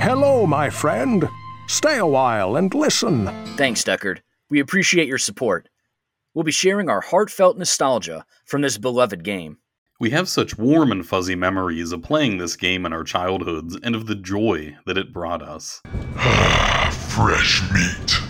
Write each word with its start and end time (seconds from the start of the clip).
Hello, 0.00 0.46
my 0.46 0.70
friend. 0.70 1.28
Stay 1.66 1.98
a 1.98 2.06
while 2.06 2.56
and 2.56 2.72
listen. 2.72 3.26
Thanks, 3.58 3.84
Deckard. 3.84 4.20
We 4.48 4.58
appreciate 4.58 5.06
your 5.06 5.18
support. 5.18 5.68
We'll 6.32 6.42
be 6.42 6.52
sharing 6.52 6.88
our 6.88 7.02
heartfelt 7.02 7.58
nostalgia 7.58 8.24
from 8.46 8.62
this 8.62 8.78
beloved 8.78 9.22
game. 9.24 9.58
We 10.00 10.08
have 10.08 10.26
such 10.26 10.56
warm 10.56 10.90
and 10.90 11.06
fuzzy 11.06 11.34
memories 11.34 11.92
of 11.92 12.00
playing 12.00 12.38
this 12.38 12.56
game 12.56 12.86
in 12.86 12.94
our 12.94 13.04
childhoods 13.04 13.76
and 13.82 13.94
of 13.94 14.06
the 14.06 14.14
joy 14.14 14.74
that 14.86 14.96
it 14.96 15.12
brought 15.12 15.42
us. 15.42 15.82
Fresh 17.10 17.60
meat. 17.70 18.22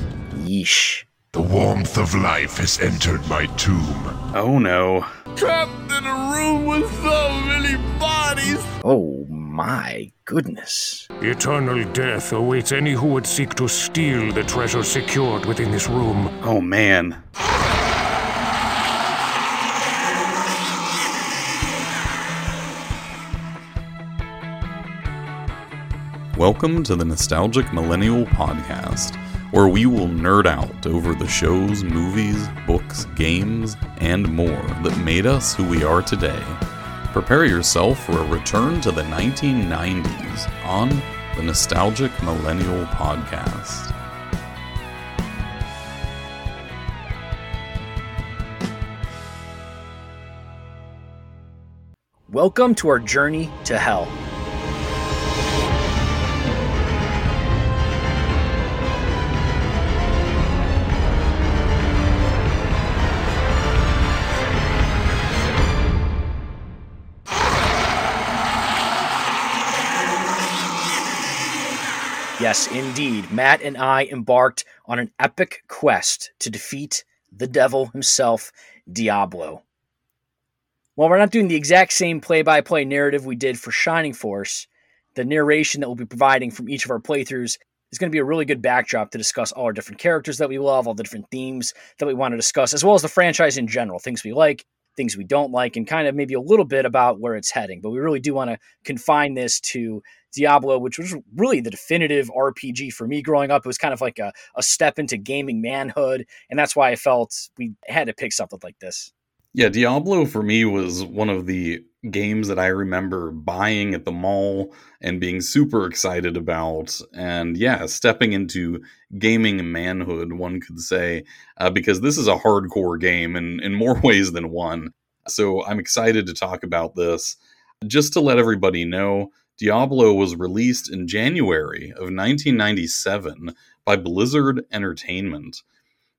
Yeesh. 0.45 1.05
The 1.31 1.43
warmth 1.43 1.97
of 1.99 2.13
life 2.17 2.57
has 2.57 2.81
entered 2.81 3.25
my 3.29 3.47
tomb. 3.55 4.35
Oh 4.35 4.59
no. 4.59 5.07
Trapped 5.37 5.93
in 5.93 6.05
a 6.05 6.33
room 6.33 6.67
with 6.67 6.93
so 7.01 7.31
many 7.43 7.77
bodies. 8.01 8.59
Oh 8.83 9.25
my 9.67 10.11
goodness. 10.25 11.07
Eternal 11.21 11.85
death 11.93 12.33
awaits 12.33 12.73
any 12.73 12.93
who 12.93 13.09
would 13.09 13.27
seek 13.27 13.55
to 13.55 13.69
steal 13.69 14.33
the 14.33 14.43
treasure 14.43 14.83
secured 14.83 15.45
within 15.45 15.71
this 15.71 15.87
room. 15.87 16.31
Oh 16.43 16.63
man. 16.63 17.23
Welcome 26.39 26.83
to 26.85 26.97
the 26.97 27.05
Nostalgic 27.05 27.71
Millennial 27.75 28.25
Podcast, 28.25 29.15
where 29.53 29.69
we 29.69 29.85
will 29.85 30.09
nerd 30.09 30.47
out 30.47 30.87
over 30.87 31.15
the 31.15 31.29
shows, 31.29 31.85
movies, 31.85 32.49
books, 32.67 33.05
games, 33.15 33.77
and 33.99 34.27
more 34.33 34.63
that 34.85 34.97
made 35.05 35.27
us 35.27 35.55
who 35.55 35.69
we 35.69 35.85
are 35.85 36.01
today. 36.01 36.43
Prepare 37.13 37.45
yourself 37.45 38.05
for 38.05 38.13
a 38.13 38.25
return 38.27 38.81
to 38.83 38.93
the 38.93 39.03
1990s 39.03 40.65
on 40.65 40.91
the 41.35 41.43
Nostalgic 41.43 42.13
Millennial 42.23 42.85
Podcast. 42.87 43.93
Welcome 52.29 52.77
to 52.77 52.89
our 52.91 53.01
journey 53.01 53.51
to 53.65 53.77
hell. 53.77 54.07
Yes, 72.51 72.67
indeed. 72.73 73.31
Matt 73.31 73.63
and 73.63 73.77
I 73.77 74.07
embarked 74.07 74.65
on 74.87 74.99
an 74.99 75.13
epic 75.21 75.63
quest 75.69 76.33
to 76.41 76.51
defeat 76.51 77.05
the 77.31 77.47
devil 77.47 77.87
himself, 77.87 78.51
Diablo. 78.93 79.63
While 80.97 81.11
we're 81.11 81.19
not 81.19 81.31
doing 81.31 81.47
the 81.47 81.55
exact 81.55 81.93
same 81.93 82.21
play 82.21 82.43
by 82.43 82.61
play 82.61 82.85
narrative 82.85 83.25
we 83.25 83.37
did 83.37 83.57
for 83.57 83.71
Shining 83.71 84.13
Force, 84.13 84.67
the 85.15 85.25
narration 85.25 85.81
that 85.81 85.89
we'll 85.89 85.95
be 85.95 86.05
providing 86.05 86.51
from 86.51 86.69
each 86.69 86.85
of 86.85 86.91
our 86.91 86.99
playthroughs 86.99 87.57
is 87.93 87.99
going 88.01 88.11
to 88.11 88.13
be 88.13 88.19
a 88.19 88.25
really 88.25 88.45
good 88.45 88.61
backdrop 88.61 89.13
to 89.13 89.19
discuss 89.19 89.53
all 89.53 89.67
our 89.67 89.73
different 89.73 90.01
characters 90.01 90.39
that 90.39 90.49
we 90.49 90.59
love, 90.59 90.89
all 90.89 90.95
the 90.95 91.05
different 91.05 91.31
themes 91.31 91.73
that 92.01 92.07
we 92.07 92.15
want 92.15 92.33
to 92.33 92.37
discuss, 92.37 92.75
as 92.75 92.83
well 92.85 92.97
as 92.97 93.03
the 93.03 93.07
franchise 93.07 93.59
in 93.59 93.69
general, 93.69 94.01
things 94.01 94.25
we 94.25 94.33
like, 94.33 94.67
things 94.97 95.17
we 95.17 95.23
don't 95.23 95.53
like, 95.53 95.77
and 95.77 95.87
kind 95.87 96.09
of 96.09 96.17
maybe 96.17 96.35
a 96.35 96.41
little 96.41 96.65
bit 96.65 96.85
about 96.85 97.21
where 97.21 97.37
it's 97.37 97.53
heading. 97.53 97.81
But 97.81 97.91
we 97.91 98.01
really 98.01 98.19
do 98.19 98.35
want 98.35 98.51
to 98.51 98.59
confine 98.85 99.35
this 99.35 99.61
to 99.61 100.03
Diablo, 100.33 100.79
which 100.79 100.99
was 100.99 101.15
really 101.37 101.61
the 101.61 101.71
definitive 101.71 102.31
RPG 102.31 102.93
for 102.93 103.07
me 103.07 103.23
growing 103.23 103.51
up. 103.51 103.65
It 103.65 103.67
was 103.67 103.79
kind 103.79 103.95
of 103.95 104.01
like 104.01 104.19
a, 104.19 104.33
a 104.57 104.63
step 104.63 104.99
into 104.99 105.17
gaming 105.17 105.61
manhood. 105.61 106.27
And 106.49 106.59
that's 106.59 106.77
why 106.77 106.91
I 106.91 106.97
felt 106.97 107.35
we 107.59 107.73
had 107.87 108.07
to 108.07 108.15
pick 108.15 108.33
something 108.33 108.61
like 108.63 108.79
this. 108.79 109.13
Yeah, 109.53 109.69
Diablo 109.69 110.27
for 110.27 110.43
me 110.45 110.65
was 110.65 111.05
one 111.05 111.29
of 111.29 111.47
the 111.47 111.85
games 112.09 112.47
that 112.49 112.59
I 112.59 112.69
remember 112.69 113.33
buying 113.33 113.95
at 113.95 114.05
the 114.05 114.13
mall 114.13 114.73
and 115.01 115.21
being 115.21 115.41
super 115.41 115.87
excited 115.87 116.37
about. 116.37 116.99
And 117.13 117.57
yeah, 117.57 117.87
stepping 117.87 118.33
into 118.33 118.81
gaming 119.19 119.73
manhood, 119.73 120.35
one 120.35 120.61
could 120.61 120.79
say, 120.79 121.25
uh, 121.59 121.69
because 121.69 122.01
this 122.01 122.17
is 122.17 122.29
a 122.29 122.37
hardcore 122.37 122.99
game 122.99 123.35
in, 123.35 123.61
in 123.61 123.75
more 123.75 124.01
ways 124.05 124.33
than 124.33 124.51
one. 124.51 124.93
So 125.27 125.65
I'm 125.67 125.81
excited 125.81 126.27
to 126.27 126.35
talk 126.35 126.63
about 126.63 126.95
this. 126.95 127.37
Just 127.87 128.13
to 128.13 128.21
let 128.21 128.39
everybody 128.39 128.85
know, 128.85 129.33
Diablo 129.61 130.15
was 130.15 130.37
released 130.37 130.91
in 130.91 131.07
January 131.07 131.91
of 131.91 132.09
1997 132.09 133.55
by 133.85 133.95
Blizzard 133.95 134.65
Entertainment. 134.73 135.63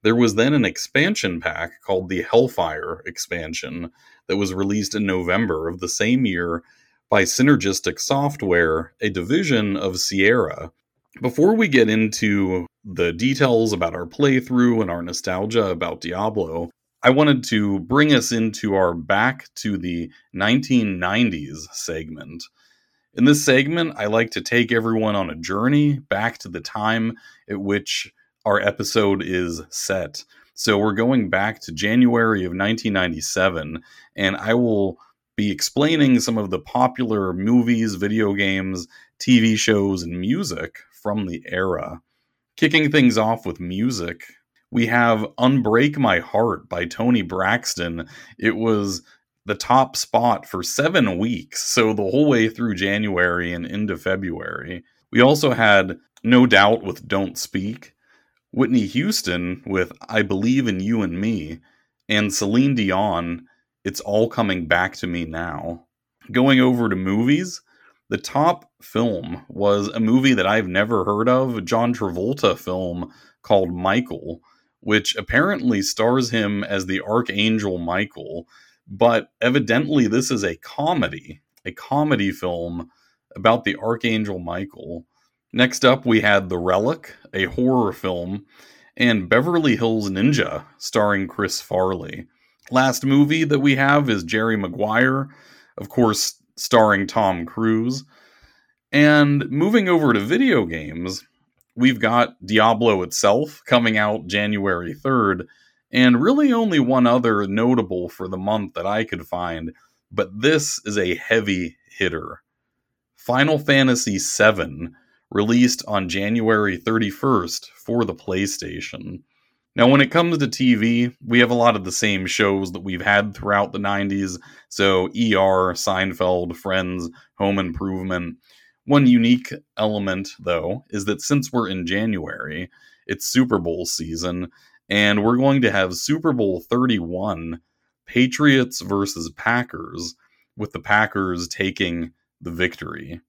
There 0.03 0.15
was 0.15 0.35
then 0.35 0.53
an 0.53 0.63
expansion 0.63 1.39
pack 1.39 1.81
called 1.81 2.07
the 2.07 2.21
Hellfire 2.21 3.01
expansion 3.07 3.91
that 4.27 4.37
was 4.37 4.53
released 4.53 4.93
in 4.93 5.07
November 5.07 5.67
of 5.67 5.79
the 5.79 5.89
same 5.89 6.23
year 6.23 6.61
by 7.09 7.23
Synergistic 7.23 7.99
Software, 7.99 8.93
a 9.01 9.09
division 9.09 9.75
of 9.75 9.97
Sierra. 9.97 10.71
Before 11.19 11.55
we 11.55 11.67
get 11.67 11.89
into 11.89 12.67
the 12.85 13.11
details 13.11 13.73
about 13.73 13.95
our 13.95 14.05
playthrough 14.05 14.83
and 14.83 14.91
our 14.91 15.01
nostalgia 15.01 15.65
about 15.65 16.01
Diablo, 16.01 16.69
I 17.01 17.09
wanted 17.09 17.43
to 17.45 17.79
bring 17.79 18.13
us 18.13 18.31
into 18.31 18.75
our 18.75 18.93
back 18.93 19.47
to 19.55 19.79
the 19.79 20.11
1990s 20.35 21.57
segment. 21.71 22.43
In 23.13 23.25
this 23.25 23.43
segment, 23.43 23.95
I 23.97 24.05
like 24.05 24.31
to 24.31 24.41
take 24.41 24.71
everyone 24.71 25.17
on 25.17 25.29
a 25.29 25.35
journey 25.35 25.99
back 25.99 26.37
to 26.39 26.47
the 26.47 26.61
time 26.61 27.17
at 27.49 27.59
which 27.59 28.09
our 28.45 28.61
episode 28.61 29.21
is 29.21 29.61
set. 29.69 30.23
So 30.53 30.77
we're 30.77 30.93
going 30.93 31.29
back 31.29 31.59
to 31.61 31.73
January 31.73 32.45
of 32.45 32.51
1997, 32.51 33.83
and 34.15 34.37
I 34.37 34.53
will 34.53 34.97
be 35.35 35.51
explaining 35.51 36.21
some 36.21 36.37
of 36.37 36.51
the 36.51 36.59
popular 36.59 37.33
movies, 37.33 37.95
video 37.95 38.33
games, 38.33 38.87
TV 39.19 39.57
shows, 39.57 40.03
and 40.03 40.17
music 40.17 40.79
from 41.03 41.25
the 41.25 41.43
era. 41.47 42.01
Kicking 42.55 42.89
things 42.91 43.17
off 43.17 43.45
with 43.45 43.59
music, 43.59 44.23
we 44.71 44.87
have 44.87 45.27
Unbreak 45.37 45.97
My 45.97 46.19
Heart 46.19 46.69
by 46.69 46.85
Toni 46.85 47.23
Braxton. 47.23 48.07
It 48.39 48.55
was 48.55 49.01
the 49.51 49.55
top 49.55 49.97
spot 49.97 50.45
for 50.45 50.63
seven 50.63 51.17
weeks, 51.17 51.61
so 51.61 51.91
the 51.91 52.03
whole 52.03 52.29
way 52.29 52.47
through 52.47 52.73
January 52.73 53.51
and 53.51 53.65
into 53.65 53.97
February. 53.97 54.81
We 55.11 55.19
also 55.19 55.51
had 55.51 55.97
No 56.23 56.45
Doubt 56.47 56.83
with 56.83 57.05
Don't 57.05 57.37
Speak, 57.37 57.93
Whitney 58.53 58.85
Houston 58.85 59.61
with 59.65 59.91
I 60.07 60.21
Believe 60.21 60.69
in 60.69 60.79
You 60.79 61.01
and 61.01 61.19
Me, 61.19 61.59
and 62.07 62.33
Celine 62.33 62.75
Dion, 62.75 63.45
It's 63.83 63.99
All 63.99 64.29
Coming 64.29 64.67
Back 64.67 64.95
to 64.95 65.07
Me 65.07 65.25
Now. 65.25 65.85
Going 66.31 66.61
over 66.61 66.87
to 66.87 66.95
movies, 66.95 67.61
the 68.07 68.17
top 68.17 68.71
film 68.81 69.43
was 69.49 69.89
a 69.89 69.99
movie 69.99 70.33
that 70.33 70.47
I've 70.47 70.69
never 70.69 71.03
heard 71.03 71.27
of, 71.27 71.57
a 71.57 71.61
John 71.61 71.93
Travolta 71.93 72.57
film 72.57 73.11
called 73.41 73.73
Michael, 73.73 74.39
which 74.79 75.13
apparently 75.17 75.81
stars 75.81 76.29
him 76.29 76.63
as 76.63 76.85
the 76.85 77.01
Archangel 77.01 77.79
Michael, 77.79 78.47
but 78.91 79.31
evidently 79.41 80.05
this 80.05 80.29
is 80.29 80.43
a 80.43 80.57
comedy, 80.57 81.41
a 81.65 81.71
comedy 81.71 82.29
film 82.31 82.91
about 83.33 83.63
the 83.63 83.77
Archangel 83.77 84.37
Michael. 84.37 85.05
Next 85.53 85.85
up, 85.85 86.05
we 86.05 86.19
had 86.19 86.49
The 86.49 86.57
Relic, 86.57 87.15
a 87.33 87.45
horror 87.45 87.93
film, 87.93 88.45
and 88.97 89.29
Beverly 89.29 89.77
Hills 89.77 90.09
Ninja, 90.09 90.65
starring 90.77 91.27
Chris 91.27 91.61
Farley. 91.61 92.27
Last 92.69 93.05
movie 93.05 93.45
that 93.45 93.59
we 93.59 93.77
have 93.77 94.09
is 94.09 94.25
Jerry 94.25 94.57
Maguire, 94.57 95.29
of 95.77 95.87
course, 95.87 96.35
starring 96.57 97.07
Tom 97.07 97.45
Cruise. 97.45 98.03
And 98.91 99.49
moving 99.49 99.87
over 99.87 100.11
to 100.11 100.19
video 100.19 100.65
games, 100.65 101.25
we've 101.77 101.99
got 101.99 102.45
Diablo 102.45 103.03
itself 103.03 103.61
coming 103.65 103.97
out 103.97 104.27
January 104.27 104.93
3rd, 104.93 105.47
and 105.91 106.21
really 106.21 106.53
only 106.53 106.79
one 106.79 107.07
other 107.07 107.47
notable 107.47 108.09
for 108.09 108.27
the 108.27 108.37
month 108.37 108.73
that 108.73 108.85
I 108.85 109.03
could 109.03 109.27
find, 109.27 109.73
but 110.11 110.41
this 110.41 110.79
is 110.85 110.97
a 110.97 111.15
heavy 111.15 111.77
hitter. 111.89 112.41
Final 113.15 113.59
Fantasy 113.59 114.17
VII 114.17 114.89
released 115.29 115.83
on 115.87 116.09
January 116.09 116.77
31st 116.77 117.67
for 117.75 118.03
the 118.03 118.15
PlayStation. 118.15 119.21
Now, 119.75 119.87
when 119.87 120.01
it 120.01 120.11
comes 120.11 120.37
to 120.37 120.47
TV, 120.47 121.15
we 121.25 121.39
have 121.39 121.51
a 121.51 121.55
lot 121.55 121.77
of 121.77 121.85
the 121.85 121.93
same 121.93 122.25
shows 122.25 122.73
that 122.73 122.83
we've 122.83 123.01
had 123.01 123.33
throughout 123.33 123.71
the 123.71 123.79
90s. 123.79 124.37
So, 124.67 125.05
ER, 125.07 125.73
Seinfeld, 125.73 126.57
Friends, 126.57 127.09
Home 127.35 127.57
Improvement. 127.57 128.37
One 128.85 129.07
unique 129.07 129.53
element, 129.77 130.29
though, 130.39 130.83
is 130.89 131.05
that 131.05 131.21
since 131.21 131.53
we're 131.53 131.69
in 131.69 131.85
January, 131.85 132.69
it's 133.07 133.25
Super 133.25 133.59
Bowl 133.59 133.85
season, 133.85 134.51
and 134.91 135.23
we're 135.23 135.37
going 135.37 135.61
to 135.61 135.71
have 135.71 135.95
Super 135.95 136.33
Bowl 136.33 136.59
31 136.69 137.61
Patriots 138.05 138.81
versus 138.81 139.31
Packers, 139.37 140.15
with 140.57 140.73
the 140.73 140.81
Packers 140.81 141.47
taking 141.47 142.11
the 142.41 142.51
victory. 142.51 143.21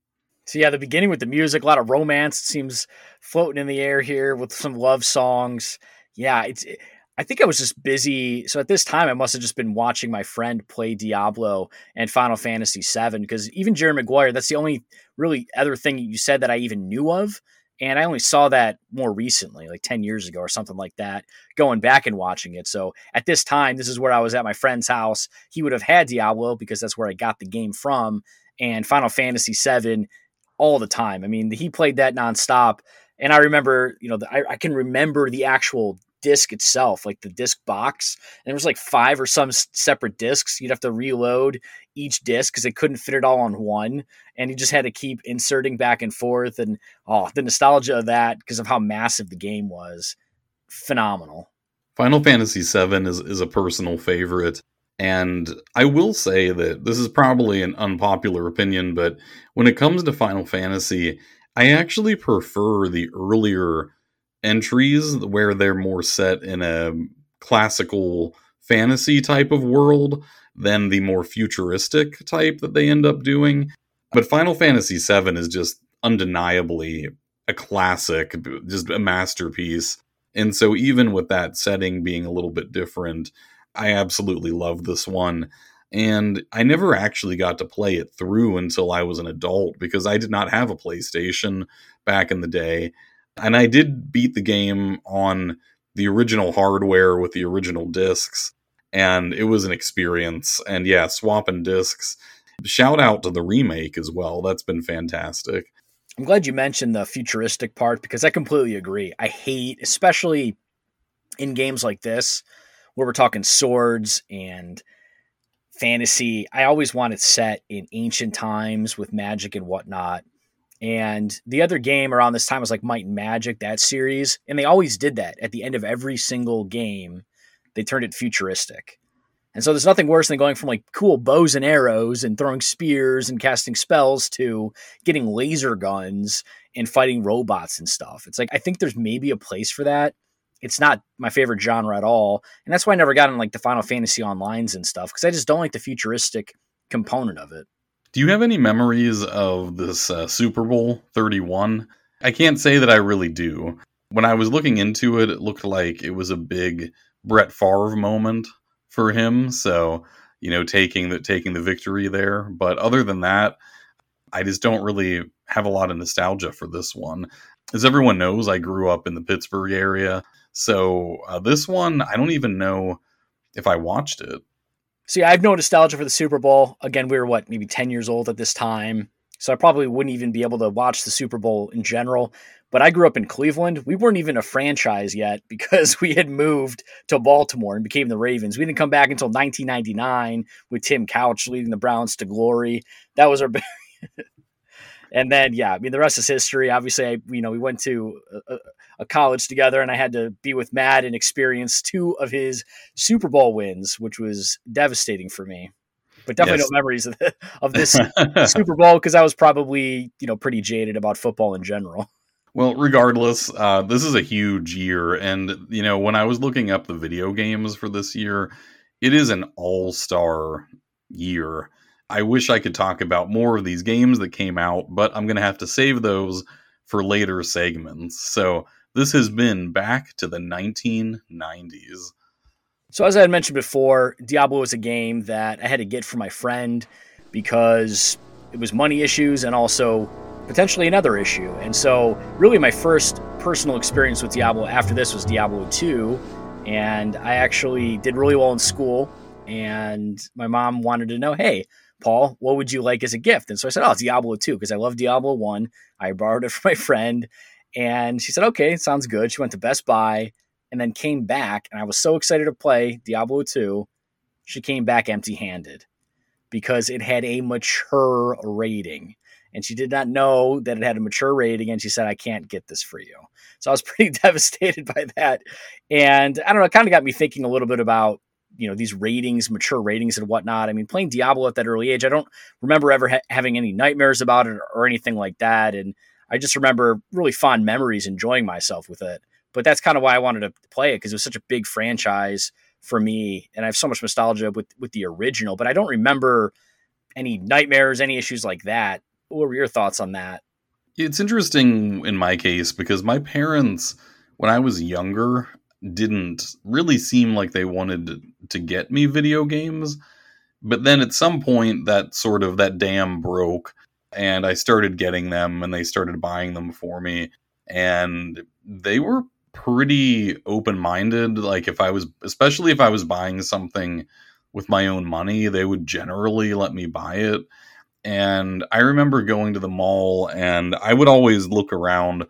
So 0.45 0.59
yeah, 0.59 0.71
the 0.71 0.79
beginning 0.79 1.09
with 1.09 1.21
the 1.21 1.27
music, 1.27 1.63
a 1.63 1.67
lot 1.67 1.79
of 1.79 1.89
romance 1.89 2.37
seems 2.39 2.89
floating 3.21 3.61
in 3.61 3.69
the 3.69 3.81
air 3.81 4.01
here 4.01 4.35
with 4.35 4.53
some 4.53 4.75
love 4.75 5.05
songs. 5.05 5.79
Yeah, 6.17 6.43
it's. 6.43 6.67
I 7.17 7.23
think 7.23 7.41
I 7.41 7.45
was 7.45 7.59
just 7.59 7.81
busy. 7.81 8.49
So 8.49 8.59
at 8.59 8.67
this 8.67 8.85
time, 8.85 9.09
I 9.09 9.15
must 9.15 9.35
have 9.35 9.43
just 9.43 9.55
been 9.55 9.75
watching 9.75 10.11
my 10.11 10.25
friend 10.25 10.67
play 10.67 10.97
Diablo 10.97 11.69
and 11.95 12.11
Final 12.11 12.37
Fantasy 12.37 12.81
VII 12.81 13.19
because 13.19 13.51
even 13.53 13.75
Jerry 13.75 13.95
Maguire, 13.95 14.33
that's 14.33 14.49
the 14.49 14.57
only 14.57 14.83
really 15.17 15.47
other 15.57 15.77
thing 15.77 15.99
you 15.99 16.17
said 16.17 16.41
that 16.41 16.51
I 16.51 16.57
even 16.57 16.89
knew 16.89 17.13
of. 17.13 17.41
And 17.83 17.99
I 17.99 18.05
only 18.05 18.21
saw 18.21 18.49
that 18.49 18.79
more 18.93 19.13
recently, 19.13 19.69
like 19.69 19.83
10 19.83 20.05
years 20.05 20.29
ago 20.29 20.39
or 20.39 20.49
something 20.49 20.77
like 20.77 20.95
that, 20.97 21.25
going 21.57 21.81
back 21.81 22.07
and 22.07 22.17
watching 22.17 22.55
it. 22.55 22.69
So 22.69 22.95
at 23.13 23.27
this 23.27 23.43
time, 23.43 23.77
this 23.77 23.89
is 23.89 23.99
where 23.99 24.13
I 24.13 24.21
was 24.21 24.37
at 24.37 24.45
my 24.45 24.53
friend's 24.53 24.87
house. 24.87 25.29
He 25.51 25.65
would 25.65 25.73
have 25.73 25.83
had 25.83 26.07
Diablo 26.07 26.55
because 26.55 26.79
that's 26.79 26.97
where 26.97 27.09
I 27.09 27.13
got 27.13 27.41
the 27.41 27.47
game 27.47 27.73
from, 27.73 28.23
and 28.61 28.87
Final 28.87 29.09
Fantasy 29.09 29.53
VII 29.53 30.07
all 30.59 30.79
the 30.79 30.87
time. 30.87 31.25
I 31.25 31.27
mean, 31.27 31.51
he 31.51 31.69
played 31.69 31.97
that 31.97 32.15
nonstop. 32.15 32.79
And 33.19 33.33
I 33.33 33.39
remember, 33.39 33.97
you 34.01 34.09
know, 34.09 34.17
the, 34.17 34.33
I, 34.33 34.53
I 34.53 34.57
can 34.57 34.73
remember 34.73 35.29
the 35.29 35.45
actual 35.45 35.99
disc 36.23 36.53
itself, 36.53 37.05
like 37.05 37.21
the 37.21 37.29
disc 37.29 37.59
box. 37.67 38.17
And 38.45 38.51
there 38.51 38.55
was 38.55 38.65
like 38.65 38.79
five 38.79 39.21
or 39.21 39.27
some 39.27 39.51
separate 39.53 40.17
discs. 40.17 40.61
You'd 40.61 40.71
have 40.71 40.81
to 40.81 40.93
reload 40.93 41.61
each 41.95 42.21
disc 42.21 42.53
because 42.53 42.65
they 42.65 42.73
couldn't 42.73 42.97
fit 42.97 43.15
it 43.15 43.25
all 43.25 43.41
on 43.41 43.61
one. 43.61 44.05
And 44.37 44.51
you 44.51 44.57
just 44.57 44.73
had 44.73 44.85
to 44.85 44.91
keep 44.91 45.21
inserting 45.25 45.77
back 45.77 46.01
and 46.01 46.15
forth. 46.15 46.59
And 46.59 46.79
oh, 47.07 47.29
the 47.35 47.43
nostalgia 47.43 47.99
of 47.99 48.07
that 48.07 48.39
because 48.39 48.59
of 48.59 48.67
how 48.67 48.79
massive 48.79 49.29
the 49.29 49.37
game 49.37 49.69
was, 49.69 50.17
phenomenal. 50.71 51.51
Final 51.97 52.23
Fantasy 52.23 52.63
VII 52.63 53.07
is, 53.07 53.21
is 53.21 53.41
a 53.41 53.47
personal 53.47 53.99
favorite. 53.99 54.61
And 54.99 55.51
I 55.75 55.85
will 55.85 56.15
say 56.15 56.51
that 56.51 56.85
this 56.85 56.99
is 56.99 57.09
probably 57.09 57.63
an 57.63 57.75
unpopular 57.77 58.47
opinion, 58.47 58.95
but 58.95 59.19
when 59.55 59.67
it 59.67 59.77
comes 59.77 60.03
to 60.03 60.13
Final 60.13 60.47
Fantasy, 60.47 61.19
I 61.57 61.71
actually 61.71 62.17
prefer 62.17 62.89
the 62.89 63.09
earlier 63.15 63.95
entries 64.43 65.17
where 65.17 65.55
they're 65.55 65.75
more 65.75 66.03
set 66.03 66.43
in 66.43 66.63
a 66.63 66.93
classical 67.41 68.37
fantasy 68.61 69.21
type 69.21 69.53
of 69.53 69.63
world 69.63 70.25
than 70.55 70.89
the 70.89 71.01
more 71.01 71.25
futuristic 71.25 72.25
type 72.27 72.59
that 72.59 72.75
they 72.75 72.89
end 72.89 73.07
up 73.07 73.23
doing. 73.23 73.71
But 74.13 74.29
Final 74.29 74.55
Fantasy 74.55 74.99
VII 74.99 75.39
is 75.39 75.49
just 75.49 75.81
undeniably 76.03 77.09
a 77.49 77.55
classic, 77.55 78.35
just 78.67 78.91
a 78.91 78.99
masterpiece. 78.99 79.99
And 80.35 80.55
so, 80.55 80.77
even 80.77 81.13
with 81.13 81.29
that 81.29 81.57
setting 81.57 82.03
being 82.03 82.25
a 82.25 82.31
little 82.31 82.51
bit 82.51 82.73
different, 82.73 83.31
I 83.75 83.93
absolutely 83.93 84.51
love 84.51 84.85
this 84.85 85.09
one. 85.09 85.49
And 85.93 86.43
I 86.53 86.63
never 86.63 86.95
actually 86.95 87.37
got 87.37 87.59
to 87.59 87.67
play 87.67 87.97
it 87.97 88.15
through 88.17 88.57
until 88.57 88.93
I 88.93 89.03
was 89.03 89.19
an 89.19 89.27
adult 89.27 89.79
because 89.79 90.07
I 90.07 90.17
did 90.17 90.31
not 90.31 90.51
have 90.51 90.71
a 90.71 90.77
PlayStation 90.77 91.67
back 92.07 92.31
in 92.31 92.41
the 92.41 92.49
day. 92.49 92.93
And 93.37 93.57
I 93.57 93.67
did 93.67 94.13
beat 94.13 94.35
the 94.35 94.43
game 94.43 95.01
on 95.05 95.59
the 95.95 96.09
original 96.09 96.53
hardware 96.53 97.17
with 97.17 97.33
the 97.33 97.45
original 97.45 97.87
discs, 97.87 98.53
and 98.93 99.33
it 99.33 99.45
was 99.45 99.65
an 99.65 99.73
experience. 99.73 100.61
And 100.67 100.87
yeah, 100.87 101.07
swapping 101.07 101.63
discs. 101.63 102.17
Shout 102.65 103.01
out 103.01 103.23
to 103.23 103.31
the 103.31 103.43
remake 103.43 103.99
as 103.99 104.11
well. 104.11 104.43
That's 104.43 104.63
been 104.63 104.83
fantastic. 104.83 105.67
I'm 106.19 106.25
glad 106.25 106.47
you 106.47 106.53
mentioned 106.53 106.95
the 106.95 107.07
futuristic 107.07 107.75
part 107.75 108.03
because 108.03 108.23
I 108.23 108.31
completely 108.31 108.77
agree. 108.77 109.13
I 109.19 109.29
hate, 109.29 109.79
especially 109.83 110.57
in 111.39 111.55
games 111.55 111.83
like 111.83 112.03
this, 112.03 112.43
where 112.95 113.07
we're 113.07 113.15
talking 113.15 113.43
swords 113.43 114.23
and 114.31 114.83
fantasy. 115.73 116.47
I 116.53 116.65
always 116.65 116.95
want 116.95 117.15
it 117.15 117.21
set 117.21 117.63
in 117.69 117.87
ancient 117.93 118.35
times 118.35 118.99
with 118.99 119.13
magic 119.13 119.55
and 119.55 119.67
whatnot. 119.67 120.25
And 120.83 121.41
the 121.47 121.63
other 121.63 121.79
game 121.79 122.13
around 122.13 122.33
this 122.33 122.47
time 122.47 122.61
was 122.61 122.71
like 122.71 122.83
Might 122.83 123.07
and 123.07 123.15
Magic, 123.15 123.61
that 123.61 123.79
series. 123.79 124.41
And 124.49 124.59
they 124.59 124.65
always 124.65 124.99
did 124.99 125.17
that 125.17 125.39
at 125.41 125.53
the 125.53 125.63
end 125.63 125.77
of 125.77 125.85
every 125.85 126.17
single 126.17 126.65
game. 126.65 127.23
They 127.75 127.85
turned 127.85 128.05
it 128.05 128.15
futuristic. 128.15 128.99
And 129.55 129.63
so 129.63 129.73
there's 129.73 129.87
nothing 129.87 130.09
worse 130.09 130.29
than 130.29 130.39
going 130.39 130.57
from 130.57 130.69
like 130.69 130.83
cool 130.93 131.19
bows 131.19 131.55
and 131.55 131.65
arrows 131.65 132.25
and 132.25 132.37
throwing 132.37 132.61
spears 132.61 133.31
and 133.31 133.39
casting 133.39 133.77
spells 133.77 134.29
to 134.31 134.73
getting 135.05 135.27
laser 135.27 135.77
guns 135.77 136.43
and 136.75 136.89
fighting 136.89 137.23
robots 137.23 137.79
and 137.79 137.89
stuff. 137.89 138.25
It's 138.27 138.39
like 138.39 138.49
I 138.53 138.59
think 138.59 138.79
there's 138.79 138.97
maybe 138.97 139.31
a 139.31 139.37
place 139.37 139.71
for 139.71 139.85
that. 139.85 140.15
It's 140.63 140.81
not 140.81 141.03
my 141.19 141.29
favorite 141.31 141.61
genre 141.61 141.97
at 141.97 142.05
all. 142.05 142.43
And 142.65 142.73
that's 142.73 142.87
why 142.87 142.95
I 142.95 142.97
never 142.97 143.15
got 143.15 143.31
in 143.31 143.39
like 143.39 143.53
the 143.53 143.59
Final 143.59 143.83
Fantasy 143.83 144.23
onlines 144.23 144.75
and 144.75 144.87
stuff 144.87 145.11
because 145.11 145.25
I 145.25 145.31
just 145.31 145.47
don't 145.47 145.61
like 145.61 145.73
the 145.73 145.79
futuristic 145.79 146.55
component 146.91 147.39
of 147.39 147.53
it. 147.53 147.67
Do 148.13 148.21
you 148.21 148.29
have 148.29 148.43
any 148.43 148.59
memories 148.59 149.25
of 149.25 149.79
this 149.79 150.11
uh, 150.11 150.27
Super 150.27 150.65
Bowl 150.65 151.03
31? 151.15 151.89
I 152.21 152.31
can't 152.31 152.61
say 152.61 152.77
that 152.77 152.91
I 152.91 152.97
really 152.97 153.31
do. 153.31 153.79
When 154.11 154.27
I 154.27 154.35
was 154.35 154.51
looking 154.51 154.77
into 154.77 155.19
it, 155.19 155.31
it 155.31 155.41
looked 155.41 155.65
like 155.65 156.03
it 156.03 156.11
was 156.11 156.29
a 156.29 156.37
big 156.37 156.93
Brett 157.25 157.51
Favre 157.51 157.97
moment 157.97 158.47
for 158.91 159.13
him. 159.13 159.51
So, 159.51 160.05
you 160.43 160.51
know, 160.51 160.63
taking 160.63 161.09
the 161.09 161.21
taking 161.21 161.55
the 161.55 161.63
victory 161.63 162.07
there. 162.09 162.43
But 162.43 162.77
other 162.77 163.03
than 163.03 163.21
that, 163.21 163.57
I 164.31 164.43
just 164.43 164.61
don't 164.61 164.85
really 164.85 165.23
have 165.47 165.65
a 165.65 165.71
lot 165.71 165.91
of 165.91 165.97
nostalgia 165.97 166.53
for 166.53 166.67
this 166.67 166.95
one. 166.95 167.29
As 167.73 167.83
everyone 167.83 168.19
knows, 168.19 168.47
I 168.47 168.59
grew 168.59 168.91
up 168.91 169.07
in 169.07 169.15
the 169.15 169.23
Pittsburgh 169.23 169.73
area. 169.73 170.23
So 170.53 171.17
uh, 171.29 171.39
this 171.39 171.67
one, 171.67 172.03
I 172.03 172.17
don't 172.17 172.31
even 172.33 172.59
know 172.59 173.01
if 173.55 173.67
I 173.67 173.77
watched 173.77 174.21
it. 174.21 174.43
See, 175.07 175.23
I 175.23 175.31
have 175.31 175.43
no 175.43 175.55
nostalgia 175.55 175.97
for 175.97 176.05
the 176.05 176.11
Super 176.11 176.39
Bowl. 176.39 176.77
Again, 176.81 177.09
we 177.09 177.19
were 177.19 177.27
what, 177.27 177.49
maybe 177.49 177.67
10 177.67 177.91
years 177.91 178.09
old 178.09 178.29
at 178.29 178.37
this 178.37 178.55
time. 178.55 179.11
So 179.39 179.53
I 179.53 179.57
probably 179.57 179.89
wouldn't 179.89 180.15
even 180.15 180.31
be 180.31 180.43
able 180.43 180.59
to 180.59 180.69
watch 180.69 181.03
the 181.03 181.11
Super 181.11 181.39
Bowl 181.39 181.69
in 181.71 181.83
general. 181.83 182.33
But 182.71 182.81
I 182.81 182.91
grew 182.91 183.07
up 183.07 183.17
in 183.17 183.27
Cleveland. 183.27 183.83
We 183.85 183.97
weren't 183.97 184.17
even 184.17 184.37
a 184.37 184.43
franchise 184.43 185.15
yet 185.15 185.43
because 185.49 186.01
we 186.01 186.15
had 186.15 186.29
moved 186.29 186.85
to 187.09 187.19
Baltimore 187.19 187.75
and 187.75 187.83
became 187.83 188.09
the 188.09 188.17
Ravens. 188.17 188.57
We 188.57 188.65
didn't 188.65 188.79
come 188.79 188.91
back 188.91 189.11
until 189.11 189.29
1999 189.29 190.45
with 190.71 190.83
Tim 190.83 191.07
Couch 191.07 191.49
leading 191.49 191.71
the 191.71 191.77
Browns 191.77 192.17
to 192.17 192.25
glory. 192.25 192.83
That 193.17 193.27
was 193.27 193.43
our. 193.43 193.51
and 195.13 195.31
then, 195.31 195.55
yeah, 195.55 195.75
I 195.75 195.79
mean, 195.81 195.93
the 195.93 195.99
rest 195.99 196.19
is 196.19 196.27
history. 196.29 196.71
Obviously, 196.71 197.07
I, 197.07 197.19
you 197.29 197.43
know, 197.43 197.51
we 197.51 197.59
went 197.59 197.81
to 197.81 198.21
a, 198.49 198.55
a 198.55 198.59
college 199.09 199.49
together, 199.49 199.81
and 199.81 199.91
I 199.91 199.97
had 199.97 200.13
to 200.13 200.31
be 200.43 200.55
with 200.55 200.73
Matt 200.73 201.05
and 201.05 201.15
experience 201.15 201.83
two 201.83 202.13
of 202.19 202.31
his 202.31 202.65
Super 202.95 203.29
Bowl 203.29 203.55
wins, 203.55 203.99
which 203.99 204.19
was 204.19 204.59
devastating 204.71 205.29
for 205.29 205.45
me. 205.45 205.71
But 206.27 206.37
definitely 206.37 206.61
yes. 206.61 206.71
no 206.71 206.77
memories 206.77 207.07
of, 207.07 207.19
the, 207.19 207.35
of 207.63 207.73
this 207.73 207.99
Super 208.53 208.77
Bowl 208.77 208.95
because 208.95 209.15
I 209.15 209.23
was 209.23 209.35
probably 209.35 210.13
you 210.21 210.27
know 210.27 210.37
pretty 210.37 210.61
jaded 210.61 210.97
about 210.97 211.17
football 211.17 211.55
in 211.55 211.63
general. 211.63 212.09
Well, 212.55 212.75
regardless, 212.75 213.51
uh, 213.57 213.83
this 213.83 214.05
is 214.05 214.15
a 214.15 214.21
huge 214.21 214.75
year, 214.75 215.15
and 215.15 215.67
you 215.71 215.83
know 215.83 215.99
when 215.99 216.15
I 216.15 216.25
was 216.25 216.41
looking 216.41 216.71
up 216.71 216.87
the 216.87 216.95
video 216.95 217.33
games 217.33 217.75
for 217.75 217.89
this 217.89 218.15
year, 218.15 218.53
it 219.01 219.15
is 219.15 219.31
an 219.31 219.45
all-star 219.57 220.69
year. 221.09 221.71
I 222.11 222.23
wish 222.23 222.51
I 222.51 222.59
could 222.59 222.75
talk 222.75 223.01
about 223.01 223.31
more 223.31 223.57
of 223.57 223.65
these 223.65 223.83
games 223.83 224.19
that 224.19 224.33
came 224.33 224.59
out, 224.59 224.87
but 224.91 225.17
I'm 225.17 225.27
going 225.27 225.37
to 225.37 225.43
have 225.43 225.59
to 225.59 225.67
save 225.67 226.03
those 226.03 226.45
for 226.85 227.03
later 227.03 227.43
segments. 227.43 228.21
So 228.21 228.67
this 228.95 229.13
has 229.13 229.29
been 229.29 229.73
back 229.73 230.15
to 230.19 230.29
the 230.29 230.39
1990s. 230.39 232.13
So, 232.91 233.07
as 233.07 233.17
I 233.17 233.23
had 233.23 233.31
mentioned 233.31 233.55
before, 233.55 234.17
Diablo 234.25 234.61
was 234.61 234.75
a 234.75 234.79
game 234.79 235.23
that 235.23 235.63
I 235.65 235.67
had 235.67 235.79
to 235.79 235.85
get 235.85 236.05
for 236.05 236.19
my 236.19 236.29
friend 236.29 236.87
because 237.31 238.19
it 238.53 238.61
was 238.61 238.75
money 238.75 239.01
issues 239.01 239.45
and 239.45 239.55
also 239.55 240.11
potentially 240.47 240.87
another 240.87 241.17
issue. 241.17 241.51
And 241.61 241.75
so, 241.75 242.19
really, 242.37 242.59
my 242.59 242.71
first 242.71 243.23
personal 243.39 243.77
experience 243.77 244.23
with 244.23 244.33
Diablo 244.33 244.67
after 244.67 244.93
this 244.93 245.15
was 245.15 245.25
Diablo 245.25 245.67
2. 245.71 246.19
And 246.67 247.17
I 247.17 247.37
actually 247.37 247.97
did 247.97 248.15
really 248.15 248.37
well 248.37 248.53
in 248.53 248.59
school. 248.59 249.11
And 249.47 250.21
my 250.37 250.47
mom 250.47 250.83
wanted 250.83 251.09
to 251.09 251.19
know, 251.19 251.33
hey, 251.33 251.65
Paul, 252.03 252.37
what 252.41 252.57
would 252.57 252.71
you 252.71 252.83
like 252.83 253.03
as 253.03 253.15
a 253.15 253.19
gift? 253.19 253.49
And 253.49 253.59
so 253.59 253.69
I 253.69 253.71
said, 253.71 253.85
oh, 253.85 253.95
Diablo 253.95 254.37
2, 254.37 254.55
because 254.55 254.71
I 254.71 254.77
love 254.77 254.97
Diablo 254.97 255.33
1. 255.33 255.69
I 255.99 256.13
borrowed 256.13 256.45
it 256.45 256.53
from 256.53 256.71
my 256.71 256.75
friend 256.75 257.27
and 257.75 258.21
she 258.21 258.33
said, 258.33 258.45
okay, 258.45 258.77
sounds 258.77 259.07
good. 259.07 259.33
She 259.33 259.41
went 259.41 259.53
to 259.53 259.59
Best 259.59 259.87
Buy 259.87 260.33
and 260.71 260.81
then 260.81 260.93
came 260.93 261.25
back. 261.25 261.69
And 261.73 261.81
I 261.81 261.85
was 261.85 261.97
so 261.97 262.17
excited 262.17 262.45
to 262.45 262.53
play 262.53 263.01
Diablo 263.05 263.43
2. 263.43 263.87
She 264.45 264.61
came 264.61 264.85
back 264.85 265.09
empty 265.09 265.35
handed 265.35 265.87
because 266.51 266.91
it 266.91 267.03
had 267.03 267.25
a 267.25 267.41
mature 267.41 268.37
rating. 268.43 269.15
And 269.55 269.65
she 269.65 269.75
did 269.75 269.91
not 269.91 270.09
know 270.09 270.61
that 270.61 270.79
it 270.79 270.83
had 270.83 270.97
a 270.97 271.01
mature 271.01 271.35
rating. 271.35 271.71
And 271.71 271.81
she 271.81 271.89
said, 271.89 272.07
I 272.07 272.15
can't 272.15 272.49
get 272.49 272.67
this 272.69 272.83
for 272.83 272.99
you. 272.99 273.17
So 273.59 273.71
I 273.71 273.73
was 273.73 273.83
pretty 273.87 274.11
devastated 274.11 274.87
by 274.87 275.07
that. 275.17 275.43
And 275.91 276.41
I 276.47 276.53
don't 276.53 276.61
know, 276.61 276.67
it 276.67 276.73
kind 276.73 276.89
of 276.89 276.93
got 276.93 277.05
me 277.05 277.13
thinking 277.13 277.45
a 277.45 277.49
little 277.49 277.69
bit 277.69 277.81
about 277.81 278.21
you 278.59 278.69
know 278.69 278.75
these 278.75 278.93
ratings 278.93 279.51
mature 279.51 279.81
ratings 279.81 280.19
and 280.19 280.29
whatnot 280.29 280.69
i 280.69 280.75
mean 280.75 280.87
playing 280.87 281.09
diablo 281.09 281.49
at 281.49 281.55
that 281.55 281.67
early 281.67 281.89
age 281.89 282.05
i 282.05 282.11
don't 282.11 282.29
remember 282.61 282.93
ever 282.93 283.09
ha- 283.09 283.21
having 283.31 283.57
any 283.57 283.73
nightmares 283.73 284.21
about 284.21 284.47
it 284.47 284.59
or 284.75 284.87
anything 284.87 285.17
like 285.17 285.39
that 285.39 285.75
and 285.75 285.95
I 286.33 286.39
just 286.39 286.57
remember 286.57 287.01
really 287.13 287.33
fond 287.33 287.65
memories 287.65 288.07
enjoying 288.07 288.47
myself 288.47 288.89
with 288.89 289.03
it. 289.03 289.23
But 289.53 289.65
that's 289.65 289.83
kind 289.83 289.99
of 289.99 290.03
why 290.03 290.15
I 290.15 290.19
wanted 290.19 290.41
to 290.41 290.53
play 290.71 290.93
it 290.93 290.97
because 290.97 291.13
it 291.13 291.17
was 291.17 291.23
such 291.23 291.37
a 291.37 291.43
big 291.47 291.67
franchise 291.67 292.53
for 292.81 292.99
me, 292.99 293.51
and 293.55 293.65
I 293.65 293.69
have 293.69 293.77
so 293.77 293.87
much 293.87 294.03
nostalgia 294.03 294.51
with 294.51 294.67
with 294.79 294.93
the 294.93 295.05
original. 295.05 295.57
But 295.57 295.67
I 295.67 295.75
don't 295.75 295.89
remember 295.89 296.53
any 297.15 297.39
nightmares, 297.39 298.01
any 298.01 298.17
issues 298.17 298.45
like 298.45 298.63
that 298.63 299.03
What 299.29 299.49
were 299.49 299.55
your 299.55 299.69
thoughts 299.69 300.01
on 300.01 300.13
that? 300.13 300.43
It's 300.97 301.21
interesting 301.21 302.05
in 302.07 302.17
my 302.17 302.37
case 302.37 302.73
because 302.73 303.03
my 303.03 303.19
parents, 303.19 303.95
when 304.37 304.51
I 304.51 304.59
was 304.59 304.83
younger, 304.83 305.49
didn't 305.95 306.57
really 306.65 306.99
seem 306.99 307.35
like 307.35 307.53
they 307.53 307.65
wanted 307.65 308.23
to 308.51 308.59
get 308.59 308.91
me 308.91 309.07
video 309.07 309.45
games. 309.45 309.97
But 310.63 310.85
then 310.85 311.01
at 311.01 311.13
some 311.13 311.41
point, 311.43 311.87
that 311.87 312.15
sort 312.15 312.43
of 312.43 312.57
that 312.59 312.79
dam 312.79 313.21
broke, 313.21 313.75
and 314.17 314.47
I 314.47 314.55
started 314.55 314.97
getting 314.99 315.31
them, 315.31 315.63
and 315.63 315.73
they 315.73 315.85
started 315.85 316.21
buying 316.21 316.55
them 316.55 316.73
for 316.73 317.01
me, 317.01 317.31
and 317.69 318.43
they 318.65 319.01
were 319.01 319.23
pretty 319.53 320.37
open 320.47 320.79
minded. 320.79 321.39
Like 321.39 321.69
if 321.69 321.81
I 321.81 321.91
was, 321.91 322.07
especially 322.23 322.73
if 322.73 322.81
I 322.81 322.89
was 322.89 323.05
buying 323.05 323.43
something 323.43 324.07
with 324.53 324.69
my 324.69 324.87
own 324.87 325.05
money, 325.05 325.49
they 325.49 325.65
would 325.65 325.87
generally 325.87 326.55
let 326.55 326.75
me 326.75 326.87
buy 326.87 327.17
it. 327.17 327.43
And 328.05 328.65
I 328.73 328.79
remember 328.79 329.23
going 329.23 329.55
to 329.55 329.61
the 329.61 329.69
mall, 329.69 330.29
and 330.29 330.75
I 330.77 330.95
would 330.95 331.09
always 331.09 331.47
look 331.47 331.73
around. 331.73 332.27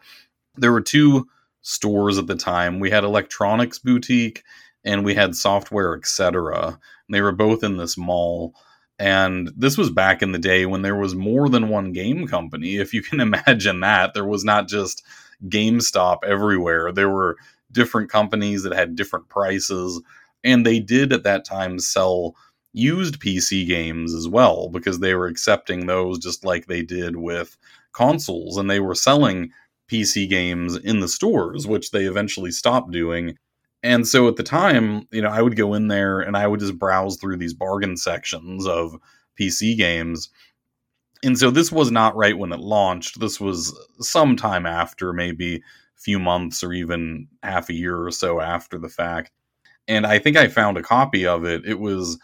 There 0.56 0.72
were 0.72 0.82
two 0.82 1.28
stores 1.62 2.18
at 2.18 2.26
the 2.26 2.36
time. 2.36 2.80
We 2.80 2.90
had 2.90 3.04
electronics 3.04 3.78
boutique 3.78 4.42
and 4.84 5.04
we 5.04 5.14
had 5.14 5.36
software, 5.36 5.94
etc. 5.94 6.78
They 7.08 7.20
were 7.20 7.32
both 7.32 7.62
in 7.62 7.76
this 7.76 7.96
mall. 7.96 8.54
And 9.02 9.50
this 9.56 9.76
was 9.76 9.90
back 9.90 10.22
in 10.22 10.30
the 10.30 10.38
day 10.38 10.64
when 10.64 10.82
there 10.82 10.94
was 10.94 11.16
more 11.16 11.48
than 11.48 11.68
one 11.68 11.92
game 11.92 12.28
company. 12.28 12.76
If 12.76 12.94
you 12.94 13.02
can 13.02 13.18
imagine 13.34 13.80
that, 13.80 14.14
there 14.14 14.24
was 14.24 14.44
not 14.44 14.68
just 14.68 15.02
GameStop 15.48 16.18
everywhere. 16.24 16.92
There 16.92 17.10
were 17.10 17.36
different 17.72 18.10
companies 18.10 18.62
that 18.62 18.72
had 18.72 18.94
different 18.94 19.28
prices. 19.28 20.00
And 20.44 20.64
they 20.64 20.78
did 20.78 21.12
at 21.12 21.24
that 21.24 21.44
time 21.44 21.80
sell 21.80 22.36
used 22.72 23.18
PC 23.18 23.66
games 23.66 24.14
as 24.14 24.28
well 24.28 24.68
because 24.68 25.00
they 25.00 25.14
were 25.14 25.26
accepting 25.26 25.86
those 25.86 26.20
just 26.20 26.44
like 26.44 26.66
they 26.66 26.82
did 26.82 27.16
with 27.16 27.56
consoles. 27.90 28.56
And 28.56 28.70
they 28.70 28.78
were 28.78 28.94
selling 28.94 29.50
PC 29.90 30.30
games 30.30 30.76
in 30.76 31.00
the 31.00 31.08
stores, 31.08 31.66
which 31.66 31.90
they 31.90 32.04
eventually 32.04 32.52
stopped 32.52 32.92
doing. 32.92 33.36
And 33.82 34.06
so 34.06 34.28
at 34.28 34.36
the 34.36 34.42
time, 34.42 35.08
you 35.10 35.20
know, 35.20 35.30
I 35.30 35.42
would 35.42 35.56
go 35.56 35.74
in 35.74 35.88
there 35.88 36.20
and 36.20 36.36
I 36.36 36.46
would 36.46 36.60
just 36.60 36.78
browse 36.78 37.16
through 37.16 37.38
these 37.38 37.54
bargain 37.54 37.96
sections 37.96 38.66
of 38.66 38.96
PC 39.40 39.76
games. 39.76 40.30
And 41.24 41.38
so 41.38 41.50
this 41.50 41.72
was 41.72 41.90
not 41.90 42.16
right 42.16 42.36
when 42.36 42.52
it 42.52 42.60
launched. 42.60 43.20
This 43.20 43.40
was 43.40 43.76
sometime 44.00 44.66
after, 44.66 45.12
maybe 45.12 45.56
a 45.56 45.60
few 46.00 46.18
months 46.18 46.62
or 46.62 46.72
even 46.72 47.28
half 47.42 47.68
a 47.70 47.74
year 47.74 48.00
or 48.04 48.10
so 48.10 48.40
after 48.40 48.78
the 48.78 48.88
fact. 48.88 49.32
And 49.88 50.06
I 50.06 50.18
think 50.18 50.36
I 50.36 50.48
found 50.48 50.76
a 50.76 50.82
copy 50.82 51.26
of 51.26 51.44
it. 51.44 51.66
It 51.66 51.80
was 51.80 52.18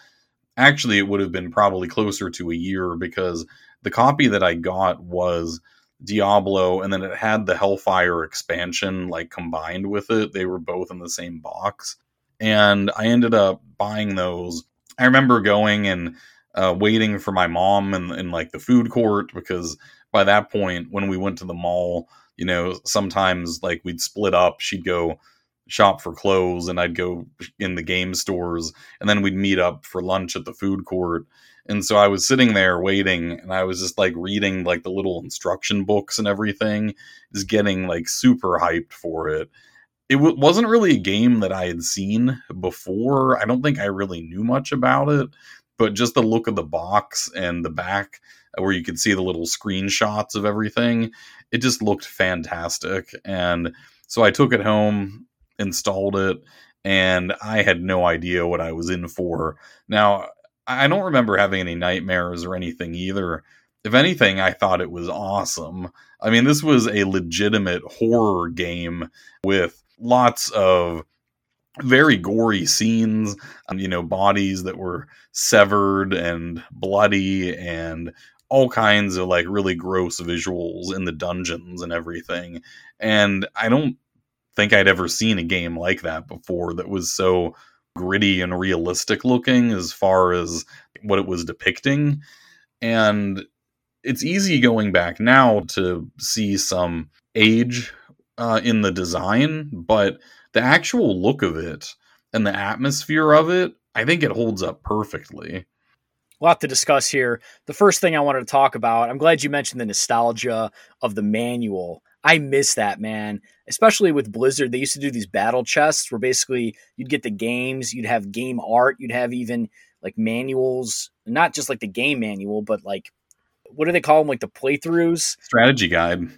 actually, 0.56 0.98
it 0.98 1.08
would 1.08 1.20
have 1.20 1.32
been 1.32 1.50
probably 1.50 1.88
closer 1.88 2.30
to 2.30 2.50
a 2.50 2.56
year 2.56 2.94
because 2.96 3.46
the 3.82 3.90
copy 3.90 4.28
that 4.28 4.42
I 4.42 4.54
got 4.54 5.02
was 5.02 5.60
Diablo, 6.02 6.80
and 6.82 6.92
then 6.92 7.02
it 7.02 7.16
had 7.16 7.46
the 7.46 7.56
Hellfire 7.56 8.24
expansion 8.24 9.08
like 9.08 9.30
combined 9.30 9.88
with 9.88 10.10
it. 10.10 10.32
They 10.32 10.46
were 10.46 10.58
both 10.58 10.90
in 10.90 10.98
the 10.98 11.08
same 11.08 11.40
box, 11.40 11.96
and 12.40 12.90
I 12.96 13.06
ended 13.06 13.34
up 13.34 13.62
buying 13.76 14.14
those. 14.14 14.64
I 14.98 15.04
remember 15.04 15.40
going 15.40 15.86
and 15.86 16.16
uh, 16.54 16.74
waiting 16.78 17.18
for 17.18 17.32
my 17.32 17.46
mom 17.46 17.94
in, 17.94 18.10
in 18.12 18.30
like 18.30 18.50
the 18.50 18.58
food 18.58 18.90
court 18.90 19.32
because 19.34 19.76
by 20.12 20.24
that 20.24 20.50
point, 20.50 20.88
when 20.90 21.08
we 21.08 21.16
went 21.16 21.38
to 21.38 21.44
the 21.44 21.54
mall, 21.54 22.08
you 22.36 22.44
know, 22.44 22.78
sometimes 22.84 23.62
like 23.62 23.80
we'd 23.84 24.00
split 24.00 24.34
up. 24.34 24.60
She'd 24.60 24.84
go 24.84 25.18
shop 25.66 26.00
for 26.00 26.14
clothes, 26.14 26.68
and 26.68 26.80
I'd 26.80 26.94
go 26.94 27.26
in 27.58 27.74
the 27.74 27.82
game 27.82 28.14
stores, 28.14 28.72
and 29.00 29.08
then 29.08 29.22
we'd 29.22 29.34
meet 29.34 29.58
up 29.58 29.84
for 29.84 30.02
lunch 30.02 30.36
at 30.36 30.44
the 30.44 30.54
food 30.54 30.84
court 30.84 31.26
and 31.68 31.84
so 31.84 31.96
I 31.96 32.08
was 32.08 32.26
sitting 32.26 32.54
there 32.54 32.80
waiting 32.80 33.32
and 33.32 33.52
I 33.52 33.64
was 33.64 33.80
just 33.80 33.98
like 33.98 34.14
reading 34.16 34.64
like 34.64 34.82
the 34.82 34.90
little 34.90 35.20
instruction 35.22 35.84
books 35.84 36.18
and 36.18 36.26
everything, 36.26 36.94
just 37.34 37.48
getting 37.48 37.86
like 37.86 38.08
super 38.08 38.58
hyped 38.58 38.92
for 38.92 39.28
it. 39.28 39.50
It 40.08 40.16
w- 40.16 40.38
wasn't 40.38 40.68
really 40.68 40.94
a 40.96 41.00
game 41.00 41.40
that 41.40 41.52
I 41.52 41.66
had 41.66 41.82
seen 41.82 42.42
before. 42.58 43.40
I 43.40 43.44
don't 43.44 43.62
think 43.62 43.78
I 43.78 43.84
really 43.84 44.22
knew 44.22 44.42
much 44.42 44.72
about 44.72 45.10
it, 45.10 45.28
but 45.76 45.92
just 45.92 46.14
the 46.14 46.22
look 46.22 46.46
of 46.46 46.56
the 46.56 46.62
box 46.62 47.30
and 47.36 47.62
the 47.62 47.70
back 47.70 48.20
uh, 48.58 48.62
where 48.62 48.72
you 48.72 48.82
could 48.82 48.98
see 48.98 49.12
the 49.12 49.22
little 49.22 49.44
screenshots 49.44 50.34
of 50.34 50.46
everything, 50.46 51.12
it 51.52 51.58
just 51.58 51.82
looked 51.82 52.06
fantastic. 52.06 53.10
And 53.26 53.74
so 54.06 54.22
I 54.22 54.30
took 54.30 54.54
it 54.54 54.62
home, 54.62 55.26
installed 55.58 56.16
it, 56.16 56.38
and 56.82 57.34
I 57.42 57.62
had 57.62 57.82
no 57.82 58.06
idea 58.06 58.46
what 58.46 58.62
I 58.62 58.72
was 58.72 58.88
in 58.88 59.08
for. 59.08 59.58
Now, 59.88 60.28
I 60.68 60.86
don't 60.86 61.04
remember 61.04 61.36
having 61.36 61.60
any 61.60 61.74
nightmares 61.74 62.44
or 62.44 62.54
anything 62.54 62.94
either. 62.94 63.42
If 63.84 63.94
anything, 63.94 64.38
I 64.38 64.52
thought 64.52 64.82
it 64.82 64.90
was 64.90 65.08
awesome. 65.08 65.90
I 66.20 66.30
mean, 66.30 66.44
this 66.44 66.62
was 66.62 66.86
a 66.86 67.04
legitimate 67.04 67.82
horror 67.84 68.50
game 68.50 69.08
with 69.44 69.82
lots 69.98 70.50
of 70.50 71.04
very 71.80 72.16
gory 72.16 72.66
scenes, 72.66 73.36
um, 73.68 73.78
you 73.78 73.88
know, 73.88 74.02
bodies 74.02 74.64
that 74.64 74.76
were 74.76 75.08
severed 75.32 76.12
and 76.12 76.62
bloody 76.70 77.56
and 77.56 78.12
all 78.50 78.68
kinds 78.68 79.16
of 79.16 79.28
like 79.28 79.46
really 79.48 79.74
gross 79.74 80.20
visuals 80.20 80.94
in 80.94 81.04
the 81.04 81.12
dungeons 81.12 81.82
and 81.82 81.92
everything. 81.92 82.62
And 82.98 83.46
I 83.54 83.68
don't 83.68 83.96
think 84.56 84.72
I'd 84.72 84.88
ever 84.88 85.06
seen 85.08 85.38
a 85.38 85.44
game 85.44 85.78
like 85.78 86.02
that 86.02 86.26
before 86.26 86.74
that 86.74 86.88
was 86.88 87.12
so 87.12 87.54
gritty 87.98 88.40
and 88.40 88.58
realistic 88.58 89.24
looking 89.24 89.72
as 89.72 89.92
far 89.92 90.32
as 90.32 90.64
what 91.02 91.18
it 91.18 91.26
was 91.26 91.44
depicting. 91.44 92.22
And 92.80 93.44
it's 94.04 94.24
easy 94.24 94.60
going 94.60 94.92
back 94.92 95.20
now 95.20 95.60
to 95.68 96.10
see 96.18 96.56
some 96.56 97.10
age 97.34 97.92
uh, 98.38 98.60
in 98.62 98.82
the 98.82 98.92
design, 98.92 99.70
but 99.72 100.18
the 100.52 100.60
actual 100.60 101.20
look 101.20 101.42
of 101.42 101.56
it 101.56 101.94
and 102.32 102.46
the 102.46 102.56
atmosphere 102.56 103.32
of 103.32 103.50
it, 103.50 103.74
I 103.94 104.04
think 104.04 104.22
it 104.22 104.30
holds 104.30 104.62
up 104.62 104.82
perfectly. 104.82 105.66
A 106.40 106.44
lot 106.44 106.60
to 106.60 106.68
discuss 106.68 107.08
here. 107.08 107.40
The 107.66 107.74
first 107.74 108.00
thing 108.00 108.14
I 108.14 108.20
wanted 108.20 108.40
to 108.40 108.46
talk 108.46 108.76
about, 108.76 109.10
I'm 109.10 109.18
glad 109.18 109.42
you 109.42 109.50
mentioned 109.50 109.80
the 109.80 109.86
nostalgia 109.86 110.70
of 111.02 111.16
the 111.16 111.22
manual. 111.22 112.02
I 112.24 112.38
miss 112.38 112.74
that, 112.74 113.00
man. 113.00 113.40
Especially 113.68 114.12
with 114.12 114.32
Blizzard, 114.32 114.72
they 114.72 114.78
used 114.78 114.94
to 114.94 115.00
do 115.00 115.10
these 115.10 115.26
battle 115.26 115.64
chests 115.64 116.10
where 116.10 116.18
basically 116.18 116.76
you'd 116.96 117.10
get 117.10 117.22
the 117.22 117.30
games, 117.30 117.94
you'd 117.94 118.06
have 118.06 118.32
game 118.32 118.60
art, 118.60 118.96
you'd 118.98 119.12
have 119.12 119.32
even 119.32 119.68
like 120.02 120.16
manuals, 120.16 121.10
not 121.26 121.54
just 121.54 121.68
like 121.68 121.80
the 121.80 121.86
game 121.86 122.20
manual, 122.20 122.62
but 122.62 122.84
like 122.84 123.12
what 123.74 123.86
do 123.86 123.92
they 123.92 124.00
call 124.00 124.20
them? 124.20 124.28
Like 124.28 124.40
the 124.40 124.48
playthroughs, 124.48 125.36
strategy 125.42 125.88
guide. 125.88 126.28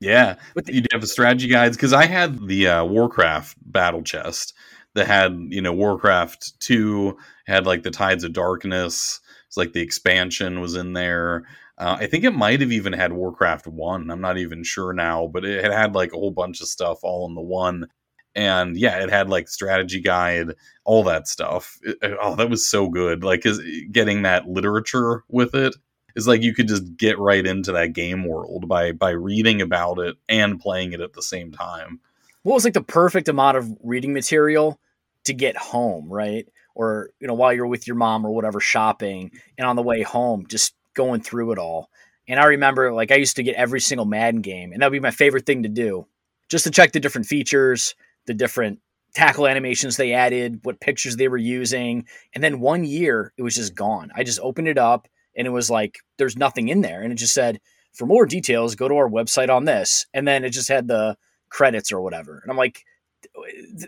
Yeah, 0.00 0.36
the, 0.54 0.72
you'd 0.72 0.88
have 0.92 1.00
the 1.00 1.06
strategy 1.06 1.48
guides 1.48 1.76
because 1.76 1.92
I 1.92 2.06
had 2.06 2.46
the 2.46 2.68
uh, 2.68 2.84
Warcraft 2.84 3.56
battle 3.60 4.02
chest 4.02 4.54
that 4.94 5.06
had 5.06 5.38
you 5.50 5.60
know 5.60 5.72
Warcraft 5.72 6.58
two 6.60 7.16
had 7.46 7.66
like 7.66 7.82
the 7.82 7.90
Tides 7.90 8.24
of 8.24 8.32
Darkness. 8.32 9.20
It's 9.46 9.56
like 9.56 9.72
the 9.72 9.80
expansion 9.80 10.60
was 10.60 10.74
in 10.74 10.92
there. 10.92 11.44
Uh, 11.80 11.96
I 11.98 12.06
think 12.06 12.24
it 12.24 12.34
might 12.34 12.60
have 12.60 12.72
even 12.72 12.92
had 12.92 13.14
Warcraft 13.14 13.66
1. 13.66 14.10
I'm 14.10 14.20
not 14.20 14.36
even 14.36 14.62
sure 14.62 14.92
now, 14.92 15.26
but 15.26 15.46
it 15.46 15.64
had, 15.64 15.94
like 15.94 16.12
a 16.12 16.16
whole 16.16 16.30
bunch 16.30 16.60
of 16.60 16.68
stuff 16.68 16.98
all 17.02 17.26
in 17.26 17.34
the 17.34 17.40
one. 17.40 17.86
And 18.34 18.76
yeah, 18.76 19.02
it 19.02 19.08
had 19.08 19.30
like 19.30 19.48
strategy 19.48 20.02
guide, 20.02 20.52
all 20.84 21.02
that 21.04 21.26
stuff. 21.26 21.78
It, 21.82 21.96
oh, 22.20 22.36
that 22.36 22.50
was 22.50 22.68
so 22.68 22.90
good. 22.90 23.24
Like 23.24 23.46
is 23.46 23.60
getting 23.90 24.22
that 24.22 24.46
literature 24.46 25.24
with 25.30 25.54
it 25.54 25.74
is 26.14 26.28
like 26.28 26.42
you 26.42 26.54
could 26.54 26.68
just 26.68 26.96
get 26.98 27.18
right 27.18 27.46
into 27.46 27.72
that 27.72 27.94
game 27.94 28.26
world 28.26 28.68
by 28.68 28.92
by 28.92 29.10
reading 29.10 29.62
about 29.62 29.98
it 29.98 30.16
and 30.28 30.60
playing 30.60 30.92
it 30.92 31.00
at 31.00 31.14
the 31.14 31.22
same 31.22 31.50
time. 31.50 31.98
What 32.42 32.54
was 32.54 32.64
like 32.64 32.74
the 32.74 32.82
perfect 32.82 33.28
amount 33.28 33.56
of 33.56 33.74
reading 33.82 34.12
material 34.12 34.78
to 35.24 35.32
get 35.32 35.56
home, 35.56 36.12
right? 36.12 36.46
Or 36.74 37.10
you 37.20 37.26
know, 37.26 37.34
while 37.34 37.52
you're 37.52 37.66
with 37.66 37.86
your 37.86 37.96
mom 37.96 38.24
or 38.26 38.30
whatever 38.30 38.60
shopping, 38.60 39.32
and 39.56 39.66
on 39.66 39.76
the 39.76 39.82
way 39.82 40.02
home, 40.02 40.46
just 40.46 40.74
going 41.00 41.22
through 41.22 41.52
it 41.52 41.58
all. 41.58 41.88
And 42.28 42.38
I 42.38 42.44
remember 42.44 42.92
like 42.92 43.10
I 43.10 43.16
used 43.16 43.36
to 43.36 43.42
get 43.42 43.56
every 43.56 43.80
single 43.80 44.04
Madden 44.04 44.42
game, 44.42 44.72
and 44.72 44.82
that 44.82 44.86
would 44.86 44.96
be 44.96 45.00
my 45.00 45.10
favorite 45.10 45.46
thing 45.46 45.62
to 45.62 45.68
do, 45.68 46.06
just 46.50 46.64
to 46.64 46.70
check 46.70 46.92
the 46.92 47.00
different 47.00 47.26
features, 47.26 47.94
the 48.26 48.34
different 48.34 48.80
tackle 49.14 49.46
animations 49.46 49.96
they 49.96 50.12
added, 50.12 50.60
what 50.62 50.80
pictures 50.80 51.16
they 51.16 51.28
were 51.28 51.36
using. 51.36 52.06
And 52.34 52.44
then 52.44 52.60
one 52.60 52.84
year 52.84 53.32
it 53.38 53.42
was 53.42 53.54
just 53.54 53.74
gone. 53.74 54.10
I 54.14 54.22
just 54.22 54.40
opened 54.40 54.68
it 54.68 54.78
up 54.78 55.08
and 55.34 55.46
it 55.46 55.50
was 55.50 55.70
like 55.70 55.98
there's 56.18 56.36
nothing 56.36 56.68
in 56.68 56.82
there. 56.82 57.02
And 57.02 57.12
it 57.12 57.16
just 57.16 57.34
said, 57.34 57.60
for 57.92 58.06
more 58.06 58.26
details, 58.26 58.74
go 58.74 58.88
to 58.88 58.96
our 58.96 59.08
website 59.08 59.48
on 59.48 59.64
this. 59.64 60.06
And 60.14 60.28
then 60.28 60.44
it 60.44 60.50
just 60.50 60.68
had 60.68 60.86
the 60.86 61.16
credits 61.48 61.90
or 61.90 62.00
whatever. 62.02 62.40
And 62.42 62.50
I'm 62.50 62.58
like, 62.58 62.84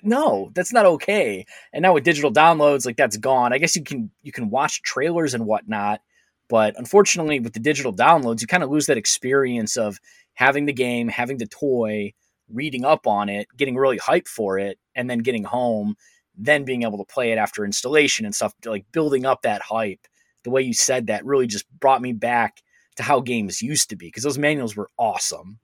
no, 0.03 0.51
that's 0.55 0.73
not 0.73 0.87
okay. 0.87 1.47
And 1.73 1.83
now 1.83 1.95
with 1.95 2.05
digital 2.05 2.33
downloads, 2.33 2.85
like 2.85 2.97
that's 2.97 3.17
gone. 3.17 3.53
I 3.53 3.59
guess 3.59 3.77
you 3.77 3.85
can 3.85 4.11
you 4.23 4.33
can 4.33 4.51
watch 4.51 4.83
trailers 4.83 5.35
and 5.35 5.47
whatnot, 5.47 6.01
but 6.53 6.75
unfortunately, 6.77 7.41
with 7.41 7.55
the 7.55 7.61
digital 7.61 7.95
downloads, 7.95 8.43
you 8.43 8.47
kind 8.47 8.63
of 8.63 8.69
lose 8.69 8.85
that 8.85 8.99
experience 8.99 9.79
of 9.79 9.99
having 10.35 10.67
the 10.67 10.73
game, 10.75 11.09
having 11.09 11.39
the 11.39 11.47
toy, 11.47 12.13
reading 12.53 12.85
up 12.85 13.07
on 13.07 13.31
it, 13.31 13.47
getting 13.57 13.75
really 13.75 13.99
hyped 13.99 14.29
for 14.29 14.59
it, 14.59 14.79
and 14.95 15.09
then 15.09 15.21
getting 15.21 15.45
home, 15.45 15.97
then 16.37 16.65
being 16.65 16.83
able 16.83 16.99
to 16.99 17.11
play 17.11 17.33
it 17.33 17.39
after 17.39 17.65
installation 17.65 18.27
and 18.27 18.35
stuff, 18.35 18.53
like 18.67 18.85
building 18.93 19.25
up 19.25 19.41
that 19.41 19.63
hype. 19.63 20.07
The 20.45 20.51
way 20.51 20.61
you 20.61 20.75
said 20.75 21.07
that 21.07 21.25
really 21.25 21.47
just 21.47 21.65
brought 21.81 22.03
me 22.03 22.13
back 22.13 22.63
to 22.97 23.03
how 23.03 23.21
games 23.21 23.63
used 23.63 23.89
to 23.89 23.97
be 23.97 24.09
because 24.09 24.25
those 24.25 24.37
manuals 24.37 24.77
were 24.77 24.91
awesome. 24.99 25.59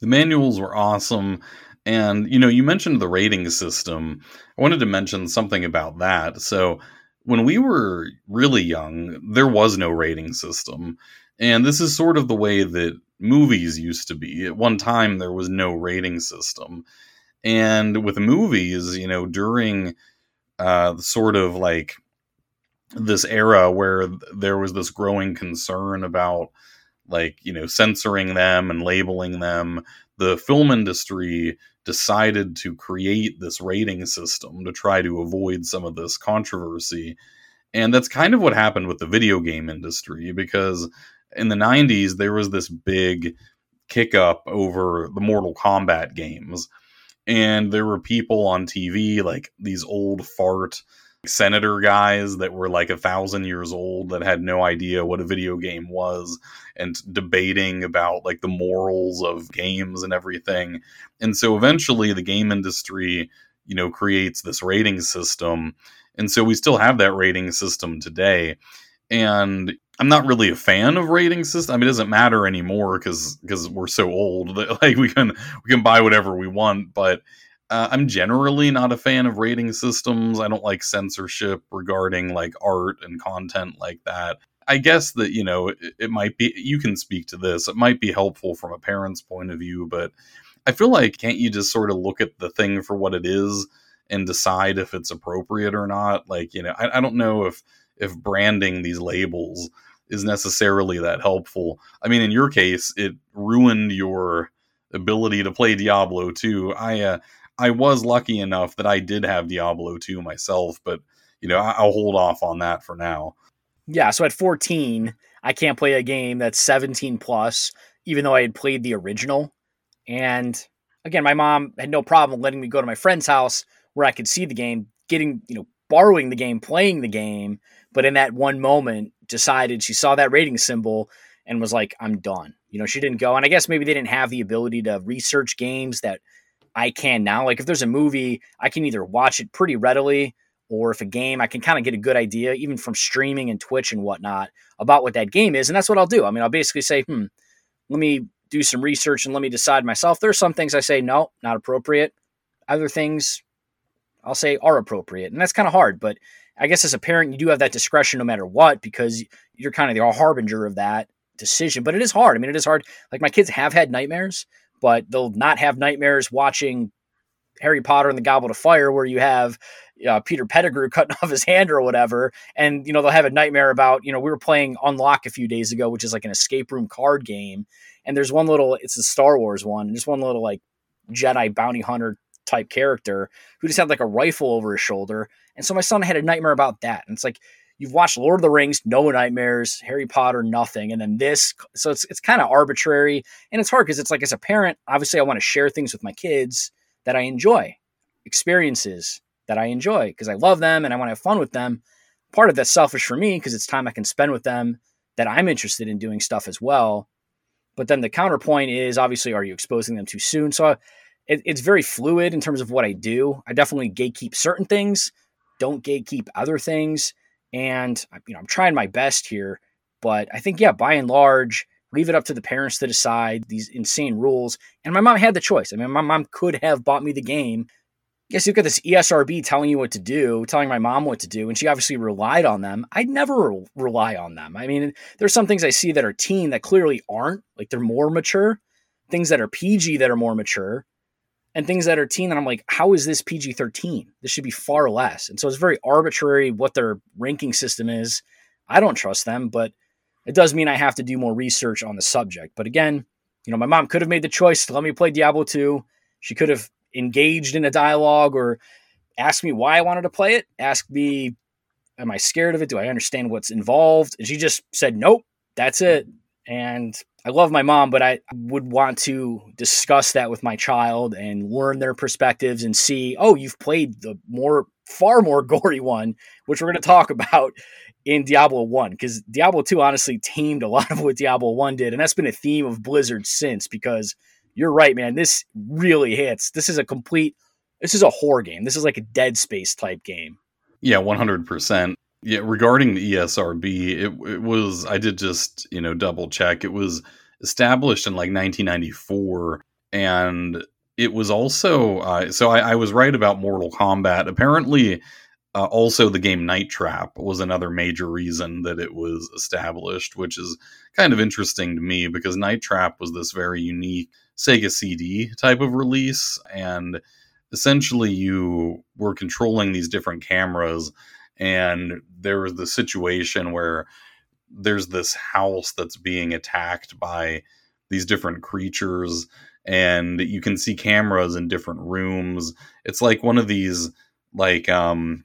The 0.00 0.08
manuals 0.08 0.58
were 0.58 0.74
awesome. 0.74 1.42
And, 1.86 2.28
you 2.28 2.40
know, 2.40 2.48
you 2.48 2.64
mentioned 2.64 3.00
the 3.00 3.06
rating 3.06 3.48
system. 3.50 4.22
I 4.58 4.62
wanted 4.62 4.80
to 4.80 4.86
mention 4.86 5.28
something 5.28 5.64
about 5.64 5.98
that. 6.00 6.40
So, 6.40 6.80
when 7.24 7.44
we 7.44 7.58
were 7.58 8.08
really 8.28 8.62
young, 8.62 9.32
there 9.32 9.48
was 9.48 9.78
no 9.78 9.90
rating 9.90 10.32
system. 10.32 10.98
And 11.38 11.64
this 11.64 11.80
is 11.80 11.96
sort 11.96 12.16
of 12.16 12.28
the 12.28 12.34
way 12.34 12.62
that 12.62 13.00
movies 13.18 13.78
used 13.78 14.08
to 14.08 14.14
be. 14.14 14.46
At 14.46 14.56
one 14.56 14.78
time, 14.78 15.18
there 15.18 15.32
was 15.32 15.48
no 15.48 15.72
rating 15.74 16.20
system. 16.20 16.84
And 17.42 18.04
with 18.04 18.18
movies, 18.18 18.96
you 18.96 19.08
know, 19.08 19.26
during 19.26 19.94
uh, 20.58 20.96
sort 20.98 21.36
of 21.36 21.56
like 21.56 21.96
this 22.92 23.24
era 23.24 23.70
where 23.70 24.06
there 24.34 24.58
was 24.58 24.72
this 24.72 24.90
growing 24.90 25.34
concern 25.34 26.04
about 26.04 26.50
like, 27.08 27.38
you 27.42 27.52
know, 27.52 27.66
censoring 27.66 28.34
them 28.34 28.70
and 28.70 28.82
labeling 28.82 29.40
them, 29.40 29.82
the 30.18 30.36
film 30.36 30.70
industry 30.70 31.58
decided 31.84 32.56
to 32.56 32.74
create 32.74 33.40
this 33.40 33.60
rating 33.60 34.04
system 34.06 34.64
to 34.64 34.72
try 34.72 35.02
to 35.02 35.20
avoid 35.20 35.64
some 35.66 35.84
of 35.84 35.96
this 35.96 36.16
controversy. 36.16 37.16
And 37.72 37.92
that's 37.92 38.08
kind 38.08 38.34
of 38.34 38.40
what 38.40 38.54
happened 38.54 38.88
with 38.88 38.98
the 38.98 39.06
video 39.06 39.40
game 39.40 39.68
industry 39.68 40.32
because 40.32 40.88
in 41.36 41.48
the 41.48 41.56
90s 41.56 42.16
there 42.16 42.32
was 42.32 42.50
this 42.50 42.68
big 42.68 43.34
kick 43.88 44.14
up 44.14 44.42
over 44.46 45.10
the 45.14 45.20
Mortal 45.20 45.54
Kombat 45.54 46.14
games. 46.14 46.68
And 47.26 47.72
there 47.72 47.86
were 47.86 48.00
people 48.00 48.46
on 48.46 48.66
TV 48.66 49.22
like 49.22 49.52
these 49.58 49.84
old 49.84 50.26
fart 50.26 50.82
senator 51.28 51.80
guys 51.80 52.38
that 52.38 52.52
were 52.52 52.68
like 52.68 52.90
a 52.90 52.96
thousand 52.96 53.44
years 53.44 53.72
old 53.72 54.10
that 54.10 54.22
had 54.22 54.42
no 54.42 54.62
idea 54.62 55.04
what 55.04 55.20
a 55.20 55.24
video 55.24 55.56
game 55.56 55.88
was 55.88 56.38
and 56.76 56.96
debating 57.12 57.84
about 57.84 58.24
like 58.24 58.40
the 58.40 58.48
morals 58.48 59.22
of 59.22 59.50
games 59.52 60.02
and 60.02 60.12
everything. 60.12 60.80
And 61.20 61.36
so 61.36 61.56
eventually 61.56 62.12
the 62.12 62.22
game 62.22 62.50
industry, 62.50 63.30
you 63.66 63.74
know, 63.74 63.90
creates 63.90 64.42
this 64.42 64.62
rating 64.62 65.00
system. 65.00 65.74
And 66.16 66.30
so 66.30 66.44
we 66.44 66.54
still 66.54 66.76
have 66.76 66.98
that 66.98 67.12
rating 67.12 67.52
system 67.52 68.00
today. 68.00 68.56
And 69.10 69.74
I'm 69.98 70.08
not 70.08 70.26
really 70.26 70.50
a 70.50 70.56
fan 70.56 70.96
of 70.96 71.08
rating 71.08 71.44
system. 71.44 71.74
I 71.74 71.76
mean, 71.76 71.84
it 71.84 71.92
doesn't 71.92 72.08
matter 72.08 72.46
anymore 72.46 72.98
because 72.98 73.36
because 73.36 73.68
we're 73.68 73.86
so 73.86 74.10
old 74.10 74.56
that 74.56 74.82
like 74.82 74.96
we 74.96 75.08
can 75.08 75.28
we 75.28 75.70
can 75.70 75.82
buy 75.82 76.00
whatever 76.00 76.36
we 76.36 76.48
want. 76.48 76.94
But 76.94 77.22
uh, 77.70 77.88
I'm 77.90 78.08
generally 78.08 78.70
not 78.70 78.92
a 78.92 78.96
fan 78.96 79.26
of 79.26 79.38
rating 79.38 79.72
systems. 79.72 80.38
I 80.38 80.48
don't 80.48 80.62
like 80.62 80.82
censorship 80.82 81.62
regarding 81.70 82.34
like 82.34 82.54
art 82.62 82.98
and 83.02 83.20
content 83.20 83.76
like 83.80 84.00
that. 84.04 84.38
I 84.68 84.78
guess 84.78 85.12
that 85.12 85.32
you 85.32 85.44
know 85.44 85.68
it, 85.68 85.78
it 85.98 86.10
might 86.10 86.36
be. 86.36 86.52
You 86.56 86.78
can 86.78 86.96
speak 86.96 87.26
to 87.28 87.36
this. 87.36 87.68
It 87.68 87.76
might 87.76 88.00
be 88.00 88.12
helpful 88.12 88.54
from 88.54 88.72
a 88.72 88.78
parent's 88.78 89.22
point 89.22 89.50
of 89.50 89.58
view, 89.58 89.86
but 89.86 90.12
I 90.66 90.72
feel 90.72 90.90
like 90.90 91.18
can't 91.18 91.38
you 91.38 91.50
just 91.50 91.72
sort 91.72 91.90
of 91.90 91.96
look 91.96 92.20
at 92.20 92.38
the 92.38 92.50
thing 92.50 92.82
for 92.82 92.96
what 92.96 93.14
it 93.14 93.26
is 93.26 93.66
and 94.10 94.26
decide 94.26 94.78
if 94.78 94.94
it's 94.94 95.10
appropriate 95.10 95.74
or 95.74 95.86
not? 95.86 96.28
Like 96.28 96.54
you 96.54 96.62
know, 96.62 96.74
I, 96.78 96.98
I 96.98 97.00
don't 97.00 97.16
know 97.16 97.44
if 97.44 97.62
if 97.96 98.16
branding 98.16 98.82
these 98.82 99.00
labels 99.00 99.70
is 100.08 100.24
necessarily 100.24 100.98
that 100.98 101.22
helpful. 101.22 101.80
I 102.02 102.08
mean, 102.08 102.22
in 102.22 102.30
your 102.30 102.50
case, 102.50 102.92
it 102.96 103.14
ruined 103.32 103.92
your 103.92 104.50
ability 104.92 105.42
to 105.42 105.52
play 105.52 105.74
Diablo 105.74 106.30
2. 106.30 106.74
I 106.74 107.00
uh, 107.00 107.18
I 107.58 107.70
was 107.70 108.04
lucky 108.04 108.40
enough 108.40 108.76
that 108.76 108.86
I 108.86 109.00
did 109.00 109.24
have 109.24 109.48
Diablo 109.48 109.98
2 109.98 110.22
myself, 110.22 110.78
but 110.84 111.00
you 111.40 111.48
know, 111.48 111.58
I- 111.58 111.82
will 111.82 111.92
hold 111.92 112.16
off 112.16 112.42
on 112.42 112.60
that 112.60 112.84
for 112.84 112.96
now. 112.96 113.34
Yeah, 113.86 114.10
so 114.10 114.24
at 114.24 114.32
14, 114.32 115.14
I 115.42 115.52
can't 115.52 115.78
play 115.78 115.92
a 115.92 116.02
game 116.02 116.38
that's 116.38 116.58
17 116.58 117.18
plus, 117.18 117.70
even 118.06 118.24
though 118.24 118.34
I 118.34 118.40
had 118.42 118.54
played 118.54 118.82
the 118.82 118.94
original. 118.94 119.52
And 120.08 120.58
again, 121.04 121.22
my 121.22 121.34
mom 121.34 121.74
had 121.78 121.90
no 121.90 122.02
problem 122.02 122.40
letting 122.40 122.60
me 122.62 122.68
go 122.68 122.80
to 122.80 122.86
my 122.86 122.94
friend's 122.94 123.26
house 123.26 123.64
where 123.92 124.06
I 124.06 124.12
could 124.12 124.26
see 124.26 124.46
the 124.46 124.54
game, 124.54 124.86
getting, 125.08 125.42
you 125.48 125.54
know, 125.54 125.66
borrowing 125.90 126.30
the 126.30 126.36
game, 126.36 126.60
playing 126.60 127.02
the 127.02 127.08
game, 127.08 127.60
but 127.92 128.06
in 128.06 128.14
that 128.14 128.32
one 128.32 128.58
moment 128.58 129.12
decided 129.28 129.82
she 129.82 129.92
saw 129.92 130.14
that 130.14 130.32
rating 130.32 130.58
symbol 130.58 131.10
and 131.46 131.60
was 131.60 131.72
like, 131.72 131.94
I'm 132.00 132.18
done. 132.18 132.54
You 132.70 132.78
know, 132.78 132.86
she 132.86 133.00
didn't 133.00 133.18
go. 133.18 133.36
And 133.36 133.44
I 133.44 133.48
guess 133.48 133.68
maybe 133.68 133.84
they 133.84 133.94
didn't 133.94 134.08
have 134.08 134.30
the 134.30 134.40
ability 134.40 134.82
to 134.82 135.00
research 135.04 135.56
games 135.56 136.00
that 136.00 136.20
I 136.74 136.90
can 136.90 137.24
now. 137.24 137.44
Like 137.44 137.60
if 137.60 137.66
there's 137.66 137.82
a 137.82 137.86
movie, 137.86 138.42
I 138.58 138.68
can 138.68 138.84
either 138.84 139.04
watch 139.04 139.40
it 139.40 139.52
pretty 139.52 139.76
readily 139.76 140.34
or 140.68 140.90
if 140.90 141.00
a 141.00 141.04
game, 141.04 141.40
I 141.40 141.46
can 141.46 141.60
kind 141.60 141.78
of 141.78 141.84
get 141.84 141.94
a 141.94 141.98
good 141.98 142.16
idea, 142.16 142.54
even 142.54 142.76
from 142.76 142.94
streaming 142.94 143.50
and 143.50 143.60
Twitch 143.60 143.92
and 143.92 144.02
whatnot, 144.02 144.50
about 144.78 145.02
what 145.02 145.14
that 145.14 145.30
game 145.30 145.54
is. 145.54 145.68
And 145.68 145.76
that's 145.76 145.88
what 145.88 145.98
I'll 145.98 146.06
do. 146.06 146.24
I 146.24 146.30
mean, 146.30 146.42
I'll 146.42 146.48
basically 146.48 146.80
say, 146.80 147.02
hmm, 147.02 147.26
let 147.88 147.98
me 147.98 148.26
do 148.50 148.62
some 148.62 148.80
research 148.80 149.24
and 149.24 149.34
let 149.34 149.42
me 149.42 149.48
decide 149.48 149.84
myself. 149.84 150.20
There's 150.20 150.38
some 150.38 150.54
things 150.54 150.74
I 150.74 150.80
say, 150.80 151.00
no, 151.00 151.30
not 151.42 151.56
appropriate. 151.56 152.14
Other 152.66 152.88
things 152.88 153.42
I'll 154.22 154.34
say 154.34 154.56
are 154.56 154.78
appropriate. 154.78 155.32
And 155.32 155.40
that's 155.40 155.52
kind 155.52 155.68
of 155.68 155.72
hard, 155.72 156.00
but 156.00 156.18
I 156.56 156.66
guess 156.66 156.84
as 156.84 156.94
a 156.94 156.98
parent, 156.98 157.32
you 157.32 157.38
do 157.38 157.48
have 157.48 157.58
that 157.58 157.72
discretion 157.72 158.18
no 158.18 158.24
matter 158.24 158.46
what 158.46 158.80
because 158.80 159.24
you're 159.54 159.72
kind 159.72 159.90
of 159.90 159.96
the 159.96 160.12
harbinger 160.12 160.66
of 160.66 160.76
that 160.76 161.08
decision. 161.36 161.82
But 161.82 161.94
it 161.94 162.02
is 162.02 162.12
hard. 162.12 162.36
I 162.36 162.40
mean, 162.40 162.50
it 162.50 162.56
is 162.56 162.64
hard. 162.64 162.84
Like 163.10 163.20
my 163.20 163.28
kids 163.28 163.50
have 163.50 163.72
had 163.72 163.90
nightmares, 163.90 164.46
but 164.84 165.10
they'll 165.10 165.30
not 165.30 165.58
have 165.58 165.78
nightmares 165.78 166.30
watching 166.30 166.92
Harry 167.58 167.80
Potter 167.80 168.10
and 168.10 168.18
the 168.18 168.22
Goblet 168.22 168.50
of 168.50 168.58
Fire, 168.58 168.92
where 168.92 169.06
you 169.06 169.18
have 169.18 169.58
uh, 170.06 170.20
Peter 170.20 170.44
Pettigrew 170.44 170.90
cutting 170.90 171.16
off 171.22 171.30
his 171.30 171.42
hand 171.42 171.70
or 171.70 171.80
whatever. 171.80 172.34
And, 172.54 172.86
you 172.86 172.92
know, 172.92 173.00
they'll 173.00 173.10
have 173.10 173.24
a 173.24 173.30
nightmare 173.30 173.70
about, 173.70 174.04
you 174.04 174.12
know, 174.12 174.20
we 174.20 174.30
were 174.30 174.36
playing 174.36 174.76
Unlock 174.84 175.24
a 175.24 175.30
few 175.30 175.48
days 175.48 175.72
ago, 175.72 175.88
which 175.88 176.04
is 176.04 176.12
like 176.12 176.26
an 176.26 176.30
escape 176.30 176.70
room 176.70 176.86
card 176.86 177.24
game. 177.24 177.66
And 178.04 178.14
there's 178.14 178.30
one 178.30 178.46
little, 178.46 178.74
it's 178.74 178.98
a 178.98 179.02
Star 179.02 179.38
Wars 179.38 179.64
one, 179.64 179.86
and 179.86 179.96
there's 179.96 180.06
one 180.06 180.20
little 180.20 180.42
like 180.42 180.60
Jedi 181.10 181.54
bounty 181.54 181.80
hunter 181.80 182.18
type 182.44 182.68
character 182.68 183.30
who 183.62 183.68
just 183.68 183.78
had 183.78 183.88
like 183.88 184.00
a 184.00 184.06
rifle 184.06 184.50
over 184.50 184.72
his 184.72 184.82
shoulder. 184.82 185.30
And 185.56 185.64
so 185.64 185.72
my 185.72 185.80
son 185.80 186.02
had 186.02 186.18
a 186.18 186.20
nightmare 186.20 186.52
about 186.52 186.82
that. 186.82 187.04
And 187.06 187.16
it's 187.16 187.24
like, 187.24 187.40
you've 187.78 187.92
watched 187.92 188.16
Lord 188.16 188.40
of 188.40 188.42
the 188.42 188.50
Rings, 188.50 188.80
no 188.84 189.10
nightmares, 189.10 189.80
Harry 189.80 190.06
Potter, 190.06 190.42
nothing. 190.42 190.92
And 190.92 191.00
then 191.00 191.18
this. 191.18 191.54
So 191.74 191.90
it's, 191.90 192.04
it's 192.04 192.20
kind 192.20 192.40
of 192.40 192.50
arbitrary. 192.50 193.24
And 193.50 193.60
it's 193.60 193.70
hard 193.70 193.86
because 193.86 193.98
it's 193.98 194.10
like, 194.10 194.22
as 194.22 194.32
a 194.32 194.38
parent, 194.38 194.78
obviously 194.86 195.20
I 195.20 195.24
want 195.24 195.36
to 195.36 195.44
share 195.44 195.68
things 195.68 195.92
with 195.92 196.04
my 196.04 196.12
kids 196.12 196.70
that 197.04 197.16
I 197.16 197.20
enjoy, 197.20 197.76
experiences 198.24 199.20
that 199.48 199.58
I 199.58 199.66
enjoy 199.66 200.08
because 200.08 200.28
I 200.28 200.34
love 200.34 200.60
them 200.60 200.84
and 200.84 200.94
I 200.94 200.96
want 200.96 201.08
to 201.08 201.12
have 201.12 201.18
fun 201.18 201.38
with 201.38 201.52
them. 201.52 201.82
Part 202.32 202.50
of 202.50 202.56
that's 202.56 202.70
selfish 202.72 203.04
for 203.04 203.16
me 203.16 203.36
because 203.36 203.54
it's 203.54 203.66
time 203.66 203.86
I 203.86 203.92
can 203.92 204.04
spend 204.04 204.32
with 204.32 204.42
them 204.42 204.78
that 205.16 205.28
I'm 205.28 205.48
interested 205.48 205.88
in 205.88 205.98
doing 205.98 206.20
stuff 206.20 206.48
as 206.48 206.60
well. 206.60 207.08
But 207.76 207.88
then 207.88 208.00
the 208.00 208.08
counterpoint 208.08 208.70
is 208.70 208.98
obviously, 208.98 209.32
are 209.32 209.44
you 209.44 209.52
exposing 209.52 209.96
them 209.96 210.06
too 210.06 210.18
soon? 210.18 210.52
So 210.52 210.76
it, 211.26 211.42
it's 211.44 211.60
very 211.60 211.82
fluid 211.82 212.34
in 212.34 212.40
terms 212.40 212.60
of 212.60 212.70
what 212.70 212.84
I 212.84 212.92
do. 212.92 213.42
I 213.46 213.52
definitely 213.52 213.90
gatekeep 213.90 214.34
certain 214.34 214.64
things, 214.64 215.12
don't 215.58 215.84
gatekeep 215.84 216.28
other 216.34 216.58
things, 216.58 217.14
and 217.54 218.04
uh, 218.12 218.18
you 218.26 218.34
know 218.34 218.40
I'm 218.40 218.46
trying 218.46 218.74
my 218.74 218.86
best 218.86 219.26
here. 219.28 219.60
But 220.02 220.28
I 220.34 220.40
think 220.40 220.60
yeah, 220.60 220.72
by 220.72 220.94
and 220.94 221.08
large, 221.08 221.66
leave 221.92 222.10
it 222.10 222.14
up 222.14 222.24
to 222.24 222.34
the 222.34 222.42
parents 222.42 222.78
to 222.78 222.86
decide 222.86 223.44
these 223.48 223.70
insane 223.70 224.16
rules. 224.16 224.58
And 224.84 224.92
my 224.92 225.00
mom 225.00 225.16
had 225.16 225.32
the 225.32 225.40
choice. 225.40 225.72
I 225.72 225.76
mean, 225.76 225.90
my 225.90 226.02
mom 226.02 226.26
could 226.30 226.56
have 226.62 226.84
bought 226.84 227.04
me 227.04 227.12
the 227.12 227.22
game. 227.22 227.68
Yes, 228.28 228.46
you've 228.46 228.56
got 228.56 228.62
this 228.62 228.80
ESRB 228.80 229.44
telling 229.44 229.70
you 229.70 229.78
what 229.78 229.92
to 229.92 229.98
do, 229.98 230.44
telling 230.46 230.68
my 230.68 230.78
mom 230.78 231.04
what 231.04 231.20
to 231.20 231.28
do, 231.28 231.48
and 231.48 231.56
she 231.56 231.68
obviously 231.68 231.96
relied 231.96 232.44
on 232.44 232.62
them. 232.62 232.86
I'd 232.90 233.08
never 233.08 233.50
re- 233.50 233.66
rely 233.76 234.16
on 234.16 234.34
them. 234.34 234.56
I 234.56 234.66
mean, 234.66 234.94
there's 235.18 235.32
some 235.32 235.46
things 235.46 235.62
I 235.62 235.70
see 235.70 235.92
that 235.92 236.04
are 236.04 236.12
teen 236.12 236.50
that 236.50 236.62
clearly 236.62 237.02
aren't, 237.08 237.44
like 237.56 237.68
they're 237.68 237.80
more 237.80 238.10
mature, 238.10 238.60
things 239.10 239.28
that 239.28 239.42
are 239.42 239.48
PG 239.48 239.98
that 239.98 240.10
are 240.10 240.16
more 240.16 240.34
mature 240.34 240.86
and 241.54 241.66
things 241.66 241.84
that 241.84 241.98
are 241.98 242.06
teen 242.06 242.30
and 242.30 242.38
i'm 242.38 242.44
like 242.44 242.64
how 242.68 242.92
is 242.92 243.06
this 243.06 243.22
pg-13 243.22 244.06
this 244.22 244.30
should 244.30 244.44
be 244.44 244.50
far 244.50 244.90
less. 244.90 245.28
And 245.28 245.38
so 245.38 245.48
it's 245.48 245.56
very 245.56 245.78
arbitrary 245.84 246.50
what 246.50 246.74
their 246.74 247.00
ranking 247.18 247.52
system 247.52 247.88
is. 247.88 248.22
I 248.68 248.80
don't 248.80 248.94
trust 248.94 249.24
them 249.24 249.48
but 249.48 249.72
it 250.26 250.34
does 250.34 250.54
mean 250.54 250.68
i 250.68 250.74
have 250.74 250.94
to 250.96 251.02
do 251.02 251.18
more 251.18 251.34
research 251.34 251.82
on 251.82 251.96
the 251.96 252.02
subject. 252.02 252.54
But 252.56 252.66
again 252.66 253.04
you 253.46 253.50
know 253.50 253.56
my 253.56 253.66
mom 253.66 253.86
could 253.86 254.02
have 254.02 254.08
made 254.08 254.22
the 254.22 254.28
choice 254.28 254.66
to 254.66 254.72
let 254.72 254.82
me 254.82 254.92
play 254.92 255.10
diablo 255.10 255.44
2 255.44 255.84
she 256.20 256.34
could 256.34 256.48
have 256.48 256.70
engaged 256.94 257.56
in 257.56 257.64
a 257.64 257.70
dialogue 257.70 258.34
or 258.34 258.58
asked 259.18 259.44
me 259.44 259.52
why 259.52 259.78
i 259.78 259.82
wanted 259.82 260.02
to 260.02 260.10
play 260.10 260.34
it 260.34 260.46
asked 260.58 260.90
me 260.90 261.36
am 261.98 262.10
i 262.10 262.16
scared 262.16 262.54
of 262.54 262.62
it? 262.62 262.68
Do 262.68 262.78
i 262.78 262.88
understand 262.88 263.30
what's 263.30 263.50
involved? 263.50 264.16
And 264.18 264.26
she 264.26 264.36
just 264.36 264.62
said 264.72 264.96
nope 264.96 265.22
that's 265.56 265.80
it. 265.80 266.06
And 266.46 266.96
I 267.26 267.30
love 267.30 267.50
my 267.50 267.62
mom, 267.62 267.90
but 267.90 268.02
I 268.02 268.20
would 268.34 268.70
want 268.70 268.98
to 268.98 269.40
discuss 269.56 270.12
that 270.12 270.30
with 270.30 270.42
my 270.42 270.56
child 270.56 271.14
and 271.14 271.50
learn 271.50 271.78
their 271.78 271.94
perspectives 271.94 272.64
and 272.64 272.76
see, 272.76 273.16
oh, 273.18 273.34
you've 273.34 273.58
played 273.58 274.02
the 274.02 274.18
more, 274.28 274.66
far 274.86 275.22
more 275.22 275.42
gory 275.42 275.80
one, 275.80 276.16
which 276.46 276.60
we're 276.60 276.68
going 276.70 276.82
to 276.82 276.86
talk 276.86 277.08
about 277.10 277.52
in 278.04 278.24
Diablo 278.24 278.62
1. 278.62 278.90
Because 278.90 279.22
Diablo 279.22 279.62
2 279.62 279.80
honestly 279.80 280.18
tamed 280.18 280.62
a 280.62 280.68
lot 280.68 280.90
of 280.90 281.00
what 281.00 281.16
Diablo 281.16 281.52
1 281.52 281.76
did. 281.76 281.94
And 281.94 282.00
that's 282.00 282.14
been 282.14 282.26
a 282.26 282.32
theme 282.32 282.66
of 282.66 282.82
Blizzard 282.82 283.26
since, 283.26 283.68
because 283.68 284.14
you're 284.54 284.72
right, 284.72 284.94
man. 284.94 285.14
This 285.14 285.44
really 285.54 286.14
hits. 286.14 286.50
This 286.50 286.68
is 286.68 286.76
a 286.76 286.84
complete, 286.84 287.36
this 287.80 287.94
is 287.94 288.02
a 288.02 288.10
horror 288.10 288.42
game. 288.42 288.64
This 288.64 288.76
is 288.76 288.84
like 288.84 288.98
a 288.98 289.02
Dead 289.02 289.38
Space 289.38 289.74
type 289.74 290.04
game. 290.04 290.36
Yeah, 290.82 290.98
100%. 290.98 291.94
Yeah, 292.26 292.40
regarding 292.42 292.94
the 292.94 293.12
ESRB, 293.12 293.64
it, 293.90 294.30
it 294.32 294.42
was 294.42 294.86
I 294.86 294.96
did 294.96 295.18
just 295.18 295.68
you 295.70 295.80
know 295.82 295.92
double 295.92 296.30
check. 296.30 296.64
It 296.64 296.72
was 296.72 297.02
established 297.42 298.06
in 298.06 298.14
like 298.14 298.32
1994, 298.32 299.62
and 299.92 300.64
it 300.96 301.12
was 301.12 301.30
also 301.30 301.98
uh, 301.98 302.32
so 302.32 302.48
I, 302.48 302.70
I, 302.70 302.74
was 302.76 302.94
right 302.94 303.14
about 303.14 303.40
Mortal 303.40 303.70
Kombat. 303.70 304.26
Apparently, 304.26 305.02
uh, 305.54 305.64
also 305.64 306.08
the 306.08 306.18
game 306.18 306.46
Night 306.46 306.70
Trap 306.70 307.12
was 307.18 307.40
another 307.40 307.68
major 307.68 308.10
reason 308.10 308.62
that 308.62 308.80
it 308.80 308.94
was 308.94 309.28
established, 309.36 310.16
which 310.16 310.38
is 310.38 310.56
kind 310.96 311.12
of 311.12 311.20
interesting 311.20 311.76
to 311.76 311.82
me 311.82 312.08
because 312.08 312.38
Night 312.38 312.62
Trap 312.62 313.00
was 313.00 313.12
this 313.12 313.32
very 313.32 313.60
unique 313.60 314.08
Sega 314.38 314.70
CD 314.70 315.30
type 315.38 315.60
of 315.60 315.74
release, 315.74 316.38
and 316.54 317.02
essentially 317.52 318.10
you 318.10 318.82
were 318.96 319.14
controlling 319.14 319.72
these 319.72 319.90
different 319.90 320.26
cameras 320.26 320.90
and 321.38 322.00
there 322.20 322.40
was 322.40 322.54
the 322.54 322.66
situation 322.66 323.52
where 323.52 323.86
there's 324.50 324.88
this 324.88 325.14
house 325.14 325.72
that's 325.72 325.96
being 325.96 326.32
attacked 326.32 326.98
by 326.98 327.42
these 327.90 328.06
different 328.06 328.42
creatures 328.42 329.26
and 329.66 330.20
you 330.20 330.40
can 330.40 330.56
see 330.56 330.74
cameras 330.74 331.36
in 331.36 331.48
different 331.48 331.80
rooms. 331.80 332.52
It's 332.84 333.00
like 333.00 333.22
one 333.22 333.38
of 333.38 333.48
these 333.48 333.90
like 334.34 334.68
um 334.68 335.24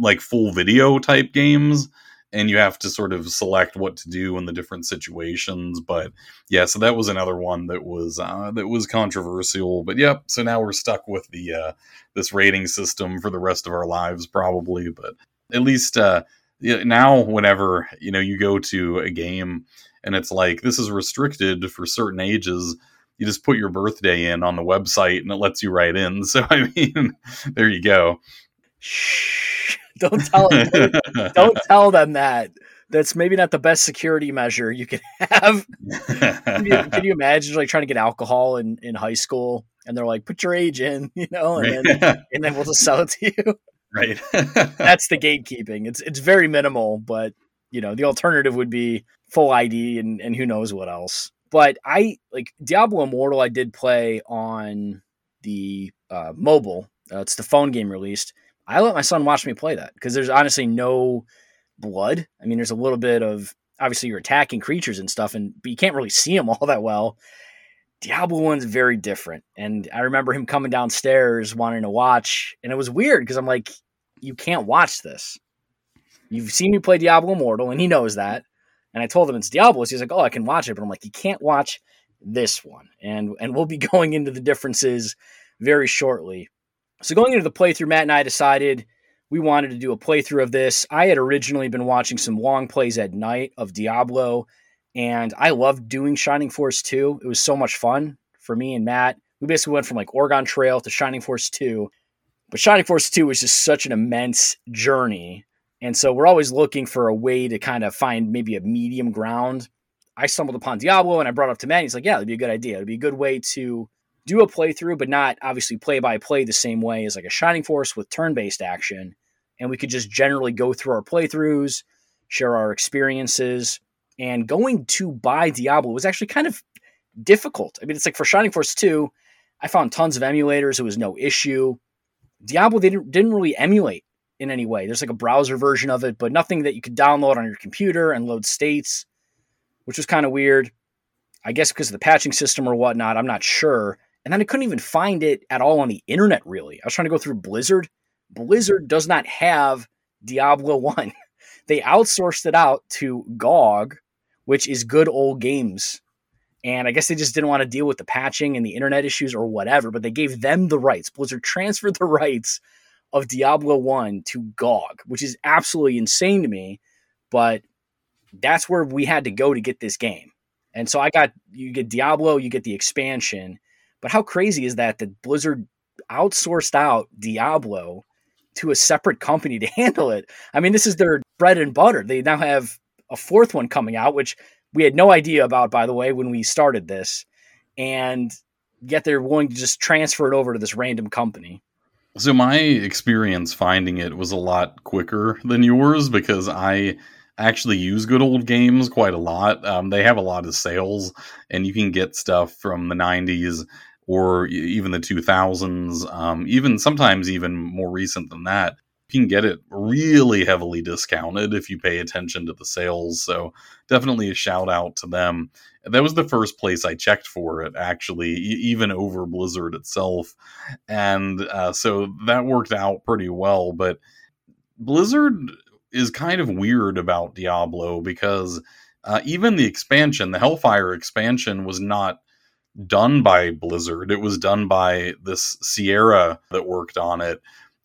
like 0.00 0.20
full 0.20 0.52
video 0.52 0.98
type 0.98 1.32
games 1.32 1.88
and 2.32 2.50
you 2.50 2.56
have 2.56 2.78
to 2.78 2.90
sort 2.90 3.12
of 3.12 3.28
select 3.28 3.76
what 3.76 3.96
to 3.96 4.08
do 4.08 4.36
in 4.38 4.46
the 4.46 4.52
different 4.52 4.86
situations 4.86 5.80
but 5.80 6.12
yeah 6.48 6.64
so 6.64 6.78
that 6.78 6.96
was 6.96 7.08
another 7.08 7.36
one 7.36 7.66
that 7.66 7.84
was 7.84 8.18
uh, 8.18 8.50
that 8.54 8.68
was 8.68 8.86
controversial 8.86 9.84
but 9.84 9.98
yep 9.98 10.22
so 10.26 10.42
now 10.42 10.60
we're 10.60 10.72
stuck 10.72 11.06
with 11.06 11.28
the 11.30 11.52
uh, 11.52 11.72
this 12.14 12.32
rating 12.32 12.66
system 12.66 13.20
for 13.20 13.30
the 13.30 13.38
rest 13.38 13.66
of 13.66 13.72
our 13.72 13.86
lives 13.86 14.26
probably 14.26 14.88
but 14.88 15.14
at 15.52 15.62
least 15.62 15.96
uh, 15.96 16.22
now 16.60 17.20
whenever 17.20 17.88
you 18.00 18.10
know 18.10 18.20
you 18.20 18.38
go 18.38 18.58
to 18.58 18.98
a 18.98 19.10
game 19.10 19.64
and 20.04 20.14
it's 20.14 20.30
like 20.30 20.62
this 20.62 20.78
is 20.78 20.90
restricted 20.90 21.70
for 21.70 21.86
certain 21.86 22.20
ages 22.20 22.76
you 23.18 23.26
just 23.26 23.44
put 23.44 23.56
your 23.56 23.68
birthday 23.68 24.30
in 24.30 24.42
on 24.42 24.56
the 24.56 24.62
website 24.62 25.20
and 25.20 25.30
it 25.30 25.36
lets 25.36 25.62
you 25.62 25.70
right 25.70 25.96
in. 25.96 26.22
So 26.24 26.46
i 26.50 26.70
mean 26.76 27.14
there 27.52 27.68
you 27.68 27.82
go. 27.82 28.20
Shh, 28.78 29.78
don't 29.98 30.24
tell 30.26 30.48
them, 30.48 30.68
don't, 30.70 31.34
don't 31.34 31.58
tell 31.68 31.90
them 31.90 32.12
that. 32.12 32.50
That's 32.90 33.16
maybe 33.16 33.34
not 33.34 33.50
the 33.50 33.58
best 33.58 33.84
security 33.84 34.30
measure 34.30 34.70
you 34.70 34.86
can 34.86 35.00
have. 35.18 35.66
Can, 36.06 36.66
you, 36.66 36.84
can, 36.84 37.04
you, 37.04 37.12
imagine 37.12 37.56
like 37.56 37.68
trying 37.68 37.82
to 37.82 37.86
get 37.86 37.96
alcohol 37.96 38.58
in, 38.58 38.78
in 38.82 38.94
high 38.94 39.14
school 39.14 39.66
and 39.86 39.96
they're 39.96 40.06
like 40.06 40.24
put 40.24 40.42
your 40.42 40.54
age 40.54 40.80
in 40.80 41.10
you 41.14 41.26
know 41.30 41.58
and 41.58 41.84
then 41.84 42.24
and 42.32 42.44
then 42.44 42.54
we'll 42.54 42.64
just 42.64 42.80
sell 42.80 43.00
it 43.00 43.08
to 43.08 43.32
you 43.36 43.58
right. 43.96 44.20
That's 44.76 45.08
the 45.08 45.18
gatekeeping. 45.18 45.86
It's 45.86 46.00
it's 46.00 46.18
very 46.18 46.48
minimal 46.48 46.98
but 46.98 47.34
you 47.70 47.80
know 47.80 47.94
the 47.94 48.04
alternative 48.04 48.54
would 48.54 48.70
be 48.70 49.04
full 49.30 49.50
id 49.52 49.98
and 49.98 50.20
and 50.20 50.36
who 50.36 50.46
knows 50.46 50.72
what 50.72 50.88
else. 50.88 51.30
But 51.50 51.78
i 51.84 52.16
like 52.32 52.52
diablo 52.62 53.04
immortal 53.04 53.40
i 53.40 53.48
did 53.48 53.72
play 53.72 54.20
on 54.26 55.02
the 55.42 55.92
uh, 56.10 56.32
mobile. 56.34 56.88
Uh, 57.12 57.20
it's 57.20 57.36
the 57.36 57.42
phone 57.42 57.70
game 57.70 57.90
released. 57.90 58.32
I 58.66 58.80
let 58.80 58.94
my 58.94 59.02
son 59.02 59.24
watch 59.24 59.46
me 59.46 59.54
play 59.54 59.76
that 59.76 59.94
because 59.94 60.12
there's 60.12 60.28
honestly 60.28 60.66
no 60.66 61.24
blood. 61.78 62.26
I 62.42 62.46
mean 62.46 62.58
there's 62.58 62.72
a 62.72 62.76
little 62.76 62.98
bit 62.98 63.22
of 63.22 63.54
obviously 63.80 64.08
you're 64.08 64.18
attacking 64.18 64.60
creatures 64.60 64.98
and 64.98 65.10
stuff 65.10 65.34
and 65.34 65.54
but 65.62 65.70
you 65.70 65.76
can't 65.76 65.94
really 65.94 66.10
see 66.10 66.36
them 66.36 66.48
all 66.50 66.66
that 66.66 66.82
well. 66.82 67.16
Diablo 68.00 68.40
1's 68.40 68.64
very 68.64 68.96
different. 68.96 69.44
And 69.56 69.88
I 69.92 70.00
remember 70.00 70.32
him 70.32 70.46
coming 70.46 70.70
downstairs 70.70 71.54
wanting 71.54 71.82
to 71.82 71.90
watch. 71.90 72.54
And 72.62 72.72
it 72.72 72.76
was 72.76 72.90
weird 72.90 73.22
because 73.22 73.36
I'm 73.36 73.46
like, 73.46 73.70
you 74.26 74.34
can't 74.34 74.66
watch 74.66 75.02
this. 75.02 75.38
You've 76.28 76.52
seen 76.52 76.72
me 76.72 76.80
play 76.80 76.98
Diablo 76.98 77.32
Immortal, 77.32 77.70
and 77.70 77.80
he 77.80 77.86
knows 77.86 78.16
that. 78.16 78.44
And 78.92 79.02
I 79.02 79.06
told 79.06 79.30
him 79.30 79.36
it's 79.36 79.50
Diablo. 79.50 79.84
So 79.84 79.90
he's 79.94 80.00
like, 80.00 80.12
"Oh, 80.12 80.20
I 80.20 80.30
can 80.30 80.44
watch 80.44 80.68
it," 80.68 80.74
but 80.74 80.82
I'm 80.82 80.88
like, 80.88 81.04
"You 81.04 81.10
can't 81.10 81.40
watch 81.40 81.80
this 82.20 82.64
one." 82.64 82.88
And 83.00 83.36
and 83.38 83.54
we'll 83.54 83.66
be 83.66 83.78
going 83.92 84.12
into 84.14 84.30
the 84.30 84.40
differences 84.40 85.14
very 85.60 85.86
shortly. 85.86 86.48
So 87.02 87.14
going 87.14 87.32
into 87.32 87.44
the 87.44 87.52
playthrough, 87.52 87.88
Matt 87.88 88.02
and 88.02 88.12
I 88.12 88.22
decided 88.22 88.86
we 89.30 89.38
wanted 89.38 89.70
to 89.70 89.78
do 89.78 89.92
a 89.92 89.98
playthrough 89.98 90.42
of 90.42 90.52
this. 90.52 90.86
I 90.90 91.06
had 91.06 91.18
originally 91.18 91.68
been 91.68 91.84
watching 91.84 92.18
some 92.18 92.36
long 92.36 92.68
plays 92.68 92.98
at 92.98 93.12
night 93.12 93.52
of 93.56 93.72
Diablo, 93.72 94.46
and 94.94 95.32
I 95.36 95.50
loved 95.50 95.88
doing 95.88 96.16
Shining 96.16 96.50
Force 96.50 96.82
2. 96.82 97.20
It 97.22 97.28
was 97.28 97.40
so 97.40 97.56
much 97.56 97.76
fun 97.76 98.16
for 98.40 98.56
me 98.56 98.74
and 98.74 98.84
Matt. 98.84 99.18
We 99.40 99.46
basically 99.46 99.74
went 99.74 99.86
from 99.86 99.98
like 99.98 100.14
Oregon 100.14 100.44
Trail 100.44 100.80
to 100.80 100.90
Shining 100.90 101.20
Force 101.20 101.50
2 101.50 101.90
but 102.50 102.60
Shining 102.60 102.84
Force 102.84 103.10
2 103.10 103.26
was 103.26 103.40
just 103.40 103.64
such 103.64 103.86
an 103.86 103.92
immense 103.92 104.56
journey. 104.70 105.44
And 105.82 105.96
so 105.96 106.12
we're 106.12 106.26
always 106.26 106.52
looking 106.52 106.86
for 106.86 107.08
a 107.08 107.14
way 107.14 107.48
to 107.48 107.58
kind 107.58 107.84
of 107.84 107.94
find 107.94 108.32
maybe 108.32 108.56
a 108.56 108.60
medium 108.60 109.10
ground. 109.10 109.68
I 110.16 110.26
stumbled 110.26 110.56
upon 110.56 110.78
Diablo 110.78 111.20
and 111.20 111.28
I 111.28 111.32
brought 111.32 111.50
up 111.50 111.58
to 111.58 111.66
Matt. 111.66 111.82
He's 111.82 111.94
like, 111.94 112.04
yeah, 112.04 112.16
it'd 112.16 112.28
be 112.28 112.34
a 112.34 112.38
good 112.38 112.50
idea. 112.50 112.76
It'd 112.76 112.86
be 112.86 112.94
a 112.94 112.98
good 112.98 113.14
way 113.14 113.40
to 113.52 113.88
do 114.26 114.40
a 114.40 114.48
playthrough, 114.48 114.98
but 114.98 115.08
not 115.08 115.38
obviously 115.42 115.76
play 115.76 115.98
by 115.98 116.18
play 116.18 116.44
the 116.44 116.52
same 116.52 116.80
way 116.80 117.04
as 117.04 117.16
like 117.16 117.24
a 117.24 117.30
Shining 117.30 117.62
Force 117.62 117.94
with 117.94 118.10
turn 118.10 118.32
based 118.34 118.62
action. 118.62 119.14
And 119.60 119.70
we 119.70 119.76
could 119.76 119.90
just 119.90 120.10
generally 120.10 120.52
go 120.52 120.72
through 120.72 120.94
our 120.94 121.02
playthroughs, 121.02 121.82
share 122.28 122.56
our 122.56 122.72
experiences. 122.72 123.80
And 124.18 124.48
going 124.48 124.86
to 124.86 125.12
buy 125.12 125.50
Diablo 125.50 125.92
was 125.92 126.06
actually 126.06 126.28
kind 126.28 126.46
of 126.46 126.62
difficult. 127.22 127.78
I 127.82 127.84
mean, 127.84 127.96
it's 127.96 128.06
like 128.06 128.16
for 128.16 128.24
Shining 128.24 128.50
Force 128.50 128.74
2, 128.74 129.10
I 129.60 129.68
found 129.68 129.92
tons 129.92 130.16
of 130.16 130.22
emulators. 130.22 130.80
It 130.80 130.84
was 130.84 130.96
no 130.96 131.16
issue. 131.18 131.76
Diablo 132.44 132.78
didn't 132.78 133.10
didn't 133.10 133.34
really 133.34 133.56
emulate 133.56 134.04
in 134.38 134.50
any 134.50 134.66
way. 134.66 134.86
There's 134.86 135.00
like 135.00 135.10
a 135.10 135.14
browser 135.14 135.56
version 135.56 135.90
of 135.90 136.04
it, 136.04 136.18
but 136.18 136.32
nothing 136.32 136.62
that 136.62 136.74
you 136.74 136.80
could 136.80 136.96
download 136.96 137.36
on 137.36 137.44
your 137.44 137.56
computer 137.56 138.12
and 138.12 138.26
load 138.26 138.44
states, 138.44 139.06
which 139.84 139.96
was 139.96 140.06
kind 140.06 140.26
of 140.26 140.32
weird. 140.32 140.70
I 141.44 141.52
guess 141.52 141.72
because 141.72 141.88
of 141.88 141.92
the 141.92 141.98
patching 142.00 142.32
system 142.32 142.68
or 142.68 142.74
whatnot, 142.74 143.16
I'm 143.16 143.26
not 143.26 143.42
sure. 143.42 143.98
And 144.24 144.32
then 144.32 144.40
I 144.40 144.44
couldn't 144.44 144.64
even 144.64 144.80
find 144.80 145.22
it 145.22 145.44
at 145.48 145.60
all 145.60 145.78
on 145.78 145.88
the 145.88 146.02
internet, 146.08 146.42
really. 146.44 146.80
I 146.82 146.86
was 146.86 146.94
trying 146.94 147.04
to 147.04 147.10
go 147.10 147.18
through 147.18 147.34
Blizzard. 147.34 147.88
Blizzard 148.30 148.88
does 148.88 149.06
not 149.06 149.24
have 149.26 149.86
Diablo 150.24 150.76
1. 150.78 151.12
they 151.68 151.80
outsourced 151.80 152.46
it 152.46 152.54
out 152.54 152.82
to 152.90 153.24
GOG, 153.36 153.96
which 154.44 154.68
is 154.68 154.82
good 154.82 155.08
old 155.08 155.40
games. 155.40 156.02
And 156.66 156.88
I 156.88 156.90
guess 156.90 157.06
they 157.06 157.14
just 157.14 157.32
didn't 157.32 157.48
want 157.48 157.60
to 157.60 157.68
deal 157.68 157.86
with 157.86 157.96
the 157.96 158.04
patching 158.04 158.56
and 158.56 158.66
the 158.66 158.74
internet 158.74 159.04
issues 159.04 159.36
or 159.36 159.46
whatever, 159.46 159.92
but 159.92 160.02
they 160.02 160.10
gave 160.10 160.40
them 160.40 160.66
the 160.66 160.80
rights. 160.80 161.10
Blizzard 161.10 161.44
transferred 161.44 161.94
the 161.94 162.04
rights 162.22 162.60
of 163.12 163.28
Diablo 163.28 163.76
1 163.76 164.24
to 164.26 164.42
GOG, 164.56 165.00
which 165.06 165.22
is 165.22 165.38
absolutely 165.44 165.96
insane 165.96 166.42
to 166.42 166.48
me. 166.48 166.80
But 167.30 167.62
that's 168.32 168.68
where 168.68 168.82
we 168.82 169.04
had 169.04 169.24
to 169.24 169.30
go 169.30 169.54
to 169.54 169.60
get 169.60 169.78
this 169.78 169.96
game. 169.96 170.32
And 170.74 170.88
so 170.88 170.98
I 170.98 171.10
got, 171.10 171.32
you 171.52 171.70
get 171.70 171.88
Diablo, 171.88 172.36
you 172.36 172.50
get 172.50 172.64
the 172.64 172.74
expansion. 172.74 173.60
But 174.02 174.10
how 174.10 174.22
crazy 174.22 174.64
is 174.66 174.74
that 174.74 174.98
that 174.98 175.22
Blizzard 175.22 175.68
outsourced 176.10 176.74
out 176.74 177.08
Diablo 177.16 178.02
to 178.56 178.72
a 178.72 178.74
separate 178.74 179.20
company 179.20 179.60
to 179.60 179.66
handle 179.76 180.10
it? 180.10 180.28
I 180.52 180.58
mean, 180.58 180.72
this 180.72 180.88
is 180.88 180.96
their 180.96 181.22
bread 181.38 181.58
and 181.58 181.72
butter. 181.72 182.02
They 182.02 182.22
now 182.22 182.38
have 182.38 182.76
a 183.08 183.16
fourth 183.16 183.54
one 183.54 183.68
coming 183.68 183.94
out, 183.94 184.14
which 184.14 184.36
we 184.76 184.84
had 184.84 184.94
no 184.94 185.10
idea 185.10 185.42
about, 185.44 185.70
by 185.70 185.86
the 185.86 185.94
way, 185.94 186.12
when 186.12 186.30
we 186.30 186.42
started 186.42 186.86
this. 186.86 187.24
And 187.78 188.30
yet 188.82 189.04
they're 189.04 189.22
willing 189.22 189.48
to 189.48 189.54
just 189.54 189.80
transfer 189.80 190.30
it 190.30 190.36
over 190.36 190.52
to 190.52 190.58
this 190.58 190.76
random 190.76 191.08
company. 191.08 191.62
So 192.18 192.34
my 192.34 192.58
experience 192.58 193.54
finding 193.54 193.98
it 193.98 194.16
was 194.16 194.32
a 194.32 194.36
lot 194.36 194.84
quicker 194.84 195.40
than 195.44 195.62
yours 195.62 196.10
because 196.10 196.46
I 196.48 196.96
actually 197.38 197.78
use 197.78 198.04
good 198.04 198.22
old 198.22 198.46
games 198.46 198.90
quite 198.90 199.14
a 199.14 199.18
lot. 199.18 199.66
Um, 199.66 199.88
they 199.88 200.02
have 200.02 200.18
a 200.18 200.22
lot 200.22 200.46
of 200.46 200.54
sales, 200.54 201.12
and 201.50 201.66
you 201.66 201.72
can 201.72 201.90
get 201.90 202.16
stuff 202.16 202.52
from 202.54 202.88
the 202.88 202.94
'90s 202.94 203.66
or 204.06 204.46
even 204.46 204.92
the 204.92 205.00
2000s, 205.00 206.10
um, 206.14 206.46
even 206.48 206.78
sometimes 206.78 207.28
even 207.28 207.54
more 207.54 207.90
recent 207.90 208.30
than 208.30 208.44
that 208.44 208.76
you 209.08 209.20
can 209.20 209.28
get 209.28 209.44
it 209.44 209.60
really 209.70 210.44
heavily 210.44 210.82
discounted 210.82 211.54
if 211.54 211.70
you 211.70 211.78
pay 211.78 211.98
attention 211.98 212.46
to 212.46 212.52
the 212.52 212.64
sales. 212.64 213.22
So 213.22 213.52
definitely 213.88 214.30
a 214.30 214.34
shout 214.34 214.68
out 214.68 214.96
to 214.96 215.06
them. 215.06 215.50
That 215.84 216.02
was 216.02 216.14
the 216.14 216.28
first 216.28 216.58
place 216.58 216.84
I 216.84 216.96
checked 216.96 217.28
for 217.28 217.62
it, 217.62 217.74
actually, 217.76 218.30
even 218.30 218.90
over 218.90 219.24
Blizzard 219.24 219.74
itself. 219.74 220.34
And 220.88 221.40
uh, 221.42 221.72
so 221.72 222.12
that 222.26 222.44
worked 222.44 222.72
out 222.72 223.04
pretty 223.04 223.28
well. 223.28 223.72
But 223.72 224.00
Blizzard 224.78 225.38
is 225.92 226.10
kind 226.10 226.40
of 226.40 226.48
weird 226.48 226.98
about 226.98 227.36
Diablo 227.36 228.00
because 228.00 228.60
uh, 229.04 229.20
even 229.24 229.54
the 229.54 229.66
expansion, 229.66 230.32
the 230.32 230.40
Hellfire 230.40 230.92
expansion, 230.92 231.64
was 231.64 231.78
not 231.78 232.18
done 232.86 233.22
by 233.22 233.52
Blizzard. 233.52 234.10
It 234.10 234.20
was 234.20 234.36
done 234.36 234.66
by 234.66 235.14
this 235.22 235.56
Sierra 235.62 236.40
that 236.50 236.66
worked 236.66 236.98
on 236.98 237.20
it 237.20 237.40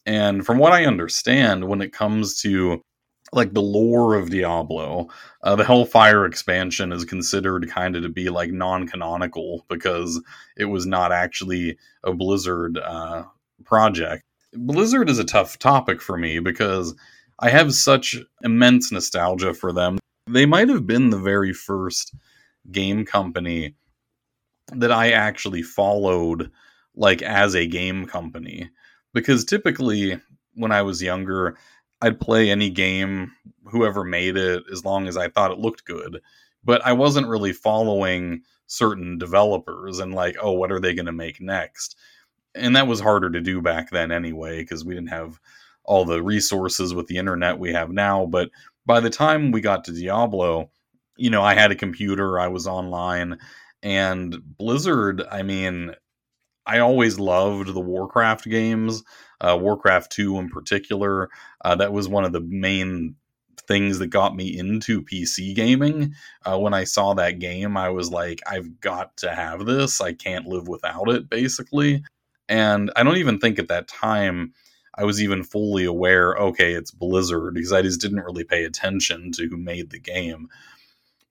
and 0.06 0.46
from 0.46 0.58
what 0.58 0.74
I 0.74 0.86
understand, 0.86 1.68
when 1.68 1.82
it 1.82 1.94
comes 1.94 2.42
to 2.42 2.82
like 3.34 3.54
the 3.54 3.62
lore 3.62 4.16
of 4.16 4.30
Diablo, 4.30 5.08
uh, 5.44 5.56
the 5.56 5.64
Hellfire 5.64 6.26
expansion 6.26 6.92
is 6.92 7.06
considered 7.06 7.70
kind 7.70 7.96
of 7.96 8.04
to 8.04 8.10
be 8.10 8.30
like 8.30 8.52
non-canonical 8.52 9.66
because 9.70 10.22
it 10.58 10.66
was 10.66 10.86
not 10.86 11.12
actually 11.12 11.78
a 12.04 12.14
Blizzard 12.14 12.78
uh, 12.78 13.24
project. 13.64 14.24
Blizzard 14.54 15.10
is 15.10 15.20
a 15.20 15.24
tough 15.24 15.58
topic 15.60 16.02
for 16.02 16.18
me 16.18 16.40
because 16.40 16.94
I 17.40 17.50
have 17.50 17.74
such 17.74 18.18
immense 18.44 18.92
nostalgia 18.92 19.54
for 19.54 19.72
them. 19.72 19.98
They 20.30 20.46
might 20.46 20.70
have 20.70 20.86
been 20.86 21.10
the 21.10 21.18
very 21.18 21.54
first 21.54 22.14
game 22.70 23.06
company 23.06 23.76
that 24.74 24.92
I 24.92 25.12
actually 25.12 25.64
followed 25.64 26.52
like 26.96 27.22
as 27.22 27.56
a 27.56 27.66
game 27.66 28.06
company 28.06 28.70
because 29.14 29.46
typically 29.46 30.20
when 30.56 30.72
I 30.72 30.82
was 30.82 31.02
younger 31.02 31.58
I'd 32.02 32.20
play 32.20 32.50
any 32.50 32.70
game 32.70 33.32
whoever 33.66 34.04
made 34.04 34.38
it 34.38 34.64
as 34.72 34.84
long 34.84 35.08
as 35.08 35.18
I 35.18 35.30
thought 35.30 35.52
it 35.52 35.60
looked 35.60 35.86
good. 35.86 36.20
But 36.64 36.86
I 36.86 36.94
wasn't 36.94 37.28
really 37.28 37.54
following 37.54 38.42
certain 38.68 39.18
developers 39.18 40.00
and 40.00 40.14
like 40.14 40.38
oh 40.42 40.52
what 40.54 40.72
are 40.72 40.80
they 40.80 40.94
going 40.94 41.06
to 41.06 41.12
make 41.12 41.42
next? 41.42 41.98
And 42.56 42.76
that 42.76 42.88
was 42.88 43.00
harder 43.00 43.30
to 43.30 43.42
do 43.42 43.62
back 43.62 43.92
then 43.92 44.12
anyway 44.12 44.62
because 44.62 44.84
we 44.84 44.94
didn't 44.96 45.10
have 45.10 45.40
all 45.84 46.06
the 46.06 46.22
resources 46.22 46.94
with 46.94 47.08
the 47.08 47.18
internet 47.18 47.60
we 47.60 47.74
have 47.74 47.92
now. 47.92 48.26
But 48.26 48.50
by 48.86 49.00
the 49.00 49.10
time 49.10 49.52
we 49.52 49.62
got 49.62 49.84
to 49.86 49.92
Diablo 49.92 50.70
you 51.18 51.30
know 51.30 51.44
I 51.44 51.54
had 51.54 51.72
a 51.72 51.76
computer 51.76 52.40
I 52.40 52.48
was 52.48 52.68
online 52.68 53.38
and 53.84 54.38
Blizzard, 54.58 55.24
I 55.32 55.44
mean, 55.44 55.96
I 56.66 56.80
always 56.80 57.20
loved 57.20 57.74
the 57.74 57.80
Warcraft 57.80 58.46
games, 58.46 59.04
uh, 59.40 59.58
Warcraft 59.60 60.12
2 60.12 60.38
in 60.38 60.50
particular. 60.50 61.30
Uh, 61.64 61.76
that 61.76 61.94
was 61.94 62.08
one 62.08 62.24
of 62.24 62.34
the 62.34 62.42
main 62.42 63.16
things 63.68 64.00
that 64.00 64.08
got 64.08 64.36
me 64.36 64.58
into 64.58 65.02
PC 65.02 65.56
gaming. 65.56 66.14
Uh, 66.46 66.60
when 66.60 66.74
I 66.74 66.84
saw 66.84 67.14
that 67.14 67.40
game, 67.40 67.78
I 67.78 67.90
was 67.90 68.12
like, 68.12 68.42
I've 68.50 68.80
got 68.80 69.16
to 69.18 69.34
have 69.34 69.66
this. 69.66 70.02
I 70.02 70.14
can't 70.14 70.48
live 70.48 70.68
without 70.68 71.10
it, 71.10 71.30
basically. 71.30 72.04
And 72.50 72.92
I 72.96 73.04
don't 73.04 73.18
even 73.18 73.40
think 73.40 73.60
at 73.60 73.70
that 73.70 73.88
time 73.88 74.54
I 74.96 75.06
was 75.06 75.22
even 75.22 75.44
fully 75.44 75.86
aware, 75.86 76.36
okay, 76.36 76.74
it's 76.74 76.92
Blizzard, 76.92 77.54
because 77.54 77.72
I 77.72 77.82
just 77.82 78.02
didn't 78.02 78.20
really 78.26 78.44
pay 78.44 78.66
attention 78.66 79.32
to 79.34 79.48
who 79.48 79.58
made 79.58 79.90
the 79.90 80.00
game. 80.00 80.50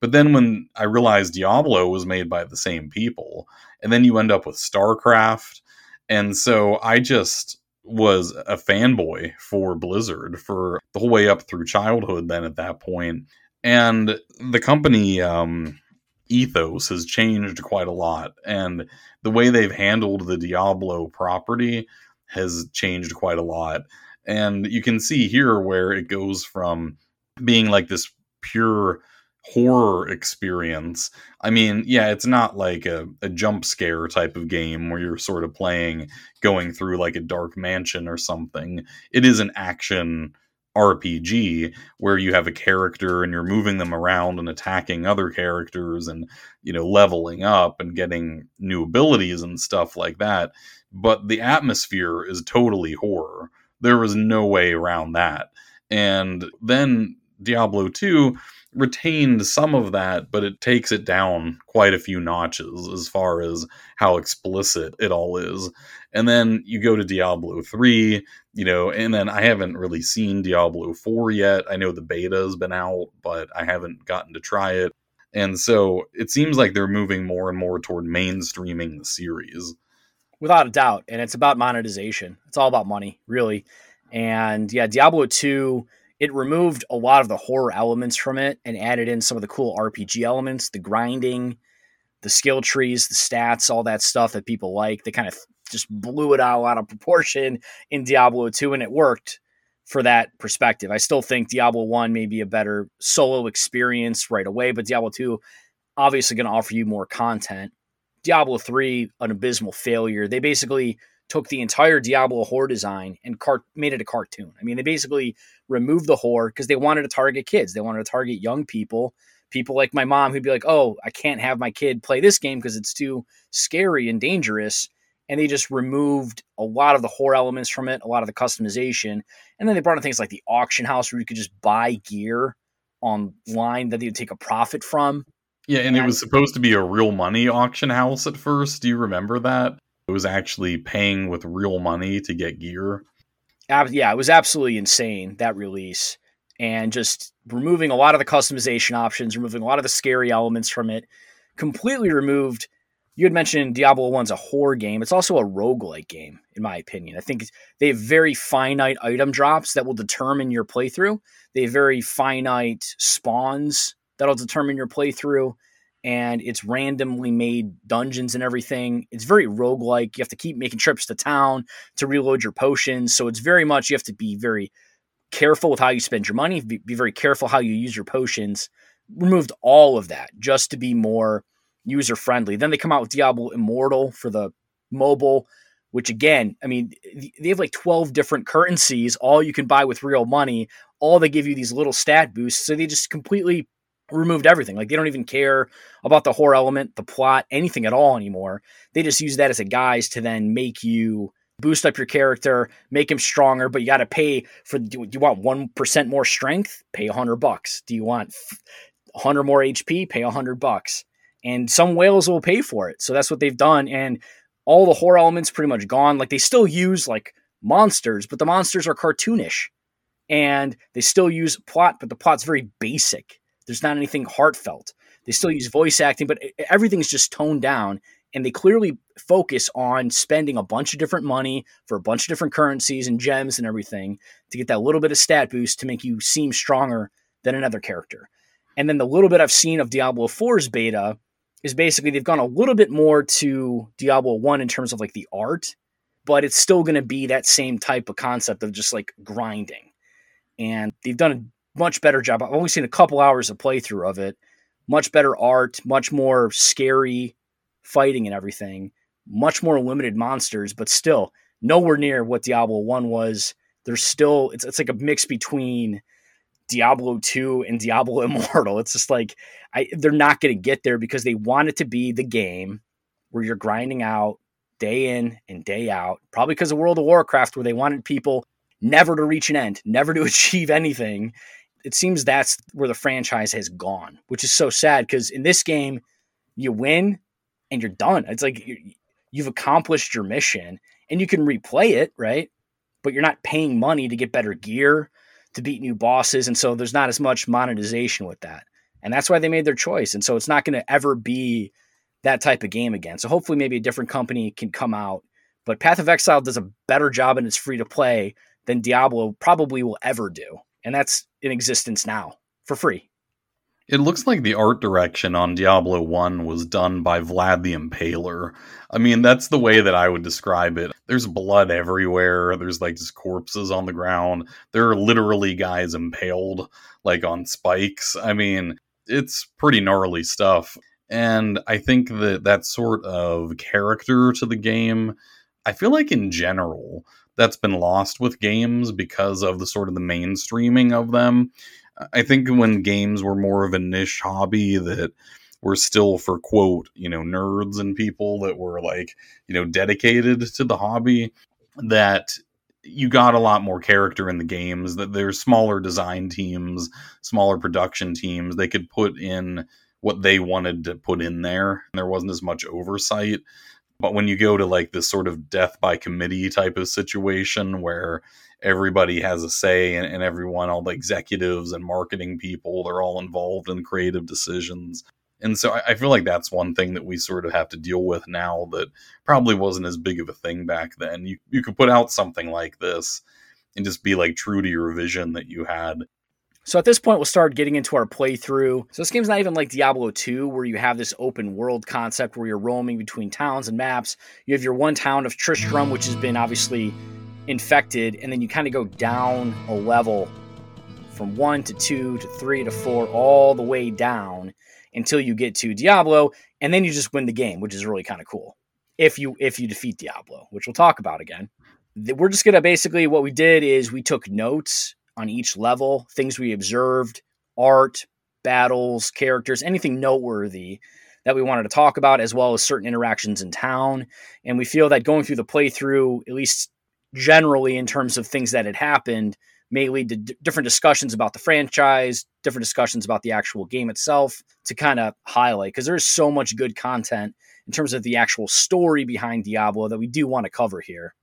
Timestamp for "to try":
74.34-74.72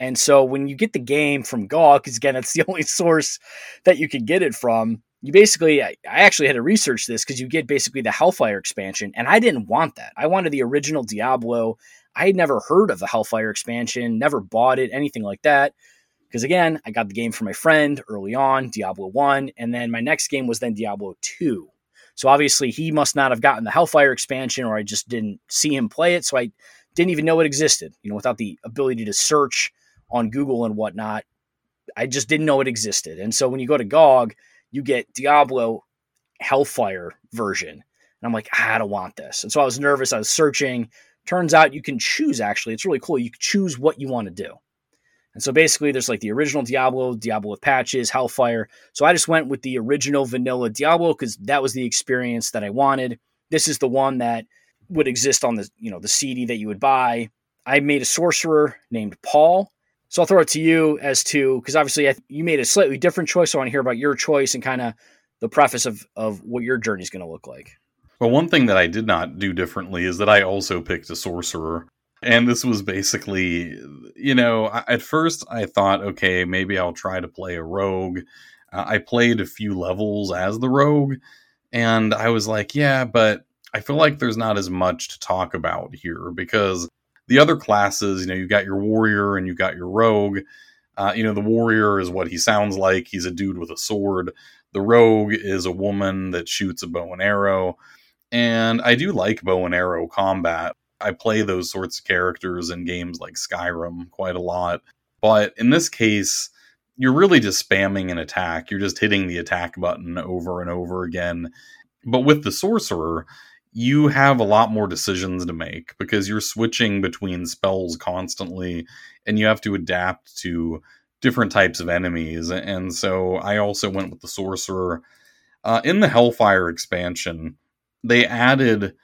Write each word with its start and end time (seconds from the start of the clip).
And 0.00 0.18
so 0.18 0.44
when 0.44 0.68
you 0.68 0.76
get 0.76 0.92
the 0.92 0.98
game 0.98 1.42
from 1.42 1.66
GOG, 1.66 2.02
because 2.02 2.16
again, 2.18 2.36
it's 2.36 2.52
the 2.52 2.64
only 2.68 2.82
source 2.82 3.38
that 3.84 3.98
you 3.98 4.08
can 4.08 4.24
get 4.24 4.42
it 4.42 4.54
from, 4.54 5.02
you 5.22 5.32
basically, 5.32 5.82
I, 5.82 5.96
I 6.08 6.20
actually 6.20 6.46
had 6.46 6.54
to 6.54 6.62
research 6.62 7.06
this 7.06 7.24
because 7.24 7.40
you 7.40 7.48
get 7.48 7.66
basically 7.66 8.02
the 8.02 8.12
Hellfire 8.12 8.58
expansion, 8.58 9.12
and 9.16 9.26
I 9.26 9.40
didn't 9.40 9.66
want 9.66 9.96
that. 9.96 10.12
I 10.16 10.28
wanted 10.28 10.50
the 10.52 10.62
original 10.62 11.02
Diablo. 11.02 11.76
I 12.14 12.26
had 12.26 12.36
never 12.36 12.60
heard 12.68 12.90
of 12.90 13.00
the 13.00 13.06
Hellfire 13.06 13.50
expansion, 13.50 14.18
never 14.18 14.40
bought 14.40 14.78
it, 14.78 14.90
anything 14.92 15.22
like 15.22 15.42
that. 15.42 15.74
Because 16.28 16.44
again, 16.44 16.80
I 16.84 16.90
got 16.90 17.08
the 17.08 17.14
game 17.14 17.32
from 17.32 17.46
my 17.46 17.52
friend 17.52 18.02
early 18.08 18.34
on, 18.34 18.68
Diablo 18.70 19.08
1, 19.08 19.50
and 19.56 19.74
then 19.74 19.90
my 19.90 20.00
next 20.00 20.28
game 20.28 20.46
was 20.46 20.60
then 20.60 20.74
Diablo 20.74 21.16
2. 21.22 21.68
So 22.14 22.28
obviously 22.28 22.70
he 22.70 22.92
must 22.92 23.16
not 23.16 23.30
have 23.30 23.40
gotten 23.40 23.64
the 23.64 23.70
Hellfire 23.70 24.12
expansion, 24.12 24.64
or 24.64 24.76
I 24.76 24.82
just 24.82 25.08
didn't 25.08 25.40
see 25.48 25.74
him 25.74 25.88
play 25.88 26.16
it. 26.16 26.24
So 26.24 26.36
I 26.36 26.50
didn't 26.94 27.10
even 27.10 27.24
know 27.24 27.40
it 27.40 27.46
existed, 27.46 27.94
you 28.02 28.10
know, 28.10 28.16
without 28.16 28.38
the 28.38 28.58
ability 28.64 29.04
to 29.04 29.12
search 29.12 29.72
on 30.10 30.30
Google 30.30 30.64
and 30.64 30.76
whatnot. 30.76 31.24
I 31.96 32.06
just 32.06 32.28
didn't 32.28 32.46
know 32.46 32.60
it 32.60 32.68
existed. 32.68 33.18
And 33.18 33.34
so 33.34 33.48
when 33.48 33.60
you 33.60 33.66
go 33.66 33.76
to 33.76 33.84
GOG, 33.84 34.34
you 34.70 34.82
get 34.82 35.12
Diablo 35.14 35.84
Hellfire 36.40 37.12
version. 37.32 37.70
And 37.70 37.82
I'm 38.26 38.32
like, 38.32 38.48
ah, 38.52 38.74
I 38.74 38.78
don't 38.78 38.90
want 38.90 39.16
this. 39.16 39.42
And 39.42 39.52
so 39.52 39.60
I 39.60 39.64
was 39.64 39.80
nervous. 39.80 40.12
I 40.12 40.18
was 40.18 40.28
searching. 40.28 40.90
Turns 41.26 41.54
out 41.54 41.74
you 41.74 41.82
can 41.82 41.98
choose, 41.98 42.40
actually. 42.40 42.74
It's 42.74 42.84
really 42.84 43.00
cool. 43.00 43.18
You 43.18 43.30
choose 43.38 43.78
what 43.78 44.00
you 44.00 44.08
want 44.08 44.26
to 44.28 44.34
do. 44.34 44.54
And 45.34 45.42
so 45.42 45.52
basically, 45.52 45.92
there's 45.92 46.08
like 46.08 46.20
the 46.20 46.32
original 46.32 46.62
Diablo, 46.62 47.14
Diablo 47.14 47.52
with 47.52 47.60
patches, 47.60 48.10
Hellfire. 48.10 48.68
So 48.92 49.04
I 49.04 49.12
just 49.12 49.28
went 49.28 49.46
with 49.46 49.62
the 49.62 49.78
original 49.78 50.24
vanilla 50.24 50.70
Diablo 50.70 51.12
because 51.12 51.36
that 51.42 51.62
was 51.62 51.74
the 51.74 51.84
experience 51.84 52.50
that 52.52 52.64
I 52.64 52.70
wanted. 52.70 53.20
This 53.50 53.68
is 53.68 53.78
the 53.78 53.88
one 53.88 54.18
that 54.18 54.46
would 54.88 55.06
exist 55.06 55.44
on 55.44 55.54
the 55.54 55.68
you 55.76 55.90
know 55.90 56.00
the 56.00 56.08
CD 56.08 56.46
that 56.46 56.56
you 56.56 56.66
would 56.68 56.80
buy. 56.80 57.30
I 57.66 57.80
made 57.80 58.02
a 58.02 58.06
sorcerer 58.06 58.76
named 58.90 59.16
Paul, 59.22 59.70
so 60.08 60.22
I'll 60.22 60.26
throw 60.26 60.40
it 60.40 60.48
to 60.48 60.60
you 60.60 60.98
as 61.00 61.22
to 61.24 61.60
because 61.60 61.76
obviously 61.76 62.12
you 62.28 62.44
made 62.44 62.60
a 62.60 62.64
slightly 62.64 62.98
different 62.98 63.28
choice. 63.28 63.52
So 63.52 63.58
I 63.58 63.60
want 63.60 63.68
to 63.68 63.72
hear 63.72 63.80
about 63.80 63.98
your 63.98 64.14
choice 64.14 64.54
and 64.54 64.62
kind 64.62 64.80
of 64.80 64.94
the 65.40 65.48
preface 65.48 65.86
of 65.86 66.06
of 66.16 66.42
what 66.42 66.62
your 66.62 66.78
journey 66.78 67.02
is 67.02 67.10
going 67.10 67.24
to 67.24 67.30
look 67.30 67.46
like. 67.46 67.72
Well, 68.20 68.30
one 68.30 68.48
thing 68.48 68.66
that 68.66 68.76
I 68.76 68.88
did 68.88 69.06
not 69.06 69.38
do 69.38 69.52
differently 69.52 70.04
is 70.04 70.18
that 70.18 70.28
I 70.28 70.42
also 70.42 70.80
picked 70.80 71.10
a 71.10 71.16
sorcerer. 71.16 71.86
And 72.20 72.48
this 72.48 72.64
was 72.64 72.82
basically, 72.82 73.78
you 74.16 74.34
know, 74.34 74.68
at 74.88 75.02
first 75.02 75.44
I 75.48 75.66
thought, 75.66 76.02
okay, 76.02 76.44
maybe 76.44 76.76
I'll 76.76 76.92
try 76.92 77.20
to 77.20 77.28
play 77.28 77.54
a 77.54 77.62
rogue. 77.62 78.20
Uh, 78.72 78.84
I 78.88 78.98
played 78.98 79.40
a 79.40 79.46
few 79.46 79.78
levels 79.78 80.32
as 80.32 80.58
the 80.58 80.68
rogue, 80.68 81.14
and 81.72 82.12
I 82.12 82.30
was 82.30 82.48
like, 82.48 82.74
yeah, 82.74 83.04
but 83.04 83.44
I 83.72 83.80
feel 83.80 83.94
like 83.94 84.18
there's 84.18 84.36
not 84.36 84.58
as 84.58 84.68
much 84.68 85.08
to 85.10 85.20
talk 85.20 85.54
about 85.54 85.94
here 85.94 86.32
because 86.34 86.88
the 87.28 87.38
other 87.38 87.56
classes, 87.56 88.22
you 88.22 88.26
know, 88.26 88.34
you've 88.34 88.50
got 88.50 88.64
your 88.64 88.78
warrior 88.78 89.36
and 89.36 89.46
you've 89.46 89.58
got 89.58 89.76
your 89.76 89.88
rogue. 89.88 90.40
Uh, 90.96 91.12
you 91.14 91.22
know, 91.22 91.32
the 91.32 91.40
warrior 91.40 92.00
is 92.00 92.10
what 92.10 92.28
he 92.28 92.36
sounds 92.36 92.76
like. 92.76 93.06
He's 93.06 93.24
a 93.24 93.30
dude 93.30 93.58
with 93.58 93.70
a 93.70 93.76
sword. 93.76 94.32
The 94.72 94.80
rogue 94.80 95.32
is 95.32 95.64
a 95.64 95.70
woman 95.72 96.32
that 96.32 96.48
shoots 96.48 96.82
a 96.82 96.86
bow 96.88 97.12
and 97.12 97.22
arrow. 97.22 97.78
And 98.32 98.82
I 98.82 98.94
do 98.94 99.12
like 99.12 99.42
bow 99.42 99.64
and 99.64 99.74
arrow 99.74 100.06
combat. 100.08 100.74
I 101.00 101.12
play 101.12 101.42
those 101.42 101.70
sorts 101.70 102.00
of 102.00 102.04
characters 102.04 102.70
in 102.70 102.84
games 102.84 103.20
like 103.20 103.34
Skyrim 103.34 104.10
quite 104.10 104.34
a 104.34 104.40
lot. 104.40 104.82
But 105.20 105.54
in 105.56 105.70
this 105.70 105.88
case, 105.88 106.50
you're 106.96 107.12
really 107.12 107.38
just 107.38 107.68
spamming 107.68 108.10
an 108.10 108.18
attack. 108.18 108.70
You're 108.70 108.80
just 108.80 108.98
hitting 108.98 109.28
the 109.28 109.38
attack 109.38 109.78
button 109.78 110.18
over 110.18 110.60
and 110.60 110.68
over 110.68 111.04
again. 111.04 111.52
But 112.04 112.20
with 112.20 112.42
the 112.42 112.52
sorcerer, 112.52 113.26
you 113.72 114.08
have 114.08 114.40
a 114.40 114.44
lot 114.44 114.72
more 114.72 114.86
decisions 114.86 115.44
to 115.46 115.52
make 115.52 115.96
because 115.98 116.28
you're 116.28 116.40
switching 116.40 117.00
between 117.00 117.46
spells 117.46 117.96
constantly 117.96 118.86
and 119.26 119.38
you 119.38 119.46
have 119.46 119.60
to 119.62 119.74
adapt 119.74 120.36
to 120.38 120.82
different 121.20 121.52
types 121.52 121.80
of 121.80 121.88
enemies. 121.88 122.50
And 122.50 122.94
so 122.94 123.36
I 123.36 123.58
also 123.58 123.90
went 123.90 124.10
with 124.10 124.20
the 124.20 124.28
sorcerer. 124.28 125.02
Uh, 125.64 125.80
in 125.84 126.00
the 126.00 126.08
Hellfire 126.08 126.68
expansion, 126.68 127.56
they 128.04 128.24
added 128.26 128.94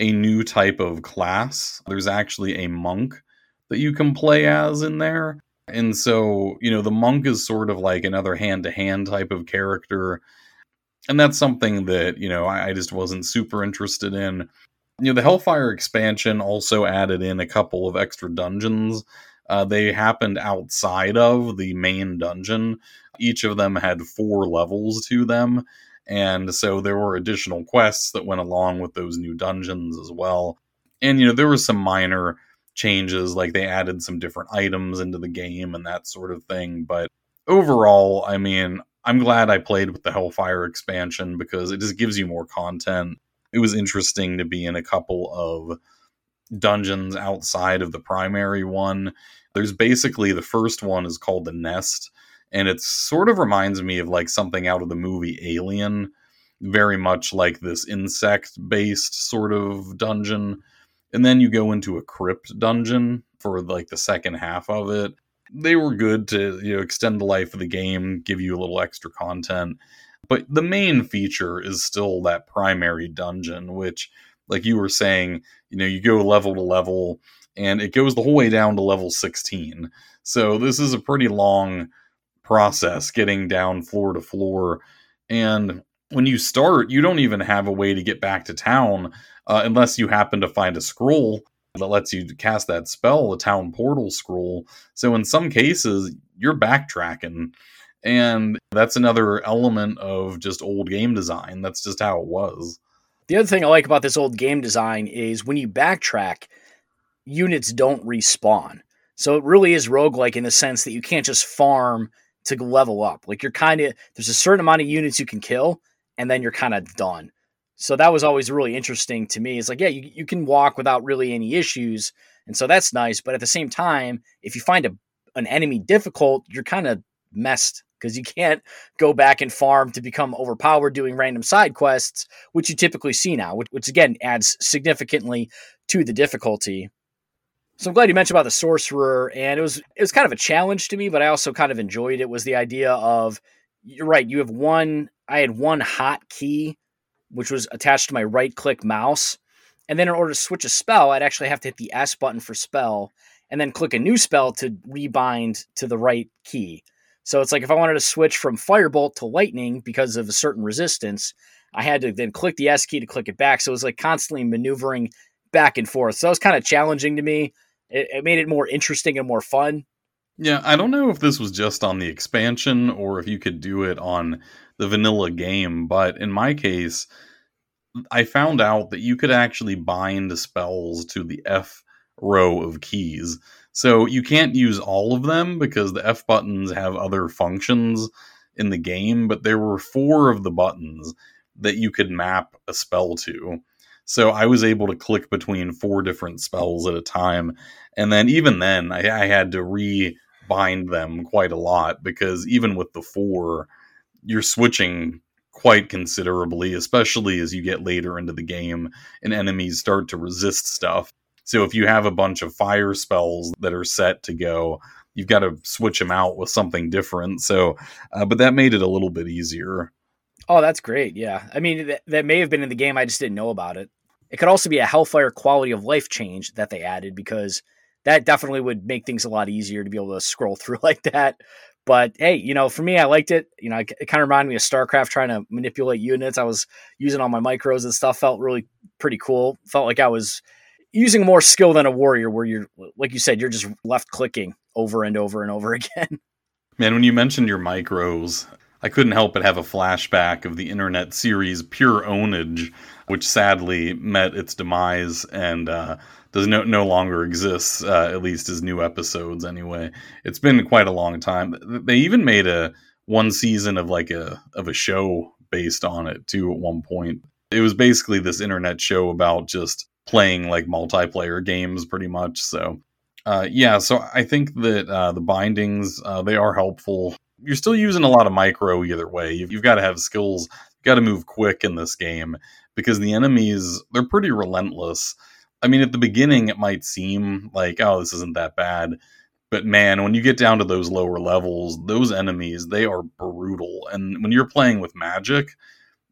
a 0.00 0.12
new 0.12 0.42
type 0.42 0.80
of 0.80 1.02
class. 1.02 1.82
There's 1.86 2.06
actually 2.06 2.64
a 2.64 2.68
monk 2.68 3.14
that 3.68 3.78
you 3.78 3.92
can 3.92 4.14
play 4.14 4.46
as 4.46 4.82
in 4.82 4.98
there. 4.98 5.40
And 5.68 5.96
so, 5.96 6.56
you 6.60 6.70
know, 6.70 6.82
the 6.82 6.90
monk 6.90 7.26
is 7.26 7.46
sort 7.46 7.70
of 7.70 7.78
like 7.78 8.04
another 8.04 8.34
hand 8.34 8.64
to 8.64 8.70
hand 8.70 9.06
type 9.06 9.30
of 9.30 9.46
character. 9.46 10.20
And 11.08 11.20
that's 11.20 11.38
something 11.38 11.84
that, 11.86 12.18
you 12.18 12.28
know, 12.28 12.46
I, 12.46 12.68
I, 12.68 12.72
just 12.72 12.92
wasn't 12.92 13.26
super 13.26 13.62
interested 13.62 14.14
in. 14.14 14.48
You 15.00 15.06
know, 15.06 15.12
the 15.12 15.22
Hellfire 15.22 15.70
expansion 15.70 16.40
also 16.40 16.86
added 16.86 17.22
in 17.22 17.40
a 17.40 17.46
couple 17.46 17.86
of 17.86 17.96
extra 17.96 18.30
dungeons. 18.30 19.04
Uh, 19.50 19.64
they 19.64 19.92
happened 19.92 20.38
outside 20.38 21.16
of 21.16 21.56
the 21.56 21.74
main 21.74 22.16
dungeon. 22.16 22.78
Each 23.18 23.44
of 23.44 23.56
them 23.56 23.76
had 23.76 24.02
four 24.02 24.46
levels 24.46 25.06
to 25.06 25.24
them. 25.24 25.64
And 26.06 26.54
so 26.54 26.80
there 26.80 26.98
were 26.98 27.16
additional 27.16 27.64
quests 27.64 28.12
that 28.12 28.26
went 28.26 28.40
along 28.40 28.80
with 28.80 28.94
those 28.94 29.18
new 29.18 29.34
dungeons 29.34 29.98
as 29.98 30.10
well. 30.10 30.58
And, 31.02 31.20
you 31.20 31.26
know, 31.26 31.32
there 31.32 31.48
were 31.48 31.56
some 31.56 31.76
minor 31.76 32.36
changes, 32.74 33.34
like 33.34 33.52
they 33.52 33.66
added 33.66 34.02
some 34.02 34.18
different 34.18 34.50
items 34.52 35.00
into 35.00 35.18
the 35.18 35.28
game 35.28 35.74
and 35.74 35.86
that 35.86 36.06
sort 36.06 36.30
of 36.32 36.44
thing. 36.44 36.84
But 36.84 37.08
overall, 37.46 38.24
I 38.26 38.38
mean, 38.38 38.80
I'm 39.04 39.18
glad 39.18 39.50
I 39.50 39.58
played 39.58 39.90
with 39.90 40.02
the 40.02 40.12
Hellfire 40.12 40.64
expansion 40.64 41.36
because 41.36 41.70
it 41.70 41.80
just 41.80 41.96
gives 41.98 42.18
you 42.18 42.26
more 42.26 42.46
content. 42.46 43.18
It 43.52 43.58
was 43.58 43.74
interesting 43.74 44.38
to 44.38 44.44
be 44.44 44.64
in 44.64 44.76
a 44.76 44.82
couple 44.82 45.32
of 45.34 45.78
dungeons 46.58 47.14
outside 47.16 47.82
of 47.82 47.92
the 47.92 48.00
primary 48.00 48.64
one. 48.64 49.12
There's 49.54 49.72
basically 49.72 50.32
the 50.32 50.42
first 50.42 50.82
one 50.82 51.06
is 51.06 51.18
called 51.18 51.44
the 51.44 51.52
Nest, 51.52 52.10
and 52.50 52.66
it 52.66 52.80
sort 52.80 53.28
of 53.28 53.38
reminds 53.38 53.82
me 53.82 53.98
of 53.98 54.08
like 54.08 54.28
something 54.28 54.66
out 54.66 54.82
of 54.82 54.88
the 54.88 54.96
movie 54.96 55.38
Alien, 55.42 56.10
very 56.60 56.96
much 56.96 57.32
like 57.32 57.60
this 57.60 57.86
insect 57.86 58.52
based 58.68 59.28
sort 59.28 59.52
of 59.52 59.96
dungeon 59.98 60.62
and 61.14 61.24
then 61.24 61.40
you 61.40 61.48
go 61.48 61.70
into 61.70 61.96
a 61.96 62.02
crypt 62.02 62.58
dungeon 62.58 63.22
for 63.38 63.62
like 63.62 63.86
the 63.86 63.96
second 63.96 64.34
half 64.34 64.68
of 64.68 64.90
it. 64.90 65.14
They 65.54 65.76
were 65.76 65.94
good 65.94 66.28
to 66.28 66.60
you 66.62 66.76
know 66.76 66.82
extend 66.82 67.20
the 67.20 67.26
life 67.26 67.54
of 67.54 67.60
the 67.60 67.66
game, 67.66 68.22
give 68.24 68.40
you 68.40 68.56
a 68.56 68.60
little 68.60 68.80
extra 68.80 69.10
content. 69.10 69.78
But 70.28 70.46
the 70.48 70.62
main 70.62 71.04
feature 71.04 71.60
is 71.60 71.84
still 71.84 72.22
that 72.22 72.46
primary 72.46 73.08
dungeon, 73.08 73.74
which, 73.74 74.10
like 74.48 74.64
you 74.64 74.76
were 74.76 74.88
saying, 74.88 75.42
you 75.70 75.78
know, 75.78 75.84
you 75.84 76.00
go 76.00 76.24
level 76.24 76.54
to 76.54 76.60
level 76.60 77.20
and 77.56 77.80
it 77.80 77.92
goes 77.92 78.14
the 78.14 78.22
whole 78.22 78.34
way 78.34 78.48
down 78.48 78.76
to 78.76 78.82
level 78.82 79.10
16. 79.10 79.90
So 80.22 80.58
this 80.58 80.78
is 80.78 80.92
a 80.92 81.00
pretty 81.00 81.28
long 81.28 81.88
process 82.42 83.10
getting 83.10 83.48
down 83.48 83.82
floor 83.82 84.12
to 84.12 84.20
floor. 84.20 84.80
And 85.28 85.82
when 86.10 86.26
you 86.26 86.38
start, 86.38 86.90
you 86.90 87.00
don't 87.00 87.18
even 87.18 87.40
have 87.40 87.66
a 87.66 87.72
way 87.72 87.94
to 87.94 88.02
get 88.02 88.20
back 88.20 88.44
to 88.46 88.54
town 88.54 89.12
uh, 89.46 89.62
unless 89.64 89.98
you 89.98 90.08
happen 90.08 90.40
to 90.40 90.48
find 90.48 90.76
a 90.76 90.80
scroll 90.80 91.42
that 91.76 91.86
lets 91.86 92.12
you 92.12 92.26
cast 92.36 92.66
that 92.68 92.88
spell, 92.88 93.30
the 93.30 93.36
town 93.36 93.72
portal 93.72 94.10
scroll. 94.10 94.66
So 94.94 95.14
in 95.14 95.24
some 95.24 95.50
cases, 95.50 96.14
you're 96.36 96.58
backtracking. 96.58 97.54
And 98.04 98.58
that's 98.70 98.96
another 98.96 99.44
element 99.44 99.98
of 99.98 100.38
just 100.38 100.62
old 100.62 100.88
game 100.88 101.14
design. 101.14 101.62
That's 101.62 101.82
just 101.82 102.00
how 102.00 102.20
it 102.20 102.26
was. 102.26 102.78
The 103.26 103.36
other 103.36 103.46
thing 103.46 103.64
I 103.64 103.68
like 103.68 103.86
about 103.86 104.02
this 104.02 104.16
old 104.16 104.36
game 104.36 104.60
design 104.60 105.06
is 105.06 105.44
when 105.44 105.56
you 105.56 105.66
backtrack, 105.66 106.44
units 107.24 107.72
don't 107.72 108.04
respawn. 108.04 108.80
So 109.16 109.36
it 109.36 109.44
really 109.44 109.72
is 109.72 109.88
roguelike 109.88 110.36
in 110.36 110.44
the 110.44 110.50
sense 110.50 110.84
that 110.84 110.92
you 110.92 111.00
can't 111.00 111.24
just 111.24 111.46
farm 111.46 112.10
to 112.44 112.62
level 112.62 113.02
up. 113.02 113.24
Like 113.26 113.42
you're 113.42 113.52
kind 113.52 113.80
of, 113.80 113.94
there's 114.14 114.28
a 114.28 114.34
certain 114.34 114.60
amount 114.60 114.82
of 114.82 114.88
units 114.88 115.18
you 115.18 115.26
can 115.26 115.40
kill, 115.40 115.80
and 116.18 116.30
then 116.30 116.42
you're 116.42 116.52
kind 116.52 116.74
of 116.74 116.94
done. 116.94 117.32
So 117.76 117.96
that 117.96 118.12
was 118.12 118.24
always 118.24 118.50
really 118.50 118.76
interesting 118.76 119.26
to 119.28 119.40
me. 119.40 119.58
It's 119.58 119.68
like, 119.68 119.80
yeah, 119.80 119.88
you, 119.88 120.10
you 120.14 120.26
can 120.26 120.46
walk 120.46 120.78
without 120.78 121.04
really 121.04 121.32
any 121.32 121.54
issues. 121.54 122.12
And 122.46 122.56
so 122.56 122.66
that's 122.66 122.92
nice. 122.92 123.20
But 123.20 123.34
at 123.34 123.40
the 123.40 123.46
same 123.46 123.68
time, 123.68 124.22
if 124.42 124.54
you 124.54 124.60
find 124.60 124.86
a, 124.86 124.96
an 125.34 125.46
enemy 125.46 125.78
difficult, 125.78 126.44
you're 126.48 126.62
kind 126.62 126.86
of 126.86 127.02
messed 127.32 127.82
because 127.98 128.16
you 128.16 128.22
can't 128.22 128.62
go 128.98 129.12
back 129.12 129.40
and 129.40 129.52
farm 129.52 129.90
to 129.92 130.02
become 130.02 130.34
overpowered 130.38 130.94
doing 130.94 131.16
random 131.16 131.42
side 131.42 131.74
quests, 131.74 132.28
which 132.52 132.68
you 132.68 132.76
typically 132.76 133.12
see 133.12 133.34
now, 133.34 133.54
which, 133.54 133.68
which 133.70 133.88
again 133.88 134.16
adds 134.22 134.56
significantly 134.60 135.50
to 135.88 136.04
the 136.04 136.12
difficulty. 136.12 136.90
So 137.76 137.90
I'm 137.90 137.94
glad 137.94 138.08
you 138.08 138.14
mentioned 138.14 138.36
about 138.36 138.44
the 138.44 138.52
sorcerer, 138.52 139.32
and 139.34 139.58
it 139.58 139.62
was 139.62 139.78
it 139.78 140.00
was 140.00 140.12
kind 140.12 140.26
of 140.26 140.30
a 140.30 140.36
challenge 140.36 140.88
to 140.88 140.96
me, 140.96 141.08
but 141.08 141.22
I 141.22 141.26
also 141.26 141.52
kind 141.52 141.72
of 141.72 141.80
enjoyed 141.80 142.20
it. 142.20 142.28
Was 142.28 142.44
the 142.44 142.54
idea 142.54 142.92
of 142.92 143.40
you're 143.82 144.06
right, 144.06 144.28
you 144.28 144.38
have 144.38 144.50
one. 144.50 145.10
I 145.26 145.40
had 145.40 145.58
one 145.58 145.80
hot 145.80 146.28
key 146.28 146.76
which 147.34 147.50
was 147.50 147.68
attached 147.72 148.08
to 148.08 148.14
my 148.14 148.24
right 148.24 148.54
click 148.54 148.84
mouse. 148.84 149.38
And 149.88 149.98
then 149.98 150.08
in 150.08 150.14
order 150.14 150.32
to 150.32 150.38
switch 150.38 150.64
a 150.64 150.68
spell, 150.68 151.10
I'd 151.10 151.22
actually 151.22 151.50
have 151.50 151.60
to 151.60 151.68
hit 151.68 151.76
the 151.76 151.92
S 151.92 152.14
button 152.14 152.40
for 152.40 152.54
spell 152.54 153.12
and 153.50 153.60
then 153.60 153.72
click 153.72 153.92
a 153.92 153.98
new 153.98 154.16
spell 154.16 154.52
to 154.52 154.70
rebind 154.88 155.66
to 155.76 155.86
the 155.86 155.98
right 155.98 156.28
key. 156.44 156.82
So 157.24 157.40
it's 157.40 157.52
like 157.52 157.62
if 157.62 157.70
I 157.70 157.74
wanted 157.74 157.94
to 157.94 158.00
switch 158.00 158.36
from 158.36 158.56
Firebolt 158.56 159.16
to 159.16 159.26
Lightning 159.26 159.80
because 159.80 160.16
of 160.16 160.28
a 160.28 160.32
certain 160.32 160.62
resistance, 160.62 161.34
I 161.74 161.82
had 161.82 162.00
to 162.02 162.12
then 162.12 162.32
click 162.32 162.56
the 162.56 162.68
S 162.68 162.86
key 162.86 163.00
to 163.00 163.06
click 163.06 163.28
it 163.28 163.36
back. 163.36 163.60
So 163.60 163.70
it 163.70 163.72
was 163.72 163.84
like 163.84 163.96
constantly 163.96 164.44
maneuvering 164.44 165.10
back 165.52 165.78
and 165.78 165.88
forth. 165.88 166.16
So 166.16 166.28
it 166.28 166.30
was 166.30 166.38
kind 166.38 166.56
of 166.56 166.64
challenging 166.64 167.16
to 167.16 167.22
me. 167.22 167.52
It, 167.90 168.08
it 168.12 168.24
made 168.24 168.38
it 168.38 168.48
more 168.48 168.66
interesting 168.66 169.18
and 169.18 169.26
more 169.26 169.40
fun. 169.40 169.84
Yeah, 170.36 170.60
I 170.64 170.76
don't 170.76 170.90
know 170.90 171.10
if 171.10 171.20
this 171.20 171.38
was 171.38 171.52
just 171.52 171.84
on 171.84 171.98
the 171.98 172.08
expansion 172.08 172.90
or 172.90 173.20
if 173.20 173.28
you 173.28 173.38
could 173.38 173.60
do 173.60 173.84
it 173.84 173.98
on 173.98 174.42
the 174.78 174.88
vanilla 174.88 175.30
game, 175.30 175.86
but 175.86 176.18
in 176.18 176.32
my 176.32 176.54
case, 176.54 177.06
I 178.10 178.24
found 178.24 178.60
out 178.60 178.90
that 178.90 179.00
you 179.00 179.16
could 179.16 179.30
actually 179.30 179.76
bind 179.76 180.36
spells 180.38 181.04
to 181.06 181.22
the 181.22 181.42
F 181.46 181.82
row 182.20 182.62
of 182.62 182.80
keys. 182.80 183.38
So 183.72 184.06
you 184.06 184.22
can't 184.22 184.54
use 184.54 184.78
all 184.78 185.14
of 185.14 185.22
them 185.22 185.58
because 185.58 185.92
the 185.92 186.06
F 186.06 186.26
buttons 186.26 186.72
have 186.72 186.96
other 186.96 187.28
functions 187.28 188.08
in 188.56 188.70
the 188.70 188.78
game, 188.78 189.28
but 189.28 189.42
there 189.42 189.58
were 189.58 189.78
four 189.78 190.30
of 190.30 190.42
the 190.42 190.50
buttons 190.50 191.14
that 191.60 191.76
you 191.76 191.90
could 191.90 192.10
map 192.10 192.56
a 192.68 192.74
spell 192.74 193.14
to. 193.16 193.58
So 194.04 194.30
I 194.30 194.46
was 194.46 194.62
able 194.62 194.86
to 194.88 194.96
click 194.96 195.30
between 195.30 195.72
four 195.72 196.02
different 196.02 196.40
spells 196.40 196.86
at 196.86 196.94
a 196.94 197.02
time. 197.02 197.56
And 197.96 198.12
then 198.12 198.28
even 198.28 198.58
then, 198.58 198.92
I, 198.92 199.22
I 199.22 199.26
had 199.26 199.52
to 199.52 199.58
rebind 199.58 200.90
them 200.90 201.24
quite 201.24 201.52
a 201.52 201.56
lot 201.56 202.02
because 202.02 202.46
even 202.46 202.76
with 202.76 202.92
the 202.92 203.02
four, 203.02 203.68
you're 204.24 204.42
switching 204.42 205.20
quite 205.52 205.88
considerably, 205.88 206.74
especially 206.74 207.38
as 207.38 207.54
you 207.54 207.62
get 207.62 207.84
later 207.84 208.18
into 208.18 208.32
the 208.32 208.42
game 208.42 208.90
and 209.22 209.32
enemies 209.32 209.78
start 209.78 210.08
to 210.08 210.16
resist 210.16 210.66
stuff. 210.66 211.10
So 211.44 211.62
if 211.62 211.74
you 211.74 211.86
have 211.86 212.06
a 212.06 212.10
bunch 212.10 212.42
of 212.42 212.54
fire 212.54 212.94
spells 212.94 213.52
that 213.60 213.72
are 213.72 213.84
set 213.84 214.22
to 214.24 214.34
go, 214.34 214.80
you've 215.14 215.28
got 215.28 215.40
to 215.40 215.58
switch 215.62 215.98
them 215.98 216.10
out 216.10 216.36
with 216.36 216.48
something 216.48 216.90
different. 216.90 217.40
So, 217.40 217.76
uh, 218.12 218.24
but 218.24 218.38
that 218.38 218.54
made 218.54 218.74
it 218.74 218.82
a 218.82 218.88
little 218.88 219.10
bit 219.10 219.28
easier. 219.28 219.92
Oh, 220.48 220.60
that's 220.60 220.80
great. 220.80 221.16
Yeah. 221.16 221.48
I 221.54 221.60
mean, 221.60 221.86
that, 221.86 222.02
that 222.08 222.24
may 222.24 222.40
have 222.40 222.50
been 222.50 222.62
in 222.62 222.68
the 222.68 222.74
game. 222.74 222.98
I 222.98 223.04
just 223.04 223.20
didn't 223.20 223.36
know 223.36 223.50
about 223.50 223.76
it. 223.76 223.90
It 224.30 224.38
could 224.38 224.48
also 224.48 224.68
be 224.68 224.78
a 224.78 224.86
Hellfire 224.86 225.30
quality 225.30 225.72
of 225.72 225.84
life 225.84 226.08
change 226.08 226.52
that 226.54 226.70
they 226.70 226.82
added 226.82 227.14
because 227.14 227.62
that 228.04 228.24
definitely 228.24 228.60
would 228.60 228.84
make 228.84 229.06
things 229.06 229.24
a 229.24 229.28
lot 229.28 229.48
easier 229.48 229.84
to 229.84 229.90
be 229.90 229.96
able 229.96 230.14
to 230.14 230.20
scroll 230.20 230.56
through 230.60 230.78
like 230.82 231.02
that 231.02 231.40
but 231.86 232.12
hey, 232.18 232.36
you 232.36 232.54
know, 232.54 232.68
for 232.68 232.82
me, 232.82 232.98
I 232.98 233.04
liked 233.04 233.30
it. 233.30 233.48
You 233.58 233.70
know, 233.70 233.78
it, 233.78 233.92
it 234.00 234.06
kind 234.06 234.22
of 234.22 234.28
reminded 234.28 234.48
me 234.48 234.56
of 234.56 234.62
StarCraft 234.62 235.08
trying 235.08 235.28
to 235.28 235.44
manipulate 235.50 236.00
units. 236.00 236.38
I 236.38 236.44
was 236.44 236.66
using 236.98 237.20
all 237.20 237.28
my 237.28 237.40
micros 237.40 237.84
and 237.84 237.94
stuff. 237.94 238.18
Felt 238.18 238.40
really 238.40 238.66
pretty 238.98 239.18
cool. 239.18 239.58
Felt 239.66 239.86
like 239.86 240.00
I 240.00 240.08
was 240.08 240.42
using 240.92 241.24
more 241.24 241.40
skill 241.40 241.72
than 241.72 241.86
a 241.86 241.90
warrior, 241.90 242.30
where 242.30 242.44
you're, 242.44 242.66
like 242.96 243.12
you 243.12 243.18
said, 243.18 243.40
you're 243.40 243.50
just 243.50 243.66
left 243.84 244.08
clicking 244.08 244.54
over 244.76 245.04
and 245.04 245.16
over 245.16 245.42
and 245.42 245.50
over 245.50 245.74
again. 245.74 246.18
Man, 246.78 246.94
when 246.94 247.04
you 247.04 247.12
mentioned 247.12 247.48
your 247.48 247.58
micros, 247.58 248.46
I 248.84 248.90
couldn't 248.90 249.12
help 249.12 249.32
but 249.32 249.42
have 249.42 249.56
a 249.56 249.62
flashback 249.62 250.44
of 250.44 250.56
the 250.56 250.68
internet 250.68 251.14
series 251.14 251.62
Pure 251.62 252.02
Ownage, 252.02 252.70
which 253.06 253.26
sadly 253.26 253.94
met 253.94 254.34
its 254.34 254.54
demise 254.54 255.24
and 255.24 255.70
uh, 255.70 255.96
does 256.32 256.46
no 256.46 256.64
no 256.64 256.86
longer 256.86 257.24
exists. 257.24 257.82
Uh, 257.82 258.10
at 258.12 258.22
least 258.22 258.50
as 258.50 258.62
new 258.62 258.82
episodes, 258.82 259.42
anyway. 259.42 259.90
It's 260.24 260.38
been 260.38 260.66
quite 260.66 260.86
a 260.86 260.92
long 260.92 261.18
time. 261.18 261.56
They 261.86 261.96
even 261.96 262.26
made 262.26 262.46
a 262.46 262.74
one 263.06 263.30
season 263.30 263.78
of 263.78 263.88
like 263.88 264.10
a 264.10 264.42
of 264.54 264.68
a 264.68 264.74
show 264.74 265.32
based 265.50 265.86
on 265.86 266.06
it 266.06 266.26
too. 266.26 266.52
At 266.52 266.58
one 266.58 266.82
point, 266.82 267.22
it 267.50 267.62
was 267.62 267.72
basically 267.72 268.18
this 268.18 268.42
internet 268.42 268.82
show 268.82 269.08
about 269.08 269.48
just 269.48 269.88
playing 270.06 270.50
like 270.50 270.66
multiplayer 270.66 271.42
games, 271.42 271.86
pretty 271.86 272.08
much. 272.08 272.38
So. 272.40 272.80
Uh, 273.26 273.48
yeah, 273.50 273.78
so 273.78 274.04
I 274.12 274.22
think 274.22 274.54
that 274.56 274.86
uh, 274.86 275.12
the 275.12 275.22
bindings 275.22 275.98
uh, 276.04 276.20
they 276.20 276.36
are 276.36 276.52
helpful 276.52 277.16
you're 277.44 277.56
still 277.56 277.74
using 277.74 278.04
a 278.04 278.08
lot 278.08 278.26
of 278.26 278.32
micro 278.32 278.84
either 278.84 279.08
way. 279.08 279.32
You've, 279.32 279.52
you've 279.52 279.62
got 279.62 279.76
to 279.76 279.82
have 279.82 279.98
skills. 279.98 280.48
You've 280.50 280.84
got 280.84 280.94
to 280.96 281.00
move 281.00 281.26
quick 281.26 281.64
in 281.64 281.74
this 281.74 281.94
game 281.94 282.36
because 282.74 282.98
the 282.98 283.14
enemies 283.14 283.82
they're 283.92 284.06
pretty 284.06 284.30
relentless. 284.30 285.14
I 285.62 285.68
mean, 285.68 285.80
at 285.80 285.92
the 285.92 285.98
beginning 285.98 286.48
it 286.48 286.58
might 286.58 286.84
seem 286.84 287.50
like 287.54 287.80
oh 287.80 288.00
this 288.00 288.12
isn't 288.12 288.34
that 288.34 288.56
bad, 288.56 288.94
but 289.50 289.64
man, 289.64 290.02
when 290.02 290.14
you 290.14 290.22
get 290.22 290.36
down 290.36 290.58
to 290.58 290.64
those 290.64 290.90
lower 290.90 291.18
levels, 291.18 291.78
those 291.86 292.12
enemies 292.12 292.68
they 292.68 292.84
are 292.84 293.02
brutal. 293.02 293.88
And 293.92 294.22
when 294.22 294.32
you're 294.32 294.48
playing 294.48 294.80
with 294.80 294.96
magic, 294.96 295.48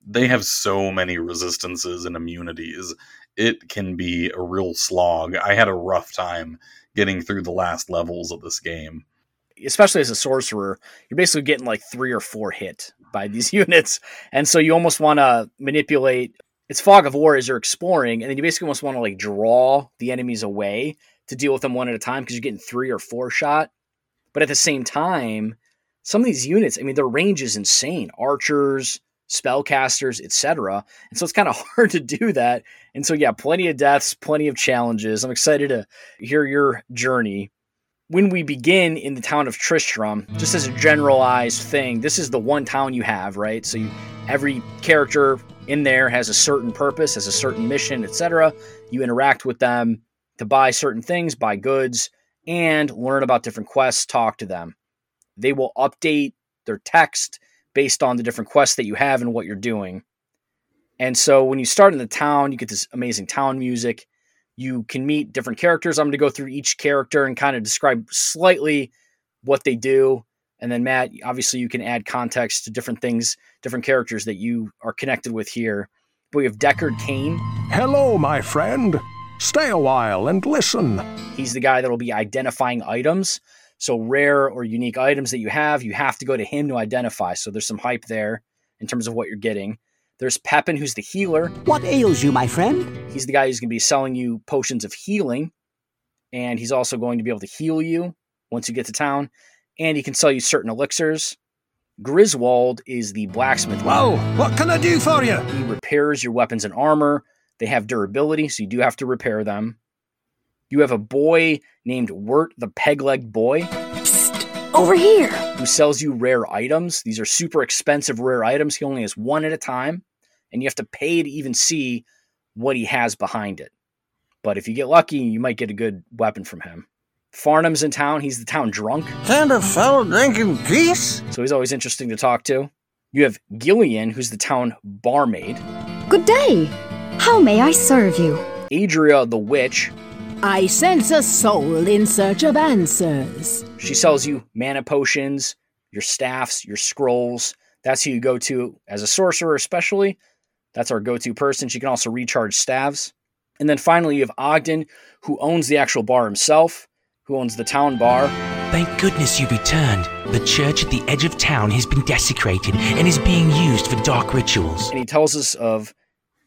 they 0.06 0.26
have 0.26 0.44
so 0.44 0.90
many 0.90 1.18
resistances 1.18 2.04
and 2.04 2.16
immunities. 2.16 2.94
It 3.36 3.68
can 3.68 3.96
be 3.96 4.30
a 4.30 4.42
real 4.42 4.74
slog. 4.74 5.36
I 5.36 5.54
had 5.54 5.68
a 5.68 5.74
rough 5.74 6.12
time 6.12 6.58
getting 6.94 7.22
through 7.22 7.42
the 7.42 7.52
last 7.52 7.88
levels 7.88 8.30
of 8.30 8.42
this 8.42 8.60
game 8.60 9.04
especially 9.64 10.00
as 10.00 10.10
a 10.10 10.14
sorcerer, 10.14 10.78
you're 11.08 11.16
basically 11.16 11.42
getting 11.42 11.66
like 11.66 11.82
three 11.90 12.12
or 12.12 12.20
four 12.20 12.50
hit 12.50 12.92
by 13.12 13.28
these 13.28 13.52
units. 13.52 14.00
And 14.32 14.48
so 14.48 14.58
you 14.58 14.72
almost 14.72 15.00
want 15.00 15.18
to 15.18 15.50
manipulate 15.58 16.34
it's 16.68 16.80
fog 16.80 17.06
of 17.06 17.12
war 17.12 17.36
as 17.36 17.46
you're 17.46 17.58
exploring, 17.58 18.22
and 18.22 18.30
then 18.30 18.38
you 18.38 18.42
basically 18.42 18.64
almost 18.64 18.82
want 18.82 18.96
to 18.96 19.00
like 19.00 19.18
draw 19.18 19.88
the 19.98 20.10
enemies 20.10 20.42
away 20.42 20.96
to 21.28 21.36
deal 21.36 21.52
with 21.52 21.60
them 21.60 21.74
one 21.74 21.88
at 21.88 21.94
a 21.94 21.98
time 21.98 22.22
because 22.22 22.34
you're 22.34 22.40
getting 22.40 22.58
three 22.58 22.90
or 22.90 22.98
four 22.98 23.28
shot. 23.28 23.70
But 24.32 24.42
at 24.42 24.48
the 24.48 24.54
same 24.54 24.82
time, 24.82 25.56
some 26.02 26.22
of 26.22 26.24
these 26.24 26.46
units, 26.46 26.78
I 26.78 26.82
mean, 26.82 26.94
their 26.94 27.06
range 27.06 27.42
is 27.42 27.56
insane. 27.56 28.10
Archers, 28.18 29.00
spellcasters, 29.28 30.22
etc. 30.22 30.84
And 31.10 31.18
so 31.18 31.24
it's 31.24 31.32
kind 31.32 31.48
of 31.48 31.56
hard 31.76 31.90
to 31.90 32.00
do 32.00 32.32
that. 32.32 32.62
And 32.94 33.04
so 33.04 33.14
yeah, 33.14 33.32
plenty 33.32 33.68
of 33.68 33.76
deaths, 33.76 34.14
plenty 34.14 34.48
of 34.48 34.56
challenges. 34.56 35.24
I'm 35.24 35.30
excited 35.30 35.68
to 35.68 35.86
hear 36.18 36.44
your 36.44 36.82
journey 36.92 37.50
when 38.12 38.28
we 38.28 38.42
begin 38.42 38.98
in 38.98 39.14
the 39.14 39.22
town 39.22 39.48
of 39.48 39.56
Tristram, 39.56 40.26
just 40.36 40.54
as 40.54 40.66
a 40.66 40.72
generalized 40.72 41.62
thing, 41.62 42.02
this 42.02 42.18
is 42.18 42.28
the 42.28 42.38
one 42.38 42.66
town 42.66 42.92
you 42.92 43.02
have, 43.02 43.38
right? 43.38 43.64
So 43.64 43.78
you, 43.78 43.90
every 44.28 44.62
character 44.82 45.38
in 45.66 45.82
there 45.82 46.10
has 46.10 46.28
a 46.28 46.34
certain 46.34 46.72
purpose, 46.72 47.14
has 47.14 47.26
a 47.26 47.32
certain 47.32 47.66
mission, 47.66 48.04
etc. 48.04 48.52
You 48.90 49.02
interact 49.02 49.46
with 49.46 49.60
them 49.60 50.02
to 50.36 50.44
buy 50.44 50.72
certain 50.72 51.00
things, 51.00 51.34
buy 51.34 51.56
goods, 51.56 52.10
and 52.46 52.90
learn 52.90 53.22
about 53.22 53.44
different 53.44 53.70
quests, 53.70 54.04
talk 54.04 54.36
to 54.38 54.46
them. 54.46 54.76
They 55.38 55.54
will 55.54 55.72
update 55.78 56.34
their 56.66 56.82
text 56.84 57.40
based 57.72 58.02
on 58.02 58.18
the 58.18 58.22
different 58.22 58.50
quests 58.50 58.76
that 58.76 58.84
you 58.84 58.94
have 58.94 59.22
and 59.22 59.32
what 59.32 59.46
you're 59.46 59.56
doing. 59.56 60.02
And 60.98 61.16
so 61.16 61.44
when 61.44 61.58
you 61.58 61.64
start 61.64 61.94
in 61.94 61.98
the 61.98 62.06
town, 62.06 62.52
you 62.52 62.58
get 62.58 62.68
this 62.68 62.86
amazing 62.92 63.26
town 63.26 63.58
music 63.58 64.06
you 64.56 64.84
can 64.84 65.06
meet 65.06 65.32
different 65.32 65.58
characters. 65.58 65.98
I'm 65.98 66.06
going 66.06 66.12
to 66.12 66.18
go 66.18 66.30
through 66.30 66.48
each 66.48 66.78
character 66.78 67.24
and 67.24 67.36
kind 67.36 67.56
of 67.56 67.62
describe 67.62 68.06
slightly 68.10 68.92
what 69.44 69.64
they 69.64 69.76
do. 69.76 70.24
And 70.60 70.70
then, 70.70 70.84
Matt, 70.84 71.10
obviously, 71.24 71.58
you 71.58 71.68
can 71.68 71.82
add 71.82 72.06
context 72.06 72.64
to 72.64 72.70
different 72.70 73.00
things, 73.00 73.36
different 73.62 73.84
characters 73.84 74.26
that 74.26 74.36
you 74.36 74.70
are 74.82 74.92
connected 74.92 75.32
with 75.32 75.48
here. 75.48 75.88
But 76.30 76.38
we 76.38 76.44
have 76.44 76.56
Deckard 76.56 76.98
Cain. 77.00 77.38
Hello, 77.70 78.16
my 78.16 78.40
friend. 78.40 79.00
Stay 79.38 79.70
a 79.70 79.78
while 79.78 80.28
and 80.28 80.46
listen. 80.46 81.00
He's 81.34 81.52
the 81.52 81.60
guy 81.60 81.80
that 81.80 81.90
will 81.90 81.96
be 81.96 82.12
identifying 82.12 82.82
items. 82.84 83.40
So, 83.78 83.98
rare 83.98 84.48
or 84.48 84.62
unique 84.62 84.96
items 84.96 85.32
that 85.32 85.38
you 85.38 85.48
have, 85.48 85.82
you 85.82 85.92
have 85.92 86.16
to 86.18 86.24
go 86.24 86.36
to 86.36 86.44
him 86.44 86.68
to 86.68 86.76
identify. 86.76 87.34
So, 87.34 87.50
there's 87.50 87.66
some 87.66 87.78
hype 87.78 88.04
there 88.04 88.42
in 88.78 88.86
terms 88.86 89.08
of 89.08 89.14
what 89.14 89.26
you're 89.26 89.36
getting. 89.36 89.78
There's 90.18 90.38
Pepin, 90.38 90.76
who's 90.76 90.94
the 90.94 91.02
healer. 91.02 91.48
What 91.64 91.84
ails 91.84 92.22
you, 92.22 92.32
my 92.32 92.46
friend? 92.46 93.10
He's 93.10 93.26
the 93.26 93.32
guy 93.32 93.46
who's 93.46 93.60
going 93.60 93.68
to 93.68 93.74
be 93.74 93.78
selling 93.78 94.14
you 94.14 94.40
potions 94.46 94.84
of 94.84 94.92
healing. 94.92 95.52
And 96.32 96.58
he's 96.58 96.72
also 96.72 96.96
going 96.96 97.18
to 97.18 97.24
be 97.24 97.30
able 97.30 97.40
to 97.40 97.46
heal 97.46 97.82
you 97.82 98.14
once 98.50 98.68
you 98.68 98.74
get 98.74 98.86
to 98.86 98.92
town. 98.92 99.30
And 99.78 99.96
he 99.96 100.02
can 100.02 100.14
sell 100.14 100.30
you 100.30 100.40
certain 100.40 100.70
elixirs. 100.70 101.36
Griswold 102.00 102.80
is 102.86 103.12
the 103.12 103.26
blacksmith. 103.26 103.82
Whoa, 103.82 104.16
what 104.36 104.56
can 104.56 104.70
I 104.70 104.78
do 104.78 104.98
for 104.98 105.22
you? 105.22 105.36
He 105.38 105.62
repairs 105.64 106.22
your 106.22 106.32
weapons 106.32 106.64
and 106.64 106.72
armor. 106.74 107.24
They 107.58 107.66
have 107.66 107.86
durability, 107.86 108.48
so 108.48 108.62
you 108.62 108.68
do 108.68 108.80
have 108.80 108.96
to 108.96 109.06
repair 109.06 109.44
them. 109.44 109.78
You 110.70 110.80
have 110.80 110.90
a 110.90 110.98
boy 110.98 111.60
named 111.84 112.10
Wirt 112.10 112.54
the 112.56 112.68
Peg 112.68 113.02
Legged 113.02 113.32
Boy. 113.32 113.68
Psst, 114.72 114.78
over 114.80 114.94
here. 114.94 115.28
Who 115.56 115.66
sells 115.66 116.00
you 116.00 116.12
rare 116.12 116.50
items. 116.50 117.02
These 117.02 117.20
are 117.20 117.24
super 117.24 117.62
expensive 117.62 118.20
rare 118.20 118.44
items. 118.44 118.76
He 118.76 118.84
only 118.84 119.02
has 119.02 119.16
one 119.16 119.44
at 119.44 119.52
a 119.52 119.58
time 119.58 120.02
and 120.52 120.62
you 120.62 120.66
have 120.66 120.74
to 120.76 120.84
pay 120.84 121.22
to 121.22 121.28
even 121.28 121.54
see 121.54 122.04
what 122.54 122.76
he 122.76 122.84
has 122.84 123.14
behind 123.14 123.60
it. 123.60 123.72
But 124.42 124.58
if 124.58 124.68
you 124.68 124.74
get 124.74 124.88
lucky, 124.88 125.18
you 125.18 125.40
might 125.40 125.56
get 125.56 125.70
a 125.70 125.74
good 125.74 126.04
weapon 126.16 126.44
from 126.44 126.60
him. 126.60 126.86
Farnham's 127.32 127.82
in 127.82 127.90
town. 127.90 128.20
He's 128.20 128.38
the 128.38 128.44
town 128.44 128.70
drunk. 128.70 129.06
Can 129.24 129.50
a 129.50 129.60
fellow 129.60 130.04
drink 130.04 130.36
in 130.36 130.58
peace? 130.58 131.22
So 131.30 131.42
he's 131.42 131.52
always 131.52 131.72
interesting 131.72 132.10
to 132.10 132.16
talk 132.16 132.42
to. 132.44 132.70
You 133.12 133.24
have 133.24 133.38
Gillian, 133.56 134.10
who's 134.10 134.30
the 134.30 134.36
town 134.36 134.74
barmaid. 134.84 135.58
Good 136.08 136.24
day. 136.24 136.64
How 137.18 137.38
may 137.38 137.60
I 137.60 137.70
serve 137.70 138.18
you? 138.18 138.38
Adria, 138.72 139.26
the 139.26 139.38
witch. 139.38 139.90
I 140.44 140.66
sense 140.66 141.12
a 141.12 141.22
soul 141.22 141.86
in 141.86 142.04
search 142.04 142.42
of 142.42 142.56
answers. 142.56 143.64
She 143.78 143.94
sells 143.94 144.26
you 144.26 144.42
mana 144.54 144.82
potions, 144.82 145.54
your 145.92 146.02
staffs, 146.02 146.64
your 146.64 146.76
scrolls. 146.76 147.54
That's 147.84 148.02
who 148.02 148.10
you 148.10 148.20
go 148.20 148.38
to 148.38 148.76
as 148.88 149.02
a 149.02 149.06
sorcerer, 149.06 149.54
especially 149.54 150.18
that's 150.74 150.90
our 150.90 150.98
go 150.98 151.16
to 151.16 151.32
person. 151.32 151.68
She 151.68 151.78
can 151.78 151.88
also 151.88 152.10
recharge 152.10 152.56
staves. 152.56 153.12
And 153.60 153.68
then 153.68 153.78
finally, 153.78 154.16
you 154.16 154.22
have 154.22 154.32
Ogden, 154.36 154.86
who 155.22 155.38
owns 155.38 155.68
the 155.68 155.76
actual 155.76 156.02
bar 156.02 156.24
himself, 156.24 156.88
who 157.22 157.36
owns 157.36 157.54
the 157.54 157.62
town 157.62 157.96
bar. 157.96 158.26
Thank 158.72 159.00
goodness 159.00 159.38
you 159.38 159.46
returned. 159.46 160.06
The 160.34 160.44
church 160.44 160.82
at 160.82 160.90
the 160.90 161.04
edge 161.06 161.24
of 161.24 161.38
town 161.38 161.70
has 161.70 161.86
been 161.86 162.04
desecrated 162.04 162.74
and 162.74 163.06
is 163.06 163.18
being 163.20 163.50
used 163.52 163.86
for 163.86 164.02
dark 164.02 164.34
rituals. 164.34 164.88
And 164.90 164.98
he 164.98 165.04
tells 165.04 165.36
us 165.36 165.54
of, 165.54 165.94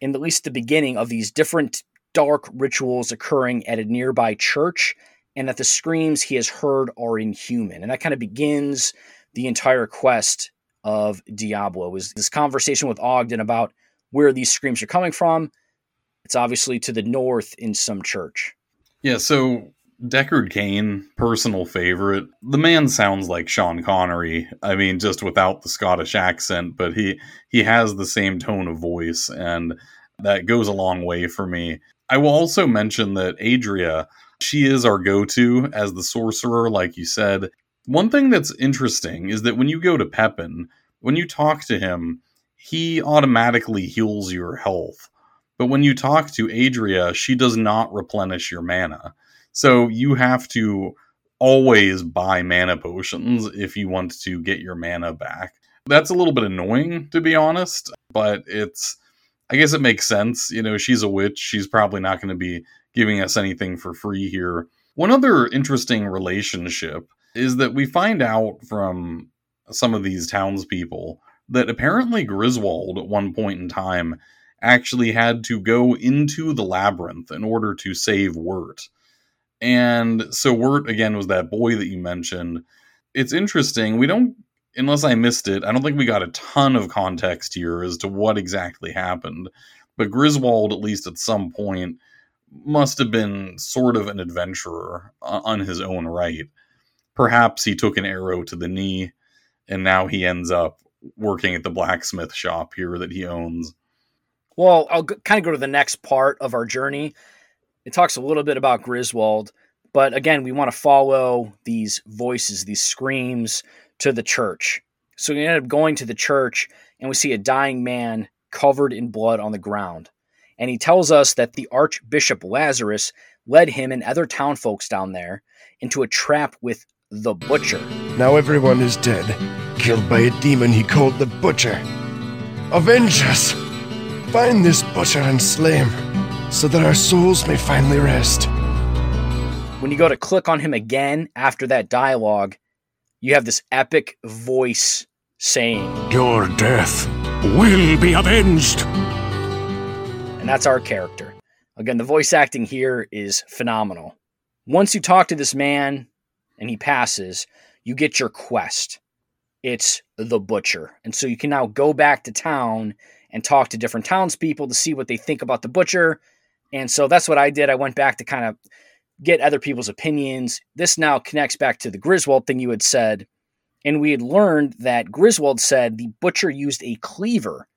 in 0.02 0.14
at 0.14 0.20
least 0.20 0.44
the 0.44 0.52
beginning, 0.52 0.98
of 0.98 1.08
these 1.08 1.32
different 1.32 1.84
dark 2.16 2.50
rituals 2.54 3.12
occurring 3.12 3.68
at 3.68 3.78
a 3.78 3.86
nearby 3.86 4.34
church, 4.34 4.96
and 5.36 5.48
that 5.48 5.58
the 5.58 5.64
screams 5.64 6.24
he 6.24 6.36
has 6.36 6.50
heard 6.50 6.90
are 6.98 7.20
inhuman. 7.20 7.84
And 7.84 7.92
that 7.92 8.00
kind 8.00 8.14
of 8.14 8.20
begins 8.20 8.94
the 9.36 9.46
entire 9.46 9.86
quest 9.86 10.50
of 10.84 11.22
Diablo, 11.34 11.96
is 11.96 12.14
this 12.16 12.30
conversation 12.30 12.88
with 12.88 13.00
Ogden 13.00 13.40
about 13.40 13.74
where 14.12 14.32
these 14.32 14.52
screams 14.52 14.82
are 14.82 14.88
coming 14.88 15.12
from. 15.12 15.52
It's 16.24 16.36
obviously 16.36 16.80
to 16.80 16.92
the 16.92 17.04
north 17.04 17.54
in 17.58 17.74
some 17.74 18.02
church. 18.02 18.56
Yeah, 19.02 19.18
so 19.18 19.74
Deckard 20.04 20.52
Cain, 20.52 21.08
personal 21.18 21.66
favorite. 21.66 22.26
The 22.42 22.58
man 22.58 22.88
sounds 22.88 23.30
like 23.30 23.50
Sean 23.50 23.84
Connery. 23.84 24.48
I 24.64 24.76
mean, 24.76 25.00
just 25.00 25.22
without 25.22 25.62
the 25.62 25.70
Scottish 25.70 26.16
accent, 26.16 26.78
but 26.78 26.94
he 26.94 27.20
he 27.50 27.64
has 27.64 27.96
the 27.96 28.06
same 28.06 28.40
tone 28.40 28.68
of 28.68 28.80
voice, 28.80 29.30
and 29.30 29.76
that 30.20 30.46
goes 30.46 30.68
a 30.68 30.74
long 30.74 31.04
way 31.04 31.28
for 31.28 31.46
me. 31.46 31.82
I 32.10 32.18
will 32.18 32.30
also 32.30 32.68
mention 32.68 33.16
that 33.16 33.36
Adria, 33.42 34.08
she 34.42 34.66
is 34.66 34.86
our 34.86 35.00
go-to 35.00 35.70
as 35.74 35.94
the 35.94 36.04
sorcerer, 36.04 36.70
like 36.70 36.98
you 36.98 37.06
said. 37.06 37.50
One 37.86 38.10
thing 38.10 38.30
that's 38.30 38.56
interesting 38.56 39.30
is 39.30 39.42
that 39.44 39.58
when 39.58 39.70
you 39.70 39.80
go 39.80 39.98
to 39.98 40.06
Pepin, 40.06 40.70
when 41.00 41.16
you 41.16 41.28
talk 41.28 41.66
to 41.66 41.80
him, 41.80 42.22
he 42.56 43.02
automatically 43.02 43.86
heals 43.86 44.32
your 44.32 44.56
health. 44.56 45.10
But 45.58 45.68
when 45.68 45.84
you 45.84 45.96
talk 45.96 46.32
to 46.32 46.50
Adria, 46.50 47.14
she 47.14 47.36
does 47.36 47.56
not 47.56 47.94
replenish 47.94 48.52
your 48.52 48.62
mana. 48.62 49.16
So 49.52 49.88
you 49.88 50.16
have 50.16 50.48
to 50.50 50.96
always 51.40 52.04
buy 52.04 52.42
mana 52.42 52.78
potions 52.78 53.46
if 53.48 53.78
you 53.78 53.88
want 53.88 54.20
to 54.22 54.42
get 54.42 54.60
your 54.60 54.76
mana 54.76 55.14
back. 55.14 55.54
That's 55.86 56.10
a 56.10 56.14
little 56.14 56.34
bit 56.34 56.44
annoying, 56.44 57.10
to 57.12 57.22
be 57.22 57.36
honest, 57.36 57.92
but 58.12 58.44
it's. 58.48 58.98
I 59.50 59.58
guess 59.58 59.74
it 59.74 59.82
makes 59.82 60.08
sense. 60.08 60.50
You 60.52 60.62
know, 60.62 60.78
she's 60.78 61.04
a 61.04 61.10
witch. 61.10 61.38
She's 61.38 61.68
probably 61.68 62.02
not 62.02 62.20
going 62.20 62.30
to 62.30 62.36
be 62.36 62.64
giving 62.94 63.22
us 63.22 63.38
anything 63.38 63.78
for 63.78 63.94
free 63.94 64.30
here. 64.30 64.68
One 64.96 65.12
other 65.12 65.48
interesting 65.48 66.08
relationship 66.08 67.08
is 67.36 67.58
that 67.58 67.74
we 67.74 67.86
find 67.86 68.22
out 68.22 68.60
from 68.68 69.30
some 69.72 69.94
of 69.94 70.04
these 70.04 70.28
townspeople 70.28 71.22
that 71.50 71.70
apparently 71.70 72.24
Griswold 72.24 72.98
at 72.98 73.08
one 73.08 73.34
point 73.34 73.60
in 73.60 73.70
time 73.70 74.20
actually 74.62 75.12
had 75.12 75.44
to 75.44 75.60
go 75.60 75.96
into 75.96 76.54
the 76.54 76.64
labyrinth 76.64 77.32
in 77.32 77.44
order 77.44 77.76
to 77.76 77.94
save 77.94 78.36
Wirt. 78.36 78.88
And 79.62 80.34
so 80.34 80.54
Wirt 80.54 80.90
again 80.90 81.16
was 81.16 81.28
that 81.28 81.52
boy 81.52 81.76
that 81.76 81.88
you 81.88 81.98
mentioned. 81.98 82.64
It's 83.14 83.34
interesting. 83.34 83.98
We 83.98 84.08
don't 84.08 84.36
unless 84.76 85.04
I 85.04 85.16
missed 85.16 85.48
it, 85.48 85.64
I 85.64 85.72
don't 85.72 85.82
think 85.82 85.98
we 85.98 86.06
got 86.06 86.24
a 86.24 86.28
ton 86.28 86.76
of 86.76 86.90
context 86.90 87.54
here 87.54 87.84
as 87.84 87.98
to 87.98 88.08
what 88.08 88.38
exactly 88.38 88.92
happened. 88.92 89.50
But 89.98 90.12
Griswold, 90.12 90.74
at 90.74 90.80
least 90.80 91.08
at 91.08 91.18
some 91.18 91.52
point, 91.52 91.98
must 92.66 92.98
have 93.00 93.12
been 93.12 93.58
sort 93.58 93.98
of 93.98 94.08
an 94.08 94.20
adventurer 94.20 95.14
uh, 95.22 95.42
on 95.44 95.60
his 95.60 95.82
own 95.82 96.08
right. 96.08 96.48
Perhaps 97.16 97.64
he 97.64 97.76
took 97.76 97.98
an 97.98 98.06
arrow 98.06 98.44
to 98.44 98.56
the 98.56 98.68
knee, 98.68 99.14
and 99.68 99.84
now 99.84 100.08
he 100.08 100.26
ends 100.26 100.52
up 100.52 100.82
working 101.18 101.56
at 101.56 101.64
the 101.64 101.70
blacksmith 101.70 102.34
shop 102.34 102.74
here 102.76 102.98
that 102.98 103.12
he 103.12 103.26
owns. 103.26 103.74
Well, 104.58 104.88
I'll 104.90 105.04
g- 105.04 105.16
kind 105.24 105.40
of 105.40 105.46
go 105.46 105.52
to 105.52 105.58
the 105.58 105.68
next 105.68 106.02
part 106.02 106.38
of 106.40 106.54
our 106.54 106.66
journey. 106.66 107.14
It 107.86 107.94
talks 107.94 108.16
a 108.16 108.22
little 108.22 108.44
bit 108.44 108.58
about 108.58 108.82
Griswold, 108.82 109.52
but 109.94 110.14
again, 110.14 110.44
we 110.44 110.52
want 110.52 110.72
to 110.72 110.78
follow 110.78 111.54
these 111.64 112.02
voices, 112.06 112.66
these 112.66 112.82
screams 112.82 113.64
to 114.00 114.12
the 114.12 114.24
church. 114.24 114.82
So 115.18 115.34
we 115.34 115.46
end 115.46 115.64
up 115.64 115.70
going 115.70 115.96
to 115.96 116.06
the 116.06 116.14
church 116.14 116.68
and 117.00 117.10
we 117.10 117.16
see 117.16 117.34
a 117.34 117.38
dying 117.38 117.84
man 117.84 118.28
covered 118.52 118.94
in 118.94 119.10
blood 119.12 119.40
on 119.40 119.52
the 119.52 119.58
ground. 119.58 120.10
And 120.58 120.70
he 120.70 120.78
tells 120.78 121.12
us 121.12 121.34
that 121.34 121.54
the 121.54 121.68
Archbishop 121.72 122.44
Lazarus 122.44 123.12
led 123.48 123.70
him 123.70 123.92
and 123.92 124.04
other 124.04 124.26
town 124.26 124.56
folks 124.56 124.88
down 124.88 125.12
there 125.12 125.44
into 125.82 126.04
a 126.04 126.08
trap 126.08 126.56
with 126.62 126.86
the 127.12 127.34
Butcher. 127.34 127.80
Now 128.18 128.36
everyone 128.36 128.82
is 128.82 128.98
dead, 128.98 129.26
killed 129.78 130.08
by 130.10 130.20
a 130.22 130.42
demon 130.42 130.72
he 130.72 130.84
called 130.84 131.20
the 131.20 131.26
Butcher. 131.26 131.80
Avenge 132.72 133.22
us! 133.24 133.52
Find 134.32 134.66
this 134.66 134.84
Butcher 134.84 135.20
and 135.20 135.42
slay 135.42 135.78
him, 135.78 136.52
so 136.52 136.68
that 136.68 136.84
our 136.84 136.96
souls 136.96 137.48
may 137.48 137.58
finally 137.58 138.00
rest. 138.00 138.50
When 139.82 139.92
you 139.92 139.98
go 139.98 140.10
to 140.10 140.18
click 140.18 140.50
on 140.50 140.60
him 140.60 140.74
again 140.74 141.30
after 141.36 141.68
that 141.68 141.90
dialogue, 141.90 142.58
you 143.26 143.34
have 143.34 143.44
this 143.44 143.64
epic 143.72 144.20
voice 144.24 145.08
saying, 145.40 145.84
Your 146.12 146.48
death 146.58 147.08
will 147.58 148.00
be 148.00 148.14
avenged. 148.14 148.82
And 150.40 150.48
that's 150.48 150.68
our 150.68 150.80
character. 150.80 151.34
Again, 151.76 151.98
the 151.98 152.04
voice 152.04 152.34
acting 152.34 152.66
here 152.68 153.08
is 153.12 153.44
phenomenal. 153.48 154.16
Once 154.68 154.94
you 154.94 155.02
talk 155.02 155.28
to 155.30 155.36
this 155.36 155.56
man 155.56 156.08
and 156.60 156.70
he 156.70 156.78
passes, 156.78 157.48
you 157.84 157.96
get 157.96 158.20
your 158.20 158.30
quest. 158.30 159.00
It's 159.64 160.04
the 160.18 160.40
butcher. 160.40 160.92
And 161.04 161.16
so 161.16 161.26
you 161.26 161.36
can 161.36 161.50
now 161.50 161.66
go 161.66 161.94
back 161.94 162.26
to 162.26 162.32
town 162.32 162.94
and 163.32 163.44
talk 163.44 163.70
to 163.70 163.78
different 163.80 164.06
townspeople 164.06 164.68
to 164.68 164.76
see 164.76 164.94
what 164.94 165.08
they 165.08 165.18
think 165.18 165.42
about 165.42 165.64
the 165.64 165.68
butcher. 165.68 166.20
And 166.72 166.92
so 166.92 167.08
that's 167.08 167.28
what 167.28 167.40
I 167.40 167.50
did. 167.50 167.72
I 167.72 167.76
went 167.76 167.96
back 167.96 168.18
to 168.18 168.24
kind 168.24 168.46
of 168.46 168.56
get 169.24 169.42
other 169.42 169.60
people's 169.60 169.90
opinions. 169.90 170.62
This 170.76 170.98
now 170.98 171.20
connects 171.20 171.56
back 171.56 171.80
to 171.80 171.92
the 171.92 171.98
Griswold 171.98 172.48
thing 172.48 172.60
you 172.60 172.70
had 172.70 172.84
said. 172.84 173.28
And 173.84 174.02
we 174.02 174.12
had 174.12 174.22
learned 174.22 174.76
that 174.80 175.12
Griswold 175.12 175.62
said 175.62 175.98
the 175.98 176.10
butcher 176.20 176.50
used 176.50 176.84
a 176.84 176.98
cleaver 177.02 177.68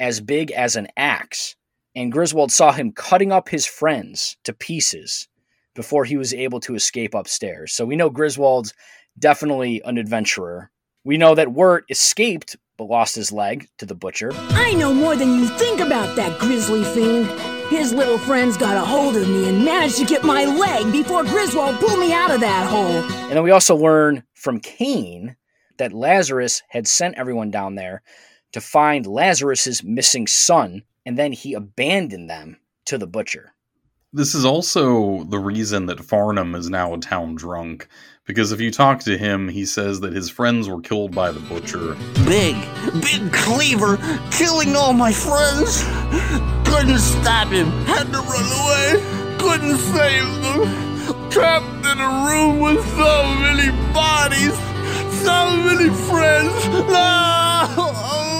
as 0.00 0.20
big 0.20 0.50
as 0.50 0.76
an 0.76 0.88
axe. 0.96 1.54
And 1.94 2.10
Griswold 2.10 2.50
saw 2.50 2.72
him 2.72 2.92
cutting 2.92 3.32
up 3.32 3.48
his 3.48 3.66
friends 3.66 4.36
to 4.44 4.52
pieces 4.52 5.28
before 5.74 6.04
he 6.04 6.16
was 6.16 6.34
able 6.34 6.60
to 6.60 6.74
escape 6.74 7.14
upstairs. 7.14 7.72
So 7.72 7.84
we 7.84 7.96
know 7.96 8.10
Griswold's 8.10 8.74
definitely 9.18 9.82
an 9.84 9.98
adventurer. 9.98 10.70
We 11.04 11.16
know 11.16 11.34
that 11.34 11.52
Wirt 11.52 11.84
escaped 11.90 12.56
but 12.78 12.84
lost 12.84 13.14
his 13.14 13.30
leg 13.32 13.68
to 13.78 13.86
the 13.86 13.94
butcher. 13.94 14.32
I 14.34 14.74
know 14.74 14.92
more 14.92 15.16
than 15.16 15.38
you 15.38 15.46
think 15.46 15.80
about 15.80 16.16
that 16.16 16.38
grisly 16.40 16.84
fiend. 16.84 17.61
His 17.72 17.94
little 17.94 18.18
friends 18.18 18.58
got 18.58 18.76
a 18.76 18.84
hold 18.84 19.16
of 19.16 19.26
me 19.26 19.48
and 19.48 19.64
managed 19.64 19.96
to 19.96 20.04
get 20.04 20.22
my 20.22 20.44
leg 20.44 20.92
before 20.92 21.24
Griswold 21.24 21.76
pulled 21.76 21.98
me 21.98 22.12
out 22.12 22.30
of 22.30 22.40
that 22.40 22.68
hole. 22.68 23.02
And 23.02 23.32
then 23.32 23.42
we 23.42 23.50
also 23.50 23.74
learn 23.74 24.24
from 24.34 24.60
Cain 24.60 25.36
that 25.78 25.94
Lazarus 25.94 26.62
had 26.68 26.86
sent 26.86 27.16
everyone 27.16 27.50
down 27.50 27.74
there 27.74 28.02
to 28.52 28.60
find 28.60 29.06
Lazarus's 29.06 29.82
missing 29.82 30.26
son, 30.26 30.82
and 31.06 31.18
then 31.18 31.32
he 31.32 31.54
abandoned 31.54 32.28
them 32.28 32.58
to 32.84 32.98
the 32.98 33.06
butcher. 33.06 33.54
This 34.12 34.34
is 34.34 34.44
also 34.44 35.24
the 35.24 35.38
reason 35.38 35.86
that 35.86 36.04
Farnham 36.04 36.54
is 36.54 36.68
now 36.68 36.92
a 36.92 36.98
town 36.98 37.36
drunk. 37.36 37.88
Because 38.26 38.52
if 38.52 38.60
you 38.60 38.70
talk 38.70 39.00
to 39.00 39.16
him, 39.16 39.48
he 39.48 39.64
says 39.64 40.00
that 40.00 40.12
his 40.12 40.28
friends 40.28 40.68
were 40.68 40.82
killed 40.82 41.14
by 41.14 41.32
the 41.32 41.40
butcher. 41.40 41.96
Big, 42.26 42.54
big 43.00 43.32
cleaver, 43.32 43.96
killing 44.30 44.76
all 44.76 44.92
my 44.92 45.10
friends. 45.10 45.82
Couldn't 46.72 46.98
stop 47.00 47.48
him. 47.48 47.70
Had 47.84 48.10
to 48.12 48.18
run 48.18 48.48
away. 48.60 49.36
Couldn't 49.38 49.76
save 49.76 50.42
them. 50.42 51.30
Trapped 51.30 51.84
in 51.84 52.00
a 52.00 52.08
room 52.26 52.60
with 52.60 52.82
so 52.96 53.34
many 53.34 53.70
bodies. 53.92 54.56
So 55.22 55.54
many 55.58 55.90
friends. 55.90 56.68
No! 56.88 57.92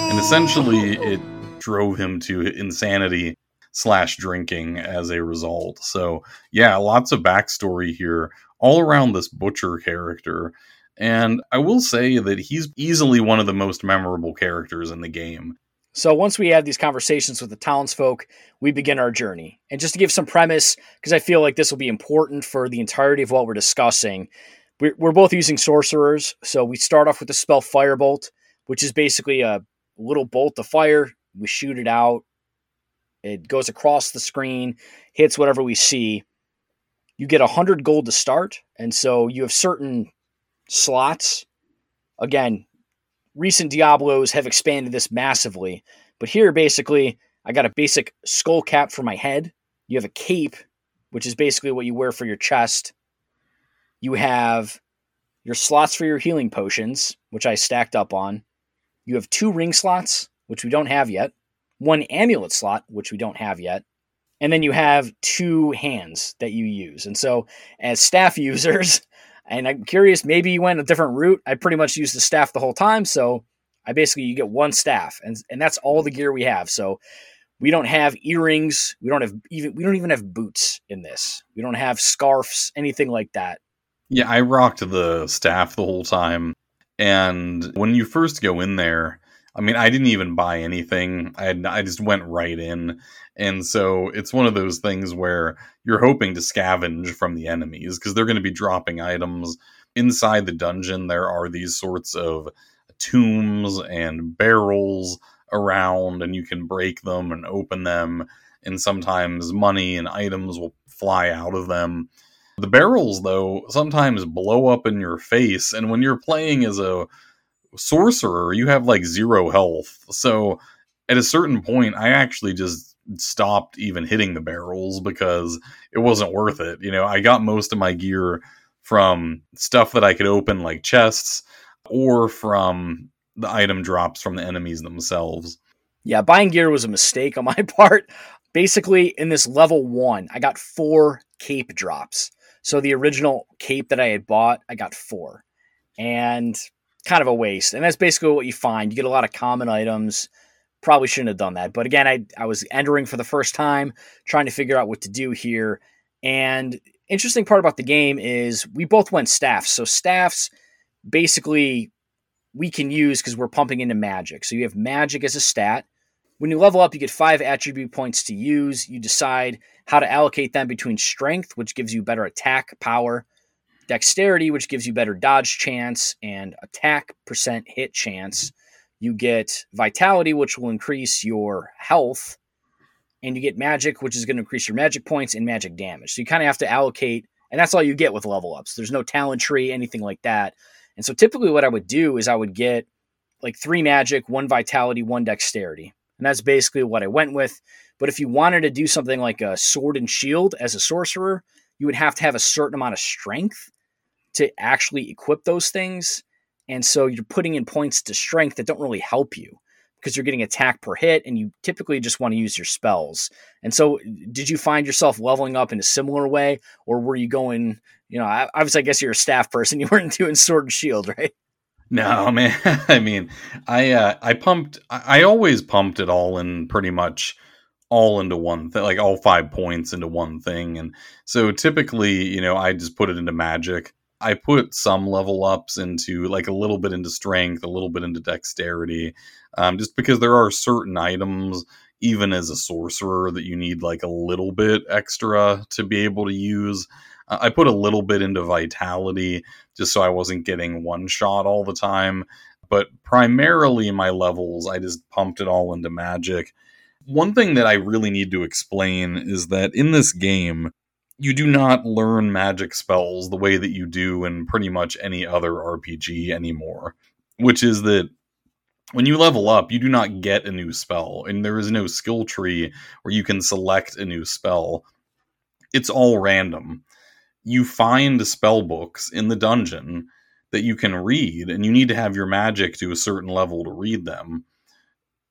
And 0.09 0.19
essentially, 0.19 0.93
it 0.97 1.21
drove 1.59 1.99
him 1.99 2.19
to 2.21 2.41
insanity 2.41 3.35
slash 3.71 4.17
drinking 4.17 4.79
as 4.79 5.11
a 5.11 5.23
result. 5.23 5.77
So, 5.83 6.23
yeah, 6.51 6.75
lots 6.77 7.11
of 7.11 7.21
backstory 7.21 7.93
here 7.93 8.31
all 8.57 8.79
around 8.79 9.13
this 9.13 9.29
butcher 9.29 9.77
character. 9.77 10.53
And 10.97 11.41
I 11.51 11.59
will 11.59 11.81
say 11.81 12.17
that 12.17 12.39
he's 12.39 12.73
easily 12.77 13.19
one 13.19 13.39
of 13.39 13.45
the 13.45 13.53
most 13.53 13.83
memorable 13.83 14.33
characters 14.33 14.89
in 14.89 15.01
the 15.01 15.07
game. 15.07 15.57
So 15.93 16.13
once 16.13 16.39
we 16.39 16.47
have 16.49 16.65
these 16.65 16.77
conversations 16.77 17.39
with 17.39 17.51
the 17.51 17.55
townsfolk, 17.55 18.27
we 18.59 18.71
begin 18.71 18.97
our 18.97 19.11
journey. 19.11 19.59
And 19.69 19.79
just 19.79 19.93
to 19.93 19.99
give 19.99 20.11
some 20.11 20.25
premise, 20.25 20.75
because 20.99 21.13
I 21.13 21.19
feel 21.19 21.39
like 21.39 21.55
this 21.55 21.71
will 21.71 21.77
be 21.77 21.87
important 21.87 22.43
for 22.43 22.67
the 22.67 22.79
entirety 22.79 23.21
of 23.21 23.29
what 23.29 23.45
we're 23.45 23.53
discussing, 23.53 24.27
we're, 24.79 24.95
we're 24.97 25.11
both 25.11 25.33
using 25.33 25.57
sorcerers. 25.57 26.35
So 26.43 26.65
we 26.65 26.77
start 26.77 27.07
off 27.07 27.19
with 27.19 27.27
the 27.27 27.33
spell 27.33 27.61
Firebolt, 27.61 28.31
which 28.65 28.81
is 28.81 28.91
basically 28.91 29.41
a 29.41 29.61
little 29.97 30.25
bolt 30.25 30.57
of 30.57 30.65
fire. 30.65 31.11
We 31.37 31.45
shoot 31.45 31.77
it 31.77 31.87
out. 31.87 32.23
It 33.21 33.47
goes 33.47 33.69
across 33.69 34.11
the 34.11 34.19
screen, 34.19 34.77
hits 35.13 35.37
whatever 35.37 35.61
we 35.61 35.75
see. 35.75 36.23
You 37.17 37.27
get 37.27 37.39
100 37.39 37.83
gold 37.83 38.07
to 38.07 38.11
start. 38.11 38.59
And 38.79 38.93
so 38.93 39.27
you 39.27 39.43
have 39.43 39.53
certain 39.53 40.11
slots. 40.69 41.45
Again, 42.19 42.65
recent 43.35 43.71
Diablos 43.71 44.31
have 44.31 44.47
expanded 44.47 44.91
this 44.91 45.11
massively. 45.11 45.83
But 46.19 46.29
here, 46.29 46.51
basically, 46.51 47.17
I 47.45 47.51
got 47.51 47.65
a 47.65 47.73
basic 47.75 48.13
skull 48.25 48.61
cap 48.61 48.91
for 48.91 49.03
my 49.03 49.15
head. 49.15 49.51
You 49.87 49.97
have 49.97 50.05
a 50.05 50.09
cape, 50.09 50.55
which 51.11 51.25
is 51.25 51.35
basically 51.35 51.71
what 51.71 51.85
you 51.85 51.93
wear 51.93 52.11
for 52.11 52.25
your 52.25 52.35
chest. 52.35 52.93
You 54.01 54.13
have 54.13 54.79
your 55.43 55.55
slots 55.55 55.95
for 55.95 56.05
your 56.05 56.17
healing 56.17 56.49
potions, 56.49 57.15
which 57.31 57.45
I 57.45 57.55
stacked 57.55 57.95
up 57.95 58.13
on. 58.13 58.43
You 59.05 59.15
have 59.15 59.29
two 59.29 59.51
ring 59.51 59.73
slots, 59.73 60.29
which 60.47 60.63
we 60.63 60.69
don't 60.69 60.85
have 60.85 61.09
yet. 61.09 61.31
One 61.79 62.03
amulet 62.03 62.51
slot, 62.51 62.85
which 62.87 63.11
we 63.11 63.17
don't 63.17 63.37
have 63.37 63.59
yet. 63.59 63.83
And 64.39 64.51
then 64.51 64.63
you 64.63 64.71
have 64.71 65.13
two 65.21 65.71
hands 65.71 66.35
that 66.39 66.51
you 66.51 66.65
use. 66.65 67.05
And 67.05 67.17
so, 67.17 67.47
as 67.79 67.99
staff 67.99 68.37
users, 68.37 69.01
and 69.47 69.67
I'm 69.67 69.83
curious, 69.83 70.23
maybe 70.23 70.51
you 70.51 70.61
went 70.61 70.79
a 70.79 70.83
different 70.83 71.15
route. 71.15 71.41
I 71.45 71.55
pretty 71.55 71.77
much 71.77 71.97
used 71.97 72.15
the 72.15 72.21
staff 72.21 72.53
the 72.53 72.59
whole 72.59 72.73
time. 72.73 73.05
So 73.05 73.43
I 73.85 73.93
basically, 73.93 74.23
you 74.23 74.35
get 74.35 74.49
one 74.49 74.71
staff 74.71 75.19
and, 75.23 75.35
and 75.49 75.61
that's 75.61 75.77
all 75.79 76.03
the 76.03 76.11
gear 76.11 76.31
we 76.31 76.43
have. 76.43 76.69
So 76.69 76.99
we 77.59 77.71
don't 77.71 77.85
have 77.85 78.15
earrings. 78.23 78.95
We 79.01 79.09
don't 79.09 79.21
have 79.21 79.33
even, 79.51 79.75
we 79.75 79.83
don't 79.83 79.95
even 79.95 80.09
have 80.09 80.33
boots 80.33 80.81
in 80.89 81.01
this. 81.01 81.43
We 81.55 81.61
don't 81.61 81.73
have 81.73 81.99
scarves, 81.99 82.71
anything 82.75 83.09
like 83.09 83.31
that. 83.33 83.59
Yeah, 84.09 84.29
I 84.29 84.41
rocked 84.41 84.87
the 84.87 85.27
staff 85.27 85.75
the 85.75 85.83
whole 85.83 86.03
time. 86.03 86.53
And 86.99 87.71
when 87.75 87.95
you 87.95 88.05
first 88.05 88.41
go 88.41 88.59
in 88.59 88.75
there, 88.75 89.19
I 89.55 89.61
mean, 89.61 89.75
I 89.75 89.89
didn't 89.89 90.07
even 90.07 90.35
buy 90.35 90.59
anything. 90.59 91.33
I 91.37 91.45
had, 91.45 91.65
I 91.65 91.83
just 91.83 91.99
went 91.99 92.23
right 92.23 92.57
in, 92.57 92.99
and 93.35 93.65
so 93.65 94.09
it's 94.09 94.33
one 94.33 94.47
of 94.47 94.55
those 94.55 94.79
things 94.79 95.13
where 95.13 95.57
you're 95.83 96.03
hoping 96.03 96.33
to 96.33 96.39
scavenge 96.39 97.09
from 97.09 97.35
the 97.35 97.47
enemies 97.47 97.99
because 97.99 98.13
they're 98.13 98.25
going 98.25 98.35
to 98.35 98.41
be 98.41 98.51
dropping 98.51 98.99
items 98.99 99.57
inside 99.95 100.45
the 100.45 100.51
dungeon. 100.51 101.07
There 101.07 101.29
are 101.29 101.49
these 101.49 101.75
sorts 101.77 102.15
of 102.15 102.49
tombs 102.97 103.79
and 103.79 104.35
barrels 104.37 105.19
around, 105.51 106.23
and 106.23 106.35
you 106.35 106.43
can 106.43 106.65
break 106.65 107.01
them 107.01 107.31
and 107.31 107.45
open 107.45 107.83
them. 107.83 108.25
And 108.63 108.79
sometimes 108.81 109.53
money 109.53 109.97
and 109.97 110.07
items 110.07 110.57
will 110.57 110.73
fly 110.87 111.29
out 111.29 111.53
of 111.53 111.67
them. 111.67 112.09
The 112.57 112.67
barrels, 112.67 113.23
though, 113.23 113.65
sometimes 113.69 114.25
blow 114.25 114.67
up 114.67 114.85
in 114.87 114.99
your 114.99 115.17
face, 115.17 115.73
and 115.73 115.89
when 115.89 116.01
you're 116.01 116.19
playing 116.19 116.65
as 116.65 116.79
a 116.79 117.07
sorcerer, 117.77 118.53
you 118.53 118.67
have 118.67 118.85
like 118.85 119.05
zero 119.05 119.49
health. 119.49 120.05
So 120.11 120.59
at 121.09 121.17
a 121.17 121.23
certain 121.23 121.61
point, 121.61 121.95
I 121.95 122.09
actually 122.09 122.53
just 122.53 122.95
stopped 123.17 123.77
even 123.77 124.05
hitting 124.05 124.33
the 124.33 124.41
barrels 124.41 124.99
because 125.01 125.59
it 125.91 125.99
wasn't 125.99 126.33
worth 126.33 126.59
it. 126.59 126.79
You 126.81 126.91
know, 126.91 127.05
I 127.05 127.19
got 127.19 127.43
most 127.43 127.73
of 127.73 127.79
my 127.79 127.93
gear 127.93 128.41
from 128.81 129.41
stuff 129.55 129.93
that 129.93 130.03
I 130.03 130.13
could 130.13 130.27
open, 130.27 130.61
like 130.61 130.83
chests, 130.83 131.43
or 131.89 132.29
from 132.29 133.09
the 133.35 133.51
item 133.51 133.81
drops 133.81 134.21
from 134.21 134.35
the 134.35 134.43
enemies 134.43 134.81
themselves. 134.81 135.57
Yeah, 136.03 136.21
buying 136.21 136.49
gear 136.49 136.69
was 136.69 136.83
a 136.83 136.89
mistake 136.89 137.37
on 137.37 137.45
my 137.45 137.53
part. 137.77 138.09
Basically, 138.53 139.07
in 139.17 139.29
this 139.29 139.47
level 139.47 139.85
one, 139.85 140.27
I 140.31 140.39
got 140.39 140.57
four 140.57 141.21
cape 141.39 141.73
drops. 141.73 142.31
So 142.61 142.79
the 142.79 142.93
original 142.93 143.47
cape 143.59 143.89
that 143.89 143.99
I 143.99 144.07
had 144.07 144.27
bought, 144.27 144.61
I 144.69 144.75
got 144.75 144.93
four. 144.93 145.43
And 145.97 146.55
kind 147.05 147.21
of 147.21 147.27
a 147.27 147.33
waste. 147.33 147.73
And 147.73 147.83
that's 147.83 147.95
basically 147.95 148.31
what 148.31 148.45
you 148.45 148.53
find. 148.53 148.91
You 148.91 148.95
get 148.95 149.05
a 149.05 149.09
lot 149.09 149.23
of 149.23 149.31
common 149.31 149.69
items. 149.69 150.29
Probably 150.81 151.07
shouldn't 151.07 151.29
have 151.29 151.37
done 151.37 151.55
that. 151.55 151.73
But 151.73 151.85
again, 151.85 152.07
I, 152.07 152.25
I 152.37 152.45
was 152.45 152.65
entering 152.71 153.05
for 153.05 153.17
the 153.17 153.23
first 153.23 153.55
time, 153.55 153.93
trying 154.25 154.45
to 154.45 154.51
figure 154.51 154.77
out 154.77 154.87
what 154.87 155.01
to 155.01 155.09
do 155.09 155.31
here. 155.31 155.79
And 156.21 156.79
interesting 157.09 157.45
part 157.45 157.59
about 157.59 157.77
the 157.77 157.83
game 157.83 158.19
is 158.19 158.67
we 158.73 158.85
both 158.85 159.11
went 159.11 159.29
staffs. 159.29 159.69
So 159.69 159.85
staffs 159.85 160.49
basically 161.07 161.91
we 162.53 162.69
can 162.69 162.91
use 162.91 163.21
because 163.21 163.35
we're 163.35 163.47
pumping 163.47 163.81
into 163.81 163.95
magic. 163.95 164.45
So 164.45 164.55
you 164.55 164.63
have 164.63 164.75
magic 164.75 165.23
as 165.23 165.35
a 165.35 165.41
stat. 165.41 165.85
When 166.37 166.51
you 166.51 166.59
level 166.59 166.81
up, 166.81 166.93
you 166.93 166.99
get 166.99 167.09
five 167.09 167.41
attribute 167.41 167.91
points 167.91 168.23
to 168.25 168.35
use. 168.35 168.87
You 168.87 168.99
decide 168.99 169.59
how 169.85 169.99
to 169.99 170.11
allocate 170.11 170.53
them 170.53 170.67
between 170.67 170.97
strength, 170.97 171.53
which 171.55 171.75
gives 171.75 171.93
you 171.93 172.03
better 172.03 172.25
attack 172.25 172.77
power, 172.79 173.25
dexterity, 173.87 174.51
which 174.51 174.69
gives 174.69 174.85
you 174.87 174.93
better 174.93 175.13
dodge 175.13 175.57
chance, 175.57 176.15
and 176.23 176.55
attack 176.63 177.13
percent 177.25 177.65
hit 177.67 177.93
chance. 177.93 178.51
You 178.99 179.13
get 179.13 179.65
vitality, 179.73 180.33
which 180.33 180.57
will 180.57 180.69
increase 180.69 181.23
your 181.23 181.71
health, 181.77 182.37
and 183.21 183.35
you 183.35 183.41
get 183.41 183.57
magic, 183.57 184.01
which 184.01 184.15
is 184.15 184.25
going 184.25 184.37
to 184.37 184.41
increase 184.41 184.67
your 184.67 184.75
magic 184.75 185.05
points 185.05 185.35
and 185.35 185.45
magic 185.45 185.75
damage. 185.75 186.13
So 186.13 186.21
you 186.21 186.25
kind 186.25 186.43
of 186.43 186.47
have 186.47 186.57
to 186.59 186.71
allocate, 186.71 187.25
and 187.51 187.59
that's 187.59 187.73
all 187.73 187.83
you 187.83 187.95
get 187.95 188.13
with 188.13 188.25
level 188.25 188.55
ups. 188.55 188.75
There's 188.75 188.91
no 188.91 189.03
talent 189.03 189.41
tree, 189.41 189.71
anything 189.71 190.01
like 190.01 190.21
that. 190.23 190.53
And 190.95 191.05
so 191.05 191.13
typically 191.13 191.49
what 191.49 191.63
I 191.63 191.69
would 191.69 191.87
do 191.87 192.17
is 192.17 192.27
I 192.27 192.35
would 192.35 192.53
get 192.53 192.85
like 193.41 193.57
three 193.57 193.81
magic, 193.81 194.29
one 194.29 194.47
vitality, 194.47 195.03
one 195.03 195.23
dexterity. 195.23 195.93
And 196.17 196.25
that's 196.25 196.41
basically 196.41 196.83
what 196.83 197.03
I 197.03 197.07
went 197.07 197.33
with. 197.33 197.59
But 197.99 198.09
if 198.09 198.19
you 198.19 198.27
wanted 198.27 198.61
to 198.61 198.69
do 198.69 198.87
something 198.87 199.19
like 199.19 199.41
a 199.41 199.57
sword 199.57 199.97
and 199.97 200.09
shield 200.09 200.55
as 200.59 200.75
a 200.75 200.79
sorcerer, 200.79 201.43
you 201.79 201.85
would 201.85 201.95
have 201.95 202.15
to 202.15 202.23
have 202.23 202.35
a 202.35 202.39
certain 202.39 202.75
amount 202.75 202.93
of 202.93 202.99
strength 202.99 203.71
to 204.35 204.51
actually 204.59 205.09
equip 205.09 205.43
those 205.43 205.69
things. 205.69 206.23
And 206.67 206.83
so 206.83 207.07
you're 207.07 207.23
putting 207.25 207.55
in 207.55 207.65
points 207.65 208.01
to 208.03 208.13
strength 208.13 208.55
that 208.55 208.67
don't 208.67 208.79
really 208.79 208.99
help 208.99 209.37
you 209.37 209.57
because 209.99 210.17
you're 210.17 210.23
getting 210.23 210.41
attack 210.41 210.81
per 210.81 210.95
hit 210.95 211.23
and 211.25 211.37
you 211.37 211.51
typically 211.61 211.99
just 211.99 212.19
want 212.19 212.33
to 212.33 212.37
use 212.37 212.57
your 212.57 212.65
spells. 212.65 213.29
And 213.63 213.73
so 213.73 213.99
did 214.31 214.49
you 214.49 214.57
find 214.57 214.85
yourself 214.85 215.19
leveling 215.19 215.55
up 215.55 215.71
in 215.71 215.79
a 215.79 215.83
similar 215.83 216.27
way 216.27 216.59
or 216.85 216.99
were 216.99 217.15
you 217.15 217.27
going, 217.27 217.79
you 218.09 218.19
know, 218.19 218.25
obviously 218.25 218.79
I 218.79 218.83
guess 218.83 219.01
you're 219.01 219.11
a 219.11 219.15
staff 219.15 219.49
person, 219.49 219.79
you 219.79 219.87
weren't 219.89 220.17
doing 220.17 220.35
sword 220.35 220.65
and 220.65 220.73
shield, 220.73 221.09
right? 221.17 221.31
No, 221.89 222.31
man. 222.33 222.57
I 222.87 222.99
mean, 222.99 223.29
I 223.67 223.91
uh, 223.91 224.15
I 224.21 224.33
pumped 224.33 224.79
I, 224.89 225.19
I 225.19 225.23
always 225.23 225.61
pumped 225.61 225.99
it 225.99 226.09
all 226.09 226.37
in 226.37 226.67
pretty 226.67 226.89
much 226.89 227.37
all 227.89 228.19
into 228.19 228.37
one 228.37 228.71
thing, 228.71 228.83
like 228.83 228.99
all 228.99 229.17
five 229.17 229.51
points 229.51 229.93
into 229.93 230.07
one 230.07 230.39
thing. 230.39 230.77
And 230.77 230.95
so 231.25 231.51
typically, 231.51 232.25
you 232.27 232.41
know, 232.41 232.57
I 232.57 232.73
just 232.73 232.97
put 232.97 233.09
it 233.09 233.17
into 233.17 233.31
magic 233.31 233.93
I 234.23 234.35
put 234.35 234.73
some 234.73 235.05
level 235.05 235.43
ups 235.43 235.77
into 235.77 236.27
like 236.29 236.47
a 236.47 236.53
little 236.53 236.77
bit 236.77 236.93
into 236.93 237.09
strength, 237.09 237.63
a 237.63 237.69
little 237.69 237.89
bit 237.89 238.03
into 238.03 238.21
dexterity, 238.21 239.13
um, 239.57 239.77
just 239.77 239.97
because 239.97 240.19
there 240.19 240.35
are 240.35 240.49
certain 240.49 240.97
items, 240.97 241.65
even 241.99 242.31
as 242.31 242.49
a 242.49 242.55
sorcerer, 242.55 243.31
that 243.31 243.43
you 243.43 243.57
need 243.57 243.83
like 243.83 244.01
a 244.01 244.07
little 244.07 244.53
bit 244.53 244.83
extra 244.89 245.65
to 245.71 245.83
be 245.83 246.05
able 246.05 246.25
to 246.25 246.33
use. 246.33 246.87
Uh, 247.27 247.39
I 247.41 247.49
put 247.49 247.67
a 247.67 247.75
little 247.75 248.01
bit 248.01 248.21
into 248.21 248.43
vitality 248.43 249.43
just 249.75 249.91
so 249.91 250.01
I 250.01 250.09
wasn't 250.09 250.45
getting 250.45 250.83
one 250.83 251.07
shot 251.07 251.45
all 251.45 251.65
the 251.65 251.73
time. 251.73 252.23
But 252.69 252.87
primarily, 253.03 253.91
my 253.91 254.09
levels, 254.09 254.69
I 254.69 254.79
just 254.79 255.07
pumped 255.09 255.41
it 255.41 255.49
all 255.49 255.73
into 255.73 255.89
magic. 255.89 256.53
One 257.05 257.33
thing 257.33 257.55
that 257.55 257.67
I 257.67 257.73
really 257.73 258.09
need 258.09 258.31
to 258.31 258.43
explain 258.43 259.17
is 259.17 259.47
that 259.47 259.75
in 259.75 259.91
this 259.91 260.13
game, 260.13 260.71
you 261.17 261.33
do 261.33 261.47
not 261.47 261.85
learn 261.85 262.31
magic 262.31 262.73
spells 262.73 263.29
the 263.29 263.37
way 263.37 263.57
that 263.57 263.71
you 263.71 263.85
do 263.85 264.25
in 264.25 264.45
pretty 264.45 264.69
much 264.69 264.97
any 265.01 265.25
other 265.25 265.51
RPG 265.51 266.31
anymore, 266.31 266.95
which 267.37 267.63
is 267.63 267.81
that 267.83 268.09
when 268.93 269.05
you 269.05 269.17
level 269.17 269.49
up, 269.49 269.71
you 269.71 269.79
do 269.79 269.89
not 269.89 270.21
get 270.21 270.45
a 270.45 270.51
new 270.51 270.71
spell, 270.71 271.25
and 271.27 271.43
there 271.43 271.59
is 271.59 271.71
no 271.71 271.87
skill 271.87 272.25
tree 272.25 272.71
where 273.01 273.13
you 273.13 273.23
can 273.23 273.41
select 273.41 273.97
a 273.97 274.05
new 274.05 274.23
spell. 274.23 274.83
It's 275.73 275.89
all 275.89 276.19
random. 276.19 276.83
You 277.43 277.65
find 277.65 278.25
spell 278.25 278.61
books 278.61 279.11
in 279.11 279.27
the 279.27 279.35
dungeon 279.35 280.07
that 280.51 280.63
you 280.63 280.75
can 280.75 280.95
read, 280.95 281.49
and 281.49 281.65
you 281.65 281.71
need 281.71 281.87
to 281.87 281.95
have 281.95 282.15
your 282.15 282.27
magic 282.27 282.77
to 282.77 282.91
a 282.91 282.95
certain 282.95 283.29
level 283.29 283.63
to 283.63 283.71
read 283.71 284.05
them. 284.05 284.45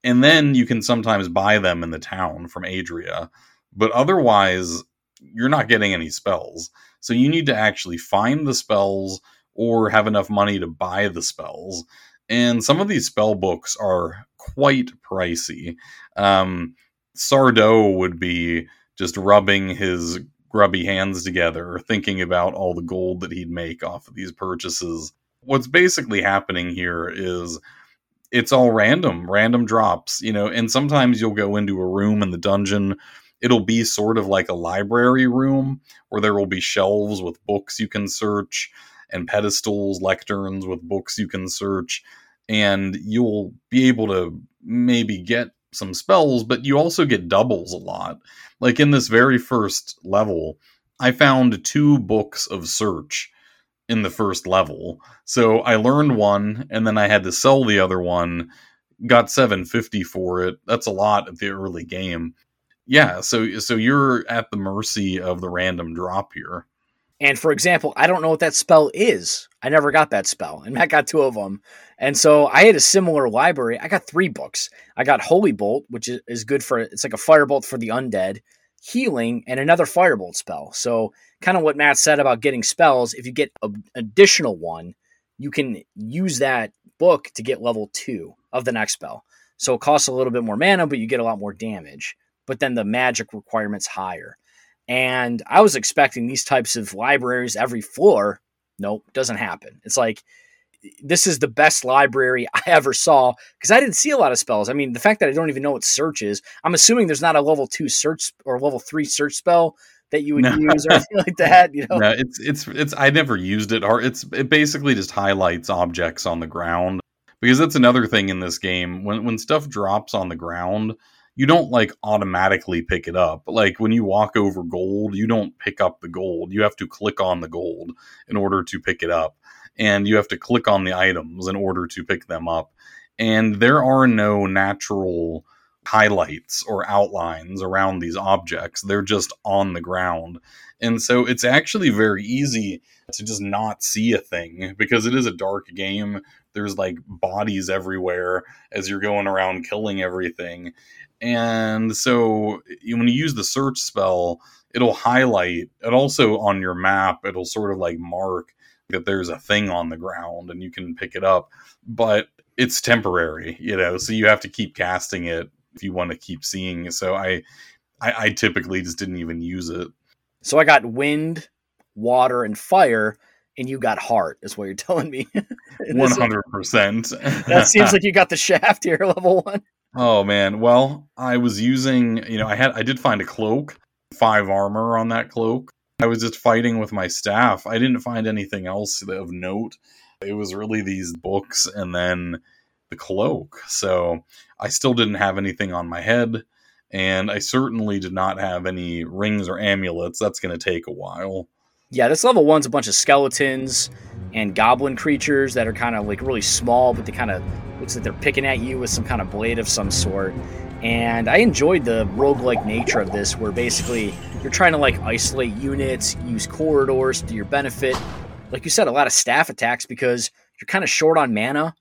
And 0.05 0.22
then 0.22 0.55
you 0.55 0.66
can 0.66 0.82
sometimes 0.82 1.28
buy 1.28 1.59
them 1.59 1.82
in 1.82 1.90
the 1.90 1.98
town 1.98 2.48
from 2.48 2.64
Adria. 2.64 3.30
But 3.74 3.92
otherwise, 3.92 4.82
you're 5.20 5.48
not 5.48 5.68
getting 5.68 5.94
any 5.94 6.11
spells. 6.11 6.70
So 7.00 7.14
you 7.14 7.28
need 7.28 7.46
to 7.46 7.57
actually 7.57 7.98
find 7.98 8.46
the 8.46 8.55
spells 8.55 9.20
or 9.55 9.90
have 9.90 10.07
enough 10.07 10.30
money 10.30 10.59
to 10.59 10.66
buy 10.66 11.09
the 11.09 11.22
spells. 11.22 11.84
And 12.28 12.64
some 12.64 12.80
of 12.80 12.88
these 12.88 13.07
spell 13.07 13.34
books 13.34 13.76
are 13.80 14.26
quite 14.38 14.90
pricey. 15.03 15.76
Um, 16.16 16.74
Sardo 17.16 17.96
would 17.96 18.18
be 18.18 18.68
just 18.96 19.16
rubbing 19.16 19.68
his 19.68 20.20
grubby 20.48 20.84
hands 20.84 21.24
together, 21.24 21.80
thinking 21.86 22.20
about 22.20 22.55
all 22.55 22.74
the 22.74 22.82
gold 22.82 23.20
that 23.20 23.32
he'd 23.32 23.50
make 23.50 23.82
off 23.82 24.09
of 24.09 24.14
these 24.14 24.32
purchases. 24.32 25.12
What's 25.40 25.66
basically 25.66 26.22
happening 26.22 26.70
here 26.70 27.09
is 27.09 27.59
it's 28.33 28.51
all 28.51 28.72
random, 28.72 29.30
random 29.30 29.66
drops, 29.66 30.20
you 30.22 30.33
know, 30.33 30.49
and 30.49 30.70
sometimes 30.70 31.20
you'll 31.20 31.33
go 31.33 31.57
into 31.57 31.78
a 31.78 31.87
room 31.87 32.22
in 32.22 32.30
the 32.30 32.39
dungeon 32.39 32.97
it'll 33.43 33.61
be 33.61 33.85
sort 33.85 34.16
of 34.16 34.26
like 34.26 34.49
a 34.49 34.55
library 34.55 35.26
room 35.26 35.80
where 36.09 36.20
there 36.20 36.35
will 36.35 36.47
be 36.47 36.61
shelves 36.61 37.20
with 37.20 37.45
books 37.45 37.78
you 37.78 37.89
can 37.89 38.09
search 38.09 38.70
and 39.11 39.28
pedestals, 39.28 40.01
lecterns 40.01 40.66
with 40.66 40.80
books 40.83 41.18
you 41.18 41.28
can 41.28 41.49
search. 41.49 42.03
And 42.49 42.97
you'll 43.03 43.53
be 43.68 43.89
able 43.89 44.07
to 44.09 44.41
maybe 44.62 45.18
get 45.18 45.49
some 45.72 45.93
spells, 45.93 46.45
but 46.45 46.64
you 46.64 46.78
also 46.78 47.05
get 47.05 47.28
doubles 47.28 47.72
a 47.72 47.78
lot. 47.78 48.20
Like 48.61 48.78
in 48.80 48.91
this 48.91 49.09
very 49.09 49.39
first 49.39 49.99
level, 50.05 50.59
I 51.01 51.12
found 51.12 51.64
two 51.64 51.99
books 51.99 52.47
of 52.47 52.68
search 52.68 53.30
in 53.89 54.03
the 54.03 54.11
first 54.11 54.47
level. 54.47 55.01
So 55.24 55.61
I 55.61 55.76
learned 55.76 56.16
one 56.16 56.66
and 56.70 56.87
then 56.87 56.99
I 56.99 57.09
had 57.09 57.24
to 57.24 57.33
sell 57.33 57.64
the 57.64 57.80
other 57.80 58.01
one. 58.01 58.51
Got 59.07 59.30
750 59.30 60.03
for 60.05 60.43
it. 60.45 60.57
That's 60.66 60.87
a 60.87 60.93
lot 60.93 61.28
at 61.28 61.39
the 61.39 61.49
early 61.49 61.85
game 61.85 62.35
yeah 62.87 63.20
so 63.20 63.59
so 63.59 63.74
you're 63.74 64.24
at 64.28 64.51
the 64.51 64.57
mercy 64.57 65.20
of 65.20 65.41
the 65.41 65.49
random 65.49 65.95
drop 65.95 66.33
here 66.35 66.66
and 67.20 67.39
for 67.39 67.53
example 67.53 67.93
i 67.97 68.07
don't 68.07 68.22
know 68.22 68.30
what 68.30 68.41
that 68.41 68.55
spell 68.55 68.91
is 68.93 69.49
i 69.62 69.68
never 69.68 69.91
got 69.91 70.11
that 70.11 70.26
spell 70.26 70.62
and 70.64 70.74
matt 70.74 70.89
got 70.89 71.07
two 71.07 71.22
of 71.22 71.35
them 71.35 71.61
and 71.99 72.16
so 72.16 72.47
i 72.49 72.64
had 72.64 72.74
a 72.74 72.80
similar 72.80 73.28
library 73.28 73.78
i 73.78 73.89
got 73.89 74.07
three 74.07 74.28
books 74.28 74.68
i 74.97 75.05
got 75.05 75.20
holy 75.20 75.53
bolt 75.53 75.85
which 75.89 76.09
is, 76.09 76.20
is 76.26 76.45
good 76.45 76.64
for 76.64 76.78
it's 76.78 77.05
like 77.05 77.14
a 77.14 77.16
firebolt 77.16 77.64
for 77.64 77.78
the 77.78 77.89
undead 77.89 78.41
healing 78.83 79.45
and 79.47 79.61
another 79.61 79.85
firebolt 79.85 80.35
spell 80.35 80.72
so 80.72 81.12
kind 81.41 81.57
of 81.57 81.62
what 81.62 81.76
matt 81.76 81.97
said 81.97 82.18
about 82.18 82.41
getting 82.41 82.62
spells 82.62 83.14
if 83.14 83.24
you 83.24 83.33
get 83.33 83.53
an 83.62 83.83
additional 83.95 84.57
one 84.57 84.95
you 85.39 85.51
can 85.51 85.83
use 85.95 86.39
that 86.39 86.72
book 86.99 87.28
to 87.35 87.43
get 87.43 87.62
level 87.62 87.89
two 87.93 88.35
of 88.53 88.64
the 88.64 88.72
next 88.72 88.95
spell 88.95 89.24
so 89.57 89.74
it 89.74 89.80
costs 89.80 90.09
a 90.09 90.12
little 90.12 90.33
bit 90.33 90.45
more 90.45 90.57
mana 90.57 90.87
but 90.87 90.99
you 90.99 91.07
get 91.07 91.20
a 91.20 91.24
lot 91.24 91.39
more 91.39 91.53
damage 91.53 92.16
but 92.47 92.61
then 92.61 92.74
the 92.74 92.85
magic 92.85 93.33
requirements 93.33 93.87
higher. 93.87 94.37
And 94.89 95.43
I 95.47 95.61
was 95.61 95.76
expecting 95.76 96.26
these 96.26 96.45
types 96.45 96.76
of 96.76 96.95
libraries 96.95 97.57
every 97.57 97.80
floor. 97.80 98.41
Nope, 98.78 99.05
doesn't 99.12 99.37
happen. 99.37 99.80
It's 99.85 99.97
like 99.97 100.22
this 101.03 101.26
is 101.26 101.39
the 101.39 101.49
best 101.49 101.85
library 101.85 102.47
I 102.55 102.62
ever 102.66 102.93
saw 102.93 103.35
because 103.59 103.70
I 103.70 103.80
didn't 103.80 103.97
see 103.97 104.11
a 104.11 104.18
lot 104.18 104.33
of 104.33 104.39
spells. 104.39 104.68
I 104.68 104.72
mean, 104.72 104.93
the 104.93 105.01
fact 105.01 105.20
that 105.20 105.28
I 105.28 105.33
don't 105.33 105.51
even 105.51 105.62
know 105.62 105.72
what 105.72 105.85
search 105.85 106.22
is, 106.22 106.43
I'm 106.64 106.74
assuming 106.74 107.07
there's 107.07 107.22
not 107.22 107.37
a 107.37 107.41
level 107.41 107.66
two 107.66 107.89
search 107.89 108.33
or 108.45 108.59
level 108.59 108.78
three 108.78 109.05
search 109.05 109.35
spell 109.35 109.76
that 110.11 110.22
you 110.22 110.35
would 110.35 110.45
no. 110.45 110.55
use 110.55 110.87
or 110.87 110.93
anything 110.93 111.18
like 111.18 111.37
that. 111.39 111.74
You 111.74 111.87
know, 111.91 111.99
no, 111.99 112.11
it's 112.11 112.39
it's 112.39 112.68
it's. 112.68 112.95
I 112.97 113.11
never 113.11 113.37
used 113.37 113.72
it. 113.72 113.83
Or 113.85 114.01
it's 114.01 114.24
it 114.33 114.49
basically 114.49 114.95
just 114.95 115.11
highlights 115.11 115.68
objects 115.70 116.26
on 116.26 116.41
the 116.41 116.47
ground 116.47 117.01
because 117.41 117.59
that's 117.59 117.74
another 117.74 118.07
thing 118.07 118.28
in 118.28 118.41
this 118.41 118.59
game. 118.59 119.05
When 119.05 119.24
when 119.24 119.39
stuff 119.39 119.68
drops 119.68 120.14
on 120.14 120.28
the 120.28 120.37
ground, 120.37 120.95
you 121.35 121.47
don't 121.47 121.70
like 121.70 121.93
automatically 122.03 122.83
pick 122.83 123.09
it 123.09 123.16
up. 123.16 123.45
Like 123.47 123.80
when 123.80 123.93
you 123.93 124.05
walk 124.05 124.37
over 124.37 124.62
gold, 124.62 125.14
you 125.14 125.26
don't 125.26 125.59
pick 125.59 125.80
up 125.80 126.01
the 126.01 126.09
gold. 126.09 126.53
You 126.53 126.62
have 126.62 126.76
to 126.76 126.87
click 126.87 127.20
on 127.20 127.41
the 127.41 127.49
gold 127.49 127.93
in 128.28 128.37
order 128.37 128.62
to 128.62 128.80
pick 128.80 129.03
it 129.03 129.11
up. 129.11 129.37
And 129.79 130.07
you 130.07 130.16
have 130.16 130.29
to 130.29 130.37
click 130.37 130.68
on 130.68 130.85
the 130.85 130.95
items 130.95 131.49
in 131.49 131.57
order 131.57 131.87
to 131.87 132.05
pick 132.05 132.27
them 132.27 132.49
up. 132.49 132.73
And 133.18 133.57
there 133.57 133.83
are 133.83 134.07
no 134.07 134.47
natural 134.47 135.45
highlights 135.87 136.62
or 136.68 136.89
outlines 136.89 137.62
around 137.62 137.99
these 137.99 138.16
objects. 138.16 138.83
They're 138.83 139.03
just 139.03 139.33
on 139.45 139.73
the 139.73 139.81
ground. 139.81 140.39
And 140.81 141.01
so 141.01 141.27
it's 141.27 141.45
actually 141.45 141.91
very 141.91 142.25
easy 142.25 142.83
to 143.12 143.25
just 143.25 143.41
not 143.41 143.83
see 143.83 144.12
a 144.12 144.18
thing 144.18 144.75
because 144.77 145.07
it 145.07 145.14
is 145.14 145.27
a 145.27 145.33
dark 145.33 145.66
game. 145.68 146.20
There's 146.55 146.77
like 146.77 146.97
bodies 147.07 147.70
everywhere 147.70 148.43
as 148.73 148.89
you're 148.89 149.01
going 149.01 149.27
around 149.27 149.68
killing 149.68 150.03
everything. 150.03 150.73
And 151.20 151.97
so 151.97 152.62
when 152.85 153.09
you 153.09 153.14
use 153.14 153.35
the 153.35 153.45
search 153.45 153.79
spell, 153.79 154.41
it'll 154.75 154.95
highlight, 154.95 155.70
it 155.83 155.93
also 155.93 156.39
on 156.39 156.61
your 156.61 156.75
map, 156.75 157.25
it'll 157.25 157.45
sort 157.45 157.73
of 157.73 157.79
like 157.79 157.99
mark 157.99 158.53
that 158.93 159.05
there's 159.05 159.28
a 159.28 159.38
thing 159.38 159.68
on 159.68 159.88
the 159.88 159.97
ground 159.97 160.51
and 160.51 160.62
you 160.62 160.70
can 160.70 160.95
pick 160.95 161.14
it 161.14 161.24
up, 161.24 161.51
but 161.86 162.28
it's 162.57 162.80
temporary, 162.80 163.57
you 163.61 163.76
know, 163.76 163.99
so 163.99 164.12
you 164.12 164.26
have 164.26 164.40
to 164.40 164.49
keep 164.49 164.74
casting 164.74 165.24
it 165.24 165.51
if 165.74 165.82
you 165.82 165.93
want 165.93 166.11
to 166.11 166.16
keep 166.16 166.45
seeing. 166.45 166.90
So 166.90 167.14
I, 167.14 167.43
I, 168.01 168.14
I 168.18 168.30
typically 168.30 168.82
just 168.82 168.99
didn't 168.99 169.18
even 169.18 169.40
use 169.40 169.68
it. 169.68 169.88
So 170.43 170.59
I 170.59 170.64
got 170.64 170.84
wind, 170.84 171.49
water, 171.95 172.45
and 172.45 172.59
fire, 172.59 173.16
and 173.59 173.68
you 173.68 173.78
got 173.78 173.99
heart, 173.99 174.38
is 174.43 174.57
what 174.57 174.64
you're 174.64 174.74
telling 174.74 175.11
me. 175.11 175.28
One 175.93 176.11
hundred 176.11 176.43
percent. 176.51 177.11
That 177.47 177.66
seems 177.68 177.93
like 177.93 178.03
you 178.05 178.12
got 178.12 178.28
the 178.28 178.36
shaft 178.36 178.84
here, 178.84 178.99
level 179.01 179.43
one. 179.43 179.62
Oh 179.95 180.24
man. 180.24 180.61
Well, 180.61 181.09
I 181.16 181.36
was 181.36 181.61
using, 181.61 182.24
you 182.30 182.38
know, 182.38 182.47
I 182.47 182.55
had 182.55 182.72
I 182.72 182.82
did 182.82 182.99
find 182.99 183.20
a 183.20 183.24
cloak, 183.24 183.78
five 184.14 184.49
armor 184.49 184.99
on 184.99 185.09
that 185.09 185.30
cloak. 185.30 185.70
I 186.03 186.07
was 186.07 186.20
just 186.20 186.34
fighting 186.34 186.80
with 186.80 186.90
my 186.90 187.07
staff. 187.07 187.64
I 187.64 187.78
didn't 187.78 188.00
find 188.00 188.26
anything 188.26 188.66
else 188.66 189.03
of 189.03 189.30
note. 189.30 189.76
It 190.20 190.32
was 190.32 190.53
really 190.53 190.82
these 190.82 191.12
books 191.12 191.68
and 191.72 191.94
then 191.94 192.40
the 192.90 192.96
cloak. 192.96 193.61
So 193.68 194.24
I 194.59 194.66
still 194.68 194.94
didn't 194.94 195.14
have 195.14 195.38
anything 195.38 195.72
on 195.72 195.86
my 195.86 196.00
head, 196.00 196.42
and 196.90 197.30
I 197.30 197.38
certainly 197.38 198.00
did 198.00 198.12
not 198.12 198.40
have 198.40 198.66
any 198.66 199.05
rings 199.05 199.48
or 199.48 199.61
amulets. 199.61 200.18
That's 200.18 200.40
going 200.40 200.59
to 200.59 200.72
take 200.72 200.88
a 200.88 200.92
while. 200.92 201.46
Yeah, 201.90 202.09
this 202.09 202.24
level 202.24 202.44
one's 202.44 202.66
a 202.66 202.70
bunch 202.70 202.88
of 202.88 202.96
skeletons 202.96 203.88
and 204.34 204.57
goblin 204.57 204.96
creatures 204.96 205.55
that 205.55 205.68
are 205.68 205.72
kind 205.72 205.94
of 205.94 206.09
like 206.09 206.20
really 206.20 206.42
small, 206.42 206.94
but 206.94 207.07
they 207.07 207.12
kind 207.12 207.30
of 207.30 207.44
looks 207.78 207.94
like 207.94 208.03
they're 208.03 208.12
picking 208.14 208.44
at 208.44 208.59
you 208.59 208.80
with 208.80 208.90
some 208.90 209.05
kind 209.05 209.20
of 209.20 209.30
blade 209.30 209.61
of 209.61 209.68
some 209.68 209.88
sort. 209.92 210.34
And 210.83 211.28
I 211.28 211.37
enjoyed 211.37 211.85
the 211.85 212.07
roguelike 212.16 212.66
nature 212.66 212.99
of 212.99 213.12
this, 213.12 213.37
where 213.37 213.53
basically 213.53 214.12
you're 214.43 214.51
trying 214.51 214.72
to 214.72 214.78
like 214.78 214.99
isolate 215.01 215.55
units, 215.55 216.16
use 216.26 216.47
corridors 216.47 217.22
to 217.22 217.35
your 217.35 217.45
benefit. 217.45 217.97
Like 218.51 218.64
you 218.64 218.70
said, 218.70 218.89
a 218.89 218.93
lot 218.93 219.07
of 219.07 219.12
staff 219.12 219.49
attacks 219.49 219.87
because 219.87 220.30
you're 220.61 220.66
kind 220.66 220.83
of 220.83 220.91
short 220.91 221.18
on 221.18 221.33
mana. 221.33 221.74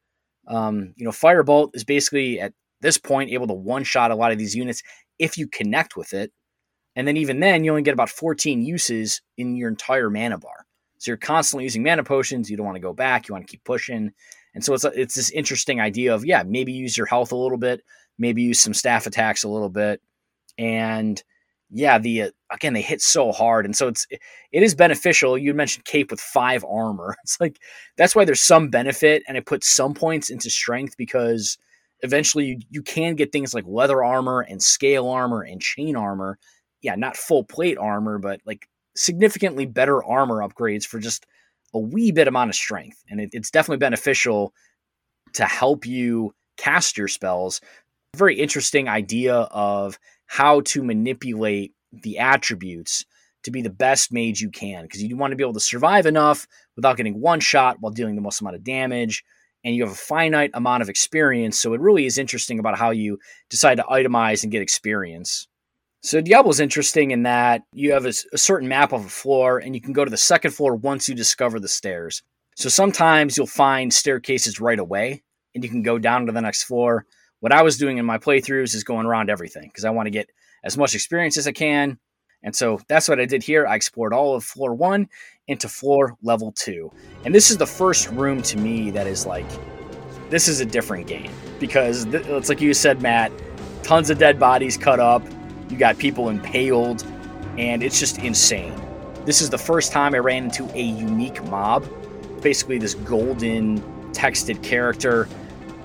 Um, 0.47 0.93
you 0.97 1.06
know, 1.06 1.12
Firebolt 1.12 1.72
is 1.74 1.84
basically 1.84 2.39
at 2.39 2.54
this 2.82 2.99
point 2.99 3.32
able 3.32 3.47
to 3.47 3.54
one 3.54 3.84
shot 3.84 4.12
a 4.12 4.16
lot 4.16 4.32
of 4.32 4.38
these 4.38 4.56
units 4.56 4.84
if 5.18 5.36
you 5.38 5.47
connect 5.47 5.97
with 5.97 6.14
it. 6.14 6.32
And 6.95 7.08
then 7.08 7.18
even 7.18 7.39
then, 7.39 7.64
you 7.64 7.72
only 7.72 7.84
get 7.84 7.93
about 7.93 8.10
14 8.10 8.62
uses 8.62 9.22
in 9.38 9.56
your 9.56 9.70
entire 9.70 10.10
mana 10.10 10.38
bar. 10.38 10.66
So 10.99 11.10
you're 11.10 11.18
constantly 11.18 11.64
using 11.64 11.82
mana 11.82 12.04
potions. 12.04 12.52
You 12.52 12.58
don't 12.58 12.66
want 12.66 12.76
to 12.76 12.82
go 12.82 12.93
back. 12.93 13.28
You 13.28 13.34
want 13.34 13.47
to 13.47 13.52
keep 13.52 13.64
pushing. 13.64 14.12
And 14.54 14.64
so 14.64 14.74
it's 14.74 14.84
it's 14.84 15.16
this 15.16 15.32
interesting 15.32 15.80
idea 15.80 16.14
of 16.14 16.26
yeah, 16.26 16.43
maybe 16.43 16.72
use 16.72 16.97
your 16.97 17.08
health 17.08 17.32
a 17.32 17.36
little 17.36 17.58
bit, 17.58 17.82
maybe 18.22 18.43
use 18.43 18.59
some 18.59 18.74
staff 18.74 19.07
attacks 19.07 19.43
a 19.43 19.49
little 19.49 19.69
bit, 19.69 20.01
and 20.57 21.22
yeah, 21.72 21.97
the 21.97 22.24
uh, 22.24 22.32
again 22.51 22.74
they 22.74 22.82
hit 22.82 23.01
so 23.01 23.32
hard, 23.32 23.65
and 23.65 23.76
so 23.76 23.88
it's 23.88 24.05
it 24.11 24.63
is 24.63 24.76
beneficial. 24.76 25.38
You 25.38 25.53
mentioned 25.53 25.86
cape 25.86 26.11
with 26.11 26.22
five 26.22 26.65
armor. 26.65 27.15
It's 27.24 27.39
like 27.39 27.57
that's 27.97 28.15
why 28.15 28.26
there's 28.26 28.41
some 28.41 28.69
benefit, 28.69 29.24
and 29.28 29.38
it 29.38 29.45
puts 29.45 29.67
some 29.69 29.93
points 29.93 30.30
into 30.30 30.49
strength 30.49 30.95
because 30.97 31.57
eventually 32.01 32.45
you, 32.45 32.59
you 32.69 32.82
can 32.82 33.15
get 33.15 33.32
things 33.32 33.53
like 33.53 33.65
leather 33.67 34.03
armor 34.03 34.41
and 34.41 34.61
scale 34.61 35.07
armor 35.09 35.41
and 35.41 35.61
chain 35.61 35.95
armor. 35.95 36.38
Yeah, 36.82 36.95
not 36.95 37.17
full 37.17 37.43
plate 37.43 37.78
armor, 37.78 38.17
but 38.19 38.41
like 38.45 38.67
significantly 38.95 39.65
better 39.65 40.03
armor 40.03 40.47
upgrades 40.47 40.86
for 40.86 40.99
just 40.99 41.26
a 41.74 41.80
wee 41.80 42.11
bit 42.11 42.28
amount 42.28 42.49
of 42.49 42.55
strength. 42.55 43.03
And 43.09 43.22
it, 43.22 43.30
it's 43.34 43.51
definitely 43.51 43.78
beneficial 43.78 44.53
to 45.34 45.45
help 45.45 45.86
you 45.86 46.34
cast 46.57 46.97
your 46.97 47.07
spells. 47.07 47.61
Very 48.16 48.39
interesting 48.39 48.88
idea 48.88 49.36
of 49.36 49.97
how 50.28 50.62
to 50.62 50.84
manipulate 50.84 51.74
the 51.91 52.20
attributes 52.20 53.05
to 53.43 53.51
be 53.51 53.62
the 53.62 53.70
best 53.70 54.12
mage 54.12 54.41
you 54.41 54.49
can 54.49 54.84
because 54.84 55.01
you 55.01 55.18
want 55.18 55.32
to 55.32 55.36
be 55.36 55.43
able 55.43 55.53
to 55.53 55.59
survive 55.59 56.05
enough 56.05 56.47
without 56.76 56.97
getting 56.97 57.20
one 57.20 57.39
shot 57.39 57.78
while 57.80 57.91
dealing 57.91 58.16
the 58.16 58.22
most 58.22 58.39
amount 58.39 58.55
of 58.55 58.64
damage 58.64 59.24
and 59.64 59.76
you 59.76 59.84
have 59.84 59.91
a 59.91 59.95
finite 59.95 60.51
amount 60.53 60.84
of 60.84 60.89
experience 60.89 61.59
so 61.59 61.74
it 61.74 61.82
really 61.82 62.05
is 62.05 62.18
interesting 62.18 62.59
about 62.59 62.78
how 62.78 62.91
you 62.91 63.18
decide 63.49 63.76
to 63.76 63.84
itemize 63.84 64.43
and 64.43 64.51
get 64.51 64.62
experience 64.62 65.47
so 66.03 66.20
Diablo's 66.20 66.59
interesting 66.59 67.12
in 67.12 67.24
that 67.24 67.62
you 67.74 67.93
have 67.93 68.05
a, 68.05 68.14
a, 68.34 68.38
certain 68.38 68.68
map 68.68 68.91
of 68.91 69.05
a 69.05 69.09
floor, 69.09 69.59
and 69.59 69.76
you 69.76 69.82
can 69.82 69.93
go 69.93 70.03
to 70.03 70.09
the 70.09 70.18
second 70.18 70.51
floor 70.51 70.76
once 70.76 71.07
you 71.07 71.14
discover 71.14 71.59
the 71.59 71.68
stairs. 71.68 72.24
So 72.55 72.70
sometimes 72.70 73.38
you'll 73.38 73.45
find 73.45 73.93
staircases 73.93 74.59
right 74.59 74.80
away, 74.80 75.22
and 75.53 75.64
you 75.64 75.70
can 75.70 75.84
go 75.84 75.99
down 75.99 76.26
to 76.26 76.32
the 76.32 76.41
next 76.41 76.64
floor. 76.64 77.05
What 77.42 77.52
I 77.52 77.62
was 77.62 77.78
doing 77.78 77.98
in 77.98 78.06
my 78.06 78.18
playthroughs 78.18 78.74
is 78.74 78.84
going 78.84 79.06
around 79.06 79.30
everything 79.30 79.64
because 79.68 79.86
I 79.86 79.89
want 79.89 80.08
to 80.08 80.12
get 80.12 80.30
as 80.64 80.78
much 80.78 80.96
experience 80.96 81.38
as 81.38 81.48
I 81.48 81.52
can. 81.52 82.00
And 82.44 82.56
so 82.56 82.80
that's 82.88 83.08
what 83.08 83.20
I 83.20 83.26
did 83.26 83.44
here. 83.44 83.68
I 83.68 83.76
explored 83.76 84.14
all 84.14 84.34
of 84.34 84.44
floor 84.44 84.74
one 84.74 85.10
into 85.48 85.68
floor 85.68 86.16
level 86.24 86.52
two. 86.54 86.92
And 87.26 87.36
this 87.36 87.52
is 87.52 87.58
the 87.58 87.68
first 87.68 88.10
room 88.10 88.42
to 88.44 88.58
me 88.58 88.89
that 88.92 89.06
is 89.06 89.26
like, 89.26 89.46
this 90.30 90.48
is 90.48 90.62
a 90.62 90.66
different 90.66 91.06
game 91.08 91.32
because 91.60 92.06
th- 92.06 92.26
it's 92.26 92.50
like 92.50 92.62
you 92.62 92.74
said, 92.74 93.02
Matt, 93.02 93.32
tons 93.84 94.10
of 94.10 94.18
dead 94.18 94.39
bodies 94.39 94.78
cut 94.78 95.00
up 95.00 95.24
you 95.72 95.78
got 95.78 95.98
people 95.98 96.28
impaled, 96.28 97.06
and 97.58 97.82
it's 97.82 97.98
just 97.98 98.20
insane. 98.20 98.76
This 99.26 99.42
is 99.42 99.50
the 99.50 99.58
first 99.58 99.94
time 99.94 100.14
I 100.14 100.18
ran 100.18 100.44
into 100.46 100.70
a 100.76 100.82
unique 100.82 101.42
mob. 101.46 101.88
Basically, 102.42 102.78
this 102.78 102.94
golden 102.96 103.82
texted 104.12 104.62
character 104.64 105.30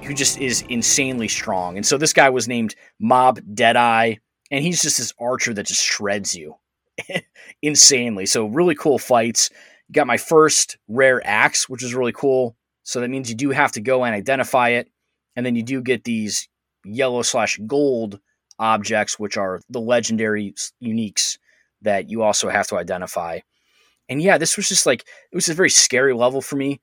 who 0.06 0.14
just 0.14 0.38
is 0.38 0.62
insanely 0.68 1.28
strong. 1.28 1.76
And 1.76 1.84
so 1.84 1.98
this 1.98 2.12
guy 2.12 2.30
was 2.30 2.46
named 2.46 2.74
Mob 3.00 3.40
Deadeye, 3.54 4.14
and 4.50 4.64
he's 4.64 4.80
just 4.80 4.98
this 4.98 5.12
archer 5.20 5.52
that 5.52 5.66
just 5.66 5.82
shreds 5.82 6.34
you 6.34 6.54
insanely. 7.62 8.26
So, 8.26 8.46
really 8.46 8.74
cool 8.74 8.98
fights. 8.98 9.50
Got 9.92 10.06
my 10.06 10.16
first 10.16 10.78
rare 10.88 11.24
axe, 11.26 11.68
which 11.68 11.82
is 11.82 11.94
really 11.94 12.12
cool. 12.12 12.56
So, 12.84 13.00
that 13.00 13.10
means 13.10 13.28
you 13.28 13.34
do 13.34 13.50
have 13.50 13.72
to 13.72 13.80
go 13.80 14.04
and 14.04 14.14
identify 14.14 14.70
it. 14.70 14.88
And 15.34 15.44
then 15.44 15.56
you 15.56 15.62
do 15.62 15.82
get 15.82 16.04
these 16.04 16.48
yellow 16.84 17.22
slash 17.22 17.58
gold 17.66 18.20
objects, 18.58 19.18
which 19.18 19.36
are 19.36 19.60
the 19.68 19.80
legendary 19.80 20.54
uniques 20.82 21.36
that 21.82 22.08
you 22.08 22.22
also 22.22 22.48
have 22.48 22.68
to 22.68 22.76
identify. 22.76 23.40
And 24.08 24.22
yeah, 24.22 24.38
this 24.38 24.56
was 24.56 24.68
just 24.68 24.86
like, 24.86 25.00
it 25.00 25.34
was 25.34 25.48
a 25.48 25.54
very 25.54 25.68
scary 25.68 26.14
level 26.14 26.40
for 26.40 26.56
me 26.56 26.80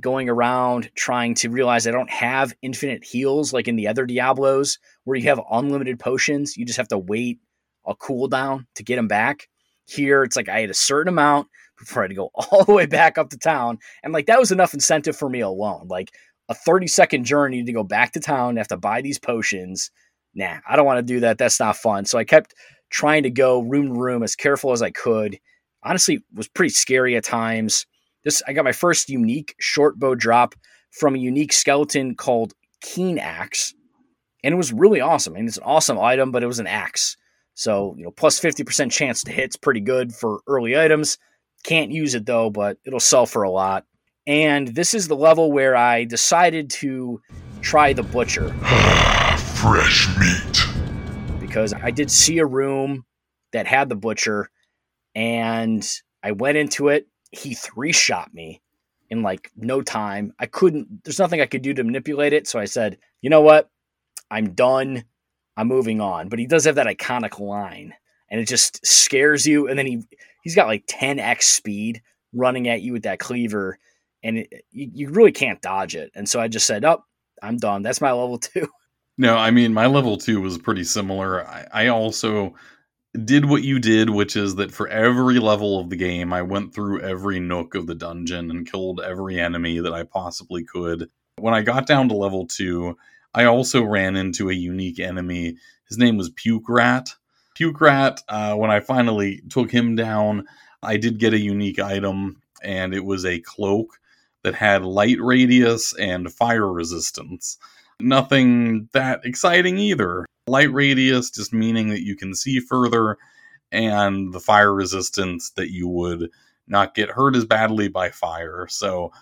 going 0.00 0.28
around 0.28 0.90
trying 0.94 1.34
to 1.34 1.50
realize 1.50 1.86
I 1.86 1.90
don't 1.90 2.10
have 2.10 2.54
infinite 2.62 3.04
heals 3.04 3.52
like 3.52 3.68
in 3.68 3.76
the 3.76 3.88
other 3.88 4.06
Diablos 4.06 4.78
where 5.04 5.16
you 5.16 5.24
have 5.24 5.40
unlimited 5.50 5.98
potions. 5.98 6.56
You 6.56 6.64
just 6.64 6.78
have 6.78 6.88
to 6.88 6.98
wait 6.98 7.38
a 7.86 7.94
cooldown 7.94 8.66
to 8.76 8.82
get 8.82 8.96
them 8.96 9.08
back. 9.08 9.48
Here, 9.84 10.22
it's 10.22 10.36
like 10.36 10.48
I 10.48 10.60
had 10.60 10.70
a 10.70 10.74
certain 10.74 11.12
amount 11.12 11.48
before 11.78 12.02
I 12.02 12.04
had 12.04 12.10
to 12.10 12.16
go 12.16 12.30
all 12.34 12.64
the 12.64 12.72
way 12.72 12.86
back 12.86 13.18
up 13.18 13.30
to 13.30 13.38
town. 13.38 13.78
And 14.02 14.12
like 14.12 14.26
that 14.26 14.40
was 14.40 14.52
enough 14.52 14.74
incentive 14.74 15.16
for 15.16 15.28
me 15.28 15.40
alone. 15.40 15.88
Like 15.88 16.10
a 16.48 16.54
30 16.54 16.86
second 16.86 17.24
journey 17.24 17.62
to 17.62 17.72
go 17.72 17.84
back 17.84 18.12
to 18.12 18.20
town, 18.20 18.56
have 18.56 18.68
to 18.68 18.76
buy 18.76 19.02
these 19.02 19.18
potions 19.18 19.90
nah, 20.34 20.58
I 20.66 20.76
don't 20.76 20.86
want 20.86 20.98
to 20.98 21.02
do 21.02 21.20
that. 21.20 21.38
That's 21.38 21.60
not 21.60 21.76
fun. 21.76 22.04
So 22.04 22.18
I 22.18 22.24
kept 22.24 22.54
trying 22.90 23.22
to 23.24 23.30
go 23.30 23.60
room 23.60 23.94
to 23.94 24.00
room 24.00 24.22
as 24.22 24.36
careful 24.36 24.72
as 24.72 24.82
I 24.82 24.90
could. 24.90 25.38
Honestly, 25.82 26.20
was 26.34 26.48
pretty 26.48 26.70
scary 26.70 27.16
at 27.16 27.24
times. 27.24 27.86
This 28.24 28.42
I 28.46 28.52
got 28.52 28.64
my 28.64 28.72
first 28.72 29.08
unique 29.08 29.54
short 29.58 29.98
bow 29.98 30.14
drop 30.14 30.54
from 30.90 31.14
a 31.14 31.18
unique 31.18 31.52
skeleton 31.52 32.14
called 32.14 32.52
Keen 32.80 33.18
Axe, 33.18 33.74
and 34.44 34.52
it 34.52 34.56
was 34.56 34.72
really 34.72 35.00
awesome. 35.00 35.34
I 35.34 35.36
and 35.36 35.44
mean, 35.44 35.48
it's 35.48 35.56
an 35.56 35.64
awesome 35.64 35.98
item, 35.98 36.30
but 36.30 36.42
it 36.42 36.46
was 36.46 36.58
an 36.58 36.66
axe, 36.66 37.16
so 37.54 37.94
you 37.96 38.04
know, 38.04 38.10
plus 38.10 38.38
fifty 38.38 38.64
percent 38.64 38.92
chance 38.92 39.22
to 39.24 39.32
hit's 39.32 39.56
pretty 39.56 39.80
good 39.80 40.14
for 40.14 40.40
early 40.46 40.78
items. 40.78 41.18
Can't 41.64 41.92
use 41.92 42.14
it 42.14 42.26
though, 42.26 42.50
but 42.50 42.78
it'll 42.84 43.00
sell 43.00 43.26
for 43.26 43.42
a 43.42 43.50
lot. 43.50 43.84
And 44.26 44.68
this 44.68 44.94
is 44.94 45.08
the 45.08 45.16
level 45.16 45.50
where 45.50 45.74
I 45.74 46.04
decided 46.04 46.70
to 46.70 47.20
try 47.60 47.92
the 47.92 48.04
butcher. 48.04 48.52
fresh 49.62 50.08
meat. 50.18 50.66
Because 51.40 51.72
I 51.72 51.90
did 51.90 52.10
see 52.10 52.38
a 52.38 52.46
room 52.46 53.04
that 53.52 53.66
had 53.66 53.88
the 53.88 53.96
butcher, 53.96 54.50
and 55.14 55.88
I 56.22 56.32
went 56.32 56.56
into 56.56 56.88
it. 56.88 57.06
He 57.32 57.54
three 57.54 57.92
shot 57.92 58.32
me 58.32 58.62
in 59.10 59.22
like 59.22 59.50
no 59.56 59.82
time. 59.82 60.32
I 60.38 60.46
couldn't, 60.46 61.04
there's 61.04 61.18
nothing 61.18 61.40
I 61.40 61.46
could 61.46 61.62
do 61.62 61.74
to 61.74 61.84
manipulate 61.84 62.32
it. 62.32 62.46
So 62.46 62.58
I 62.58 62.64
said, 62.64 62.98
you 63.20 63.30
know 63.30 63.40
what? 63.40 63.68
I'm 64.30 64.52
done. 64.52 65.04
I'm 65.56 65.68
moving 65.68 66.00
on. 66.00 66.28
But 66.28 66.38
he 66.38 66.46
does 66.46 66.64
have 66.64 66.76
that 66.76 66.86
iconic 66.86 67.38
line, 67.38 67.94
and 68.30 68.40
it 68.40 68.48
just 68.48 68.84
scares 68.86 69.46
you. 69.46 69.68
And 69.68 69.78
then 69.78 69.86
he, 69.86 70.02
he's 70.42 70.54
got 70.54 70.66
like 70.66 70.86
10x 70.86 71.42
speed 71.42 72.02
running 72.32 72.68
at 72.68 72.80
you 72.80 72.92
with 72.92 73.02
that 73.02 73.18
cleaver, 73.18 73.78
and 74.22 74.38
it, 74.38 74.64
you, 74.70 74.90
you 74.94 75.10
really 75.10 75.32
can't 75.32 75.60
dodge 75.60 75.94
it. 75.94 76.10
And 76.14 76.26
so 76.28 76.40
I 76.40 76.48
just 76.48 76.66
said, 76.66 76.84
oh, 76.84 77.04
I'm 77.42 77.58
done. 77.58 77.82
That's 77.82 78.00
my 78.00 78.12
level 78.12 78.38
two. 78.38 78.68
No, 79.18 79.36
I 79.36 79.50
mean 79.50 79.74
my 79.74 79.86
level 79.86 80.16
two 80.16 80.40
was 80.40 80.56
pretty 80.56 80.84
similar. 80.84 81.46
I, 81.46 81.66
I, 81.72 81.86
also 81.88 82.54
did 83.24 83.44
what 83.44 83.62
you 83.62 83.78
did, 83.78 84.10
which 84.10 84.36
is 84.36 84.54
that 84.56 84.72
for 84.72 84.88
every 84.88 85.38
level 85.38 85.78
of 85.78 85.90
the 85.90 85.96
game, 85.96 86.32
I 86.32 86.42
went 86.42 86.74
through 86.74 87.00
every 87.00 87.40
nook 87.40 87.74
of 87.74 87.86
the 87.86 87.94
dungeon 87.94 88.50
and 88.50 88.70
killed 88.70 89.00
every 89.00 89.38
enemy 89.38 89.80
that 89.80 89.92
I 89.92 90.04
possibly 90.04 90.64
could. 90.64 91.10
When 91.38 91.54
I 91.54 91.62
got 91.62 91.86
down 91.86 92.08
to 92.08 92.14
level 92.14 92.46
two, 92.46 92.96
I 93.34 93.44
also 93.44 93.82
ran 93.82 94.16
into 94.16 94.50
a 94.50 94.54
unique 94.54 94.98
enemy. 94.98 95.56
His 95.88 95.98
name 95.98 96.16
was 96.16 96.30
Puke 96.30 96.68
Rat. 96.68 97.10
Puke 97.54 97.80
Rat, 97.80 98.22
uh, 98.28 98.54
when 98.54 98.70
I 98.70 98.80
finally 98.80 99.42
took 99.50 99.70
him 99.70 99.94
down, 99.94 100.46
I 100.82 100.96
did 100.96 101.18
get 101.18 101.34
a 101.34 101.38
unique 101.38 101.78
item 101.78 102.40
and 102.62 102.94
it 102.94 103.04
was 103.04 103.24
a 103.24 103.40
cloak 103.40 103.98
that 104.42 104.54
had 104.54 104.84
light 104.84 105.20
radius 105.20 105.94
and 105.94 106.32
fire 106.32 106.70
resistance. 106.70 107.58
Nothing 108.00 108.88
that 108.92 109.24
exciting 109.24 109.78
either. 109.78 110.26
Light 110.46 110.72
radius 110.72 111.30
just 111.30 111.52
meaning 111.52 111.88
that 111.90 112.04
you 112.04 112.16
can 112.16 112.34
see 112.34 112.58
further, 112.60 113.16
and 113.70 114.32
the 114.32 114.40
fire 114.40 114.74
resistance 114.74 115.50
that 115.50 115.70
you 115.70 115.88
would 115.88 116.30
not 116.66 116.94
get 116.94 117.10
hurt 117.10 117.36
as 117.36 117.44
badly 117.44 117.88
by 117.88 118.10
fire. 118.10 118.66
So 118.68 119.12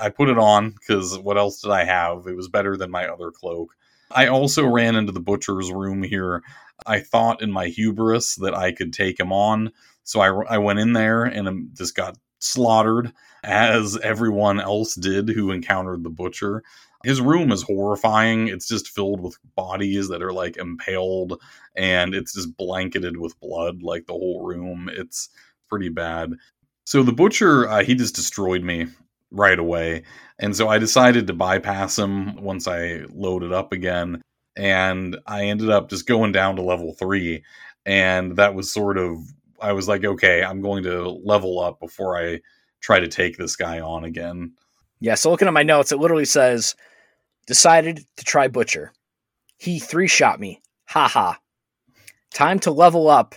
I 0.00 0.10
put 0.10 0.28
it 0.28 0.38
on 0.38 0.70
because 0.70 1.18
what 1.18 1.38
else 1.38 1.60
did 1.60 1.70
I 1.70 1.84
have? 1.84 2.26
It 2.26 2.36
was 2.36 2.48
better 2.48 2.76
than 2.76 2.90
my 2.90 3.06
other 3.06 3.30
cloak. 3.30 3.74
I 4.10 4.28
also 4.28 4.66
ran 4.66 4.96
into 4.96 5.12
the 5.12 5.20
butcher's 5.20 5.70
room 5.70 6.02
here. 6.02 6.42
I 6.86 7.00
thought 7.00 7.42
in 7.42 7.50
my 7.50 7.66
hubris 7.66 8.36
that 8.36 8.54
I 8.54 8.72
could 8.72 8.92
take 8.92 9.18
him 9.18 9.32
on. 9.32 9.72
So 10.04 10.20
I, 10.20 10.54
I 10.54 10.58
went 10.58 10.78
in 10.78 10.92
there 10.92 11.24
and 11.24 11.48
um, 11.48 11.70
just 11.74 11.94
got 11.94 12.16
slaughtered 12.38 13.12
as 13.44 13.98
everyone 13.98 14.60
else 14.60 14.94
did 14.94 15.28
who 15.28 15.50
encountered 15.50 16.04
the 16.04 16.10
butcher. 16.10 16.62
His 17.04 17.20
room 17.20 17.52
is 17.52 17.62
horrifying. 17.62 18.48
It's 18.48 18.66
just 18.66 18.88
filled 18.88 19.20
with 19.20 19.38
bodies 19.54 20.08
that 20.08 20.22
are 20.22 20.32
like 20.32 20.56
impaled 20.56 21.40
and 21.76 22.14
it's 22.14 22.34
just 22.34 22.56
blanketed 22.56 23.16
with 23.16 23.38
blood, 23.40 23.82
like 23.82 24.06
the 24.06 24.14
whole 24.14 24.44
room. 24.44 24.90
It's 24.92 25.28
pretty 25.68 25.90
bad. 25.90 26.34
So 26.84 27.02
the 27.02 27.12
butcher, 27.12 27.68
uh, 27.68 27.84
he 27.84 27.94
just 27.94 28.16
destroyed 28.16 28.64
me 28.64 28.86
right 29.30 29.58
away. 29.58 30.02
And 30.38 30.56
so 30.56 30.68
I 30.68 30.78
decided 30.78 31.26
to 31.26 31.34
bypass 31.34 31.98
him 31.98 32.42
once 32.42 32.66
I 32.66 33.02
loaded 33.10 33.52
up 33.52 33.72
again. 33.72 34.22
And 34.56 35.16
I 35.26 35.44
ended 35.44 35.70
up 35.70 35.90
just 35.90 36.06
going 36.06 36.32
down 36.32 36.56
to 36.56 36.62
level 36.62 36.94
three. 36.94 37.44
And 37.86 38.36
that 38.36 38.54
was 38.54 38.72
sort 38.72 38.98
of, 38.98 39.18
I 39.60 39.72
was 39.72 39.86
like, 39.86 40.04
okay, 40.04 40.42
I'm 40.42 40.62
going 40.62 40.82
to 40.84 41.10
level 41.10 41.60
up 41.60 41.78
before 41.78 42.18
I 42.18 42.40
try 42.80 42.98
to 42.98 43.08
take 43.08 43.36
this 43.36 43.54
guy 43.54 43.80
on 43.80 44.04
again. 44.04 44.52
Yeah, 45.00 45.14
so 45.14 45.30
looking 45.30 45.46
at 45.46 45.54
my 45.54 45.62
notes, 45.62 45.92
it 45.92 45.98
literally 45.98 46.24
says, 46.24 46.74
decided 47.48 48.04
to 48.16 48.24
try 48.24 48.46
Butcher. 48.46 48.92
He 49.56 49.80
three 49.80 50.06
shot 50.06 50.38
me. 50.38 50.60
Ha 50.90 51.08
ha. 51.08 51.38
Time 52.32 52.60
to 52.60 52.70
level 52.70 53.08
up 53.08 53.34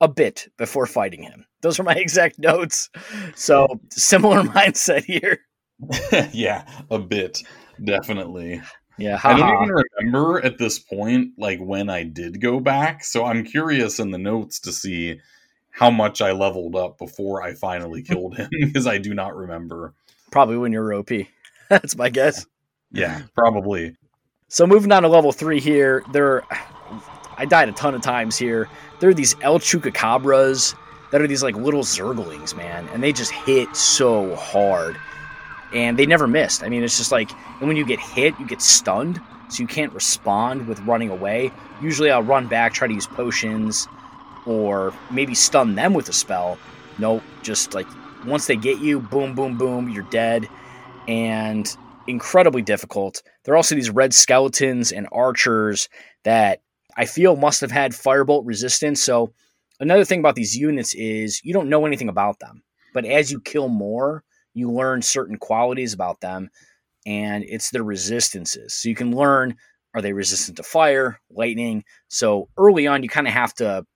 a 0.00 0.08
bit 0.08 0.48
before 0.56 0.86
fighting 0.86 1.24
him. 1.24 1.44
Those 1.60 1.78
are 1.78 1.82
my 1.82 1.94
exact 1.96 2.38
notes. 2.38 2.88
So 3.34 3.80
similar 3.90 4.42
mindset 4.44 5.04
here. 5.04 5.40
yeah, 6.32 6.64
a 6.90 6.98
bit, 6.98 7.42
definitely. 7.84 8.62
Yeah, 8.96 9.20
I 9.22 9.36
don't 9.36 9.62
even 9.62 9.84
remember 10.00 10.44
at 10.44 10.58
this 10.58 10.78
point 10.78 11.32
like 11.36 11.60
when 11.60 11.88
I 11.88 12.02
did 12.02 12.40
go 12.40 12.58
back. 12.58 13.04
So 13.04 13.24
I'm 13.24 13.44
curious 13.44 14.00
in 14.00 14.10
the 14.10 14.18
notes 14.18 14.58
to 14.60 14.72
see 14.72 15.20
how 15.70 15.90
much 15.90 16.20
I 16.20 16.32
leveled 16.32 16.74
up 16.74 16.98
before 16.98 17.42
I 17.42 17.54
finally 17.54 18.02
killed 18.02 18.36
him 18.36 18.48
because 18.50 18.88
I 18.88 18.98
do 18.98 19.14
not 19.14 19.36
remember. 19.36 19.94
Probably 20.32 20.56
when 20.56 20.72
you're 20.72 20.94
OP. 20.94 21.10
That's 21.68 21.96
my 21.96 22.08
guess. 22.08 22.44
Yeah, 22.92 23.22
probably. 23.34 23.96
So 24.48 24.66
moving 24.66 24.92
on 24.92 25.02
to 25.02 25.08
level 25.08 25.32
three 25.32 25.60
here, 25.60 26.02
there 26.12 26.42
I 27.38 27.44
died 27.44 27.68
a 27.68 27.72
ton 27.72 27.94
of 27.94 28.02
times 28.02 28.36
here. 28.36 28.68
There 28.98 29.08
are 29.08 29.14
these 29.14 29.36
El 29.42 29.60
Chupacabras 29.60 30.74
that 31.12 31.20
are 31.22 31.26
these 31.26 31.42
like 31.42 31.54
little 31.54 31.82
zerglings, 31.82 32.56
man, 32.56 32.88
and 32.92 33.02
they 33.02 33.12
just 33.12 33.30
hit 33.30 33.74
so 33.76 34.34
hard. 34.34 34.96
And 35.72 35.98
they 35.98 36.06
never 36.06 36.26
missed. 36.26 36.62
I 36.62 36.68
mean, 36.68 36.82
it's 36.82 36.96
just 36.96 37.12
like, 37.12 37.30
and 37.60 37.68
when 37.68 37.76
you 37.76 37.84
get 37.84 38.00
hit, 38.00 38.34
you 38.40 38.46
get 38.46 38.62
stunned, 38.62 39.20
so 39.50 39.62
you 39.62 39.66
can't 39.66 39.92
respond 39.92 40.66
with 40.66 40.80
running 40.80 41.10
away. 41.10 41.52
Usually, 41.82 42.10
I'll 42.10 42.22
run 42.22 42.48
back, 42.48 42.72
try 42.72 42.88
to 42.88 42.94
use 42.94 43.06
potions, 43.06 43.86
or 44.46 44.94
maybe 45.10 45.34
stun 45.34 45.74
them 45.74 45.92
with 45.92 46.08
a 46.08 46.12
spell. 46.12 46.58
Nope, 46.98 47.22
just 47.42 47.74
like 47.74 47.86
once 48.26 48.46
they 48.46 48.56
get 48.56 48.80
you, 48.80 48.98
boom, 48.98 49.34
boom, 49.34 49.56
boom, 49.56 49.90
you're 49.90 50.04
dead. 50.04 50.48
And 51.06 51.74
incredibly 52.08 52.62
difficult. 52.62 53.22
There 53.44 53.54
are 53.54 53.56
also 53.56 53.74
these 53.74 53.90
red 53.90 54.14
skeletons 54.14 54.92
and 54.92 55.06
archers 55.12 55.88
that 56.24 56.62
I 56.96 57.04
feel 57.04 57.36
must 57.36 57.60
have 57.60 57.70
had 57.70 57.92
firebolt 57.92 58.42
resistance. 58.44 59.00
So 59.00 59.32
another 59.78 60.04
thing 60.04 60.20
about 60.20 60.34
these 60.34 60.56
units 60.56 60.94
is 60.94 61.40
you 61.44 61.52
don't 61.52 61.68
know 61.68 61.86
anything 61.86 62.08
about 62.08 62.40
them, 62.40 62.62
but 62.94 63.04
as 63.04 63.30
you 63.30 63.40
kill 63.40 63.68
more, 63.68 64.24
you 64.54 64.72
learn 64.72 65.02
certain 65.02 65.36
qualities 65.36 65.92
about 65.92 66.20
them, 66.20 66.50
and 67.06 67.44
it's 67.46 67.70
their 67.70 67.84
resistances. 67.84 68.74
So 68.74 68.88
you 68.88 68.94
can 68.94 69.14
learn 69.14 69.56
are 69.94 70.02
they 70.02 70.12
resistant 70.12 70.56
to 70.56 70.62
fire, 70.62 71.20
lightning. 71.30 71.84
So 72.08 72.48
early 72.58 72.86
on, 72.86 73.02
you 73.02 73.08
kind 73.08 73.26
of 73.26 73.32
have 73.32 73.54
to 73.54 73.86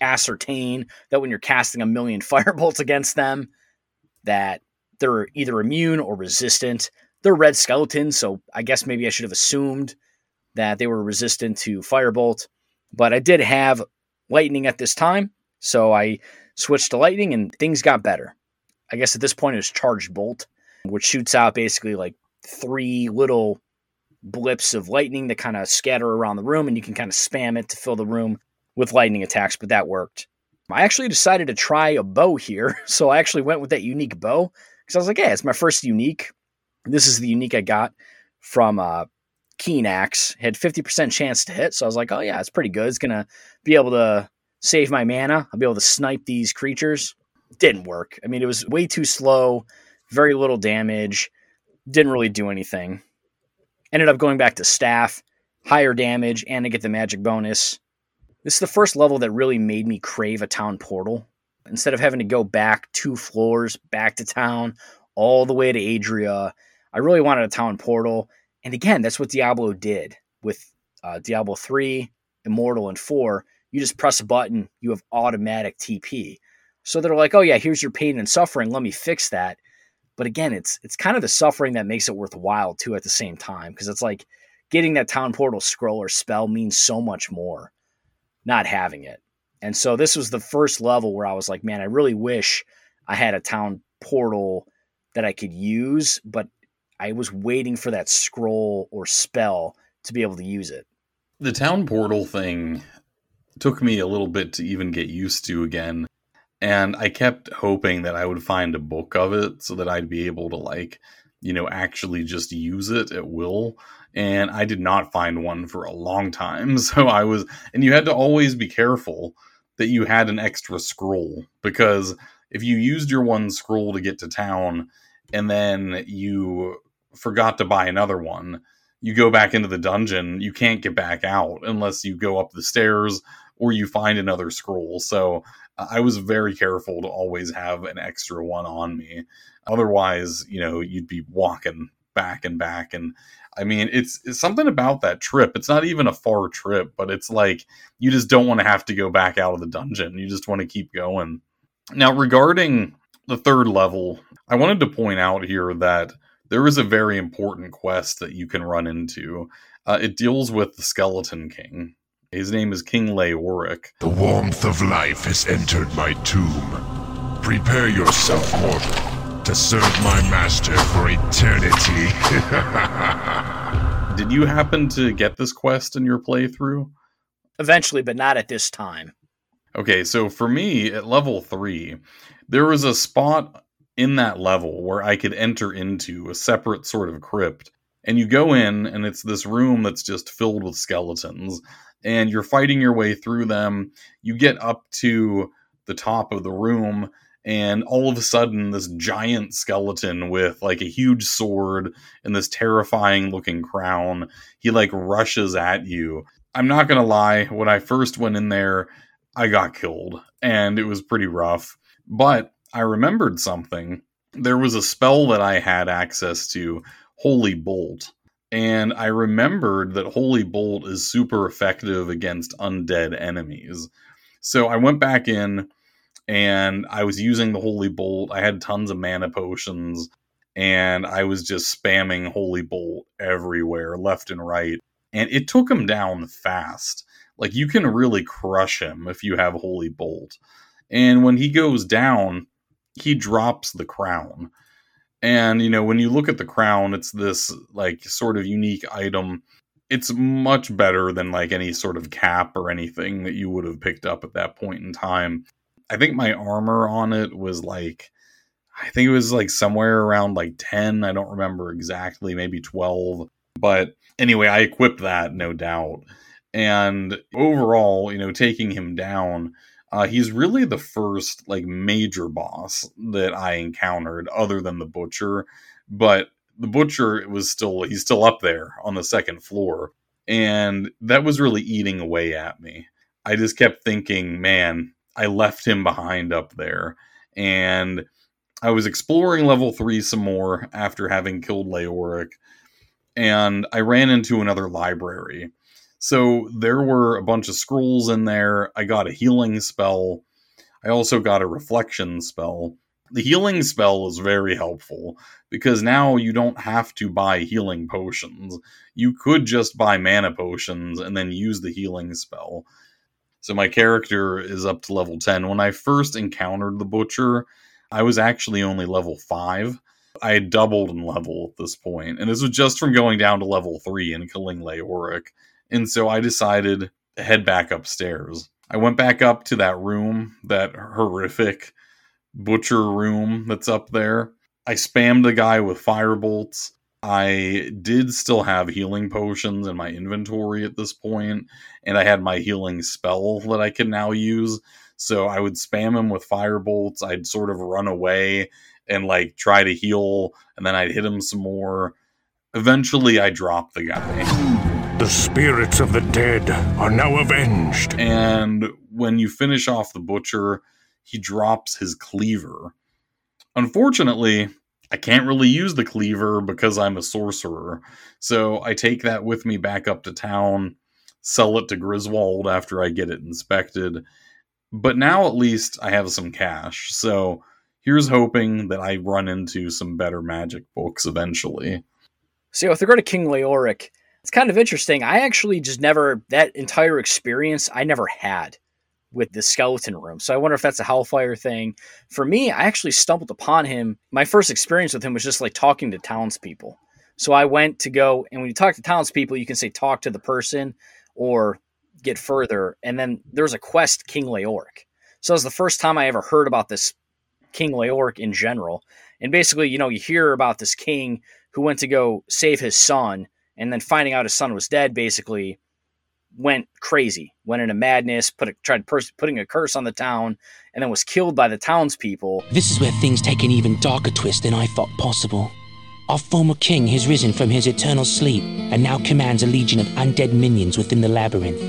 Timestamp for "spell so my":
312.14-313.68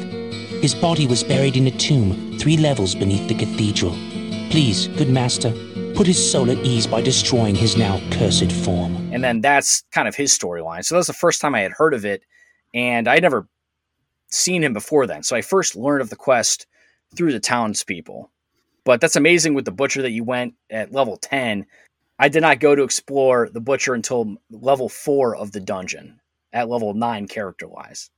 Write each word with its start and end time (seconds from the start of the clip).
His 0.64 0.74
body 0.74 1.06
was 1.06 1.24
buried 1.24 1.58
in 1.58 1.68
a 1.68 1.72
tomb 1.72 2.40
three 2.40 2.58
levels 2.58 2.96
beneath 2.96 3.28
the 3.28 3.36
cathedral. 3.36 3.92
Please, 4.50 4.88
good 4.88 5.10
master, 5.10 5.54
put 5.96 6.08
his 6.08 6.32
soul 6.32 6.50
at 6.50 6.58
ease 6.66 6.88
by 6.88 7.02
destroying 7.02 7.56
his 7.56 7.78
now 7.78 8.02
cursed 8.12 8.52
form. 8.52 8.96
And 9.14 9.24
then 9.24 9.42
that's 9.42 9.84
kind 9.92 10.08
of 10.08 10.16
his 10.16 10.38
storyline. 10.38 10.84
So 10.84 10.96
that 10.96 11.00
was 11.00 11.08
the 11.08 11.14
first 11.14 11.42
time 11.42 11.56
I 11.56 11.62
had 11.62 11.72
heard 11.72 11.94
of 11.94 12.06
it, 12.06 12.24
and 12.74 13.08
I 13.08 13.20
never 13.20 13.48
seen 14.30 14.64
him 14.64 14.74
before 14.74 15.06
then. 15.06 15.24
So 15.24 15.36
I 15.36 15.42
first 15.42 15.76
learned 15.76 16.02
of 16.02 16.10
the 16.10 16.16
quest 16.16 16.68
through 17.16 17.34
the 17.34 17.40
townspeople. 17.40 18.32
But 18.84 19.02
that's 19.02 19.16
amazing 19.16 19.54
with 19.54 19.66
the 19.66 19.72
butcher 19.72 20.02
that 20.02 20.12
you 20.12 20.24
went 20.24 20.56
at 20.70 20.92
level 20.92 21.18
10. 21.18 21.66
I 22.18 22.30
did 22.30 22.42
not 22.42 22.60
go 22.60 22.76
to 22.76 22.84
explore 22.84 23.50
the 23.50 23.62
butcher 23.62 23.94
until 23.94 24.38
level 24.50 24.90
4 24.90 25.36
of 25.36 25.52
the 25.52 25.60
dungeon 25.60 26.20
at 26.54 26.70
level 26.70 26.94
9 26.94 27.28
character 27.28 27.68
wise. 27.68 28.10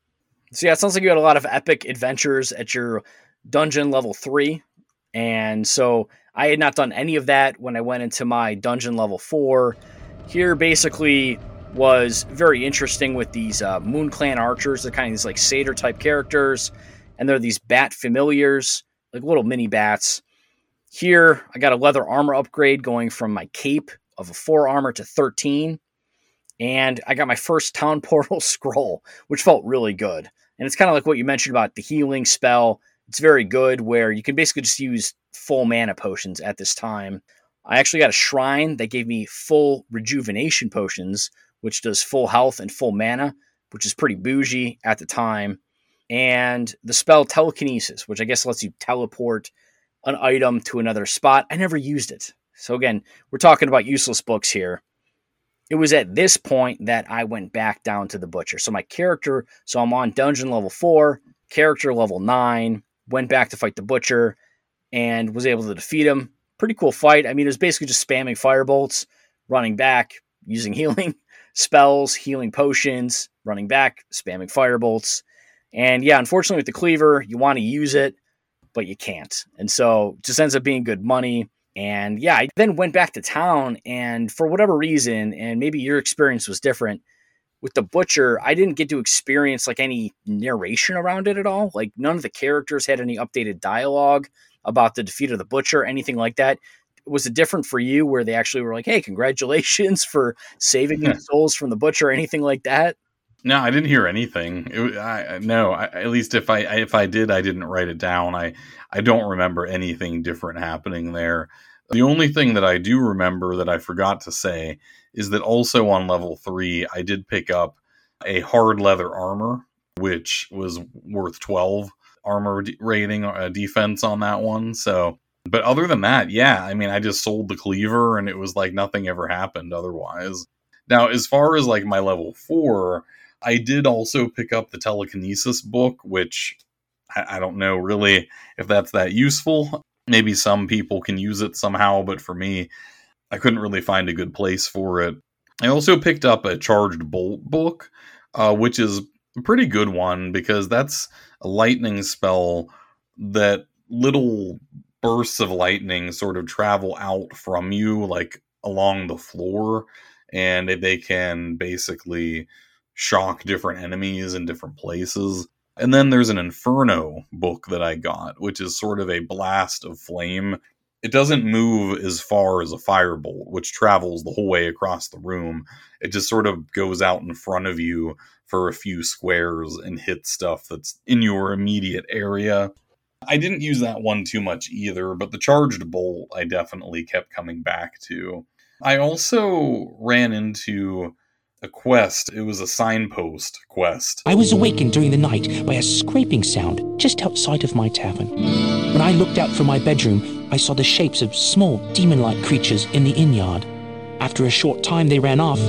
So 0.51 0.67
yeah, 0.67 0.73
it 0.73 0.79
sounds 0.79 0.93
like 0.93 1.03
you 1.03 1.09
had 1.09 1.17
a 1.17 1.21
lot 1.21 1.37
of 1.37 1.45
epic 1.49 1.85
adventures 1.85 2.51
at 2.51 2.73
your 2.73 3.03
dungeon 3.49 3.91
level 3.91 4.13
3. 4.13 4.61
And 5.14 5.68
so 5.68 6.10
I 6.35 6.48
had 6.48 6.60
not 6.60 6.76
done 6.76 6.91
any 6.91 7.15
of 7.15 7.27
that 7.27 7.60
when 7.60 7.76
I 7.76 7.81
went 7.81 8.03
into 8.03 8.26
my 8.26 8.56
dungeon 8.56 8.95
level 8.95 9.18
4. 9.18 9.76
Here 10.27 10.56
basically 10.56 11.40
was 11.73 12.26
very 12.30 12.65
interesting 12.65 13.14
with 13.14 13.31
these 13.31 13.61
uh, 13.61 13.80
Moon 13.80 14.10
Clan 14.10 14.40
archers. 14.40 14.84
They're 14.84 14.91
kind 14.91 15.07
of 15.07 15.14
these 15.14 15.26
like 15.26 15.38
satyr 15.38 15.73
type 15.73 15.99
characters, 15.99 16.72
and 17.18 17.27
they're 17.27 17.40
these 17.40 17.60
bat 17.60 17.94
familiars, 17.94 18.84
like 19.14 19.23
little 19.23 19.44
mini 19.44 19.68
bats. 19.68 20.22
Here, 20.91 21.41
I 21.53 21.60
got 21.60 21.73
a 21.73 21.77
leather 21.77 22.07
armor 22.07 22.35
upgrade 22.35 22.84
going 22.84 23.10
from 23.10 23.34
my 23.34 23.48
cape 23.48 23.91
of 24.18 24.30
a 24.30 24.34
four 24.34 24.68
armor 24.68 24.91
to 24.94 25.03
13. 25.03 25.80
And 26.60 27.02
I 27.07 27.15
got 27.15 27.27
my 27.27 27.35
first 27.35 27.73
town 27.76 28.02
portal 28.02 28.40
scroll, 28.40 29.03
which 29.27 29.41
felt 29.41 29.65
really 29.65 29.94
good. 29.94 30.30
And 30.60 30.65
it's 30.68 30.76
kind 30.76 30.90
of 30.90 30.94
like 30.94 31.06
what 31.06 31.18
you 31.18 31.26
mentioned 31.26 31.56
about 31.56 31.76
the 31.76 31.81
healing 31.81 32.26
spell. 32.26 32.80
It's 33.14 33.19
very 33.19 33.44
good 33.44 33.81
where 33.81 34.11
you 34.11 34.23
can 34.23 34.34
basically 34.34 34.64
just 34.64 34.80
use 34.80 35.14
full 35.34 35.65
mana 35.65 35.94
potions 35.94 36.40
at 36.40 36.57
this 36.57 36.73
time. 36.73 37.22
I 37.64 37.77
actually 37.77 37.99
got 37.99 38.10
a 38.10 38.11
shrine 38.11 38.77
that 38.77 38.90
gave 38.90 39.06
me 39.06 39.27
full 39.27 39.85
rejuvenation 39.91 40.72
potions, 40.72 41.30
which 41.61 41.84
does 41.84 42.02
full 42.02 42.26
health 42.26 42.60
and 42.60 42.72
full 42.72 42.91
mana, 42.91 43.35
which 43.69 43.85
is 43.85 43.94
pretty 43.94 44.15
bougie 44.15 44.80
at 44.84 44.98
the 44.98 45.06
time. 45.06 45.60
And 46.10 46.73
the 46.84 46.91
spell 46.91 47.23
telekinesis, 47.23 48.07
which 48.07 48.19
I 48.19 48.23
guess 48.23 48.48
lets 48.48 48.64
you 48.64 48.73
teleport 48.80 49.52
an 50.06 50.15
item 50.15 50.60
to 50.61 50.80
another 50.80 51.06
spot. 51.06 51.45
I 51.52 51.57
never 51.57 51.77
used 51.77 52.10
it. 52.10 52.34
So 52.56 52.73
again, 52.73 53.03
we're 53.30 53.38
talking 53.38 53.68
about 53.68 53.85
useless 53.85 54.22
books 54.22 54.49
here. 54.49 54.81
It 55.69 55.76
was 55.76 55.94
at 55.94 56.15
this 56.15 56.35
point 56.35 56.88
that 56.88 57.06
I 57.11 57.26
went 57.26 57.53
back 57.53 57.84
down 57.84 58.07
to 58.07 58.18
the 58.18 58.26
butcher. 58.26 58.57
So 58.57 58.72
my 58.72 58.81
character, 58.81 59.45
so 59.65 59.80
I'm 59.81 59.94
on 59.94 60.14
dungeon 60.14 60.49
level 60.49 60.72
4, 60.72 61.22
character 61.52 61.94
level 61.94 62.19
9, 62.19 62.81
went 63.09 63.30
back 63.30 63.49
to 63.49 63.57
fight 63.57 63.75
the 63.75 63.81
butcher 63.81 64.35
and 64.91 65.34
was 65.34 65.45
able 65.45 65.63
to 65.63 65.75
defeat 65.75 66.05
him. 66.05 66.31
Pretty 66.57 66.73
cool 66.73 66.91
fight. 66.91 67.25
I 67.25 67.34
mean, 67.34 67.45
it 67.45 67.49
was 67.49 67.57
basically 67.57 67.88
just 67.88 68.07
spamming 68.07 68.39
firebolts, 68.39 69.05
running 69.49 69.75
back, 69.75 70.13
using 70.45 70.73
healing 70.73 71.15
spells, 71.53 72.15
healing 72.15 72.51
potions, 72.51 73.30
running 73.43 73.67
back, 73.67 74.05
spamming 74.11 74.51
firebolts. 74.51 75.23
And 75.73 76.03
yeah, 76.03 76.19
unfortunately 76.19 76.59
with 76.59 76.65
the 76.65 76.71
cleaver, 76.71 77.23
you 77.27 77.38
want 77.38 77.57
to 77.57 77.63
use 77.63 77.95
it, 77.95 78.15
but 78.73 78.85
you 78.85 78.95
can't. 78.95 79.34
And 79.57 79.69
so 79.69 80.17
just 80.23 80.39
ends 80.39 80.55
up 80.55 80.63
being 80.63 80.84
good 80.84 81.03
money. 81.03 81.49
And 81.75 82.19
yeah, 82.19 82.35
I 82.35 82.49
then 82.55 82.75
went 82.75 82.93
back 82.93 83.13
to 83.13 83.21
town 83.21 83.77
and 83.85 84.31
for 84.31 84.47
whatever 84.47 84.77
reason, 84.77 85.34
and 85.34 85.59
maybe 85.59 85.80
your 85.80 85.97
experience 85.97 86.47
was 86.47 86.59
different 86.59 87.01
with 87.64 87.73
the 87.76 87.81
butcher, 87.81 88.40
I 88.44 88.56
didn't 88.56 88.76
get 88.76 88.90
to 88.90 88.99
experience 88.99 89.68
like 89.68 89.80
any 89.80 90.14
narration 90.26 90.98
around 90.98 91.30
it 91.30 91.38
at 91.38 91.48
all. 91.48 91.72
Like 91.73 91.94
none 91.95 92.18
of 92.18 92.22
the 92.22 92.30
characters 92.30 92.85
had 92.85 92.99
any 92.99 93.15
updated 93.15 93.61
dialogue 93.61 94.27
about 94.65 94.95
the 94.95 95.03
defeat 95.03 95.31
of 95.31 95.38
the 95.38 95.45
butcher, 95.45 95.85
anything 95.85 96.18
like 96.18 96.35
that. 96.35 96.60
Was 97.06 97.26
it 97.26 97.34
different 97.34 97.65
for 97.65 97.80
you 97.80 98.06
where 98.06 98.26
they 98.26 98.34
actually 98.34 98.64
were 98.64 98.73
like, 98.73 98.85
"Hey, 98.85 99.02
congratulations 99.02 100.03
for 100.11 100.35
saving 100.60 100.99
the 100.99 101.15
souls 101.15 101.56
from 101.56 101.69
the 101.69 101.77
butcher," 101.77 102.10
or 102.10 102.11
anything 102.11 102.41
like 102.41 102.64
that? 102.64 102.98
No, 103.45 103.60
I 103.60 103.72
didn't 103.72 103.90
hear 103.90 104.07
anything. 104.07 104.68
It, 104.69 104.98
I, 104.98 105.40
no, 105.41 105.72
I, 105.72 105.85
at 105.85 106.10
least 106.10 106.34
if 106.34 106.49
I 106.49 106.60
if 106.60 106.94
I 106.94 107.06
did, 107.06 107.31
I 107.31 107.41
didn't 107.41 107.64
write 107.64 107.88
it 107.88 107.98
down. 107.98 108.35
I 108.35 108.56
I 108.91 108.99
don't 108.99 109.30
remember 109.30 109.65
anything 109.65 110.22
different 110.22 110.60
happening 110.60 111.14
there. 111.14 111.48
The 111.91 112.02
only 112.02 112.27
thing 112.27 112.56
that 112.56 112.65
I 112.65 112.77
do 112.77 112.99
remember 112.99 113.56
that 113.57 113.69
I 113.69 113.77
forgot 113.77 114.22
to 114.22 114.34
say 114.34 114.80
is 115.14 115.30
that 115.31 115.41
also 115.41 115.90
on 115.90 116.07
level 116.07 116.35
three, 116.38 116.88
I 116.94 117.02
did 117.02 117.27
pick 117.27 117.49
up 117.49 117.77
a 118.26 118.41
hard 118.41 118.80
leather 118.80 119.14
armor, 119.14 119.65
which 119.99 120.48
was 120.52 120.80
worth 121.06 121.40
twelve 121.40 121.90
armor 122.23 122.64
rating 122.80 123.26
uh, 123.26 123.49
defense 123.49 124.03
on 124.03 124.22
that 124.22 124.41
one. 124.41 124.73
So, 124.73 125.19
but 125.45 125.64
other 125.64 125.88
than 125.88 126.02
that, 126.02 126.30
yeah, 126.30 126.64
I 126.64 126.73
mean, 126.73 126.90
I 126.90 126.99
just 126.99 127.23
sold 127.23 127.49
the 127.49 127.56
cleaver, 127.56 128.18
and 128.18 128.30
it 128.30 128.38
was 128.38 128.56
like 128.56 128.73
nothing 128.73 129.07
ever 129.07 129.27
happened 129.27 129.73
otherwise. 129.73 130.45
Now, 130.90 131.07
as 131.07 131.27
far 131.27 131.56
as 131.56 131.65
like 131.65 131.85
my 131.85 131.99
level 131.99 132.34
four 132.34 133.06
I 133.44 133.57
did 133.57 133.85
also 133.85 134.30
pick 134.30 134.53
up 134.53 134.72
the 134.72 134.77
telekinesis 134.77 135.61
book, 135.61 135.99
which 136.03 136.57
I, 137.15 137.38
I 137.38 137.40
don't 137.40 137.57
know 137.57 137.76
really 137.76 138.30
if 138.57 138.68
that's 138.68 138.91
that 138.91 139.11
useful. 139.11 139.84
Maybe 140.07 140.34
some 140.34 140.68
people 140.68 141.02
can 141.02 141.18
use 141.18 141.41
it 141.41 141.56
somehow, 141.56 142.03
but 142.03 142.22
for 142.22 142.34
me, 142.34 142.69
I 143.34 143.39
couldn't 143.39 143.60
really 143.60 143.81
find 143.81 144.10
a 144.10 144.14
good 144.14 144.31
place 144.31 144.68
for 144.68 145.01
it. 145.01 145.15
I 145.60 145.68
also 145.68 145.99
picked 145.99 146.23
up 146.23 146.45
a 146.45 146.55
charged 146.55 147.10
bolt 147.10 147.43
book, 147.43 147.89
uh, 148.35 148.55
which 148.55 148.77
is 148.77 148.99
a 149.35 149.41
pretty 149.41 149.65
good 149.65 149.89
one 149.89 150.31
because 150.31 150.69
that's 150.69 151.07
a 151.41 151.47
lightning 151.47 152.03
spell 152.03 152.69
that 153.18 153.65
little 153.89 154.60
bursts 155.01 155.39
of 155.39 155.49
lightning 155.49 156.11
sort 156.11 156.38
of 156.38 156.45
travel 156.45 156.95
out 156.99 157.35
from 157.35 157.72
you, 157.72 158.05
like 158.05 158.39
along 158.64 159.07
the 159.07 159.18
floor, 159.18 159.85
and 160.31 160.69
they 160.69 160.97
can 160.97 161.55
basically 161.55 162.47
shock 162.93 163.43
different 163.45 163.84
enemies 163.84 164.35
in 164.35 164.45
different 164.45 164.77
places. 164.77 165.47
And 165.77 165.91
then 165.91 166.11
there's 166.11 166.30
an 166.30 166.38
Inferno 166.38 167.23
book 167.31 167.65
that 167.72 167.81
I 167.81 167.95
got, 167.95 168.39
which 168.39 168.61
is 168.61 168.77
sort 168.77 168.99
of 168.99 169.10
a 169.10 169.22
blast 169.22 169.85
of 169.85 169.97
flame. 169.97 170.57
It 171.03 171.11
doesn't 171.11 171.43
move 171.43 171.99
as 172.03 172.21
far 172.21 172.61
as 172.61 172.71
a 172.71 172.77
firebolt, 172.77 173.51
which 173.51 173.73
travels 173.73 174.23
the 174.23 174.31
whole 174.31 174.47
way 174.47 174.67
across 174.67 175.09
the 175.09 175.19
room. 175.19 175.65
It 175.99 176.07
just 176.13 176.30
sort 176.30 176.47
of 176.47 176.71
goes 176.71 177.01
out 177.01 177.21
in 177.21 177.35
front 177.35 177.67
of 177.67 177.77
you 177.80 178.15
for 178.45 178.69
a 178.69 178.73
few 178.73 179.03
squares 179.03 179.75
and 179.75 179.99
hits 179.99 180.31
stuff 180.31 180.65
that's 180.69 180.99
in 181.05 181.21
your 181.21 181.51
immediate 181.51 182.05
area. 182.09 182.71
I 183.27 183.38
didn't 183.38 183.61
use 183.61 183.81
that 183.81 184.01
one 184.01 184.23
too 184.23 184.41
much 184.41 184.69
either, 184.69 185.13
but 185.13 185.31
the 185.31 185.38
charged 185.38 185.91
bolt 185.91 186.30
I 186.34 186.45
definitely 186.45 187.03
kept 187.03 187.34
coming 187.34 187.61
back 187.61 187.99
to. 188.07 188.45
I 188.81 188.97
also 188.97 189.95
ran 189.99 190.31
into 190.31 191.15
a 191.64 191.69
quest. 191.69 192.31
It 192.34 192.41
was 192.41 192.60
a 192.60 192.68
signpost 192.68 193.57
quest. 193.69 194.22
I 194.26 194.35
was 194.35 194.52
awakened 194.52 194.91
during 194.91 195.11
the 195.11 195.18
night 195.18 195.65
by 195.65 195.76
a 195.76 195.81
scraping 195.81 196.44
sound 196.44 196.99
just 196.99 197.22
outside 197.22 197.64
of 197.64 197.73
my 197.73 197.88
tavern. 197.88 198.30
When 198.30 199.02
I 199.02 199.14
looked 199.14 199.38
out 199.38 199.49
from 199.49 199.68
my 199.68 199.80
bedroom, 199.80 200.49
I 200.52 200.57
saw 200.57 200.73
the 200.73 200.84
shapes 200.84 201.22
of 201.22 201.34
small 201.34 201.77
demon 201.94 202.22
like 202.22 202.44
creatures 202.44 202.85
in 202.91 203.06
the 203.06 203.11
inn 203.11 203.34
yard. 203.34 203.65
After 204.19 204.45
a 204.45 204.49
short 204.49 204.84
time, 204.84 205.07
they 205.07 205.19
ran 205.19 205.40
off, 205.40 205.60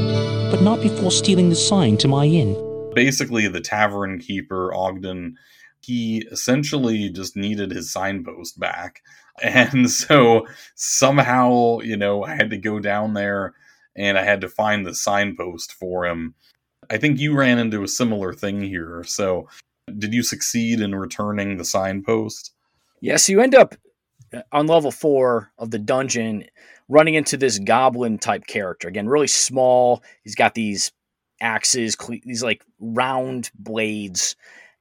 but 0.51 0.63
not 0.63 0.83
before 0.83 1.13
stealing 1.13 1.49
the 1.49 1.55
sign 1.55 1.97
to 1.99 2.09
my 2.09 2.25
inn. 2.25 2.93
Basically, 2.95 3.47
the 3.47 3.61
tavern 3.61 4.19
keeper, 4.19 4.75
Ogden, 4.75 5.37
he 5.81 6.27
essentially 6.33 7.09
just 7.09 7.37
needed 7.37 7.71
his 7.71 7.93
signpost 7.93 8.59
back. 8.59 9.01
And 9.43 9.91
so 9.91 10.47
somehow, 10.77 11.81
you 11.81 11.97
know, 11.97 12.23
I 12.23 12.37
had 12.37 12.51
to 12.51 12.57
go 12.57 12.79
down 12.79 13.15
there 13.15 13.53
and 13.97 14.19
I 14.19 14.25
had 14.25 14.41
to 14.43 14.49
find 14.49 14.87
the 14.87 14.95
signpost 14.95 15.73
for 15.73 16.07
him. 16.07 16.35
I 16.91 16.99
think 16.99 17.19
you 17.19 17.35
ran 17.35 17.59
into 17.59 17.83
a 17.83 17.89
similar 17.89 18.33
thing 18.33 18.63
here. 18.63 19.05
So, 19.07 19.49
did 19.99 20.15
you 20.15 20.23
succeed 20.23 20.81
in 20.81 20.95
returning 20.95 21.57
the 21.57 21.65
signpost? 21.65 22.53
Yes, 23.01 23.29
you 23.29 23.41
end 23.41 23.55
up 23.55 23.75
uh, 24.33 24.43
on 24.53 24.67
level 24.67 24.91
four 24.91 25.53
of 25.59 25.71
the 25.71 25.79
dungeon 25.79 26.45
running 26.89 27.15
into 27.15 27.37
this 27.37 27.59
goblin 27.59 28.19
type 28.19 28.47
character. 28.47 28.89
Again, 28.89 29.09
really 29.09 29.27
small. 29.27 30.03
He's 30.23 30.35
got 30.35 30.55
these 30.55 30.93
axes, 31.41 31.97
these 32.25 32.43
like 32.43 32.65
round 32.79 33.51
blades, 33.55 34.37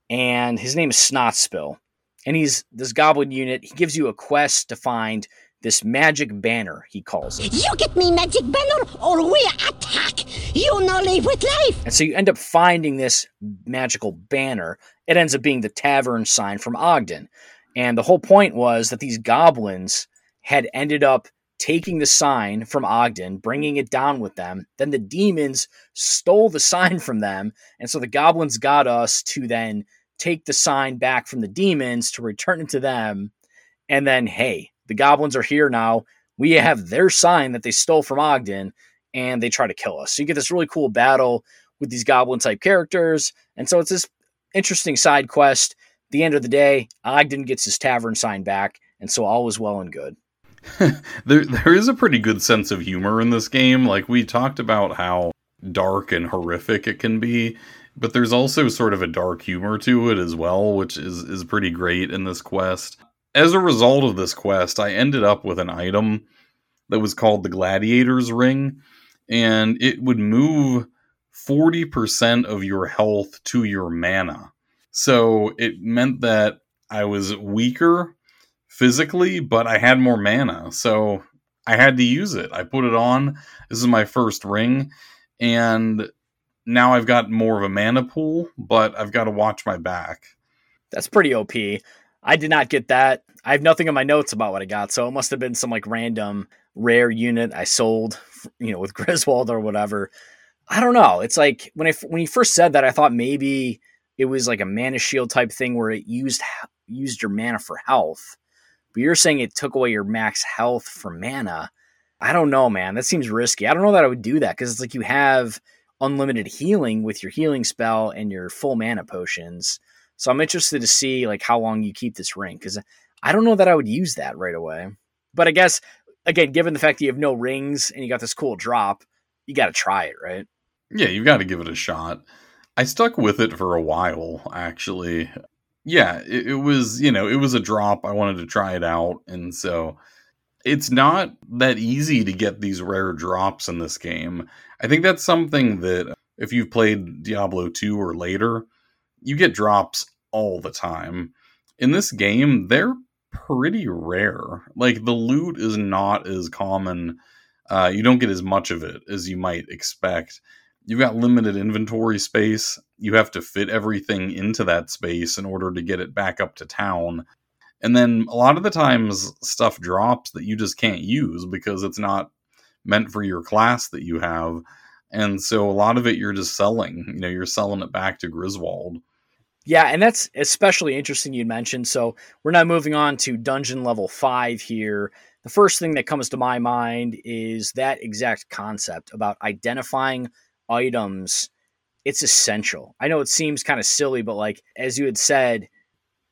and 0.09 0.59
his 0.59 0.75
name 0.75 0.89
is 0.89 0.97
Snotspill. 0.97 1.77
And 2.25 2.35
he's 2.37 2.63
this 2.71 2.93
goblin 2.93 3.31
unit. 3.31 3.65
He 3.65 3.75
gives 3.75 3.97
you 3.97 4.07
a 4.07 4.13
quest 4.13 4.69
to 4.69 4.77
find 4.77 5.27
this 5.63 5.83
magic 5.83 6.29
banner, 6.41 6.85
he 6.89 7.01
calls 7.01 7.39
it. 7.39 7.53
You 7.53 7.75
get 7.77 7.95
me 7.95 8.11
magic 8.11 8.43
banner 8.43 8.83
or 9.01 9.25
we 9.25 9.51
attack. 9.67 10.25
You 10.55 10.81
no 10.81 11.01
live 11.01 11.25
with 11.25 11.43
life. 11.43 11.85
And 11.85 11.93
so 11.93 12.03
you 12.03 12.15
end 12.15 12.29
up 12.29 12.37
finding 12.37 12.97
this 12.97 13.25
magical 13.65 14.11
banner. 14.11 14.77
It 15.07 15.17
ends 15.17 15.33
up 15.33 15.41
being 15.41 15.61
the 15.61 15.69
tavern 15.69 16.25
sign 16.25 16.57
from 16.59 16.75
Ogden. 16.75 17.29
And 17.75 17.97
the 17.97 18.03
whole 18.03 18.19
point 18.19 18.55
was 18.55 18.89
that 18.89 18.99
these 18.99 19.17
goblins 19.17 20.07
had 20.41 20.69
ended 20.73 21.03
up 21.03 21.27
taking 21.59 21.99
the 21.99 22.05
sign 22.05 22.65
from 22.65 22.83
Ogden, 22.83 23.37
bringing 23.37 23.77
it 23.77 23.89
down 23.89 24.19
with 24.19 24.35
them. 24.35 24.67
Then 24.77 24.89
the 24.89 24.99
demons 24.99 25.69
stole 25.93 26.49
the 26.49 26.59
sign 26.73 26.99
from 26.99 27.19
them. 27.19 27.53
And 27.79 27.89
so 27.89 27.99
the 27.99 28.07
goblins 28.07 28.57
got 28.57 28.85
us 28.85 29.23
to 29.23 29.47
then 29.47 29.85
take 30.19 30.45
the 30.45 30.53
sign 30.53 30.97
back 30.97 31.27
from 31.27 31.39
the 31.39 31.47
demons 31.47 32.11
to 32.11 32.21
return 32.21 32.59
it 32.61 32.69
to 32.69 32.81
them. 32.81 33.31
And 33.89 34.05
then, 34.05 34.27
hey, 34.27 34.72
the 34.87 34.93
goblins 34.93 35.35
are 35.35 35.41
here 35.41 35.69
now. 35.69 36.05
We 36.37 36.51
have 36.51 36.89
their 36.89 37.09
sign 37.09 37.51
that 37.51 37.63
they 37.63 37.71
stole 37.71 38.03
from 38.03 38.19
Ogden, 38.19 38.73
and 39.13 39.41
they 39.41 39.49
try 39.49 39.67
to 39.67 39.73
kill 39.73 39.99
us. 39.99 40.11
So 40.11 40.23
you 40.23 40.27
get 40.27 40.33
this 40.33 40.51
really 40.51 40.67
cool 40.67 40.89
battle 40.89 41.43
with 41.79 41.89
these 41.89 42.03
goblin 42.03 42.39
type 42.39 42.61
characters. 42.61 43.33
And 43.57 43.69
so 43.69 43.79
it's 43.79 43.89
this 43.89 44.07
interesting 44.53 44.95
side 44.95 45.27
quest. 45.27 45.73
At 45.73 46.11
the 46.11 46.23
end 46.23 46.33
of 46.33 46.41
the 46.41 46.47
day, 46.47 46.87
Ogden 47.03 47.43
gets 47.43 47.65
his 47.65 47.77
tavern 47.77 48.15
sign 48.15 48.43
back. 48.43 48.79
And 48.99 49.11
so 49.11 49.25
all 49.25 49.45
was 49.45 49.59
well 49.59 49.81
and 49.81 49.91
good. 49.91 50.15
there 51.25 51.45
there 51.45 51.73
is 51.73 51.89
a 51.89 51.93
pretty 51.93 52.19
good 52.19 52.41
sense 52.41 52.71
of 52.71 52.81
humor 52.81 53.19
in 53.19 53.29
this 53.29 53.49
game. 53.49 53.85
Like 53.85 54.07
we 54.07 54.23
talked 54.23 54.59
about 54.59 54.95
how 54.95 55.31
dark 55.71 56.11
and 56.11 56.27
horrific 56.27 56.87
it 56.87 56.99
can 56.99 57.19
be, 57.19 57.57
but 57.97 58.13
there's 58.13 58.31
also 58.31 58.69
sort 58.69 58.93
of 58.93 59.01
a 59.01 59.07
dark 59.07 59.41
humor 59.41 59.77
to 59.79 60.09
it 60.09 60.17
as 60.17 60.35
well, 60.35 60.73
which 60.73 60.95
is 60.95 61.17
is 61.23 61.43
pretty 61.43 61.69
great 61.69 62.11
in 62.11 62.23
this 62.23 62.41
quest. 62.41 62.97
As 63.35 63.53
a 63.53 63.59
result 63.59 64.03
of 64.03 64.15
this 64.15 64.33
quest, 64.33 64.79
I 64.79 64.93
ended 64.93 65.23
up 65.23 65.43
with 65.43 65.59
an 65.59 65.69
item 65.69 66.25
that 66.89 66.99
was 66.99 67.13
called 67.13 67.43
the 67.43 67.49
Gladiator's 67.49 68.31
Ring, 68.31 68.81
and 69.29 69.81
it 69.81 70.01
would 70.01 70.19
move 70.19 70.85
40% 71.47 72.45
of 72.45 72.63
your 72.63 72.85
health 72.85 73.43
to 73.45 73.63
your 73.63 73.89
mana. 73.89 74.51
So 74.91 75.53
it 75.57 75.81
meant 75.81 76.21
that 76.21 76.59
I 76.91 77.05
was 77.05 77.35
weaker 77.35 78.15
physically, 78.67 79.39
but 79.39 79.65
I 79.65 79.79
had 79.79 79.99
more 79.99 80.17
mana. 80.17 80.71
So 80.71 81.23
I 81.65 81.75
had 81.75 81.97
to 81.97 82.03
use 82.03 82.35
it. 82.35 82.51
I 82.53 82.63
put 82.63 82.85
it 82.85 82.93
on. 82.93 83.37
This 83.69 83.79
is 83.79 83.87
my 83.87 84.05
first 84.05 84.45
ring. 84.45 84.91
And 85.39 86.09
now 86.67 86.93
I've 86.93 87.07
got 87.07 87.31
more 87.31 87.57
of 87.57 87.63
a 87.63 87.69
mana 87.69 88.03
pool, 88.03 88.49
but 88.57 88.97
I've 88.97 89.11
got 89.11 89.23
to 89.23 89.31
watch 89.31 89.65
my 89.65 89.77
back. 89.77 90.25
That's 90.91 91.07
pretty 91.07 91.33
OP. 91.33 91.53
I 92.23 92.35
did 92.35 92.49
not 92.49 92.69
get 92.69 92.87
that. 92.87 93.23
I 93.45 93.51
have 93.51 93.61
nothing 93.61 93.87
in 93.87 93.93
my 93.93 94.03
notes 94.03 94.31
about 94.31 94.53
what 94.53 94.61
I 94.61 94.65
got, 94.65 94.91
so 94.91 95.07
it 95.07 95.11
must 95.11 95.31
have 95.31 95.39
been 95.39 95.55
some 95.55 95.69
like 95.69 95.85
random 95.85 96.47
rare 96.75 97.09
unit 97.09 97.53
I 97.53 97.65
sold, 97.65 98.19
you 98.59 98.71
know, 98.71 98.79
with 98.79 98.93
Griswold 98.95 99.49
or 99.49 99.59
whatever. 99.59 100.09
I 100.69 100.79
don't 100.79 100.93
know. 100.93 101.19
It's 101.19 101.37
like 101.37 101.71
when 101.75 101.87
I 101.87 101.93
when 102.07 102.19
he 102.19 102.25
first 102.25 102.53
said 102.53 102.73
that, 102.73 102.85
I 102.85 102.91
thought 102.91 103.13
maybe 103.13 103.81
it 104.17 104.25
was 104.25 104.47
like 104.47 104.61
a 104.61 104.65
mana 104.65 104.99
shield 104.99 105.29
type 105.29 105.51
thing 105.51 105.75
where 105.75 105.89
it 105.89 106.07
used 106.07 106.41
used 106.87 107.21
your 107.21 107.31
mana 107.31 107.59
for 107.59 107.77
health. 107.85 108.37
But 108.93 109.01
you're 109.01 109.15
saying 109.15 109.39
it 109.39 109.55
took 109.55 109.75
away 109.75 109.91
your 109.91 110.03
max 110.03 110.43
health 110.43 110.85
for 110.85 111.11
mana. 111.11 111.71
I 112.21 112.31
don't 112.31 112.51
know, 112.51 112.69
man. 112.69 112.95
That 112.95 113.05
seems 113.05 113.29
risky. 113.29 113.67
I 113.67 113.73
don't 113.73 113.83
know 113.83 113.91
that 113.91 114.05
I 114.05 114.07
would 114.07 114.21
do 114.21 114.39
that 114.39 114.55
because 114.55 114.71
it's 114.71 114.79
like 114.79 114.93
you 114.93 115.01
have 115.01 115.59
unlimited 115.99 116.47
healing 116.47 117.03
with 117.03 117.21
your 117.23 117.31
healing 117.31 117.63
spell 117.63 118.11
and 118.11 118.31
your 118.31 118.49
full 118.49 118.75
mana 118.75 119.03
potions. 119.03 119.79
So 120.17 120.31
I'm 120.31 120.41
interested 120.41 120.81
to 120.81 120.87
see 120.87 121.27
like 121.27 121.41
how 121.41 121.59
long 121.59 121.83
you 121.83 121.93
keep 121.93 122.15
this 122.15 122.37
ring 122.37 122.57
because 122.57 122.79
I 123.23 123.31
don't 123.31 123.45
know 123.45 123.55
that 123.55 123.67
I 123.67 123.75
would 123.75 123.87
use 123.87 124.15
that 124.15 124.37
right 124.37 124.55
away. 124.55 124.89
But 125.33 125.47
I 125.47 125.51
guess 125.51 125.81
again, 126.25 126.51
given 126.51 126.73
the 126.73 126.79
fact 126.79 126.99
that 126.99 127.05
you 127.05 127.11
have 127.11 127.17
no 127.17 127.33
rings 127.33 127.91
and 127.91 128.03
you 128.03 128.09
got 128.09 128.19
this 128.19 128.33
cool 128.33 128.55
drop, 128.55 129.03
you 129.45 129.53
got 129.53 129.67
to 129.67 129.73
try 129.73 130.05
it, 130.05 130.15
right? 130.21 130.47
Yeah, 130.91 131.07
you've 131.07 131.25
got 131.25 131.37
to 131.37 131.45
give 131.45 131.59
it 131.59 131.67
a 131.67 131.75
shot. 131.75 132.23
I 132.77 132.83
stuck 132.85 133.17
with 133.17 133.39
it 133.39 133.57
for 133.57 133.75
a 133.75 133.81
while, 133.81 134.41
actually. 134.53 135.29
Yeah, 135.85 136.21
it, 136.25 136.47
it, 136.47 136.55
was, 136.55 137.01
you 137.01 137.11
know, 137.11 137.27
it 137.27 137.35
was 137.35 137.53
a 137.53 137.59
drop. 137.59 138.05
I 138.05 138.11
wanted 138.11 138.37
to 138.37 138.45
try 138.45 138.75
it 138.75 138.83
out. 138.83 139.21
And 139.27 139.53
so 139.53 139.97
it's 140.65 140.89
not 140.89 141.33
that 141.51 141.77
easy 141.77 142.23
to 142.23 142.31
get 142.31 142.61
these 142.61 142.81
rare 142.81 143.13
drops 143.13 143.67
in 143.67 143.79
this 143.79 143.97
game. 143.97 144.49
I 144.81 144.87
think 144.87 145.03
that's 145.03 145.23
something 145.23 145.81
that 145.81 146.15
if 146.37 146.53
you've 146.53 146.71
played 146.71 147.23
Diablo 147.23 147.69
2 147.69 147.99
or 147.99 148.15
later, 148.15 148.65
you 149.23 149.35
get 149.35 149.53
drops 149.53 150.05
all 150.31 150.59
the 150.59 150.71
time. 150.71 151.33
In 151.79 151.91
this 151.91 152.11
game, 152.11 152.67
they're 152.67 152.95
pretty 153.31 153.87
rare. 153.87 154.63
Like 154.75 155.03
the 155.03 155.11
loot 155.11 155.57
is 155.57 155.77
not 155.77 156.27
as 156.27 156.49
common. 156.49 157.17
Uh, 157.69 157.91
you 157.93 158.03
don't 158.03 158.19
get 158.19 158.29
as 158.29 158.43
much 158.43 158.71
of 158.71 158.83
it 158.83 159.01
as 159.09 159.27
you 159.27 159.37
might 159.37 159.65
expect. 159.69 160.39
You've 160.85 160.99
got 160.99 161.15
limited 161.15 161.55
inventory 161.55 162.19
space. 162.19 162.79
You 162.97 163.15
have 163.15 163.31
to 163.31 163.41
fit 163.41 163.69
everything 163.69 164.31
into 164.31 164.63
that 164.65 164.89
space 164.89 165.37
in 165.37 165.45
order 165.45 165.71
to 165.71 165.81
get 165.81 165.99
it 165.99 166.13
back 166.13 166.41
up 166.41 166.55
to 166.55 166.65
town. 166.65 167.25
And 167.81 167.95
then 167.95 168.25
a 168.29 168.35
lot 168.35 168.57
of 168.57 168.63
the 168.63 168.69
times 168.69 169.31
stuff 169.41 169.79
drops 169.79 170.31
that 170.31 170.43
you 170.43 170.55
just 170.55 170.77
can't 170.77 171.01
use 171.01 171.45
because 171.45 171.83
it's 171.83 171.99
not 171.99 172.31
meant 172.85 173.11
for 173.11 173.23
your 173.23 173.43
class 173.43 173.89
that 173.89 174.03
you 174.03 174.19
have. 174.19 174.61
And 175.11 175.41
so 175.41 175.69
a 175.69 175.71
lot 175.71 175.97
of 175.97 176.07
it 176.07 176.17
you're 176.17 176.33
just 176.33 176.55
selling. 176.55 177.05
You 177.07 177.19
know, 177.19 177.27
you're 177.27 177.45
selling 177.45 177.81
it 177.81 177.91
back 177.91 178.19
to 178.19 178.27
Griswold. 178.27 178.97
Yeah, 179.65 179.85
and 179.85 180.01
that's 180.01 180.29
especially 180.35 180.95
interesting 180.95 181.33
you 181.33 181.45
mentioned. 181.45 181.87
So 181.87 182.15
we're 182.43 182.51
now 182.51 182.63
moving 182.65 182.93
on 182.95 183.15
to 183.17 183.37
dungeon 183.37 183.83
level 183.83 184.07
five 184.07 184.59
here. 184.61 185.11
The 185.43 185.49
first 185.49 185.79
thing 185.79 185.93
that 185.95 186.05
comes 186.05 186.29
to 186.29 186.37
my 186.37 186.59
mind 186.59 187.17
is 187.23 187.71
that 187.73 188.03
exact 188.03 188.49
concept 188.49 189.13
about 189.13 189.37
identifying 189.41 190.29
items. 190.69 191.49
It's 192.05 192.23
essential. 192.23 192.95
I 193.01 193.07
know 193.09 193.21
it 193.21 193.29
seems 193.29 193.63
kind 193.63 193.79
of 193.79 193.85
silly, 193.87 194.21
but 194.23 194.35
like 194.35 194.63
as 194.77 194.97
you 194.99 195.05
had 195.05 195.17
said, 195.17 195.69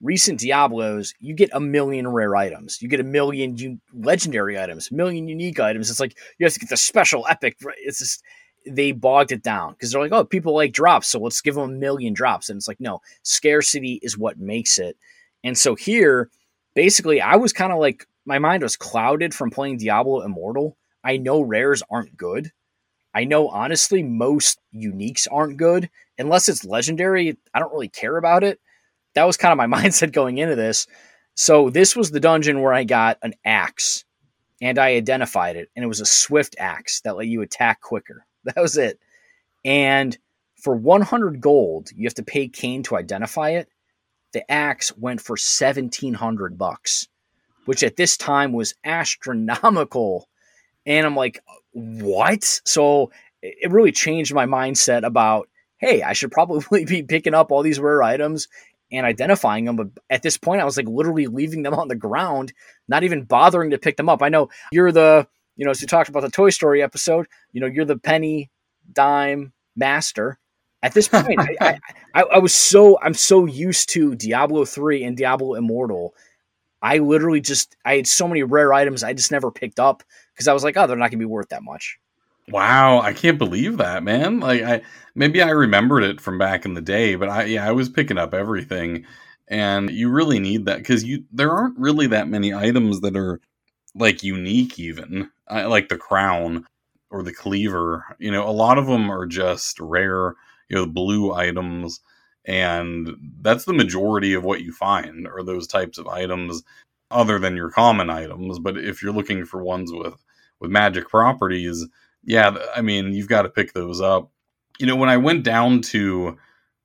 recent 0.01 0.39
Diablos, 0.39 1.13
you 1.19 1.33
get 1.35 1.49
a 1.53 1.59
million 1.59 2.07
rare 2.07 2.35
items. 2.35 2.81
You 2.81 2.87
get 2.89 2.99
a 2.99 3.03
million 3.03 3.81
legendary 3.93 4.59
items, 4.59 4.91
million 4.91 5.27
unique 5.27 5.59
items. 5.59 5.89
It's 5.89 5.99
like 5.99 6.17
you 6.39 6.45
have 6.45 6.53
to 6.53 6.59
get 6.59 6.69
the 6.69 6.77
special 6.77 7.25
epic. 7.29 7.57
Right? 7.63 7.77
It's 7.79 7.99
just 7.99 8.23
they 8.65 8.91
bogged 8.91 9.31
it 9.31 9.43
down 9.43 9.73
because 9.73 9.91
they're 9.91 10.01
like, 10.01 10.11
oh, 10.11 10.23
people 10.23 10.53
like 10.53 10.73
drops, 10.73 11.07
so 11.07 11.19
let's 11.19 11.41
give 11.41 11.55
them 11.55 11.69
a 11.69 11.73
million 11.73 12.13
drops. 12.13 12.49
And 12.49 12.57
it's 12.57 12.67
like, 12.67 12.79
no, 12.79 13.01
scarcity 13.23 13.99
is 14.03 14.17
what 14.17 14.39
makes 14.39 14.77
it. 14.77 14.97
And 15.43 15.57
so 15.57 15.75
here, 15.75 16.29
basically, 16.75 17.21
I 17.21 17.35
was 17.35 17.53
kind 17.53 17.71
of 17.71 17.79
like, 17.79 18.07
my 18.25 18.39
mind 18.39 18.63
was 18.63 18.77
clouded 18.77 19.33
from 19.33 19.49
playing 19.49 19.77
Diablo 19.77 20.21
Immortal. 20.21 20.77
I 21.03 21.17
know 21.17 21.41
rares 21.41 21.81
aren't 21.89 22.15
good. 22.15 22.51
I 23.13 23.25
know, 23.25 23.49
honestly, 23.49 24.03
most 24.03 24.59
uniques 24.73 25.27
aren't 25.29 25.57
good. 25.57 25.89
Unless 26.17 26.47
it's 26.47 26.63
legendary, 26.63 27.37
I 27.53 27.59
don't 27.59 27.73
really 27.73 27.89
care 27.89 28.17
about 28.17 28.43
it. 28.43 28.59
That 29.15 29.25
was 29.25 29.37
kind 29.37 29.51
of 29.51 29.57
my 29.57 29.79
mindset 29.81 30.13
going 30.13 30.37
into 30.37 30.55
this. 30.55 30.87
So, 31.33 31.69
this 31.69 31.95
was 31.95 32.11
the 32.11 32.19
dungeon 32.19 32.61
where 32.61 32.73
I 32.73 32.83
got 32.83 33.17
an 33.23 33.33
axe 33.43 34.05
and 34.61 34.77
I 34.77 34.93
identified 34.93 35.55
it, 35.55 35.69
and 35.75 35.83
it 35.83 35.87
was 35.87 36.01
a 36.01 36.05
swift 36.05 36.55
axe 36.59 37.01
that 37.01 37.17
let 37.17 37.27
you 37.27 37.41
attack 37.41 37.81
quicker. 37.81 38.25
That 38.55 38.61
was 38.61 38.77
it. 38.77 38.99
And 39.63 40.17
for 40.61 40.75
100 40.75 41.41
gold, 41.41 41.89
you 41.95 42.05
have 42.05 42.15
to 42.15 42.23
pay 42.23 42.47
Cain 42.47 42.83
to 42.83 42.97
identify 42.97 43.51
it. 43.51 43.69
The 44.33 44.49
axe 44.49 44.95
went 44.97 45.21
for 45.21 45.33
1700 45.33 46.57
bucks, 46.57 47.07
which 47.65 47.83
at 47.83 47.97
this 47.97 48.17
time 48.17 48.53
was 48.53 48.75
astronomical. 48.83 50.27
And 50.85 51.05
I'm 51.05 51.15
like, 51.15 51.43
what? 51.73 52.61
So 52.65 53.11
it 53.41 53.71
really 53.71 53.91
changed 53.91 54.33
my 54.33 54.45
mindset 54.45 55.03
about, 55.03 55.49
hey, 55.77 56.03
I 56.03 56.13
should 56.13 56.31
probably 56.31 56.85
be 56.85 57.03
picking 57.03 57.33
up 57.33 57.51
all 57.51 57.63
these 57.63 57.79
rare 57.79 58.03
items 58.03 58.47
and 58.91 59.05
identifying 59.05 59.65
them. 59.65 59.75
But 59.75 59.87
at 60.09 60.21
this 60.21 60.37
point, 60.37 60.61
I 60.61 60.65
was 60.65 60.77
like 60.77 60.87
literally 60.87 61.27
leaving 61.27 61.63
them 61.63 61.73
on 61.73 61.87
the 61.87 61.95
ground, 61.95 62.53
not 62.87 63.03
even 63.03 63.23
bothering 63.23 63.71
to 63.71 63.77
pick 63.77 63.97
them 63.97 64.09
up. 64.09 64.21
I 64.21 64.29
know 64.29 64.49
you're 64.71 64.91
the 64.91 65.27
you 65.55 65.65
know, 65.65 65.71
as 65.71 65.81
we 65.81 65.87
talked 65.87 66.09
about 66.09 66.21
the 66.21 66.29
Toy 66.29 66.49
Story 66.49 66.81
episode, 66.81 67.27
you 67.51 67.61
know, 67.61 67.67
you're 67.67 67.85
the 67.85 67.97
penny 67.97 68.49
dime 68.93 69.53
master. 69.75 70.39
At 70.83 70.93
this 70.93 71.07
point, 71.07 71.39
I, 71.39 71.79
I, 72.15 72.23
I, 72.23 72.39
was 72.39 72.53
so 72.53 72.99
I'm 73.01 73.13
so 73.13 73.45
used 73.45 73.89
to 73.89 74.15
Diablo 74.15 74.65
three 74.65 75.03
and 75.03 75.15
Diablo 75.15 75.53
Immortal. 75.53 76.15
I 76.81 76.97
literally 76.97 77.41
just 77.41 77.75
I 77.85 77.97
had 77.97 78.07
so 78.07 78.27
many 78.27 78.43
rare 78.43 78.73
items 78.73 79.03
I 79.03 79.13
just 79.13 79.31
never 79.31 79.51
picked 79.51 79.79
up 79.79 80.03
because 80.33 80.47
I 80.47 80.53
was 80.53 80.63
like, 80.63 80.77
oh, 80.77 80.87
they're 80.87 80.97
not 80.97 81.11
gonna 81.11 81.19
be 81.19 81.25
worth 81.25 81.49
that 81.49 81.63
much. 81.63 81.99
Wow, 82.49 82.99
I 82.99 83.13
can't 83.13 83.37
believe 83.37 83.77
that, 83.77 84.03
man. 84.03 84.39
Like 84.39 84.63
I 84.63 84.81
maybe 85.13 85.41
I 85.41 85.49
remembered 85.49 86.03
it 86.03 86.19
from 86.19 86.37
back 86.37 86.65
in 86.65 86.73
the 86.73 86.81
day, 86.81 87.15
but 87.15 87.29
I 87.29 87.43
yeah, 87.45 87.67
I 87.67 87.71
was 87.71 87.89
picking 87.89 88.17
up 88.17 88.33
everything. 88.33 89.05
And 89.47 89.89
you 89.91 90.09
really 90.09 90.39
need 90.39 90.65
that 90.65 90.77
because 90.77 91.03
you 91.03 91.25
there 91.31 91.51
aren't 91.51 91.77
really 91.77 92.07
that 92.07 92.29
many 92.29 92.53
items 92.53 93.01
that 93.01 93.15
are 93.17 93.39
like 93.95 94.23
unique 94.23 94.79
even 94.79 95.29
I 95.47 95.65
like 95.65 95.89
the 95.89 95.97
crown 95.97 96.65
or 97.09 97.23
the 97.23 97.33
cleaver. 97.33 98.05
You 98.19 98.31
know, 98.31 98.47
a 98.47 98.51
lot 98.51 98.77
of 98.77 98.87
them 98.87 99.11
are 99.11 99.25
just 99.25 99.79
rare, 99.79 100.35
you 100.69 100.77
know, 100.77 100.85
blue 100.85 101.33
items, 101.33 101.99
and 102.45 103.09
that's 103.41 103.65
the 103.65 103.73
majority 103.73 104.33
of 104.33 104.43
what 104.43 104.61
you 104.61 104.71
find 104.71 105.27
are 105.27 105.43
those 105.43 105.67
types 105.67 105.97
of 105.97 106.07
items, 106.07 106.63
other 107.11 107.37
than 107.37 107.57
your 107.57 107.69
common 107.69 108.09
items. 108.09 108.59
But 108.59 108.77
if 108.77 109.03
you're 109.03 109.13
looking 109.13 109.45
for 109.45 109.61
ones 109.63 109.91
with 109.93 110.15
with 110.59 110.71
magic 110.71 111.09
properties, 111.09 111.85
yeah, 112.23 112.55
I 112.75 112.81
mean, 112.81 113.13
you've 113.13 113.27
got 113.27 113.43
to 113.43 113.49
pick 113.49 113.73
those 113.73 113.99
up. 113.99 114.31
You 114.79 114.85
know, 114.87 114.95
when 114.95 115.09
I 115.09 115.17
went 115.17 115.43
down 115.43 115.81
to 115.81 116.37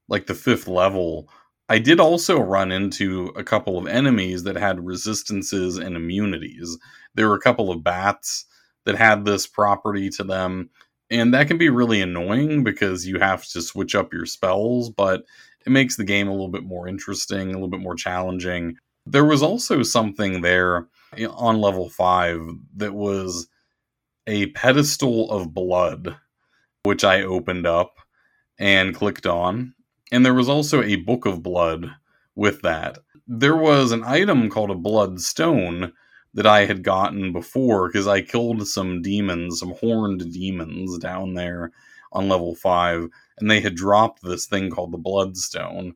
like 0.09 0.27
the 0.27 0.35
fifth 0.35 0.67
level, 0.67 1.29
I 1.69 1.79
did 1.79 1.99
also 1.99 2.39
run 2.39 2.71
into 2.71 3.33
a 3.37 3.43
couple 3.43 3.77
of 3.77 3.89
enemies 3.89 4.45
that 4.45 4.57
had 4.57 4.87
resistances 4.87 5.79
and 5.79 5.97
immunities. 5.97 6.79
There 7.15 7.29
were 7.29 7.35
a 7.35 7.41
couple 7.41 7.71
of 7.71 7.83
bats 7.83 8.45
that 8.85 8.97
had 8.97 9.25
this 9.25 9.47
property 9.47 10.09
to 10.11 10.25
them. 10.25 10.71
And 11.11 11.35
that 11.35 11.49
can 11.49 11.59
be 11.59 11.69
really 11.69 12.01
annoying 12.01 12.65
because 12.65 13.07
you 13.07 13.19
have 13.19 13.45
to 13.49 13.63
switch 13.63 13.95
up 13.95 14.13
your 14.13 14.27
spells, 14.27 14.91
but 14.91 15.25
it 15.65 15.71
makes 15.71 15.97
the 15.97 16.05
game 16.05 16.29
a 16.29 16.33
little 16.33 16.49
bit 16.49 16.65
more 16.65 16.89
interesting, 16.89 17.51
a 17.51 17.53
little 17.53 17.69
bit 17.69 17.81
more 17.81 17.95
challenging. 17.95 18.77
There 19.05 19.25
was 19.25 19.43
also 19.43 19.83
something 19.83 20.41
there 20.41 20.89
eh, 21.17 21.27
on 21.27 21.61
level 21.61 21.89
5 21.89 22.41
that 22.77 22.95
was 22.95 23.49
a 24.27 24.47
pedestal 24.47 25.31
of 25.31 25.55
blood, 25.55 26.17
which 26.85 27.05
I 27.05 27.23
opened 27.23 27.67
up 27.67 27.95
and 28.59 28.95
clicked 28.95 29.27
on. 29.27 29.75
And 30.13 30.25
there 30.25 30.35
was 30.35 30.49
also 30.49 30.83
a 30.83 30.97
book 30.97 31.27
of 31.27 31.43
blood 31.43 31.91
with 32.35 32.63
that. 32.63 32.99
there 33.29 33.57
was 33.57 33.91
an 33.91 34.05
item 34.05 34.49
called 34.49 34.71
a 34.71 34.75
blood 34.75 35.21
stone 35.21 35.93
that 36.33 36.47
I 36.47 36.67
had 36.67 36.85
gotten 36.85 37.33
before 37.33 37.89
because 37.89 38.07
I 38.07 38.21
killed 38.21 38.69
some 38.69 39.03
demons, 39.03 39.59
some 39.59 39.73
horned 39.81 40.33
demons 40.33 40.99
down 40.99 41.35
there 41.35 41.73
on 42.13 42.29
level 42.29 42.55
5 42.55 43.09
and 43.39 43.51
they 43.51 43.61
had 43.61 43.75
dropped 43.75 44.23
this 44.23 44.47
thing 44.47 44.71
called 44.71 44.93
the 44.93 44.99
Blood 44.99 45.37
Stone. 45.37 45.95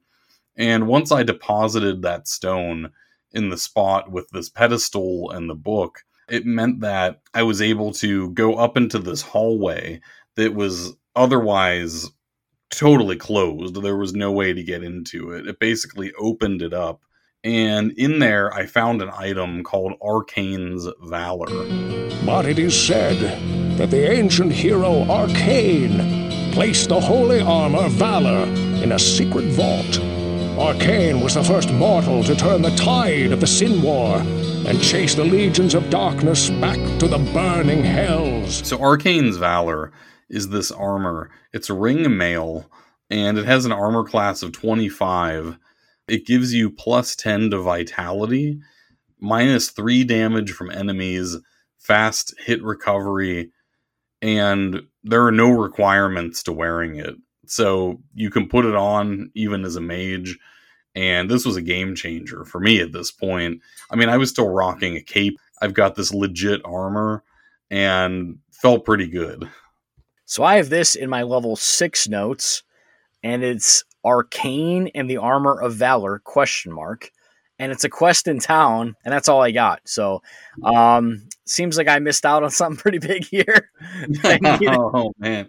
And 0.56 0.88
once 0.88 1.12
I 1.12 1.22
deposited 1.22 2.02
that 2.02 2.26
stone 2.26 2.90
in 3.32 3.48
the 3.48 3.56
spot 3.56 4.10
with 4.10 4.28
this 4.30 4.48
pedestal 4.48 5.30
and 5.30 5.48
the 5.48 5.54
book, 5.54 6.04
it 6.28 6.44
meant 6.44 6.80
that 6.80 7.20
I 7.32 7.42
was 7.42 7.62
able 7.62 7.92
to 7.94 8.30
go 8.30 8.54
up 8.54 8.76
into 8.76 8.98
this 8.98 9.22
hallway 9.22 10.00
that 10.36 10.54
was 10.54 10.94
otherwise 11.16 12.10
totally 12.70 13.16
closed. 13.16 13.80
There 13.82 13.96
was 13.96 14.14
no 14.14 14.32
way 14.32 14.52
to 14.52 14.62
get 14.62 14.82
into 14.82 15.32
it. 15.32 15.46
It 15.46 15.58
basically 15.58 16.12
opened 16.18 16.62
it 16.62 16.72
up. 16.72 17.02
And 17.42 17.92
in 17.92 18.18
there, 18.18 18.52
I 18.52 18.66
found 18.66 19.00
an 19.00 19.10
item 19.16 19.64
called 19.64 19.94
Arkaine's 20.00 20.88
Valor. 21.02 21.46
But 22.26 22.46
it 22.46 22.58
is 22.58 22.78
said 22.78 23.16
that 23.78 23.90
the 23.90 24.10
ancient 24.10 24.52
hero 24.52 25.04
Arkaine 25.04 26.52
placed 26.52 26.90
the 26.90 27.00
holy 27.00 27.40
armor 27.40 27.88
Valor 27.88 28.44
in 28.82 28.92
a 28.92 28.98
secret 28.98 29.46
vault. 29.52 30.00
Arkaine 30.58 31.22
was 31.22 31.34
the 31.34 31.44
first 31.44 31.72
mortal 31.72 32.22
to 32.24 32.36
turn 32.36 32.60
the 32.60 32.76
tide 32.76 33.32
of 33.32 33.40
the 33.40 33.46
Sin 33.46 33.80
War 33.80 34.18
and 34.18 34.82
chase 34.82 35.14
the 35.14 35.24
legions 35.24 35.74
of 35.74 35.88
darkness 35.88 36.50
back 36.50 36.76
to 36.98 37.08
the 37.08 37.18
burning 37.32 37.82
hells. 37.82 38.66
So, 38.68 38.76
Arkaine's 38.76 39.38
Valor 39.38 39.92
is 40.30 40.48
this 40.48 40.70
armor. 40.70 41.30
It's 41.52 41.68
ring 41.68 42.16
mail, 42.16 42.70
and 43.10 43.36
it 43.36 43.44
has 43.44 43.64
an 43.64 43.72
armor 43.72 44.04
class 44.04 44.42
of 44.42 44.52
25. 44.52 45.58
It 46.08 46.26
gives 46.26 46.54
you 46.54 46.70
plus 46.70 47.14
10 47.16 47.50
to 47.50 47.60
vitality, 47.60 48.60
minus 49.18 49.70
3 49.70 50.04
damage 50.04 50.52
from 50.52 50.70
enemies, 50.70 51.36
fast 51.78 52.34
hit 52.38 52.62
recovery, 52.62 53.50
and 54.22 54.82
there 55.02 55.26
are 55.26 55.32
no 55.32 55.50
requirements 55.50 56.42
to 56.44 56.52
wearing 56.52 56.96
it. 56.96 57.14
So 57.46 58.00
you 58.14 58.30
can 58.30 58.48
put 58.48 58.64
it 58.64 58.76
on 58.76 59.30
even 59.34 59.64
as 59.64 59.76
a 59.76 59.80
mage. 59.80 60.38
And 60.94 61.30
this 61.30 61.44
was 61.46 61.56
a 61.56 61.62
game 61.62 61.94
changer 61.94 62.44
for 62.44 62.60
me 62.60 62.80
at 62.80 62.92
this 62.92 63.10
point. 63.10 63.60
I 63.90 63.96
mean, 63.96 64.08
I 64.08 64.16
was 64.16 64.30
still 64.30 64.48
rocking 64.48 64.96
a 64.96 65.00
cape. 65.00 65.38
I've 65.62 65.74
got 65.74 65.94
this 65.94 66.12
legit 66.12 66.60
armor 66.64 67.22
and 67.70 68.38
felt 68.50 68.84
pretty 68.84 69.06
good. 69.06 69.48
So 70.30 70.44
I 70.44 70.58
have 70.58 70.68
this 70.68 70.94
in 70.94 71.10
my 71.10 71.24
level 71.24 71.56
six 71.56 72.06
notes, 72.06 72.62
and 73.24 73.42
it's 73.42 73.82
Arkaine 74.06 74.88
and 74.94 75.10
the 75.10 75.16
armor 75.16 75.60
of 75.60 75.74
valor 75.74 76.20
question 76.20 76.72
mark. 76.72 77.10
And 77.58 77.72
it's 77.72 77.82
a 77.82 77.88
quest 77.88 78.28
in 78.28 78.38
town 78.38 78.94
and 79.04 79.12
that's 79.12 79.28
all 79.28 79.42
i 79.42 79.50
got. 79.50 79.80
So 79.86 80.22
um 80.62 81.28
seems 81.46 81.76
like 81.76 81.88
i 81.88 81.98
missed 81.98 82.24
out 82.24 82.44
on 82.44 82.50
something 82.52 82.80
pretty 82.80 82.98
big 82.98 83.24
here. 83.24 83.70
Oh 84.68 85.12
man. 85.18 85.48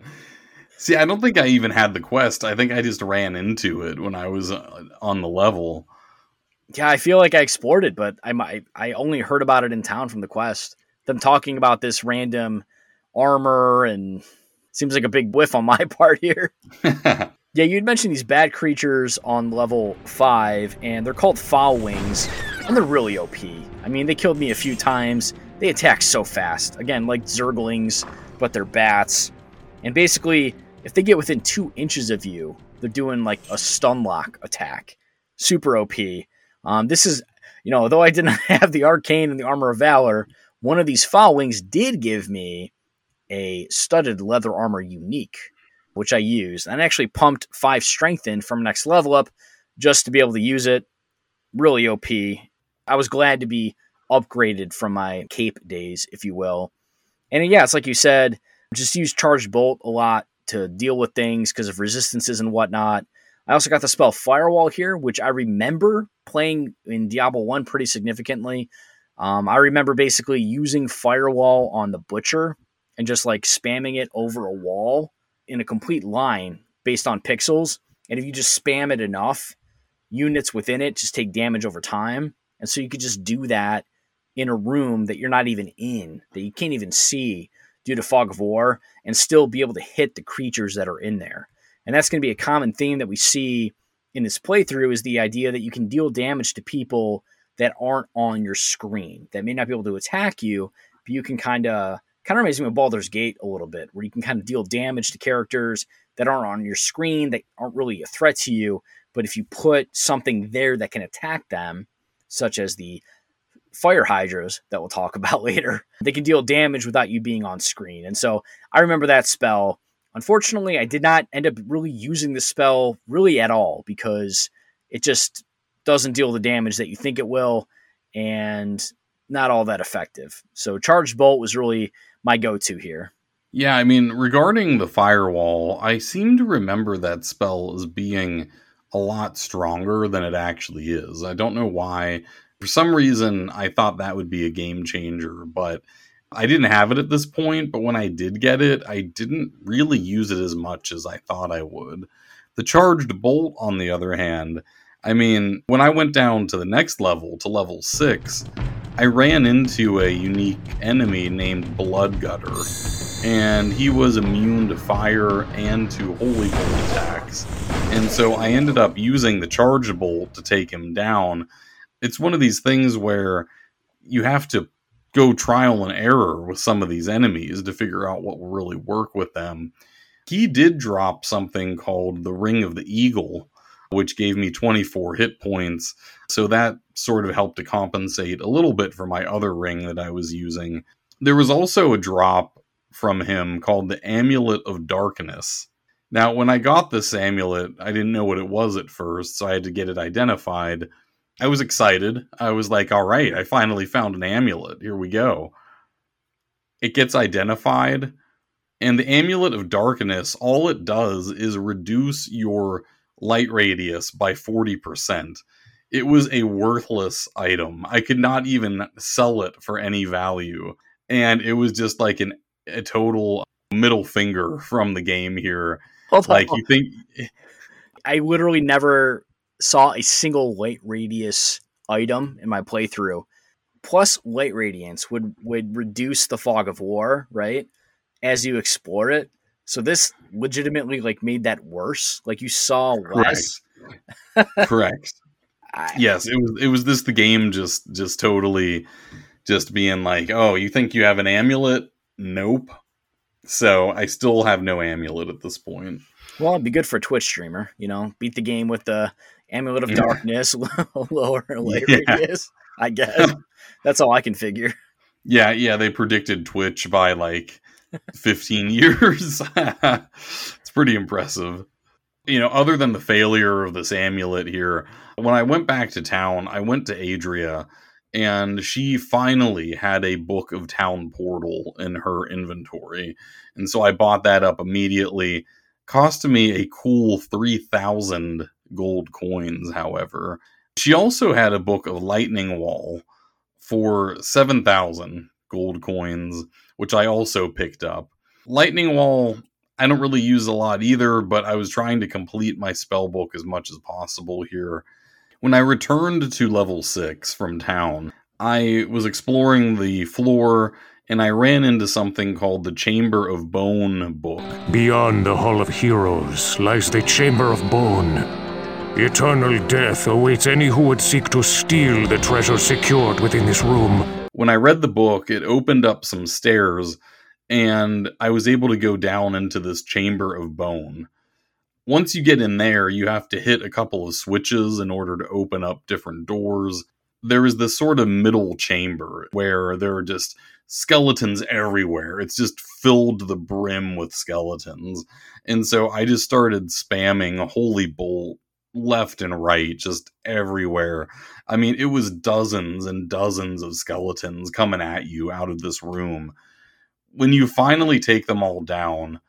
See 0.78 0.96
i 0.96 1.06
don't 1.06 1.22
think 1.22 1.38
i 1.38 1.46
even 1.46 1.70
had 1.70 1.94
the 1.94 2.00
quest. 2.00 2.44
I 2.44 2.56
think 2.56 2.72
i 2.72 2.82
just 2.82 3.04
ran 3.04 3.36
into 3.36 3.84
it 3.84 4.00
when 4.00 4.16
i 4.16 4.28
was 4.28 4.52
uh, 4.52 4.84
on 5.00 5.22
the 5.22 5.30
level. 5.30 5.88
Yeah 6.74 6.90
i 6.90 6.98
feel 6.98 7.20
like 7.20 7.36
i 7.36 7.40
explored 7.40 7.86
it 7.86 7.96
but 7.96 8.16
i 8.24 8.34
might 8.34 8.66
i 8.76 8.94
only 8.94 9.20
heard 9.20 9.44
about 9.44 9.64
it 9.64 9.72
in 9.72 9.84
town 9.84 10.10
from 10.10 10.22
the 10.22 10.28
quest. 10.28 10.76
Them 11.06 11.20
talking 11.20 11.56
about 11.58 11.82
this 11.82 12.04
random 12.04 12.64
armor 13.16 13.86
and 13.86 14.24
seems 14.72 14.94
like 14.94 15.04
a 15.04 15.10
big 15.10 15.36
whiff 15.36 15.56
on 15.56 15.66
my 15.66 15.78
part 15.86 16.20
here 16.22 16.54
yeah, 17.54 17.66
you'd 17.66 17.84
mentioned 17.84 18.14
these 18.14 18.24
bad 18.24 18.54
creatures 18.54 19.20
on 19.26 19.52
level 19.52 19.98
5, 20.06 20.78
and 20.82 21.06
they're 21.06 21.14
called 21.14 21.38
Foul 21.38 21.78
Wings, 21.78 22.30
and 22.66 22.76
they're 22.76 22.84
really 22.84 23.18
OP. 23.18 23.44
I 23.84 23.90
mean, 23.90 24.06
they 24.06 24.16
killed 24.16 24.38
me 24.38 24.52
a 24.52 24.56
few 24.56 24.74
times. 24.74 25.34
They 25.60 25.68
attack 25.68 26.02
so 26.02 26.24
fast. 26.24 26.80
Again, 26.80 27.08
like 27.08 27.26
Zerglings, 27.26 28.10
but 28.40 28.54
they're 28.54 28.64
bats. 28.64 29.34
And 29.84 29.94
basically, 29.94 30.56
if 30.86 30.94
they 30.94 31.04
get 31.04 31.18
within 31.18 31.42
two 31.42 31.74
inches 31.76 32.10
of 32.10 32.26
you, 32.26 32.56
they're 32.80 32.90
doing 32.90 33.26
like 33.26 33.42
a 33.52 33.58
stun 33.58 34.04
lock 34.04 34.40
attack. 34.44 34.98
Super 35.36 35.76
OP. 35.76 35.94
Um, 36.64 36.88
this 36.88 37.06
is, 37.06 37.22
you 37.66 37.72
know, 37.72 37.90
though 37.90 38.02
I 38.02 38.12
did 38.12 38.26
not 38.26 38.40
have 38.48 38.72
the 38.72 38.82
Arkaine 38.82 39.30
and 39.30 39.40
the 39.40 39.44
Armor 39.44 39.72
of 39.72 39.80
Valor, 39.80 40.30
one 40.62 40.80
of 40.80 40.86
these 40.86 41.04
Foul 41.04 41.36
Wings 41.36 41.62
did 41.62 42.00
give 42.00 42.30
me 42.30 42.72
a 43.32 43.68
studded 43.70 44.22
leather 44.22 44.54
armor 44.54 44.82
unique 44.82 45.38
which 45.94 46.14
I 46.14 46.18
used. 46.18 46.68
And 46.68 46.82
I 46.82 46.86
actually 46.86 47.08
pumped 47.08 47.48
five 47.54 47.84
strength 47.84 48.28
in 48.28 48.42
from 48.42 48.64
next 48.64 48.86
level 48.86 49.14
up 49.14 49.30
just 49.78 50.06
to 50.06 50.12
be 50.12 50.20
able 50.20 50.34
to 50.34 50.42
use 50.42 50.66
it. 50.66 50.86
Really 51.54 51.88
OP. 51.88 52.06
I 52.88 52.96
was 52.96 53.10
glad 53.10 53.42
to 53.42 53.46
be 53.46 53.76
upgraded 54.12 54.74
from 54.74 54.94
my 54.94 55.26
cape 55.30 55.60
days, 55.66 56.08
if 56.12 56.24
you 56.26 56.36
will. 56.36 56.72
And 57.32 57.46
yeah, 57.48 57.64
it's 57.64 57.74
like 57.74 57.88
you 57.88 57.94
said, 57.94 58.40
just 58.74 58.96
use 58.96 59.14
charged 59.14 59.52
bolt 59.52 59.80
a 59.84 59.90
lot 59.90 60.28
to 60.48 60.68
deal 60.68 60.98
with 60.98 61.14
things 61.14 61.52
because 61.52 61.68
of 61.68 61.80
resistances 61.80 62.40
and 62.40 62.52
whatnot. 62.52 63.06
I 63.48 63.54
also 63.54 63.70
got 63.70 63.82
the 63.82 63.88
spell 63.88 64.12
Firewall 64.12 64.70
here, 64.70 64.98
which 64.98 65.20
I 65.20 65.30
remember 65.30 66.08
playing 66.26 66.76
in 66.86 67.10
Diablo 67.10 67.42
1 67.42 67.66
pretty 67.66 67.86
significantly. 67.86 68.70
Um, 69.18 69.50
I 69.50 69.58
remember 69.58 69.94
basically 69.94 70.42
using 70.42 70.88
Firewall 70.88 71.70
on 71.74 71.92
the 71.92 72.00
Butcher 72.00 72.56
and 72.98 73.08
just 73.08 73.26
like 73.26 73.44
spamming 73.44 74.02
it 74.02 74.10
over 74.14 74.46
a 74.46 74.54
wall 74.54 75.14
in 75.48 75.62
a 75.62 75.66
complete 75.66 76.04
line 76.04 76.60
based 76.84 77.08
on 77.08 77.22
pixels. 77.22 77.80
And 78.10 78.20
if 78.20 78.26
you 78.26 78.32
just 78.32 78.62
spam 78.62 78.92
it 78.92 79.02
enough, 79.02 79.56
units 80.10 80.54
within 80.54 80.82
it 80.82 80.98
just 80.98 81.16
take 81.16 81.32
damage 81.32 81.66
over 81.66 81.82
time. 81.82 82.34
And 82.60 82.70
so 82.70 82.82
you 82.82 82.90
could 82.90 83.00
just 83.00 83.24
do 83.24 83.48
that 83.48 83.86
in 84.36 84.50
a 84.50 84.56
room 84.56 85.06
that 85.06 85.18
you're 85.18 85.30
not 85.30 85.48
even 85.48 85.70
in, 85.78 86.22
that 86.34 86.42
you 86.42 86.52
can't 86.52 86.74
even 86.74 86.92
see 86.92 87.50
due 87.84 87.96
to 87.96 88.04
fog 88.04 88.30
of 88.30 88.40
war, 88.40 88.80
and 89.04 89.18
still 89.18 89.48
be 89.48 89.62
able 89.62 89.74
to 89.74 89.82
hit 89.82 90.14
the 90.16 90.22
creatures 90.22 90.76
that 90.76 90.88
are 90.88 91.00
in 91.00 91.18
there. 91.18 91.48
And 91.86 91.96
that's 91.96 92.10
going 92.10 92.22
to 92.22 92.26
be 92.26 92.32
a 92.32 92.36
common 92.36 92.74
theme 92.74 93.00
that 93.00 93.08
we 93.08 93.16
see 93.16 93.74
in 94.14 94.24
this 94.24 94.38
playthrough 94.38 94.94
is 94.94 95.02
the 95.02 95.20
idea 95.20 95.52
that 95.52 95.62
you 95.62 95.72
can 95.72 95.88
deal 95.88 96.10
damage 96.10 96.54
to 96.54 96.62
people 96.62 97.24
that 97.58 97.74
aren't 97.80 98.08
on 98.14 98.44
your 98.44 98.56
screen, 98.56 99.28
that 99.32 99.44
may 99.44 99.54
not 99.54 99.68
be 99.68 99.74
able 99.74 99.84
to 99.86 99.96
attack 99.96 100.44
you, 100.44 100.72
but 101.06 101.14
you 101.14 101.24
can 101.24 101.38
kind 101.38 101.66
of 101.66 102.00
kind 102.24 102.38
of 102.38 102.44
reminds 102.44 102.60
me 102.62 102.68
of 102.68 102.74
Baldur's 102.74 103.10
Gate 103.10 103.38
a 103.42 103.48
little 103.48 103.68
bit, 103.68 103.90
where 103.94 104.06
you 104.06 104.12
can 104.12 104.22
kind 104.22 104.40
of 104.40 104.46
deal 104.46 104.64
damage 104.64 105.12
to 105.12 105.18
characters 105.18 105.86
that 106.18 106.28
aren't 106.28 106.48
on 106.48 106.66
your 106.66 106.76
screen, 106.76 107.32
that 107.32 107.44
aren't 107.58 107.76
really 107.76 108.02
a 108.02 108.08
threat 108.08 108.36
to 108.38 108.54
you. 108.54 108.84
But 109.14 109.26
if 109.26 109.36
you 109.36 109.44
put 109.46 109.90
something 109.92 110.50
there 110.52 110.78
that 110.78 110.92
can 110.92 111.02
attack 111.02 111.50
them, 111.50 111.88
such 112.28 112.60
as 112.60 112.76
the 112.76 113.02
fire 113.74 114.04
hydras 114.04 114.62
that 114.70 114.80
we'll 114.80 114.90
talk 114.90 115.16
about 115.16 115.44
later, 115.44 115.86
they 116.04 116.12
can 116.12 116.24
deal 116.24 116.42
damage 116.42 116.86
without 116.86 117.10
you 117.10 117.22
being 117.22 117.44
on 117.44 117.60
screen. 117.60 118.06
And 118.06 118.18
so 118.18 118.44
I 118.72 118.82
remember 118.82 119.08
that 119.08 119.28
spell. 119.28 119.80
Unfortunately, 120.14 120.78
I 120.78 120.86
did 120.86 121.02
not 121.02 121.28
end 121.32 121.48
up 121.48 121.54
really 121.68 121.92
using 121.92 122.34
the 122.34 122.42
spell 122.42 122.98
really 123.08 123.40
at 123.40 123.52
all 123.52 123.84
because 123.86 124.50
it 124.90 125.04
just 125.04 125.46
doesn't 125.86 126.14
deal 126.14 126.32
the 126.32 126.40
damage 126.40 126.78
that 126.78 126.90
you 126.90 126.96
think 126.96 127.18
it 127.18 127.28
will 127.28 127.68
and 128.14 128.86
not 129.30 129.50
all 129.50 129.66
that 129.66 129.80
effective. 129.80 130.44
So 130.54 130.78
charged 130.78 131.18
bolt 131.18 131.40
was 131.40 131.56
really 131.56 131.94
my 132.24 132.38
go-to 132.38 132.78
here. 132.78 133.14
Yeah, 133.52 133.76
I 133.76 133.84
mean, 133.84 134.12
regarding 134.14 134.78
the 134.78 134.88
firewall, 134.88 135.78
I 135.82 135.98
seem 135.98 136.38
to 136.38 136.46
remember 136.46 136.98
that 136.98 137.26
spell 137.26 137.74
as 137.76 137.86
being 137.86 138.50
a 138.94 138.98
lot 138.98 139.38
stronger 139.38 140.08
than 140.08 140.24
it 140.24 140.34
actually 140.34 140.90
is. 140.90 141.24
I 141.24 141.34
don't 141.34 141.56
know 141.56 141.68
why. 141.68 142.24
For 142.62 142.68
some 142.68 142.96
reason, 142.96 143.50
I 143.50 143.70
thought 143.70 143.98
that 143.98 144.16
would 144.16 144.30
be 144.30 144.46
a 144.46 144.52
game 144.52 144.86
changer, 144.86 145.46
but 145.46 145.82
I 146.32 146.46
didn't 146.46 146.72
have 146.72 146.92
it 146.92 146.98
at 146.98 147.10
this 147.10 147.26
point. 147.26 147.72
But 147.72 147.82
when 147.82 147.96
I 147.96 148.08
did 148.08 148.40
get 148.40 148.62
it, 148.62 148.84
I 148.88 149.02
didn't 149.02 149.54
really 149.64 150.00
use 150.00 150.32
it 150.32 150.40
as 150.40 150.56
much 150.56 150.92
as 150.92 151.06
I 151.06 151.18
thought 151.18 151.52
I 151.52 151.64
would. 151.64 152.06
The 152.56 152.64
charged 152.64 153.22
bolt, 153.22 153.56
on 153.60 153.78
the 153.78 153.90
other 153.90 154.14
hand, 154.14 154.62
I 155.04 155.14
mean, 155.14 155.64
when 155.66 155.82
I 155.82 155.90
went 155.90 156.14
down 156.14 156.46
to 156.48 156.58
the 156.58 156.66
next 156.66 157.02
level, 157.02 157.36
to 157.40 157.48
level 157.48 157.82
6, 157.82 158.46
I 159.00 159.06
ran 159.06 159.48
into 159.48 160.00
a 160.00 160.08
unique 160.08 160.60
enemy 160.80 161.28
named 161.28 161.66
Bloodgutter, 161.76 163.26
and 163.26 163.74
he 163.74 163.90
was 163.90 164.18
immune 164.18 164.68
to 164.68 164.78
fire 164.78 165.46
and 165.56 165.90
to 165.90 166.14
holy 166.18 166.50
bolt 166.50 166.92
attacks. 166.92 167.48
And 167.90 168.12
so 168.12 168.36
I 168.36 168.50
ended 168.50 168.78
up 168.78 168.96
using 168.96 169.40
the 169.40 169.48
charge 169.48 169.92
bolt 169.98 170.36
to 170.36 170.44
take 170.44 170.72
him 170.72 170.94
down. 170.94 171.48
It's 172.04 172.20
one 172.20 172.36
of 172.36 172.40
these 172.40 172.60
things 172.60 172.96
where 172.96 173.48
you 174.04 174.22
have 174.22 174.48
to 174.50 174.70
go 175.14 175.34
trial 175.34 175.84
and 175.84 175.98
error 175.98 176.46
with 176.46 176.60
some 176.60 176.84
of 176.84 176.90
these 176.90 177.10
enemies 177.10 177.64
to 177.64 177.74
figure 177.74 178.08
out 178.08 178.22
what 178.22 178.40
will 178.40 178.50
really 178.50 178.78
work 178.78 179.16
with 179.16 179.34
them. 179.34 179.74
He 180.28 180.46
did 180.46 180.78
drop 180.78 181.26
something 181.26 181.76
called 181.76 182.24
the 182.24 182.34
Ring 182.34 182.64
of 182.64 182.76
the 182.76 182.86
Eagle, 182.86 183.50
which 183.92 184.18
gave 184.18 184.38
me 184.38 184.50
24 184.50 185.16
hit 185.16 185.40
points. 185.40 185.94
So 186.30 186.48
that 186.48 186.78
sort 186.96 187.26
of 187.26 187.36
helped 187.36 187.58
to 187.58 187.64
compensate 187.64 188.42
a 188.42 188.50
little 188.50 188.74
bit 188.74 188.94
for 188.94 189.06
my 189.06 189.26
other 189.26 189.54
ring 189.54 189.86
that 189.86 190.00
I 190.00 190.10
was 190.10 190.34
using. 190.34 190.84
There 191.20 191.36
was 191.36 191.50
also 191.50 191.94
a 191.94 191.98
drop 191.98 192.58
from 192.92 193.22
him 193.22 193.60
called 193.60 193.90
the 193.90 194.06
Amulet 194.08 194.62
of 194.66 194.88
Darkness. 194.88 195.68
Now, 196.10 196.34
when 196.34 196.50
I 196.50 196.58
got 196.58 196.90
this 196.90 197.14
amulet, 197.14 197.72
I 197.80 197.92
didn't 197.92 198.12
know 198.12 198.26
what 198.26 198.38
it 198.38 198.50
was 198.50 198.76
at 198.76 198.90
first, 198.90 199.38
so 199.38 199.48
I 199.48 199.54
had 199.54 199.64
to 199.64 199.72
get 199.72 199.88
it 199.88 199.98
identified. 199.98 200.90
I 201.40 201.48
was 201.48 201.62
excited. 201.62 202.26
I 202.40 202.52
was 202.52 202.70
like, 202.70 202.92
all 202.92 203.06
right, 203.06 203.34
I 203.34 203.44
finally 203.44 203.86
found 203.86 204.16
an 204.16 204.24
amulet. 204.24 204.82
Here 204.82 204.96
we 204.96 205.10
go. 205.10 205.54
It 206.82 206.94
gets 206.94 207.16
identified. 207.16 208.14
And 208.82 208.98
the 208.98 209.10
amulet 209.10 209.54
of 209.54 209.70
darkness, 209.70 210.36
all 210.36 210.68
it 210.68 210.84
does 210.84 211.30
is 211.30 211.58
reduce 211.58 212.30
your 212.30 212.84
light 213.22 213.52
radius 213.52 214.12
by 214.12 214.34
40%. 214.34 215.36
It 215.92 216.08
was 216.08 216.32
a 216.32 216.44
worthless 216.44 217.28
item. 217.36 217.86
I 217.88 218.02
could 218.02 218.20
not 218.20 218.48
even 218.48 218.88
sell 218.98 219.42
it 219.44 219.62
for 219.62 219.78
any 219.78 220.06
value. 220.06 220.76
And 221.10 221.42
it 221.42 221.54
was 221.54 221.72
just 221.74 222.00
like 222.00 222.20
an, 222.20 222.34
a 222.68 222.82
total 222.82 223.44
middle 223.72 224.04
finger 224.04 224.60
from 224.60 224.94
the 224.94 225.02
game 225.02 225.38
here. 225.38 225.80
Hold 226.10 226.30
on. 226.30 226.34
like, 226.34 226.50
you 226.52 226.64
think. 226.66 226.88
I 228.06 228.20
literally 228.20 228.62
never 228.62 229.26
saw 229.62 229.94
a 229.94 230.02
single 230.02 230.56
light 230.56 230.80
radius 230.84 231.60
item 231.88 232.40
in 232.42 232.50
my 232.50 232.62
playthrough. 232.62 233.24
Plus, 233.84 234.20
light 234.24 234.54
radiance 234.54 235.10
would 235.12 235.36
would 235.44 235.76
reduce 235.76 236.28
the 236.28 236.38
fog 236.38 236.68
of 236.68 236.80
war, 236.80 237.28
right? 237.32 237.68
As 238.24 238.46
you 238.46 238.58
explore 238.58 239.10
it. 239.10 239.30
So 239.72 239.82
this 239.82 240.12
legitimately 240.34 241.00
like 241.00 241.24
made 241.24 241.44
that 241.46 241.64
worse. 241.64 242.22
Like 242.26 242.42
you 242.42 242.50
saw 242.50 242.92
less. 243.14 243.62
Correct. 244.66 245.14
yes, 245.98 246.28
it 246.28 246.36
was 246.36 246.62
it 246.62 246.68
was 246.68 246.84
this 246.84 247.04
the 247.04 247.14
game 247.14 247.54
just 247.54 247.90
just 247.94 248.20
totally 248.20 248.86
just 249.48 249.74
being 249.74 250.04
like, 250.04 250.30
"Oh, 250.30 250.56
you 250.56 250.68
think 250.68 250.94
you 250.94 251.06
have 251.06 251.20
an 251.20 251.28
amulet? 251.28 251.90
Nope." 252.18 252.70
So, 253.46 253.92
I 253.92 254.08
still 254.08 254.44
have 254.44 254.62
no 254.62 254.82
amulet 254.82 255.30
at 255.30 255.40
this 255.40 255.58
point. 255.58 256.02
Well, 256.38 256.52
it'd 256.52 256.66
be 256.66 256.70
good 256.70 256.86
for 256.86 256.98
a 256.98 257.02
Twitch 257.02 257.24
streamer, 257.24 257.70
you 257.78 257.88
know, 257.88 258.12
beat 258.20 258.36
the 258.36 258.42
game 258.42 258.68
with 258.68 258.84
the 258.84 259.14
amulet 259.50 259.86
of 259.86 259.96
darkness, 259.96 260.54
lower 261.12 261.46
light 261.50 261.86
Yeah. 261.88 262.00
radius. 262.10 262.52
I 262.78 262.90
guess 262.90 263.32
that's 263.86 264.02
all 264.02 264.12
I 264.12 264.20
can 264.20 264.34
figure. 264.34 264.74
Yeah, 265.24 265.52
yeah, 265.52 265.78
they 265.78 265.90
predicted 265.90 266.46
Twitch 266.46 266.90
by 266.92 267.14
like 267.14 267.62
15 268.14 268.70
years. 268.72 269.42
it's 269.56 270.72
pretty 270.74 270.96
impressive. 270.96 271.66
You 272.26 272.40
know, 272.40 272.50
other 272.50 272.78
than 272.78 272.94
the 272.94 273.00
failure 273.00 273.64
of 273.64 273.74
this 273.74 273.92
amulet 273.92 274.48
here, 274.48 274.88
when 275.16 275.34
I 275.34 275.44
went 275.44 275.68
back 275.68 275.92
to 275.92 276.02
town, 276.02 276.48
I 276.48 276.60
went 276.60 276.88
to 276.88 277.14
Adria 277.14 277.68
and 278.14 278.64
she 278.64 278.98
finally 278.98 279.74
had 279.74 280.04
a 280.04 280.16
book 280.16 280.52
of 280.52 280.68
town 280.68 281.12
portal 281.12 281.76
in 281.80 281.96
her 281.96 282.28
inventory. 282.28 283.16
And 283.56 283.70
so 283.70 283.82
I 283.82 283.92
bought 283.92 284.24
that 284.24 284.44
up 284.44 284.60
immediately. 284.60 285.46
Cost 285.86 286.28
me 286.28 286.52
a 286.52 286.68
cool 286.68 287.20
3,000 287.20 288.48
gold 288.76 289.12
coins, 289.12 289.72
however. 289.74 290.40
She 290.78 290.94
also 290.94 291.34
had 291.34 291.54
a 291.54 291.60
book 291.60 291.88
of 291.88 292.04
lightning 292.04 292.60
wall 292.60 293.02
for 293.60 294.18
7,000 294.22 295.30
gold 295.50 295.82
coins, 295.82 296.44
which 296.82 296.96
I 296.96 297.06
also 297.06 297.48
picked 297.48 297.84
up. 297.84 298.10
Lightning 298.48 298.96
Wall, 298.96 299.38
I 299.78 299.86
don't 299.86 300.00
really 300.00 300.20
use 300.20 300.48
a 300.48 300.52
lot 300.52 300.82
either, 300.82 301.22
but 301.22 301.46
I 301.46 301.54
was 301.54 301.70
trying 301.70 302.00
to 302.00 302.08
complete 302.08 302.58
my 302.58 302.74
spell 302.74 303.08
book 303.08 303.36
as 303.36 303.46
much 303.46 303.70
as 303.70 303.78
possible 303.86 304.42
here. 304.42 304.84
When 305.42 305.54
I 305.54 305.60
returned 305.60 306.34
to 306.34 306.50
level 306.50 306.82
6 306.82 307.36
from 307.36 307.60
town, 307.60 308.12
I 308.40 308.88
was 308.90 309.06
exploring 309.06 309.78
the 309.78 310.06
floor 310.06 310.74
and 311.08 311.22
I 311.22 311.30
ran 311.30 311.64
into 311.66 311.88
something 311.88 312.34
called 312.36 312.64
the 312.64 312.72
Chamber 312.72 313.30
of 313.30 313.52
Bone 313.52 314.14
book. 314.14 314.42
Beyond 314.72 315.24
the 315.24 315.38
Hall 315.38 315.62
of 315.62 315.70
Heroes 315.70 316.60
lies 316.60 316.90
the 316.90 317.04
Chamber 317.04 317.52
of 317.52 317.62
Bone. 317.70 318.18
Eternal 318.98 319.68
death 319.68 320.08
awaits 320.08 320.48
any 320.48 320.66
who 320.66 320.82
would 320.82 321.00
seek 321.00 321.30
to 321.30 321.44
steal 321.44 322.08
the 322.08 322.18
treasure 322.18 322.58
secured 322.58 323.20
within 323.20 323.46
this 323.46 323.62
room. 323.62 324.21
When 324.32 324.50
I 324.50 324.56
read 324.56 324.82
the 324.82 324.88
book, 324.88 325.30
it 325.30 325.44
opened 325.44 325.86
up 325.86 326.06
some 326.06 326.28
stairs 326.28 326.98
and 327.50 328.10
I 328.20 328.30
was 328.30 328.48
able 328.48 328.70
to 328.70 328.78
go 328.78 328.96
down 328.96 329.36
into 329.36 329.60
this 329.60 329.84
chamber 329.84 330.36
of 330.36 330.56
bone. 330.56 331.10
Once 331.86 332.16
you 332.16 332.24
get 332.24 332.42
in 332.42 332.58
there, 332.58 332.88
you 332.88 333.08
have 333.08 333.28
to 333.30 333.42
hit 333.42 333.62
a 333.62 333.70
couple 333.70 334.08
of 334.08 334.16
switches 334.16 334.80
in 334.80 334.90
order 334.90 335.18
to 335.18 335.28
open 335.28 335.64
up 335.64 335.86
different 335.88 336.28
doors. 336.28 336.84
There 337.24 337.46
is 337.46 337.58
this 337.58 337.78
sort 337.78 338.00
of 338.00 338.08
middle 338.08 338.56
chamber 338.56 339.28
where 339.32 339.76
there 339.76 339.96
are 339.96 340.04
just 340.04 340.38
skeletons 340.68 341.44
everywhere. 341.50 342.20
It's 342.22 342.38
just 342.38 342.62
filled 342.62 343.20
to 343.20 343.26
the 343.26 343.36
brim 343.36 343.98
with 343.98 344.14
skeletons. 344.14 345.04
And 345.46 345.68
so 345.68 345.90
I 345.90 346.06
just 346.06 346.24
started 346.24 346.70
spamming 346.70 347.46
Holy 347.50 347.88
Bolt 347.88 348.38
left 348.74 349.22
and 349.22 349.42
right, 349.42 349.78
just 349.78 350.12
everywhere. 350.26 351.08
I 351.48 351.58
mean, 351.58 351.76
it 351.76 351.86
was 351.86 352.12
dozens 352.12 352.86
and 352.86 353.10
dozens 353.10 353.62
of 353.62 353.76
skeletons 353.76 354.50
coming 354.50 354.82
at 354.82 355.06
you 355.06 355.32
out 355.32 355.50
of 355.50 355.62
this 355.62 355.84
room. 355.84 356.34
When 357.14 357.34
you 357.34 357.48
finally 357.48 358.00
take 358.00 358.28
them 358.28 358.42
all 358.42 358.62
down, 358.62 359.20